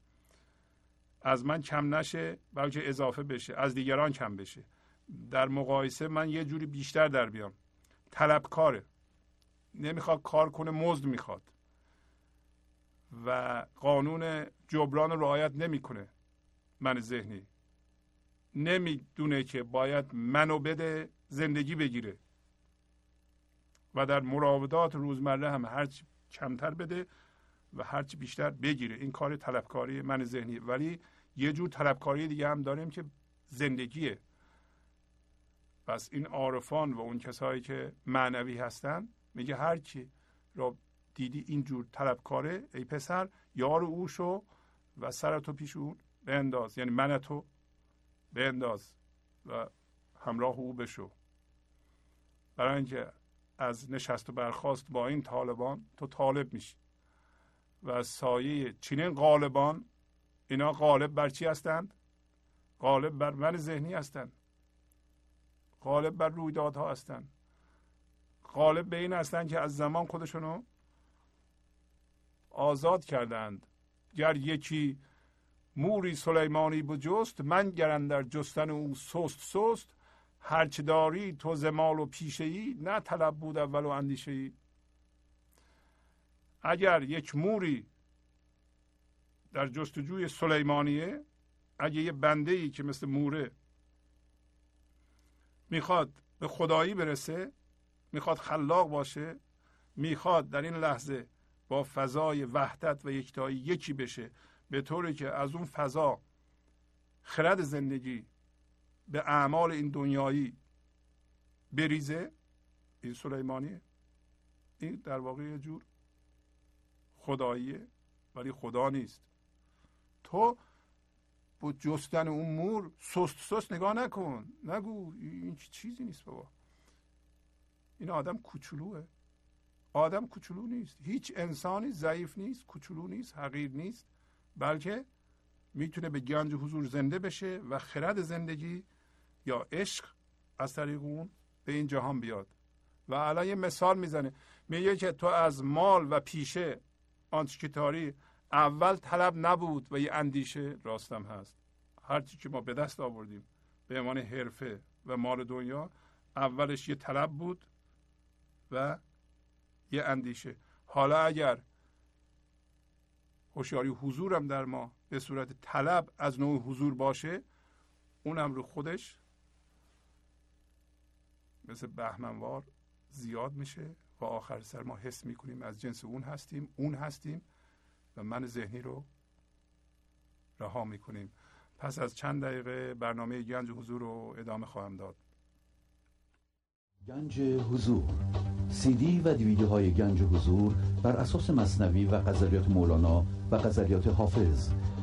از 1.21 1.45
من 1.45 1.61
کم 1.61 1.95
نشه 1.95 2.39
بلکه 2.53 2.89
اضافه 2.89 3.23
بشه. 3.23 3.55
از 3.55 3.73
دیگران 3.73 4.11
کم 4.11 4.35
بشه. 4.35 4.63
در 5.31 5.47
مقایسه 5.47 6.07
من 6.07 6.29
یه 6.29 6.45
جوری 6.45 6.65
بیشتر 6.65 7.07
در 7.07 7.29
بیام. 7.29 7.53
طلبکاره. 8.11 8.85
نمی‌خواد 9.73 10.21
کار 10.21 10.49
کنه 10.49 10.71
مزد 10.71 11.05
می‌خواد. 11.05 11.41
و 13.25 13.65
قانون 13.75 14.45
جبران 14.67 15.11
رعایت 15.11 15.51
نمی‌کنه 15.55 16.09
من 16.79 16.99
ذهنی. 16.99 17.47
نمی‌دونه 18.55 19.43
که 19.43 19.63
باید 19.63 20.13
منو 20.13 20.59
بده 20.59 21.09
زندگی 21.27 21.75
بگیره. 21.75 22.17
و 23.95 24.05
در 24.05 24.19
مراودات 24.19 24.95
روزمره 24.95 25.51
هم 25.51 25.65
هرچی 25.65 26.05
کمتر 26.31 26.73
بده 26.73 27.05
و 27.73 27.83
هرچی 27.83 28.17
بیشتر 28.17 28.49
بگیره. 28.49 28.95
این 28.95 29.11
کار 29.11 29.35
طلبکاری 29.35 30.01
من 30.01 30.23
ذهنی. 30.23 30.59
ولی 30.59 30.99
یه 31.35 31.51
جور 31.51 31.69
طلبکاری 31.69 32.27
دیگه 32.27 32.49
هم 32.49 32.63
داریم 32.63 32.89
که 32.89 33.05
زندگیه. 33.49 34.19
پس 35.87 36.09
این 36.11 36.25
عارفان 36.25 36.93
و 36.93 36.99
اون 36.99 37.19
کسایی 37.19 37.61
که 37.61 37.93
معنوی 38.05 38.57
هستن 38.57 39.07
میگه 39.33 39.55
هر 39.55 39.77
کی 39.77 40.11
را 40.55 40.77
دیدی 41.15 41.45
اینجور 41.47 41.85
طلبکاره 41.91 42.67
ای 42.73 42.85
پسر 42.85 43.29
یار 43.55 43.83
او 43.83 44.07
شو 44.07 44.43
و 44.97 45.11
سرتو 45.11 45.53
پیش 45.53 45.77
اون 45.77 45.97
بنداز 46.25 46.77
یعنی 46.77 46.91
من 46.91 47.17
تو 47.17 47.45
بنداز 48.33 48.93
و 49.45 49.69
همراه 50.19 50.55
او 50.55 50.73
بشو. 50.73 51.11
برای 52.55 52.75
اینکه 52.75 53.11
از 53.57 53.91
نشست 53.91 54.29
و 54.29 54.33
برخواست 54.33 54.85
با 54.89 55.07
این 55.07 55.21
طالبان 55.21 55.85
تو 55.97 56.07
طالب 56.07 56.53
میشی. 56.53 56.75
و 57.83 58.03
سایه 58.03 58.75
چنین 58.81 59.13
غالبان 59.13 59.85
اینا 60.47 60.71
غالب 60.71 61.13
بر 61.13 61.29
چی 61.29 61.45
هستند؟ 61.45 61.93
غالب 62.79 63.17
بر 63.17 63.31
من 63.31 63.57
ذهنی 63.57 63.93
هستند. 63.93 64.31
غالب 65.81 66.17
بر 66.17 66.29
رویدادها 66.29 66.91
هستند. 66.91 67.29
غالب 68.43 68.89
به 68.89 68.97
این 68.97 69.13
هستند 69.13 69.49
که 69.49 69.59
از 69.59 69.77
زمان 69.77 70.05
خودشونو 70.05 70.63
آزاد 72.49 73.05
کردند. 73.05 73.67
گر 74.15 74.35
یکی 74.35 74.99
موری 75.75 76.15
سلیمانی 76.15 76.81
بجست 76.81 77.41
من 77.41 77.69
گرن 77.69 78.07
در 78.07 78.23
جستن 78.23 78.69
او 78.69 78.95
سست 78.95 79.39
سست 79.39 79.96
هرچه 80.49 80.83
داری 80.83 81.33
تو 81.33 81.55
زمال 81.55 81.99
و 81.99 82.05
پیشه 82.05 82.43
ای 82.43 82.77
نه 82.79 82.99
طلب 82.99 83.35
بود 83.35 83.57
اول 83.57 83.83
و 83.83 83.87
اندیشه 83.87 84.31
ای 84.31 84.53
اگر 86.61 87.03
یک 87.03 87.35
موری 87.35 87.87
در 89.53 89.67
جستجوی 89.67 90.27
سلیمانیه 90.27 91.25
اگه 91.79 92.01
یه 92.01 92.11
بنده 92.11 92.51
ای 92.51 92.69
که 92.69 92.83
مثل 92.83 93.07
موره 93.07 93.51
می‌خواد 95.69 96.23
به 96.39 96.47
خدایی 96.47 96.93
برسه 96.93 97.51
می‌خواد 98.11 98.37
خلاق 98.37 98.89
باشه 98.89 99.39
می‌خواد 99.95 100.49
در 100.49 100.61
این 100.61 100.75
لحظه 100.75 101.27
با 101.67 101.83
فضای 101.83 102.45
وحدت 102.45 103.05
و 103.05 103.11
یکتایی 103.11 103.57
یکی 103.57 103.93
بشه 103.93 104.31
به 104.69 104.81
طوری 104.81 105.13
که 105.13 105.29
از 105.29 105.55
اون 105.55 105.65
فضا 105.65 106.21
خرد 107.21 107.61
زندگی 107.61 108.25
به 109.07 109.19
اعمال 109.19 109.71
این 109.71 109.89
دنیایی 109.89 110.57
بریزه 111.71 112.31
این 113.01 113.13
سلیمانیه. 113.13 113.81
این 114.79 114.95
در 114.95 115.19
واقع 115.19 115.43
یه 115.43 115.57
جور 115.57 115.85
خداییه 117.15 117.87
ولی 118.35 118.51
خدا 118.51 118.89
نیست. 118.89 119.21
تو 120.23 120.57
با 121.59 121.73
جستن 121.73 122.27
اون 122.27 122.55
مور 122.55 122.91
سست 122.99 123.39
سست 123.39 123.73
نگاه 123.73 123.93
نکن. 123.93 124.53
نگو 124.63 125.13
این 125.19 125.55
چیزی 125.55 126.03
نیست 126.03 126.25
بابا. 126.25 126.47
این 127.97 128.09
آدم 128.09 128.37
کوچولوه. 128.37 129.07
آدم 129.93 130.27
کوچولو 130.27 130.67
نیست. 130.67 130.97
هیچ 131.01 131.33
انسانی 131.35 131.91
ضعیف 131.91 132.37
نیست 132.37 132.65
کوچولو 132.65 133.07
نیست 133.07 133.37
حقیر 133.37 133.71
نیست. 133.71 134.07
بلکه 134.57 135.05
می‌تونه 135.73 136.09
به 136.09 136.19
گنج 136.19 136.53
حضور 136.53 136.85
زنده 136.85 137.19
بشه 137.19 137.61
و 137.69 137.79
خرد 137.79 138.21
زندگی 138.21 138.83
یا 139.47 139.67
عشق 139.71 140.05
از 140.59 140.73
طریق 140.73 141.01
اون 141.01 141.29
به 141.65 141.73
این 141.73 141.87
جهان 141.87 142.19
بیاد. 142.19 142.47
و 143.07 143.13
الان 143.13 143.47
یه 143.47 143.55
مثال 143.55 143.97
می‌زنه. 143.97 144.33
میگه 144.69 144.95
که 144.95 145.11
تو 145.11 145.27
از 145.27 145.63
مال 145.63 146.07
و 146.11 146.19
پیشه 146.19 146.81
آنچه 147.31 148.13
اول 148.51 148.95
طلب 148.95 149.33
نبود 149.35 149.87
و 149.91 149.99
یه 149.99 150.13
اندیشه 150.13 150.77
راستم 150.83 151.23
هست. 151.23 151.57
هرچی 152.03 152.37
که 152.37 152.49
ما 152.49 152.61
به 152.61 152.73
دست 152.73 152.99
آوردیم 152.99 153.47
به 153.87 153.99
عنوان 153.99 154.17
حرفه 154.17 154.81
و 155.05 155.17
مال 155.17 155.43
دنیا 155.43 155.91
اولش 156.35 156.89
یه 156.89 156.95
طلب 156.95 157.31
بود 157.31 157.65
و 158.71 158.99
یه 159.91 160.03
اندیشه. 160.03 160.55
حالا 160.85 161.19
اگر 161.19 161.61
هوشیاری 163.55 163.89
حضورم 163.89 164.47
در 164.47 164.65
ما 164.65 164.91
به 165.09 165.19
صورت 165.19 165.61
طلب 165.61 166.11
از 166.17 166.39
نوع 166.39 166.61
حضور 166.61 166.93
باشه 166.93 167.43
اونم 168.23 168.53
رو 168.53 168.63
خودش 168.63 169.19
مثل 171.69 171.87
بهمنوار 171.87 172.63
زیاد 173.09 173.53
میشه 173.53 173.95
و 174.21 174.25
آخر 174.25 174.59
سر 174.59 174.83
ما 174.83 174.95
حس 174.95 175.25
می‌کنیم 175.25 175.61
از 175.61 175.79
جنس 175.79 176.05
اون 176.05 176.23
هستیم 176.23 176.69
اون 176.75 176.95
هستیم 176.95 177.41
و 178.17 178.23
من 178.23 178.45
ذهنی 178.45 178.81
رو 178.81 179.03
رها 180.59 180.85
می‌کنیم. 180.85 181.31
پس 181.77 181.99
از 181.99 182.15
چند 182.15 182.43
دقیقه 182.43 182.93
برنامه 182.93 183.41
گنج 183.41 183.71
حضور 183.71 184.01
رو 184.01 184.35
ادامه 184.37 184.65
خواهم 184.65 184.97
داد. 184.97 185.15
گنج 187.07 187.39
حضور 187.41 188.03
سی 188.69 188.93
دی 188.93 189.19
و 189.19 189.33
دیویدیو 189.33 189.67
های 189.67 189.93
گنج 189.93 190.21
حضور 190.21 190.73
بر 191.03 191.17
اساس 191.17 191.49
مصنوی 191.49 192.05
و 192.05 192.15
قذریات 192.15 192.67
مولانا 192.67 193.25
و 193.51 193.55
قذریات 193.55 194.07
حافظ. 194.07 194.69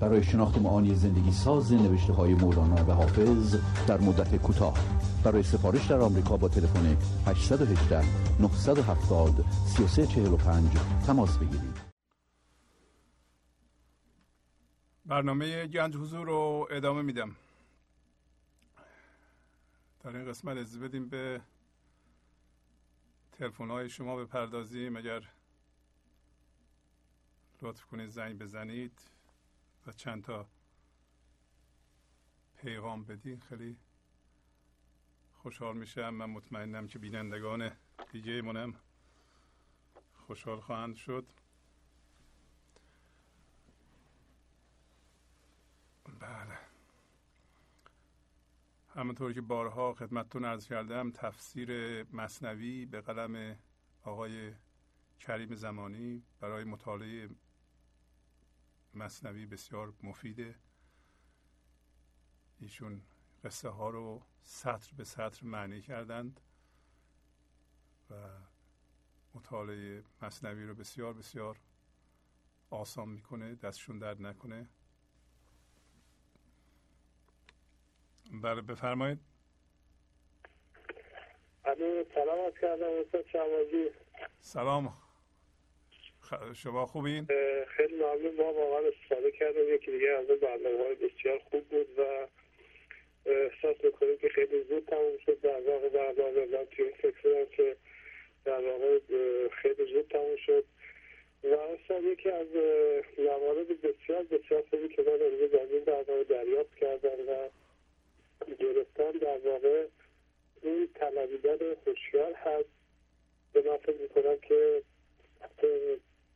برای 0.00 0.22
شناخت 0.22 0.58
معانی 0.58 0.94
زندگی 0.94 1.32
ساز 1.32 1.72
نوشته 1.72 2.12
های 2.12 2.34
مولانا 2.34 2.84
و 2.84 2.90
حافظ 2.92 3.56
در 3.86 4.00
مدت 4.00 4.36
کوتاه. 4.36 4.78
برای 5.24 5.42
سفارش 5.42 5.86
در 5.86 6.00
آمریکا 6.00 6.36
با 6.36 6.48
تلفن 6.48 6.96
818 7.26 8.40
970 8.40 9.44
3345 9.66 10.70
تماس 11.06 11.38
بگیرید. 11.38 11.80
برنامه 15.06 15.66
گنج 15.66 15.96
حضور 15.96 16.26
رو 16.26 16.68
ادامه 16.70 17.02
میدم. 17.02 17.36
در 20.04 20.16
این 20.16 20.28
قسمت 20.28 20.56
از 20.56 20.80
بدیم 20.80 21.08
به 21.08 21.40
تلفن 23.32 23.70
های 23.70 23.88
شما 23.88 24.16
بپردازیم. 24.16 24.96
اگر 24.96 25.22
لطف 27.62 27.84
کنید 27.84 28.08
زنگ 28.10 28.38
بزنید. 28.38 28.92
و 29.86 29.92
چند 29.92 30.24
تا 30.24 30.48
پیغام 32.56 33.04
بدین 33.04 33.40
خیلی 33.40 33.76
خوشحال 35.32 35.76
میشم 35.76 36.08
من 36.08 36.26
مطمئنم 36.26 36.86
که 36.86 36.98
بینندگان 36.98 37.70
دیگه 38.12 38.42
منم 38.42 38.74
خوشحال 40.14 40.60
خواهند 40.60 40.94
شد. 40.96 41.32
بله. 46.20 46.58
همونطور 48.94 49.32
که 49.32 49.40
بارها 49.40 49.94
خدمتتون 49.94 50.44
ارز 50.44 50.66
کردم 50.66 51.10
تفسیر 51.10 52.02
مصنوی 52.12 52.86
به 52.86 53.00
قلم 53.00 53.58
آقای 54.02 54.52
کریم 55.20 55.54
زمانی 55.54 56.22
برای 56.40 56.64
مطالعه 56.64 57.28
مصنوی 58.94 59.46
بسیار 59.46 59.92
مفیده. 60.02 60.54
ایشون 62.60 63.02
قصه 63.44 63.68
ها 63.68 63.90
رو 63.90 64.22
سطر 64.42 64.92
به 64.96 65.04
سطر 65.04 65.46
معنی 65.46 65.82
کردند 65.82 66.40
و 68.10 68.14
مطالعه 69.34 70.04
مصنوی 70.22 70.64
رو 70.66 70.74
بسیار 70.74 71.12
بسیار 71.12 71.60
آسان 72.70 73.08
می‌کنه 73.08 73.54
دستشون 73.54 73.98
درد 73.98 74.22
نکنه. 74.22 74.68
بله 78.32 78.60
بفرمایید. 78.60 79.20
سلام 82.14 82.52
کردم 82.60 82.86
استاد 83.04 83.24
سلام. 84.40 85.09
شما 86.54 86.86
خوبین؟ 86.86 87.26
خیلی 87.76 87.94
ممنون. 87.94 88.34
ما 88.36 88.52
واقعا 88.52 88.88
استفاده 88.88 89.30
کردم 89.30 89.74
یکی 89.74 89.90
دیگه 89.90 90.08
از 90.10 90.26
برنامه 90.26 90.84
های 90.84 90.94
بسیار 90.94 91.38
خوب 91.38 91.64
بود 91.68 91.98
و 91.98 92.26
احساس 93.26 93.84
می‌کنیم 93.84 94.18
که 94.18 94.28
خیلی 94.28 94.62
زود 94.62 94.84
تموم 94.84 95.18
شد 95.26 95.40
در 95.40 95.60
واقع 95.60 95.88
برنامه 95.88 96.46
من 96.46 96.64
توی 96.64 96.84
این 96.84 96.94
فکر 97.02 97.44
که 97.44 97.76
در 98.44 98.60
واقع 98.60 98.98
خیلی 99.48 99.92
زود 99.92 100.08
تموم 100.08 100.36
شد. 100.36 100.64
و 101.44 101.54
اصلا 101.54 101.98
یکی 101.98 102.30
از 102.30 102.46
موارد 103.18 103.80
بسیار 103.80 104.22
بسیار 104.22 104.64
خوبی 104.70 104.88
که 104.88 105.02
من 105.02 105.12
امروز 105.12 105.54
از 105.54 105.70
این 105.70 105.84
برنامه 105.84 106.24
دریافت 106.24 106.74
کردم 106.76 107.28
و 107.28 107.48
گرفتم 108.58 109.18
در 109.18 109.38
واقع 109.38 109.86
این 110.62 110.88
طلبیدن 110.94 111.74
خوشیار 111.74 112.32
هست. 112.32 112.68
به 113.52 113.62
من 113.62 113.76
فکر 113.76 113.96
می‌کنم 113.96 114.36
که 114.48 114.82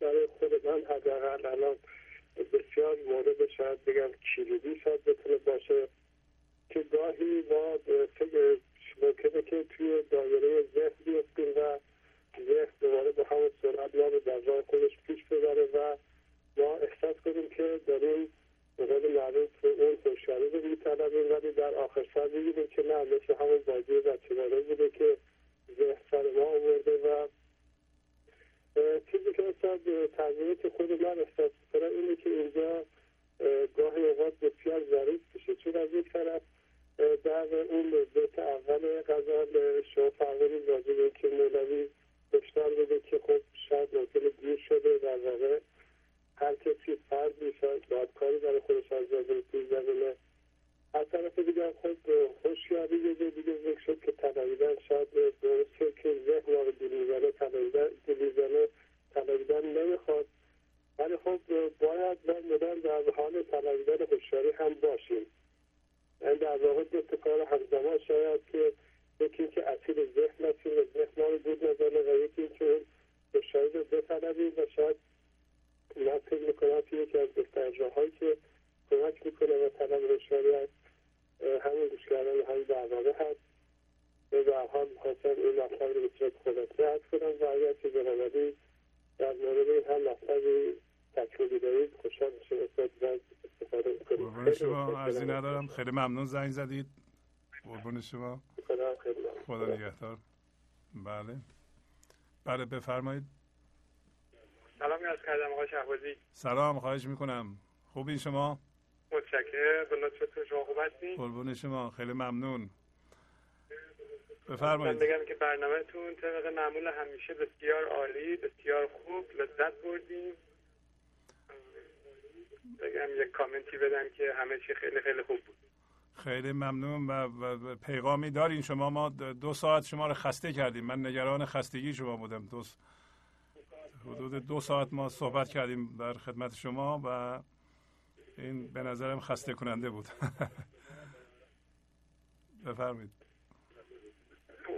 برای 0.04 0.26
خود 0.26 0.66
من 0.66 0.84
حداقل 0.84 1.46
الان 1.46 1.76
بسیار 2.52 2.96
مورد 3.06 3.48
شاید 3.56 3.84
بگم 3.84 4.10
کلیدی 4.36 4.80
شاید 4.84 5.04
بتونه 5.04 5.36
باشه 5.36 5.88
که 6.70 6.82
گاهی 6.82 7.44
ما 7.50 7.78
فکر 8.14 8.58
ممکنه 9.02 9.42
که 9.42 9.64
توی 9.70 10.02
دایره 10.10 10.62
ذهن 10.74 10.92
بیفتیم 11.04 11.48
و 11.56 11.78
ذهن 12.46 12.72
دوباره 12.80 13.12
به 13.12 13.24
همون 13.24 13.50
سرعت 13.62 13.94
ما 13.94 14.08
رو 14.08 14.20
در 14.20 14.38
راه 14.38 14.62
خودش 14.62 14.98
پیش 15.06 15.24
ببره 15.24 15.68
و 15.74 15.96
ما 16.56 16.76
احساس 16.76 17.16
کنیم 17.24 17.48
که 17.48 17.80
داریم 17.86 18.32
به 18.76 18.86
قول 18.86 19.12
معروف 19.12 19.50
اون 19.62 19.98
هوشیاری 20.06 20.50
رو 20.50 20.68
میطلبیم 20.68 21.32
ولی 21.32 21.52
در 21.52 21.74
آخر 21.74 22.06
سر 22.14 22.28
می‌بینیم 22.28 22.66
که 22.66 22.82
نه 22.82 23.04
مثل 23.04 23.34
همون 23.40 23.58
بازی 23.66 24.00
بچگانه 24.00 24.60
بوده 24.60 24.90
که 24.90 25.16
ذهن 25.78 25.96
سر 26.10 26.22
ما 26.36 26.44
آورده 26.44 26.96
و 26.96 27.28
چیزی 29.10 29.32
که 29.32 29.42
اصلا 29.48 29.78
تغییرات 30.06 30.68
خود 30.68 31.02
من 31.02 31.18
احساس 31.18 31.52
کنم 31.72 31.90
اینه 31.90 32.16
که 32.16 32.30
اینجا 32.30 32.84
گاهی 33.76 34.08
اوقات 34.08 34.32
بسیار 34.40 34.82
ظریف 34.90 35.20
بشه 35.34 35.54
چون 35.54 35.76
از 35.76 35.88
یک 35.92 36.12
طرف 36.12 36.42
در 37.24 37.54
اون 37.54 37.90
بیت 38.14 38.38
اول 38.38 39.02
غزل 39.02 39.82
شما 39.94 40.10
فرمودید 40.10 40.68
راجع 40.68 40.94
به 40.94 41.10
که 41.10 41.28
مولوی 41.28 41.88
هشدار 42.32 42.70
بده 42.70 43.00
که 43.00 43.18
خب 43.18 43.40
شاید 43.68 43.88
ممکنه 43.96 44.30
دیر 44.40 44.56
شده 44.68 44.98
در 44.98 45.18
واقع 45.18 45.60
هر 46.36 46.54
کسی 46.54 46.98
فردی 47.10 47.52
شاید 47.60 47.88
باید 47.88 48.08
کاری 48.14 48.38
برای 48.38 48.60
خودش 48.60 48.92
انجام 48.92 49.22
بده 49.22 49.42
توی 49.52 49.66
زمینه 49.66 50.14
از 50.94 51.06
طرف 51.12 51.38
دیگر 51.38 51.72
خب 51.82 51.96
هوشیاری 52.44 52.96
یه 52.96 53.14
جای 53.14 53.30
دیگه 53.30 53.54
ذکر 53.64 53.80
شد 53.80 54.00
که 54.00 54.12
تنویدن 54.12 54.74
شاید 54.88 55.08
درسته 55.42 55.92
که 56.02 56.14
ذهن 56.26 56.54
رو 56.54 56.70
دور 56.70 56.90
می‌زنه 56.90 57.30
تنویدن 57.32 57.88
تنویدن 59.14 59.66
نمی‌خواد 59.66 60.26
ولی 60.98 61.16
خب 61.16 61.40
باید 61.80 62.18
ما 62.28 62.54
مدام 62.54 62.80
در 62.80 63.10
حال 63.16 63.42
تنویدن 63.42 64.06
هوشیاری 64.10 64.50
هم 64.50 64.74
باشیم 64.74 65.26
یعنی 66.22 66.38
در 66.38 66.66
واقع 66.66 66.84
دو 66.84 67.16
کار 67.16 67.40
همزمان 67.40 67.98
شاید 67.98 68.40
که 68.52 68.72
یکی 69.20 69.42
اینکه 69.42 69.68
اسیر 69.68 69.96
ذهن 70.14 70.48
نشیم 70.48 70.72
و 70.78 70.84
ذهن 70.94 71.12
ما 71.16 71.28
رو 71.28 71.38
دور 71.38 71.54
نزنه 71.54 72.12
و 72.12 72.24
یکی 72.24 72.42
اینکه 72.42 72.64
اون 72.64 72.84
هوشیاری 73.34 73.68
رو 73.72 73.84
بطلبیم 73.84 74.52
و 74.56 74.66
شاید 74.76 74.96
من 75.96 76.18
فکر 76.18 76.46
می‌کنم 76.46 76.82
که 76.90 76.96
یکی 76.96 77.18
از 77.18 77.28
بهترین 77.28 77.90
هایی 77.96 78.10
که 78.10 78.36
کمک 78.90 79.26
می‌کنه 79.26 79.66
و 79.66 79.68
طلب 79.68 80.10
هوشیاری 80.10 80.54
هست 80.54 80.72
همین 81.60 81.88
گوش 81.88 82.06
کردن 82.10 82.42
همین 82.48 82.64
برنامه 82.64 83.12
هست 83.12 83.40
به 84.30 84.54
هر 84.54 84.66
حال 84.66 84.88
می‌خواستم 84.88 85.28
این 85.28 85.62
مطلب 85.62 85.94
رو 85.94 86.00
به 86.00 86.10
صورت 86.18 86.32
خلاصه 86.44 86.84
عرض 86.84 87.00
کنم 87.12 87.32
و 87.40 87.44
اگر 87.44 87.72
که 87.72 87.90
جنابالی 87.90 88.56
در 89.18 89.32
مورد 89.32 89.68
این 89.68 89.84
هم 89.88 90.10
مطلبی 90.10 90.74
تکمیلی 91.16 91.58
دارید 91.58 91.90
خوشحال 92.02 92.30
میشم 92.38 92.56
استفاده 93.44 93.92
قربون 94.06 95.13
عرضی 95.30 95.38
ندارم. 95.38 95.66
خیلی 95.66 95.90
ممنون 95.90 96.24
زنگ 96.24 96.50
زدید. 96.50 96.86
قربون 97.64 98.00
شما. 98.00 98.42
خدا 99.46 99.66
نگهدار. 99.66 100.18
بله. 100.94 101.36
بله 102.44 102.64
بفرمایید. 102.64 103.22
سلام 104.78 105.00
از 105.12 105.18
کردم 105.26 105.52
آقای 105.52 105.68
شهبازی. 105.68 106.16
سلام 106.32 106.80
خواهش 106.80 107.06
می‌کنم. 107.06 107.58
خوبین 107.84 108.16
شما؟ 108.16 108.58
متشکر 109.12 109.84
به 109.84 109.96
لطفتون 109.96 110.44
شما 110.44 110.64
خوب 110.64 110.76
هستین؟ 110.86 111.16
قربون 111.16 111.54
شما 111.54 111.90
خیلی 111.90 112.12
ممنون. 112.12 112.70
بفرمایید. 114.48 114.94
من 114.94 115.06
بگم 115.06 115.24
که 115.28 115.34
برنامهتون 115.34 116.14
طبق 116.14 116.46
معمول 116.46 116.86
همیشه 116.86 117.34
بسیار 117.34 117.84
عالی 117.84 118.36
بسیار 118.36 118.86
خوب 118.86 119.24
لذت 119.40 119.82
بردیم. 119.84 120.34
کامنتی 123.38 123.78
بدم 123.78 124.08
که 124.16 124.32
همه 124.36 124.58
چی 124.66 124.74
خیلی 124.74 125.00
خیلی 125.00 125.22
خوب 125.22 125.36
بود. 125.36 125.54
خیلی 126.24 126.52
ممنون 126.52 127.06
و, 127.06 127.76
پیغامی 127.76 128.30
دارین. 128.30 128.60
شما 128.60 128.90
ما 128.90 129.08
دو 129.40 129.54
ساعت 129.54 129.84
شما 129.84 130.06
رو 130.06 130.14
خسته 130.14 130.52
کردیم. 130.52 130.84
من 130.84 131.06
نگران 131.06 131.44
خستگی 131.44 131.94
شما 131.94 132.16
بودم. 132.16 132.46
دو 132.46 132.62
حدود 134.06 134.46
دو 134.46 134.60
ساعت 134.60 134.88
ما 134.92 135.08
صحبت 135.08 135.48
کردیم 135.48 135.96
در 135.96 136.12
خدمت 136.12 136.54
شما 136.54 137.02
و 137.04 137.40
این 138.38 138.72
به 138.72 138.82
نظرم 138.82 139.20
خسته 139.20 139.54
کننده 139.54 139.90
بود. 139.90 140.08
بفرمایید. 142.66 143.10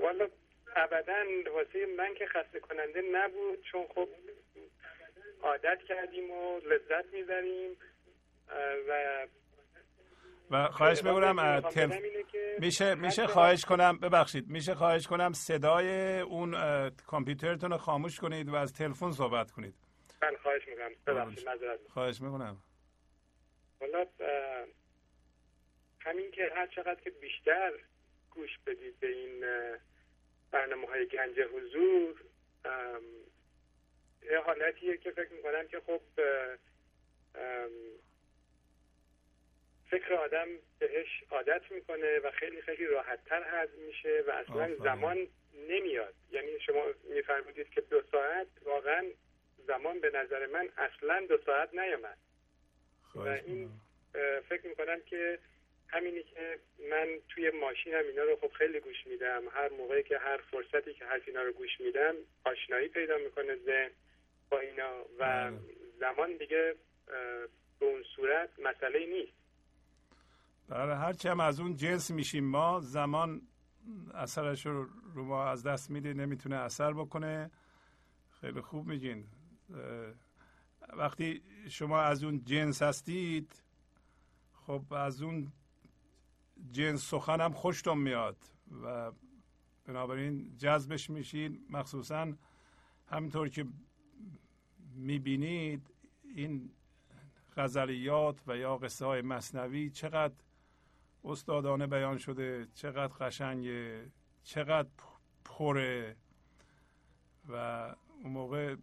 والا 0.03 0.29
ابدا 0.77 1.25
واسه 1.55 1.87
من 1.99 2.15
که 2.15 2.27
خسته 2.27 2.61
کننده 2.61 3.03
نبود 3.13 3.63
چون 3.73 3.87
خب 3.95 4.09
عادت 5.43 5.79
کردیم 5.89 6.31
و 6.31 6.59
لذت 6.59 7.13
می‌بریم. 7.13 7.77
و 8.89 9.27
و 10.51 10.69
خواهش 10.69 11.05
می‌کنم 11.05 11.61
تلف... 11.61 11.99
میشه 12.59 12.95
میشه 12.95 13.27
خواهش 13.27 13.65
کنم 13.65 13.99
ببخشید 13.99 14.49
میشه 14.49 14.75
خواهش 14.75 15.07
کنم 15.07 15.33
صدای 15.33 16.21
اون 16.21 16.51
کامپیوترتون 16.91 17.71
رو 17.71 17.77
خاموش 17.77 18.21
کنید 18.21 18.49
و 18.49 18.55
از 18.55 18.73
تلفن 18.73 19.11
صحبت 19.11 19.51
کنید. 19.51 19.75
من 20.23 20.37
خواهش 20.43 20.69
می‌کنم. 20.69 20.91
ببخشید 21.07 21.49
خواهش 21.89 22.21
می‌کنم. 22.21 22.63
حالا 23.81 24.07
همین 26.01 26.31
که 26.31 26.53
هر 26.55 26.67
چقدر 26.67 27.01
که 27.01 27.11
بیشتر 27.11 27.73
گوش 28.31 28.59
بدید 28.67 29.01
به 29.01 29.09
این 29.09 29.45
برنامه 30.51 30.87
های 30.87 31.07
گنج 31.07 31.41
حضور 31.41 32.25
یه 34.31 34.41
حالتیه 34.47 34.97
که 34.97 35.11
فکر 35.11 35.33
می‌کنم 35.33 35.69
که 35.69 35.81
خب 35.87 36.01
فکر 39.91 40.15
آدم 40.15 40.49
بهش 40.79 41.25
عادت 41.31 41.63
می‌کنه 41.71 42.19
و 42.19 42.31
خیلی 42.31 42.63
خیلی 42.63 42.87
راحتتر 42.87 43.43
هضم 43.47 43.79
میشه 43.87 44.25
و 44.27 44.31
اصلا 44.31 44.75
زمان 44.75 45.27
نمیاد. 45.69 46.15
یعنی 46.31 46.61
شما 46.61 46.85
میفرمودید 47.05 47.71
که 47.71 47.81
دو 47.81 48.03
ساعت 48.13 48.47
واقعا 48.65 49.05
زمان 49.67 50.01
به 50.01 50.11
نظر 50.11 50.47
من 50.47 50.69
اصلا 50.77 51.27
دو 51.29 51.39
ساعت 51.47 51.75
نیامد. 51.75 52.19
و 53.15 53.29
این 53.29 53.71
فکر 54.49 54.67
می‌کنم 54.67 55.01
که 55.01 55.39
همینی 55.89 56.23
که 56.23 56.59
من 56.91 57.09
توی 57.29 57.51
ماشینم 57.51 58.05
اینا 58.07 58.23
رو 58.23 58.37
خب 58.37 58.53
خیلی 58.53 58.81
گوش 58.81 59.07
میدم. 59.07 59.49
هر 59.49 59.69
موقعی 59.69 60.03
که 60.03 60.19
هر 60.19 60.37
فرصتی 60.37 60.95
که 60.95 61.05
هست 61.07 61.29
اینا 61.29 61.43
رو 61.43 61.53
گوش 61.53 61.81
میدم 61.81 62.15
آشنایی 62.45 62.89
پیدا 62.89 63.17
می‌کنه 63.19 63.57
ذهن 63.57 63.91
با 64.51 64.61
اینا 64.61 65.05
و 65.19 65.53
زمان 66.01 66.37
دیگه 66.37 66.75
به 67.81 67.87
اون 67.87 68.03
صورت 68.03 68.51
مسئله 68.59 69.07
نیست. 69.07 69.46
بله 70.69 70.97
هرچی 70.97 71.29
هم 71.29 71.41
از 71.41 71.61
اون 71.61 71.77
جنس 71.77 72.11
میشیم 72.11 72.45
ما 72.45 72.81
زمان 72.81 73.43
اثرش 74.15 74.67
رو 74.67 74.89
رو 75.15 75.25
ما 75.25 75.45
از 75.45 75.63
دست 75.63 75.91
میده 75.91 76.15
نمی‌تونه 76.15 76.57
اثر 76.57 76.93
بکنه. 76.93 77.51
خیلی 78.41 78.61
خوب 78.61 78.87
میگین. 78.87 79.27
وقتی 80.97 81.43
شما 81.69 82.01
از 82.01 82.25
اون 82.25 82.45
جنس 82.45 82.83
هستید 82.83 83.63
خب 84.53 84.93
از 84.93 85.23
اون 85.23 85.53
جنس 86.71 87.11
سخن 87.11 87.41
هم 87.41 87.53
خوشتون 87.53 87.99
میاد 87.99 88.37
و 88.83 89.13
بنابراین 89.85 90.57
جذبش 90.59 91.11
میشین. 91.11 91.67
مخصوصا 91.71 92.33
همینطور 93.11 93.49
که 93.49 93.67
می‌بینید 94.95 95.95
این 96.35 96.71
غزلیات 97.57 98.43
و 98.47 98.57
یا 98.57 98.77
قصه 98.77 99.07
های 99.07 99.23
مصنوی 99.23 99.91
چقدر 99.91 100.35
استادانه 101.25 101.87
بیان 101.87 102.19
شده. 102.19 102.67
چقدر 102.75 103.13
قشنگه. 103.21 104.07
چقدر 104.45 104.89
پره. 105.45 106.17
و 107.49 107.55
اون 108.23 108.33
موقع 108.33 108.75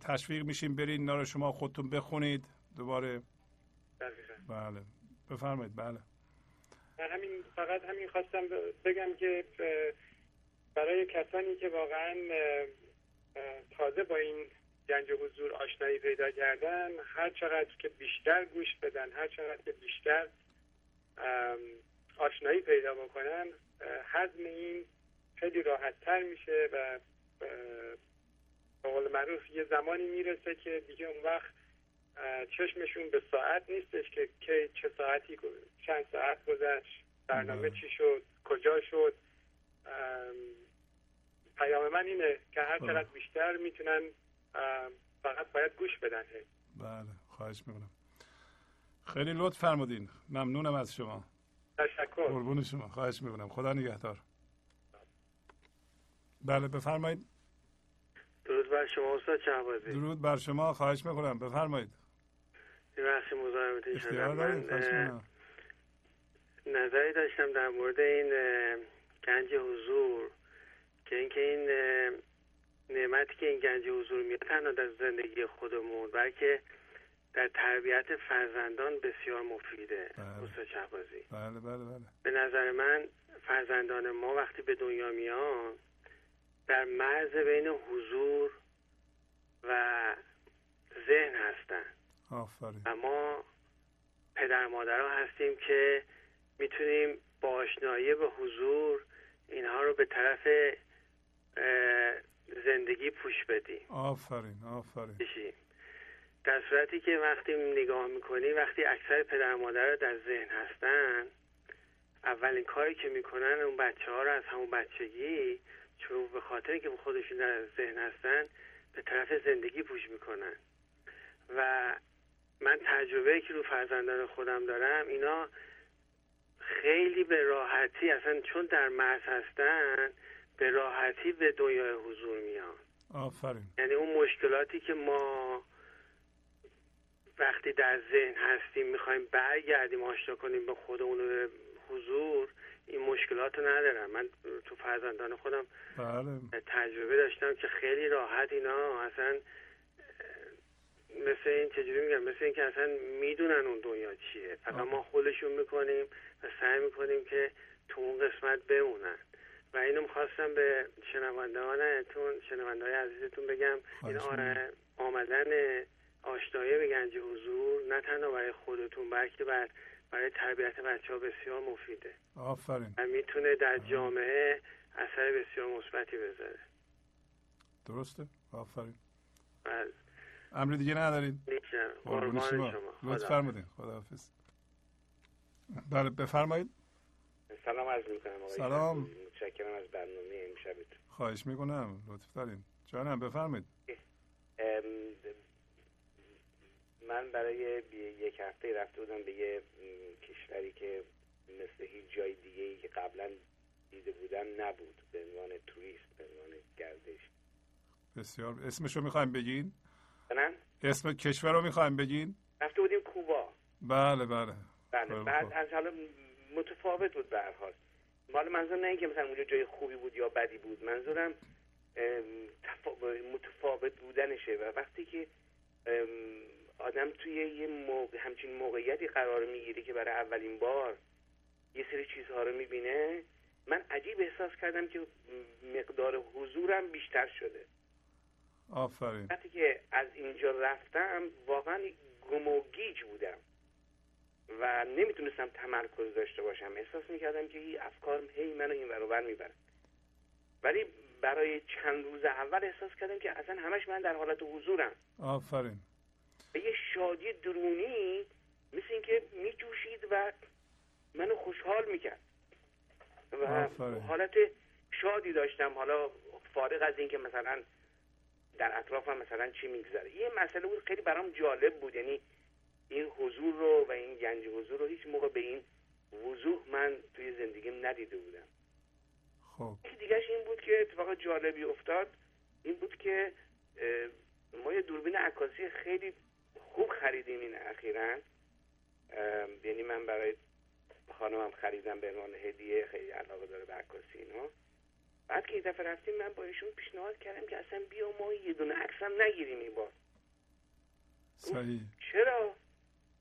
تشویق 0.00 0.44
میشیم 0.44 0.76
برید 0.76 1.00
اینا 1.00 1.16
رو 1.16 1.24
شما 1.24 1.52
خودتون 1.52 1.90
بخونید. 1.90 2.44
دوباره. 2.76 3.22
بله. 4.48 4.82
بفرمایید. 5.30 5.76
بله. 5.76 5.98
همین 6.98 7.44
فقط 7.56 7.84
همین 7.84 8.08
خواستم 8.08 8.40
بگم 8.84 9.16
که 9.18 9.44
برای 10.74 11.06
کسانی 11.06 11.56
که 11.56 11.68
واقعا 11.68 12.14
تازه 13.78 14.04
با 14.04 14.16
این 14.16 14.46
گنج 14.88 15.10
حضور 15.10 15.52
آشنایی 15.52 15.98
پیدا 15.98 16.30
کردن 16.30 16.90
هر 17.04 17.30
چقدر 17.30 17.68
که 17.78 17.88
بیشتر 17.88 18.44
گوش 18.44 18.76
بدن 18.82 19.12
هر 19.12 19.28
چقدر 19.28 19.62
که 19.64 19.72
بیشتر 19.72 20.28
آشنایی 22.16 22.60
پیدا 22.60 22.94
بکنن 22.94 23.46
حزم 24.12 24.44
این 24.44 24.84
خیلی 25.36 25.62
راحت 25.62 26.00
تر 26.00 26.22
میشه 26.22 26.68
و 26.72 26.98
به 27.38 27.58
قول 28.82 29.12
معروف 29.12 29.50
یه 29.50 29.64
زمانی 29.64 30.06
می‌رسه 30.06 30.54
که 30.54 30.82
دیگه 30.86 31.06
اون 31.06 31.24
وقت 31.24 31.50
چشمشون 32.56 33.10
به 33.10 33.22
ساعت 33.30 33.62
نیستش 33.70 34.10
که 34.10 34.28
که 34.40 34.70
چه 34.82 34.90
ساعتی 34.96 35.38
چند 35.86 36.04
ساعت 36.12 36.44
گذشت 36.44 37.04
برنامه 37.26 37.70
چی 37.70 37.88
شد 37.96 38.22
کجا 38.44 38.80
شد. 38.80 39.14
پیام 41.56 41.92
من 41.92 42.06
اینه 42.06 42.38
که 42.52 42.60
هر 42.60 42.78
چقدر 42.78 43.04
بیشتر 43.04 43.56
می‌تونن 43.56 44.02
فقط 45.22 45.52
باید 45.52 45.72
گوش 45.76 45.98
بدن 45.98 46.24
بله 46.76 47.06
خواهش 47.28 47.62
می‌کنم. 47.66 47.90
خیلی 49.12 49.32
لطف 49.32 49.58
فرمودین. 49.58 50.08
ممنونم 50.28 50.74
از 50.74 50.94
شما. 50.94 51.24
تشکر. 51.78 52.26
قربون 52.28 52.62
شما. 52.62 52.88
خواهش 52.88 53.22
می‌کنم. 53.22 53.48
خدا 53.48 53.72
نگهدار. 53.72 54.18
بله 56.44 56.68
بفرمایید. 56.68 57.26
درود 58.44 58.70
بر 58.70 58.86
شما 58.86 59.14
استاد 59.14 59.40
شهبازی. 59.40 59.92
درود 59.92 60.20
بر 60.20 60.36
شما. 60.36 60.72
خواهش 60.72 61.06
می‌کنم. 61.06 61.38
بفرمایید. 61.38 61.90
بخش 62.96 63.32
مزاحمتون 63.32 63.98
شدم 63.98 64.32
من 64.32 64.64
نظری 66.66 67.12
داشتم 67.12 67.52
در 67.52 67.68
مورد 67.68 68.00
این 68.00 68.32
گنج 69.26 69.54
حضور 69.54 70.30
که 71.06 71.16
اینکه 71.16 71.40
این 71.40 71.70
نعمتی 72.90 73.34
که 73.40 73.46
این 73.46 73.60
گنج 73.60 73.88
حضور 73.88 74.22
میاد 74.22 74.38
تنها 74.38 74.72
در 74.72 74.88
زندگی 74.98 75.46
خودمون 75.46 76.10
بلکه 76.10 76.60
در 77.38 77.48
تربیت 77.48 78.16
فرزندان 78.16 78.92
بسیار 78.98 79.42
مفیده 79.42 80.10
بله. 80.16 80.26
استاد 80.26 80.66
شهبازی. 80.66 81.22
بله 81.30 81.60
بله 81.60 81.84
بله. 81.84 82.04
به 82.22 82.30
نظر 82.30 82.70
من 82.70 83.04
فرزندان 83.46 84.10
ما 84.10 84.34
وقتی 84.34 84.62
به 84.62 84.74
دنیا 84.74 85.12
میان 85.12 85.72
در 86.68 86.84
مرز 86.84 87.30
بین 87.30 87.66
حضور 87.66 88.50
و 89.64 90.14
ذهن 91.06 91.34
هستن. 91.34 91.84
آفرین. 92.30 92.82
و 92.86 92.96
ما 92.96 93.44
پدر 94.36 94.66
مادرها 94.66 95.08
هستیم 95.08 95.56
که 95.66 96.02
می‌تونیم 96.58 97.18
با 97.40 97.48
آشنایی 97.48 98.14
به 98.14 98.26
حضور 98.26 99.04
اینها 99.48 99.82
رو 99.82 99.94
به 99.94 100.04
طرف 100.04 100.48
زندگی 102.64 103.10
پوش 103.10 103.44
بدیم. 103.48 103.86
آفرین 103.88 104.64
آفرین. 104.64 105.16
در 106.44 106.62
صورتی 106.70 107.00
که 107.00 107.18
وقتی 107.18 107.54
نگاه 107.54 108.06
می‌کنی 108.06 108.52
وقتی 108.52 108.84
اکثر 108.84 109.22
پدر 109.22 109.54
مادر 109.54 109.96
در 109.96 110.16
ذهن 110.18 110.48
هستن 110.48 111.26
اولین 112.24 112.64
کاری 112.64 112.94
که 112.94 113.08
می‌کنن 113.08 113.60
اون 113.60 113.76
بچه 113.76 114.10
ها 114.10 114.22
رو 114.22 114.30
از 114.30 114.44
همون 114.44 114.70
بچگی 114.70 115.60
چون 115.98 116.26
به 116.26 116.40
خاطر 116.40 116.78
که 116.78 116.90
خودشون 117.04 117.38
در 117.38 117.66
ذهن 117.76 117.98
هستن 117.98 118.44
به 118.94 119.02
طرف 119.02 119.44
زندگی 119.44 119.82
پوش 119.82 120.10
می‌کنن. 120.10 120.52
و 121.56 121.94
من 122.60 122.78
تجربه 122.86 123.40
که 123.40 123.54
رو 123.54 123.62
فرزندان 123.62 124.26
خودم 124.26 124.66
دارم 124.66 125.08
اینا 125.08 125.48
خیلی 126.58 127.24
به 127.24 127.42
راحتی 127.42 128.10
اصلا 128.10 128.40
چون 128.40 128.66
در 128.66 128.88
مرز 128.88 129.22
هستن 129.22 130.12
به 130.56 130.70
راحتی 130.70 131.32
به 131.32 131.52
دنیای 131.52 131.92
حضور 131.92 132.38
میان. 132.38 132.74
آفرین. 133.14 133.62
یعنی 133.78 133.94
اون 133.94 134.22
مشکلاتی 134.22 134.80
که 134.80 134.94
ما 134.94 135.62
وقتی 137.38 137.72
در 137.72 138.00
ذهن 138.12 138.34
هستیم 138.34 138.86
می‌خوایم 138.86 139.26
برگردیم 139.32 140.02
آشنا 140.02 140.36
کنیم 140.36 140.66
به 140.66 140.74
خودمون 140.74 141.18
به 141.18 141.48
حضور 141.88 142.48
این 142.86 143.00
مشکلات 143.00 143.58
رو 143.58 143.68
ندارم. 143.68 144.10
من 144.10 144.28
تو 144.64 144.74
فرزندان 144.76 145.36
خودم 145.36 145.66
بله. 145.98 146.62
تجربه 146.66 147.16
داشتم 147.16 147.54
که 147.54 147.68
خیلی 147.68 148.08
راحت 148.08 148.52
اینا 148.52 149.00
اصلا 149.00 149.38
مثل 151.16 151.50
این 151.50 151.68
چجوری 151.68 152.00
میگم؟ 152.00 152.22
مثل 152.22 152.44
این 152.44 152.54
که 152.54 152.64
اصلا 152.64 152.86
می‌دونن 153.20 153.66
اون 153.66 153.80
دنیا 153.80 154.14
چیه. 154.14 154.56
فقط 154.64 154.74
ما 154.74 155.02
خودشون 155.02 155.52
می‌کنیم 155.52 156.06
و 156.42 156.46
سعی 156.60 156.80
می‌کنیم 156.80 157.24
که 157.24 157.50
تو 157.88 158.00
اون 158.00 158.28
قسمت 158.28 158.62
بمونن. 158.62 159.18
و 159.74 159.78
اینو 159.78 160.00
می‌خواستم 160.00 160.54
به 160.54 160.86
شنوندهانتون 161.12 162.40
شنونده 162.48 162.84
های 162.84 162.94
عزیزتون 162.94 163.46
بگم. 163.46 163.78
این 164.04 164.18
آمدن 164.96 165.82
آشنایی 166.22 166.78
به 166.78 166.88
گنج 166.88 167.16
حضور 167.16 167.82
نه 167.88 168.00
تنها 168.00 168.30
برای 168.30 168.52
خودتون 168.52 169.10
بلکه 169.10 169.44
بر 169.44 169.68
برای 170.10 170.30
تربیت 170.30 170.80
بچه 170.80 171.12
ها 171.12 171.18
بسیار 171.18 171.60
مفیده. 171.72 172.14
آفرین. 172.36 172.94
و 172.98 173.06
می‌تونه 173.06 173.56
در 173.56 173.78
جامعه 173.78 174.60
اثر 174.94 175.32
بسیار 175.32 175.78
مثبتی 175.78 176.16
بذاره. 176.16 176.58
درسته؟ 177.86 178.26
آفرین. 178.52 178.94
بله. 179.64 179.92
امر 180.52 180.76
دیگه 180.76 180.94
ندارید 180.94 181.34
قربان 182.04 182.50
شما. 182.50 182.72
لطف 183.02 183.28
فرمودین. 183.28 183.64
خداحافظ. 183.76 184.30
بله 185.90 186.10
بفرمایید. 186.10 186.70
سلام 187.64 187.88
عرض 187.88 188.08
می‌کنم 188.08 188.48
سلام. 188.48 188.98
متشکرم 189.26 189.74
از 189.74 189.88
برنامه 189.88 190.46
امشبتون. 190.50 190.98
خواهش 191.08 191.46
می‌کنم. 191.46 192.02
لطف 192.08 192.32
دارین. 192.34 192.64
جانم 192.86 193.20
بفرمایید. 193.20 193.66
من 197.28 197.32
برای 197.32 197.82
یک 198.18 198.40
هفته 198.40 198.74
رفته 198.74 199.00
بودم 199.00 199.22
به 199.22 199.32
یه 199.32 199.62
کشوری 200.22 200.72
که 200.72 201.02
مثل 201.48 201.84
هیچ 201.84 202.04
جای 202.16 202.34
دیگه 202.34 202.62
ای 202.62 202.76
که 202.76 202.88
قبلا 202.88 203.30
دیده 203.90 204.12
بودم 204.12 204.46
نبود. 204.56 204.94
به 205.12 205.24
عنوان 205.24 205.50
توریست 205.66 206.16
به 206.18 206.24
عنوان 206.24 206.50
گردش. 206.76 207.20
بسیار. 208.16 208.54
اسمش 208.66 208.96
رو 208.96 209.02
می‌خوایم 209.02 209.32
بگین؟ 209.32 209.72
من؟ 210.36 210.54
اسم 210.82 211.12
کشور 211.12 211.52
رو 211.52 211.62
می‌خوایم 211.62 211.96
بگین؟ 211.96 212.34
رفته 212.60 212.80
بودیم 212.80 213.00
کوبا. 213.00 213.52
بله 213.82 214.26
بله. 214.26 214.54
بله 214.90 215.24
بعد 215.24 215.52
از 215.52 215.68
حالا 215.72 215.92
متفاوت 216.56 217.14
بود 217.14 217.30
به 217.30 217.38
هر 217.38 217.52
حال. 217.52 217.72
مال 218.28 218.48
منظور 218.48 218.76
نه 218.76 218.86
اینکه 218.86 219.06
مثلا 219.06 219.26
اونجا 219.26 219.44
جای 219.44 219.64
خوبی 219.64 219.96
بود 219.96 220.16
یا 220.16 220.28
بدی 220.28 220.58
بود. 220.58 220.84
منظورم 220.84 221.34
متفاوت 223.32 223.92
بودنشه. 223.92 224.56
و 224.56 224.72
وقتی 224.76 225.04
که 225.04 225.26
آدم 226.78 227.10
توی 227.10 227.32
یه 227.32 227.66
موقع 227.66 228.18
همچین 228.18 228.56
موقعیتی 228.56 229.06
قرار 229.06 229.44
می‌گیره 229.44 229.82
که 229.82 229.92
برای 229.92 230.14
اولین 230.14 230.58
بار 230.58 230.96
یه 231.74 231.86
سری 231.90 232.06
چیزها 232.06 232.42
رو 232.42 232.52
می‌بینه. 232.52 233.22
من 233.66 233.84
عجیب 233.90 234.20
احساس 234.20 234.50
کردم 234.60 234.88
که 234.88 235.00
مقدار 235.74 236.16
حضورم 236.16 236.88
بیشتر 236.88 237.26
شده. 237.26 237.64
آفرین. 238.72 239.26
وقتی 239.30 239.48
که 239.48 239.80
از 239.92 240.06
اینجا 240.14 240.50
رفتم 240.50 241.22
واقعا 241.46 241.80
گموگیج 242.30 243.02
بودم 243.02 243.38
و 244.60 244.84
نمی‌تونستم 244.84 245.48
تمرکز 245.48 246.14
داشته 246.14 246.42
باشم. 246.42 246.72
احساس 246.76 247.10
می‌کردم 247.10 247.48
که 247.48 247.58
این 247.58 247.80
افکار 247.80 248.22
هی 248.34 248.54
منو 248.54 248.72
این 248.72 248.88
برابر 248.88 249.20
می‌برن 249.20 249.54
ولی 250.62 250.86
برای 251.20 251.60
چند 251.60 252.04
روز 252.04 252.24
اول 252.24 252.64
احساس 252.64 252.90
کردم 253.00 253.18
که 253.18 253.30
اصلا 253.38 253.56
همش 253.60 253.88
من 253.88 254.00
در 254.00 254.14
حالت 254.14 254.42
حضورم. 254.42 254.92
آفرین. 255.22 255.76
به 256.52 256.60
یه 256.64 256.74
شادی 256.94 257.32
درونی 257.32 258.24
مثل 258.72 258.86
اینکه 258.90 259.22
میجوشید 259.32 260.06
و 260.10 260.32
منو 261.14 261.36
خوشحال 261.36 261.84
می‌کرد. 261.92 262.20
و 263.32 263.68
حالت 264.00 264.34
شادی 264.90 265.32
داشتم. 265.32 265.72
حالا 265.74 266.10
فارغ 266.54 266.82
از 266.82 266.98
اینکه 266.98 267.18
مثلا 267.18 267.62
در 268.58 268.78
اطرافم 268.78 269.18
مثلا 269.18 269.50
چی 269.50 269.66
میگذره. 269.66 270.16
یه 270.16 270.30
مسئله 270.36 270.66
بود 270.66 270.84
خیلی 270.84 271.02
برام 271.02 271.30
جالب 271.30 271.80
بود. 271.80 271.94
یعنی 271.94 272.20
این 272.88 273.04
حضور 273.04 273.54
رو 273.54 273.84
و 273.88 273.92
این 273.92 274.14
گنج 274.14 274.46
حضور 274.46 274.78
رو 274.78 274.86
هیچ 274.86 275.06
موقع 275.06 275.28
به 275.28 275.40
این 275.40 275.62
وضوح 276.24 276.68
من 276.72 276.96
توی 277.14 277.32
زندگیم 277.32 277.86
ندیده 277.86 278.16
بودم. 278.16 278.48
خب. 279.58 279.76
دیگهش 279.98 280.30
این 280.30 280.44
بود 280.44 280.60
که 280.60 280.80
اتفاق 280.80 281.14
جالبی 281.14 281.64
افتاد. 281.64 282.08
این 282.62 282.74
بود 282.74 282.96
که 282.96 283.32
ما 284.64 284.72
یه 284.72 284.82
دوربین 284.82 285.16
عکاسی 285.16 285.68
خیلی 285.68 286.12
خوب 286.78 286.90
خریدیم 286.90 287.40
این 287.40 287.54
اخیرا؟ 287.54 288.18
یعنی 289.64 289.82
من 289.82 290.06
برای 290.06 290.36
خانمم 291.18 291.50
خریدم 291.50 292.00
به 292.00 292.10
عنوان 292.10 292.34
هدیه 292.34 292.86
خیلی 292.86 293.10
علاقه 293.10 293.46
داره 293.46 293.64
به 293.64 293.72
عکاسی 293.72 294.18
اینا. 294.18 294.48
بعد 295.28 295.46
که 295.46 295.54
این 295.54 295.62
دفعه 295.62 295.86
رفتیم 295.86 296.18
من 296.18 296.28
با 296.28 296.44
ایشون 296.44 296.68
پیشنهاد 296.70 297.18
کردم 297.18 297.46
که 297.46 297.56
اصلا 297.56 297.80
بیا 297.90 298.12
ما 298.18 298.32
یه 298.32 298.52
دونه 298.52 298.74
عکس 298.74 298.94
هم 299.02 299.22
نگیریم 299.22 299.58
این 299.58 299.74
بار. 299.74 299.90
صحیح. 301.36 301.80
چرا؟ 302.12 302.54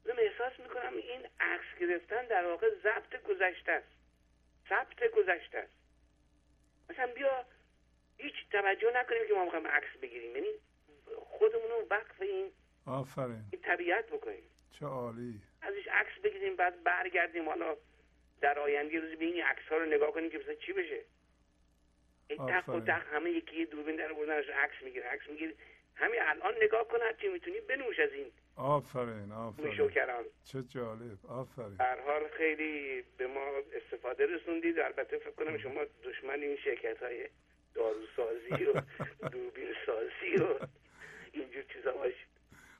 من 0.06 0.20
احساس 0.20 0.60
می‌کنم 0.60 0.94
این 0.98 1.28
عکس 1.40 1.80
گرفتن 1.80 2.26
در 2.26 2.46
واقع 2.46 2.70
ضبط 2.84 3.24
گذشته 3.24 3.72
است. 3.72 3.88
ثبت 4.70 5.12
گذشته 5.12 5.58
است. 5.58 5.74
مثلا 6.90 7.14
بیا 7.14 7.46
هیچ 8.18 8.36
توجه 8.52 8.92
نکنیم 8.92 9.28
که 9.28 9.34
ما 9.34 9.44
می‌خوایم 9.44 9.68
عکس 9.68 9.98
بگیریم. 10.02 10.36
یعنی 10.36 10.52
خودمون 11.18 11.70
رو 11.70 11.88
وقف 11.90 12.22
این 12.22 12.52
آفرین. 12.88 13.44
این 13.52 13.62
طبیعت 13.62 14.06
بکنیم. 14.10 14.44
چه 14.72 14.86
عالی. 14.86 15.42
ازش 15.62 15.88
عکس 15.88 16.20
بگیریم 16.24 16.56
بعد 16.56 16.84
برگردیم. 16.84 17.50
حالا 17.50 17.76
در 18.42 18.60
آینده 18.60 19.00
روزی 19.00 19.16
به 19.16 19.26
این 19.26 19.44
عکس 19.44 19.64
ها 19.72 19.78
رو 19.78 19.86
نگاه 19.86 20.12
کنیم 20.12 20.30
که 20.30 20.38
مثلا 20.38 20.56
چی 20.56 20.74
بشه. 20.74 21.02
این 22.28 22.48
تق 22.48 22.70
و 22.70 22.80
تق 22.80 23.14
همه 23.14 23.32
یکی 23.32 23.66
دوربین 23.66 23.96
در 23.96 24.14
بردن 24.14 24.34
عکس 24.34 24.84
می‌گیره. 24.84 25.06
عکس 25.06 25.30
می‌گیره. 25.30 25.54
همین 25.96 26.22
الان 26.22 26.54
نگاه 26.62 26.88
کن 26.88 26.98
چی 27.22 27.28
می‌تونی 27.28 27.60
بنوش 27.60 28.00
از 28.00 28.12
این. 28.12 28.32
آفرین 28.56 29.32
آفرین. 29.32 29.76
شوکران 29.76 30.26
چه 30.44 30.64
جالب. 30.64 31.26
آفرین. 31.30 31.76
در 31.76 32.00
حال 32.02 32.28
خیلی 32.28 33.04
به 33.18 33.28
ما 33.28 33.46
استفاده 33.74 34.26
رسوندید. 34.26 34.80
البته 34.80 35.18
فکر 35.18 35.32
کنم 35.32 35.58
شما 35.58 35.82
دشمن 36.04 36.42
این 36.42 36.58
شرکت 36.58 37.04
های 37.04 37.30
داروسازی 37.74 38.64
و 38.66 38.74
دوربین 39.32 39.74
سازی 39.86 40.36
و 40.36 40.68
اینجور 41.32 41.64
چیزا 41.74 41.92
باشید. 41.92 42.37